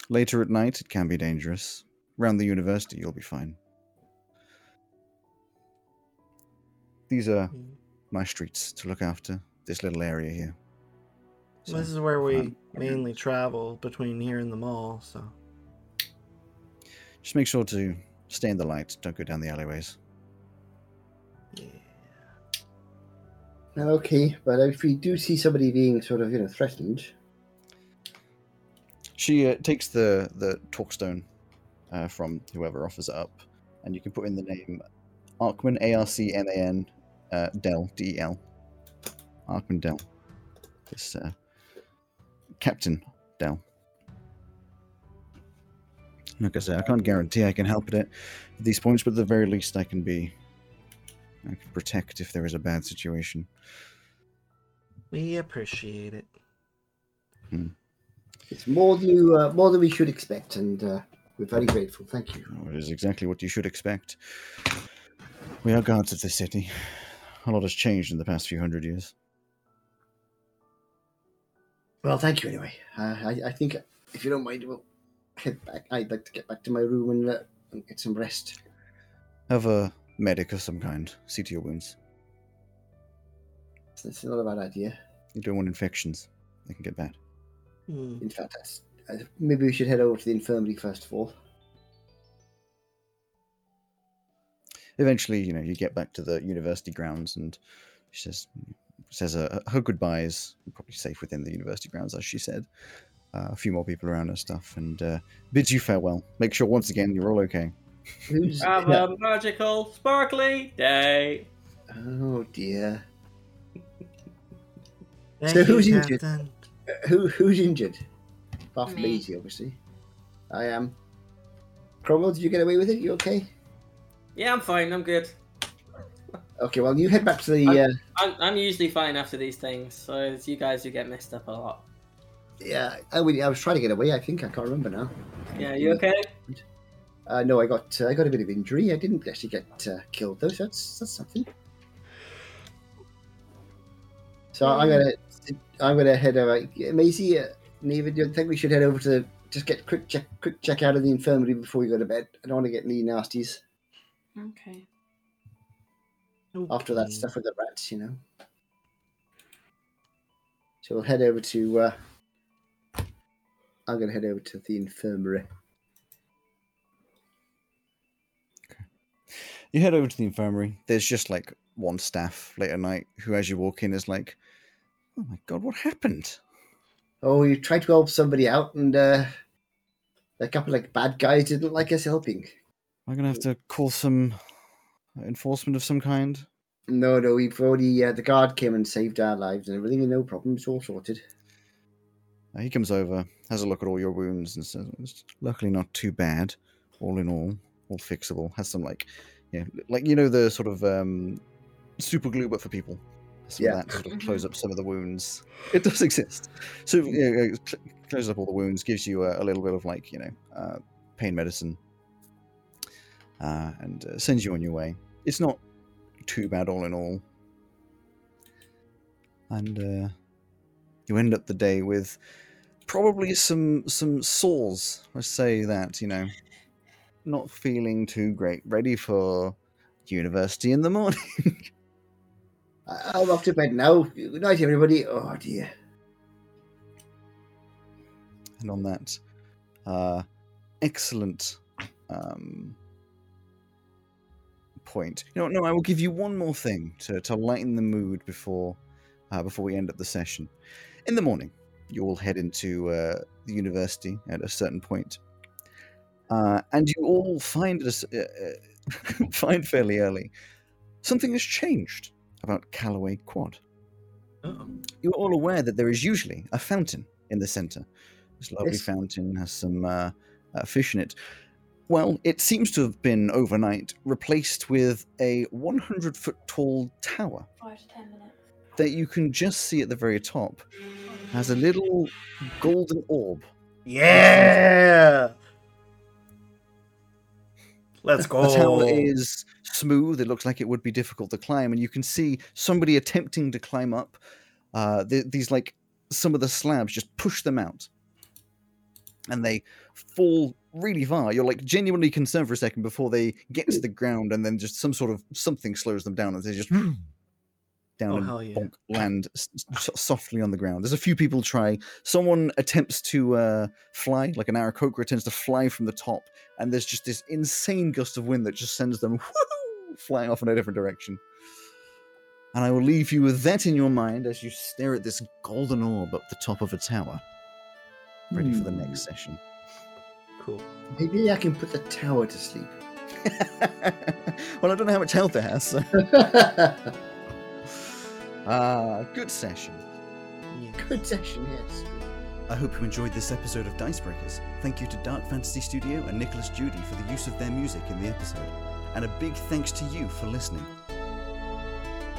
Later 0.09 0.41
at 0.41 0.49
night, 0.49 0.79
it 0.81 0.89
can 0.89 1.07
be 1.07 1.17
dangerous. 1.17 1.83
Around 2.19 2.37
the 2.37 2.45
university, 2.45 2.97
you'll 2.99 3.11
be 3.11 3.21
fine. 3.21 3.55
These 7.09 7.27
are 7.27 7.47
Hmm. 7.47 7.73
my 8.11 8.23
streets 8.23 8.71
to 8.73 8.87
look 8.87 9.01
after, 9.01 9.41
this 9.65 9.83
little 9.83 10.03
area 10.03 10.31
here. 10.31 10.55
So, 11.65 11.77
this 11.77 11.89
is 11.89 11.99
where 11.99 12.21
we 12.21 12.53
mainly 12.73 13.13
travel 13.13 13.77
between 13.81 14.19
here 14.19 14.39
and 14.39 14.51
the 14.51 14.55
mall, 14.57 14.99
so. 15.01 15.23
just 17.21 17.35
make 17.35 17.47
sure 17.47 17.63
to 17.63 17.95
stay 18.27 18.49
in 18.49 18.57
the 18.57 18.67
light, 18.67 18.97
don't 19.01 19.15
go 19.15 19.23
down 19.23 19.39
the 19.39 19.47
alleyways. 19.47 19.97
Yeah. 21.55 21.67
Okay, 23.77 24.35
but 24.43 24.59
if 24.59 24.83
we 24.83 24.95
do 24.95 25.17
see 25.17 25.37
somebody 25.37 25.71
being 25.71 26.01
sort 26.01 26.19
of, 26.19 26.31
you 26.33 26.39
know, 26.39 26.47
threatened, 26.47 27.05
She 29.15 29.47
uh, 29.47 29.55
takes 29.63 29.87
the, 29.87 30.29
the 30.35 30.59
talkstone 30.71 31.23
uh, 31.93 32.09
from 32.09 32.41
whoever 32.53 32.85
offers 32.85 33.07
it 33.07 33.15
up, 33.15 33.31
and 33.85 33.95
you 33.95 34.01
can 34.01 34.11
put 34.11 34.27
in 34.27 34.35
the 34.35 34.41
name 34.41 34.81
Arcman, 35.39 35.77
A 35.81 35.93
R 35.93 36.05
C 36.05 36.33
M 36.33 36.45
A 36.47 36.57
N, 36.57 36.85
uh, 37.31 37.47
Dell, 37.61 37.89
D 37.95 38.15
E 38.15 38.19
L. 38.19 38.37
Arcman 39.47 39.79
Dell. 39.79 39.99
This 40.89 41.15
uh, 41.15 41.31
Captain 42.63 43.03
Dell. 43.39 43.61
Like 46.39 46.55
I 46.55 46.59
say, 46.59 46.77
I 46.77 46.81
can't 46.81 47.03
guarantee 47.03 47.43
I 47.43 47.51
can 47.51 47.65
help 47.65 47.89
at 47.89 47.93
it 47.93 48.09
at 48.57 48.63
these 48.63 48.79
points, 48.79 49.03
but 49.03 49.11
at 49.11 49.15
the 49.17 49.25
very 49.25 49.45
least, 49.45 49.75
I 49.75 49.83
can 49.83 50.01
be. 50.01 50.33
I 51.45 51.55
can 51.55 51.69
protect 51.73 52.21
if 52.21 52.31
there 52.31 52.45
is 52.45 52.53
a 52.53 52.59
bad 52.59 52.85
situation. 52.85 53.45
We 55.11 55.35
appreciate 55.35 56.13
it. 56.13 56.25
it's 58.49 58.65
more 58.65 58.97
than 58.97 59.09
you, 59.09 59.37
uh, 59.37 59.51
more 59.51 59.69
than 59.69 59.81
we 59.81 59.89
should 59.89 60.07
expect, 60.07 60.55
and 60.55 60.81
uh, 60.85 61.01
we're 61.37 61.45
very 61.45 61.65
grateful. 61.65 62.05
Thank 62.05 62.33
you. 62.33 62.45
Oh, 62.49 62.69
It 62.69 62.77
is 62.77 62.91
exactly 62.91 63.27
what 63.27 63.41
you 63.41 63.49
should 63.49 63.65
expect. 63.65 64.15
We 65.65 65.73
are 65.73 65.81
guards 65.81 66.13
of 66.13 66.21
this 66.21 66.35
city. 66.35 66.71
A 67.45 67.51
lot 67.51 67.63
has 67.63 67.73
changed 67.73 68.13
in 68.13 68.17
the 68.17 68.25
past 68.25 68.47
few 68.47 68.61
hundred 68.61 68.85
years. 68.85 69.15
Well, 72.03 72.17
thank 72.17 72.43
you 72.43 72.49
anyway. 72.49 72.73
Uh, 72.97 73.15
I, 73.23 73.37
I 73.47 73.51
think, 73.51 73.77
if 74.13 74.25
you 74.25 74.29
don't 74.29 74.43
mind, 74.43 74.65
we'll 74.65 74.83
head 75.37 75.63
back. 75.65 75.85
I'd 75.89 76.11
like 76.11 76.25
to 76.25 76.31
get 76.33 76.47
back 76.47 76.63
to 76.63 76.71
my 76.71 76.81
room 76.81 77.09
and, 77.11 77.29
uh, 77.29 77.39
and 77.71 77.87
get 77.87 77.99
some 77.99 78.13
rest. 78.13 78.59
Have 79.49 79.65
a 79.65 79.93
medic 80.17 80.51
of 80.51 80.61
some 80.61 80.79
kind 80.79 81.13
see 81.27 81.43
to 81.43 81.53
your 81.53 81.61
wounds. 81.61 81.95
It's, 83.93 84.05
it's 84.05 84.23
not 84.23 84.37
a 84.37 84.43
bad 84.43 84.57
idea. 84.57 84.97
You 85.33 85.41
don't 85.41 85.55
want 85.55 85.67
infections; 85.67 86.27
they 86.67 86.73
can 86.73 86.83
get 86.83 86.97
bad. 86.97 87.15
Hmm. 87.87 88.17
In 88.21 88.29
fact, 88.29 88.53
that's, 88.55 88.81
uh, 89.09 89.23
maybe 89.39 89.65
we 89.65 89.73
should 89.73 89.87
head 89.87 89.99
over 89.99 90.17
to 90.17 90.25
the 90.25 90.31
infirmary 90.31 90.75
first 90.75 91.05
of 91.05 91.13
all. 91.13 91.33
Eventually, 94.97 95.41
you 95.41 95.53
know, 95.53 95.61
you 95.61 95.73
get 95.73 95.95
back 95.95 96.13
to 96.13 96.21
the 96.21 96.43
university 96.43 96.91
grounds, 96.91 97.37
and 97.37 97.57
she 98.11 98.23
says 98.23 98.47
says 99.13 99.35
uh, 99.35 99.59
her 99.67 99.81
goodbyes. 99.81 100.55
Probably 100.73 100.93
safe 100.93 101.21
within 101.21 101.43
the 101.43 101.51
university 101.51 101.89
grounds, 101.89 102.13
as 102.15 102.25
she 102.25 102.37
said. 102.37 102.65
Uh, 103.33 103.49
a 103.51 103.55
few 103.55 103.71
more 103.71 103.83
people 103.83 104.09
around 104.09 104.29
and 104.29 104.37
stuff, 104.37 104.75
and 104.77 105.01
uh, 105.01 105.19
bids 105.53 105.71
you 105.71 105.79
farewell. 105.79 106.23
Make 106.39 106.53
sure 106.53 106.67
once 106.67 106.89
again 106.89 107.13
you're 107.13 107.31
all 107.31 107.39
okay. 107.41 107.71
Who's? 108.27 108.61
Have 108.63 108.89
a 108.89 109.15
magical, 109.17 109.91
sparkly 109.93 110.73
day. 110.77 111.47
Oh 111.95 112.43
dear. 112.53 113.03
So 115.47 115.59
you, 115.59 115.65
who's 115.65 115.87
injured? 115.87 116.21
Captain. 116.21 116.49
Uh, 116.87 117.07
Who 117.07 117.27
who's 117.27 117.59
injured? 117.59 117.97
Apart 118.71 118.91
from 118.91 119.01
Me. 119.01 119.23
Obviously. 119.35 119.75
I 120.51 120.65
am. 120.65 120.95
Cromwell, 122.03 122.33
did 122.33 122.43
you 122.43 122.49
get 122.49 122.61
away 122.61 122.77
with 122.77 122.89
it? 122.89 122.99
You 122.99 123.13
okay? 123.13 123.45
Yeah, 124.35 124.53
I'm 124.53 124.61
fine. 124.61 124.91
I'm 124.91 125.03
good. 125.03 125.29
Okay, 126.61 126.79
well, 126.81 126.97
you 126.97 127.09
head 127.09 127.25
back 127.25 127.41
to 127.41 127.51
the. 127.51 127.67
I'm- 127.67 127.77
Uh, 127.77 128.23
I'm, 128.23 128.35
I'm 128.39 128.57
usually 128.57 128.89
fine 128.89 129.15
after 129.17 129.37
these 129.37 129.57
things, 129.57 129.93
so 129.93 130.13
it's 130.15 130.47
you 130.47 130.55
guys 130.55 130.83
who 130.83 130.91
get 130.91 131.09
messed 131.09 131.33
up 131.33 131.47
a 131.47 131.51
lot. 131.51 131.83
yeah, 132.59 132.97
I, 133.11 133.21
would- 133.21 133.39
I 133.39 133.49
was 133.49 133.59
trying 133.59 133.75
to 133.75 133.81
get 133.81 133.91
away. 133.91 134.13
I 134.13 134.19
think 134.19 134.43
I 134.43 134.47
can't 134.49 134.67
remember 134.69 134.89
now. 134.89 135.09
Yeah, 135.59 135.75
you 135.75 135.91
okay? 135.93 136.13
Uh, 137.27 137.43
no, 137.43 137.59
I 137.59 137.65
got 137.65 137.99
uh, 138.01 138.07
I 138.07 138.13
got 138.13 138.27
a 138.27 138.29
bit 138.29 138.41
of 138.41 138.49
injury. 138.49 138.91
I 138.93 138.97
didn't 138.97 139.27
actually 139.27 139.49
get 139.49 139.87
uh, 139.87 139.99
killed 140.11 140.39
though. 140.41 140.49
So 140.49 140.65
that's 140.65 140.99
that's 140.99 141.11
something. 141.11 141.45
So 144.51 144.67
I'm 144.67 144.89
gonna 144.89 145.11
I'm 145.79 145.97
gonna 145.97 146.15
head 146.15 146.37
over. 146.37 146.67
Yeah, 146.75 146.91
Maisie, 146.91 147.39
uh, 147.39 147.47
Neva, 147.81 148.11
do 148.11 148.21
you 148.21 148.33
think 148.33 148.49
we 148.49 148.55
should 148.57 148.71
head 148.71 148.83
over 148.83 148.99
to 148.99 149.09
the, 149.09 149.25
just 149.49 149.65
get 149.65 149.85
quick 149.85 150.07
check 150.07 150.25
quick 150.41 150.61
check 150.61 150.83
out 150.83 150.95
of 150.95 151.03
the 151.03 151.09
infirmary 151.11 151.53
before 151.53 151.81
we 151.81 151.87
go 151.87 151.97
to 151.97 152.05
bed? 152.05 152.27
I 152.43 152.47
don't 152.47 152.55
want 152.55 152.65
to 152.67 152.71
get 152.71 152.85
any 152.85 153.01
nasties 153.03 153.59
Okay. 154.37 154.85
After 156.69 156.93
that 156.93 157.11
stuff 157.11 157.35
with 157.35 157.43
the 157.43 157.53
rats, 157.57 157.91
you 157.91 157.97
know. 157.97 158.17
So 160.81 160.95
we'll 160.95 161.03
head 161.03 161.21
over 161.21 161.39
to. 161.39 161.79
Uh, 161.79 161.91
I'm 163.87 163.99
gonna 163.99 164.11
head 164.11 164.25
over 164.25 164.39
to 164.39 164.59
the 164.59 164.77
infirmary. 164.77 165.43
Okay. 168.71 168.83
You 169.71 169.81
head 169.81 169.93
over 169.93 170.07
to 170.07 170.17
the 170.17 170.25
infirmary. 170.25 170.77
There's 170.87 171.05
just 171.05 171.29
like 171.29 171.53
one 171.75 171.97
staff 171.97 172.53
late 172.57 172.71
at 172.71 172.79
night 172.79 173.07
who, 173.19 173.33
as 173.33 173.49
you 173.49 173.57
walk 173.57 173.83
in, 173.83 173.93
is 173.93 174.07
like, 174.07 174.37
"Oh 175.17 175.25
my 175.29 175.37
god, 175.45 175.63
what 175.63 175.75
happened?" 175.75 176.37
Oh, 177.21 177.43
you 177.43 177.59
tried 177.59 177.83
to 177.83 177.87
help 177.93 178.09
somebody 178.09 178.49
out, 178.49 178.75
and 178.75 178.95
uh, 178.95 179.25
a 180.39 180.47
couple 180.47 180.73
like 180.73 180.93
bad 180.93 181.17
guys 181.17 181.45
didn't 181.45 181.73
like 181.73 181.91
us 181.91 182.03
helping. 182.03 182.45
I'm 183.07 183.15
gonna 183.15 183.29
have 183.29 183.39
to 183.39 183.55
call 183.67 183.89
some 183.89 184.33
enforcement 185.21 185.75
of 185.75 185.83
some 185.83 186.01
kind? 186.01 186.45
No, 186.87 187.19
no, 187.19 187.35
we've 187.35 187.59
already. 187.61 188.03
Uh, 188.03 188.11
the 188.11 188.21
guard 188.21 188.55
came 188.55 188.75
and 188.75 188.87
saved 188.87 189.19
our 189.19 189.35
lives 189.35 189.67
and 189.69 189.77
everything, 189.77 190.01
and 190.01 190.09
no 190.09 190.23
problem. 190.23 190.55
It's 190.55 190.67
all 190.67 190.81
sorted. 190.81 191.21
Uh, 192.55 192.61
he 192.61 192.69
comes 192.69 192.91
over, 192.91 193.25
has 193.49 193.61
a 193.63 193.67
look 193.67 193.81
at 193.81 193.87
all 193.87 193.99
your 193.99 194.11
wounds, 194.11 194.55
and 194.57 194.65
says, 194.65 194.85
"It's 194.99 195.23
luckily 195.41 195.71
not 195.71 195.91
too 195.93 196.11
bad, 196.11 196.53
all 196.99 197.19
in 197.19 197.29
all, 197.29 197.55
all 197.89 197.97
fixable." 197.97 198.53
Has 198.55 198.67
some 198.67 198.83
like, 198.83 199.07
yeah, 199.51 199.63
like 199.89 200.05
you 200.07 200.15
know 200.15 200.27
the 200.29 200.51
sort 200.51 200.67
of 200.67 200.83
um, 200.83 201.39
super 201.99 202.29
glue, 202.29 202.49
but 202.49 202.61
for 202.61 202.69
people. 202.69 202.99
Some 203.47 203.65
Yeah. 203.65 203.79
of 203.79 203.85
that 203.87 203.91
sort 203.93 204.05
of 204.07 204.19
close 204.25 204.45
up 204.45 204.55
some 204.55 204.71
of 204.71 204.77
the 204.77 204.83
wounds. 204.83 205.43
It 205.73 205.83
does 205.83 206.01
exist. 206.01 206.49
So 206.85 206.97
yeah, 206.97 207.29
yeah, 207.29 207.47
cl- 207.65 207.81
closes 208.09 208.29
up 208.29 208.37
all 208.37 208.45
the 208.45 208.51
wounds, 208.53 208.83
gives 208.83 209.07
you 209.07 209.23
a, 209.23 209.41
a 209.41 209.43
little 209.43 209.63
bit 209.63 209.73
of 209.73 209.85
like 209.85 210.11
you 210.11 210.19
know 210.19 210.29
uh, 210.55 210.77
pain 211.17 211.33
medicine, 211.33 211.77
uh, 213.43 213.71
and 213.81 214.05
uh, 214.05 214.17
sends 214.17 214.43
you 214.43 214.53
on 214.53 214.61
your 214.61 214.71
way. 214.71 214.95
It's 215.25 215.39
not 215.39 215.59
too 216.25 216.47
bad, 216.49 216.69
all 216.69 216.85
in 216.85 216.93
all. 216.93 217.21
And 219.49 219.77
uh, 219.79 220.09
you 221.07 221.17
end 221.17 221.33
up 221.33 221.45
the 221.45 221.53
day 221.53 221.81
with 221.83 222.17
probably 222.87 223.35
some 223.35 223.87
some 223.87 224.23
sores. 224.23 225.03
Let's 225.13 225.27
say 225.27 225.63
that 225.65 226.01
you 226.01 226.07
know, 226.07 226.27
not 227.25 227.51
feeling 227.51 228.05
too 228.05 228.33
great, 228.33 228.63
ready 228.65 228.95
for 228.95 229.55
university 230.07 230.71
in 230.71 230.81
the 230.81 230.89
morning. 230.89 231.19
I- 232.87 233.11
I'll 233.13 233.31
off 233.31 233.43
to 233.43 233.53
bed 233.53 233.73
now. 233.73 234.03
Good 234.03 234.41
night, 234.41 234.61
everybody. 234.61 235.05
Oh 235.05 235.35
dear. 235.39 235.71
and 238.61 238.71
on 238.71 238.81
that 238.83 239.19
uh, 239.85 240.23
excellent 240.81 241.57
um, 242.09 242.73
point, 244.93 245.23
you 245.33 245.41
know, 245.41 245.47
no, 245.47 245.65
I 245.65 245.71
will 245.71 245.81
give 245.81 245.99
you 245.99 246.11
one 246.11 246.35
more 246.37 246.55
thing 246.55 246.95
to, 246.99 247.19
to 247.21 247.35
lighten 247.35 247.75
the 247.75 247.81
mood 247.81 248.23
before 248.25 248.75
uh, 249.31 249.41
before 249.41 249.65
we 249.65 249.75
end 249.75 249.89
up 249.89 249.97
the 249.97 250.05
session. 250.05 250.47
In 251.07 251.15
the 251.15 251.21
morning, 251.21 251.51
you 251.89 252.03
all 252.03 252.15
head 252.15 252.37
into 252.37 252.89
uh, 252.89 253.19
the 253.47 253.53
university 253.53 254.17
at 254.29 254.41
a 254.43 254.49
certain 254.49 254.79
point, 254.79 255.19
uh, 256.29 256.61
and 256.71 256.87
you 256.87 257.03
all 257.03 257.39
find 257.39 257.83
uh, 257.83 257.91
uh, 258.17 259.27
find 259.31 259.67
fairly 259.67 259.97
early 259.99 260.31
something 261.03 261.33
has 261.33 261.41
changed 261.43 262.11
about 262.43 262.71
Callaway 262.71 263.17
Quad. 263.25 263.57
Oh. 264.43 264.67
You're 265.01 265.13
all 265.13 265.33
aware 265.33 265.61
that 265.61 265.77
there 265.77 265.89
is 265.89 266.03
usually 266.03 266.45
a 266.51 266.59
fountain 266.59 267.05
in 267.29 267.39
the 267.39 267.47
center. 267.47 267.85
This 268.39 268.51
lovely 268.51 268.71
Yes. 268.71 268.81
fountain 268.81 269.35
has 269.35 269.51
some 269.51 269.85
uh, 269.85 270.11
uh, 270.55 270.65
fish 270.65 270.95
in 270.95 271.01
it. 271.01 271.15
Well, 271.93 272.19
it 272.23 272.41
seems 272.41 272.71
to 272.71 272.81
have 272.81 272.99
been 273.03 273.29
overnight 273.29 273.93
replaced 274.03 274.67
with 274.67 275.05
a 275.21 275.43
100 275.51 276.17
foot 276.17 276.35
tall 276.47 276.89
tower 277.01 277.45
Five 277.61 277.77
to 277.77 277.87
ten 277.87 278.05
minutes. 278.09 278.33
that 278.77 278.89
you 278.89 279.05
can 279.05 279.31
just 279.31 279.61
see 279.67 279.81
at 279.83 279.89
the 279.89 279.95
very 279.95 280.19
top. 280.19 280.63
Has 281.33 281.51
a 281.51 281.55
little 281.55 282.09
golden 282.59 283.03
orb. 283.07 283.43
Yeah. 283.85 285.33
Let's 288.01 288.25
go. 288.25 288.41
The 288.41 288.55
tower 288.55 288.85
is 288.89 289.45
smooth. 289.61 290.19
It 290.19 290.27
looks 290.27 290.47
like 290.47 290.61
it 290.61 290.67
would 290.67 290.81
be 290.81 290.91
difficult 290.91 291.29
to 291.29 291.37
climb, 291.37 291.73
and 291.73 291.79
you 291.79 291.89
can 291.89 292.01
see 292.01 292.39
somebody 292.55 292.97
attempting 292.97 293.51
to 293.51 293.59
climb 293.59 293.93
up. 293.93 294.17
Uh, 294.73 295.03
th- 295.05 295.25
these 295.29 295.51
like 295.51 295.75
some 296.09 296.33
of 296.33 296.41
the 296.41 296.49
slabs 296.49 296.91
just 296.91 297.15
push 297.17 297.43
them 297.43 297.59
out, 297.59 297.87
and 299.29 299.45
they 299.45 299.61
fall 299.93 300.55
really 300.73 301.05
far. 301.05 301.31
You're 301.33 301.45
like 301.45 301.63
genuinely 301.63 302.09
concerned 302.09 302.47
for 302.47 302.53
a 302.53 302.57
second 302.57 302.81
before 302.81 303.09
they 303.09 303.35
get 303.51 303.69
to 303.69 303.79
the 303.79 303.87
hmm. 303.87 303.93
ground, 303.93 304.33
and 304.33 304.45
then 304.45 304.57
just 304.57 304.79
some 304.79 304.93
sort 304.93 305.11
of 305.11 305.23
something 305.33 305.75
slows 305.75 306.03
them 306.03 306.15
down, 306.15 306.35
and 306.35 306.43
they 306.43 306.53
just 306.53 306.69
hmm. 306.69 306.91
down 307.99 308.29
Oh, 308.29 308.37
and 308.37 308.49
yeah. 308.49 308.55
bonk, 308.55 308.73
land 308.89 309.27
s- 309.35 309.49
softly 309.95 310.41
on 310.41 310.51
the 310.51 310.57
ground. 310.57 310.83
There's 310.83 310.93
a 310.93 310.97
few 310.97 311.15
people 311.15 311.41
try. 311.41 311.77
Someone 312.03 312.51
attempts 312.57 313.01
to 313.03 313.35
uh, 313.35 313.67
fly, 313.93 314.33
like 314.35 314.49
an 314.49 314.55
Aarakocra 314.55 314.99
attempts 314.99 315.23
to 315.25 315.31
fly 315.31 315.69
from 315.69 315.85
the 315.85 315.91
top, 315.91 316.21
and 316.59 316.71
there's 316.71 316.85
just 316.85 317.05
this 317.05 317.23
insane 317.29 317.91
gust 317.91 318.17
of 318.17 318.25
wind 318.25 318.45
that 318.45 318.55
just 318.55 318.75
sends 318.75 318.99
them 318.99 319.19
flying 319.97 320.29
off 320.29 320.41
in 320.41 320.47
a 320.47 320.55
different 320.55 320.75
direction. 320.75 321.17
And 322.55 322.63
I 322.63 322.69
will 322.69 322.83
leave 322.83 323.11
you 323.11 323.23
with 323.23 323.41
that 323.41 323.65
in 323.65 323.75
your 323.75 323.89
mind 323.89 324.27
as 324.27 324.43
you 324.43 324.51
stare 324.51 324.93
at 324.93 325.03
this 325.03 325.23
golden 325.41 325.81
orb 325.81 326.13
up 326.13 326.29
the 326.29 326.35
top 326.35 326.61
of 326.61 326.71
a 326.71 326.77
tower, 326.77 327.19
ready 328.31 328.53
for 328.53 328.63
the 328.63 328.71
next 328.71 329.05
hmm. 329.05 329.11
session. 329.11 329.39
Cool. 330.45 330.61
Maybe 330.99 331.31
I 331.31 331.37
can 331.37 331.55
put 331.55 331.71
the 331.71 331.79
tower 331.79 332.25
to 332.25 332.37
sleep. 332.37 332.67
well, 334.61 334.71
I 334.71 334.75
don't 334.75 334.85
know 334.85 334.93
how 334.93 334.99
much 334.99 335.13
health 335.13 335.35
it 335.35 335.43
has, 335.43 335.63
so. 335.63 335.83
Ah, 338.45 339.03
good 339.13 339.31
session. 339.31 339.73
Good 340.89 341.07
session, 341.07 341.47
yes. 341.49 341.83
I 342.49 342.55
hope 342.55 342.73
you 342.73 342.83
enjoyed 342.83 343.13
this 343.13 343.31
episode 343.31 343.67
of 343.67 343.77
Dicebreakers. 343.77 344.41
Thank 344.61 344.81
you 344.81 344.87
to 344.87 344.97
Dark 344.97 345.29
Fantasy 345.29 345.61
Studio 345.61 346.05
and 346.07 346.19
Nicholas 346.19 346.49
Judy 346.49 346.77
for 346.89 347.01
the 347.01 347.09
use 347.09 347.25
of 347.27 347.39
their 347.39 347.49
music 347.49 347.81
in 347.89 348.01
the 348.01 348.09
episode. 348.09 348.45
And 348.95 349.05
a 349.05 349.07
big 349.19 349.33
thanks 349.33 349.71
to 349.71 349.85
you 349.85 350.09
for 350.09 350.25
listening. 350.27 350.65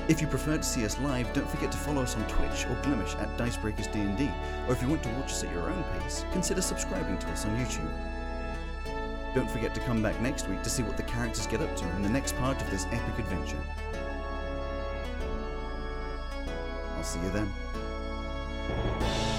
If 0.08 0.22
you 0.22 0.26
prefer 0.26 0.56
to 0.56 0.62
see 0.62 0.84
us 0.84 0.98
live, 1.00 1.30
don't 1.34 1.48
forget 1.48 1.70
to 1.72 1.78
follow 1.78 2.02
us 2.02 2.16
on 2.16 2.26
Twitch 2.26 2.66
or 2.66 2.74
Glimesh 2.82 3.20
at 3.20 3.36
Dicebreakers 3.36 3.92
D&D, 3.92 4.30
or 4.66 4.72
if 4.72 4.80
you 4.80 4.88
want 4.88 5.02
to 5.02 5.08
watch 5.10 5.30
us 5.30 5.44
at 5.44 5.52
your 5.52 5.70
own 5.70 5.84
pace, 5.98 6.24
consider 6.32 6.62
subscribing 6.62 7.18
to 7.18 7.26
us 7.28 7.44
on 7.44 7.56
YouTube. 7.58 8.13
Don't 9.34 9.50
forget 9.50 9.74
to 9.74 9.80
come 9.80 10.00
back 10.00 10.20
next 10.20 10.48
week 10.48 10.62
to 10.62 10.70
see 10.70 10.84
what 10.84 10.96
the 10.96 11.02
characters 11.02 11.48
get 11.48 11.60
up 11.60 11.76
to 11.76 11.84
in 11.96 12.02
the 12.02 12.08
next 12.08 12.36
part 12.36 12.62
of 12.62 12.70
this 12.70 12.86
epic 12.92 13.18
adventure. 13.18 13.58
I'll 16.96 17.02
see 17.02 17.18
you 17.18 17.30
then. 17.30 19.33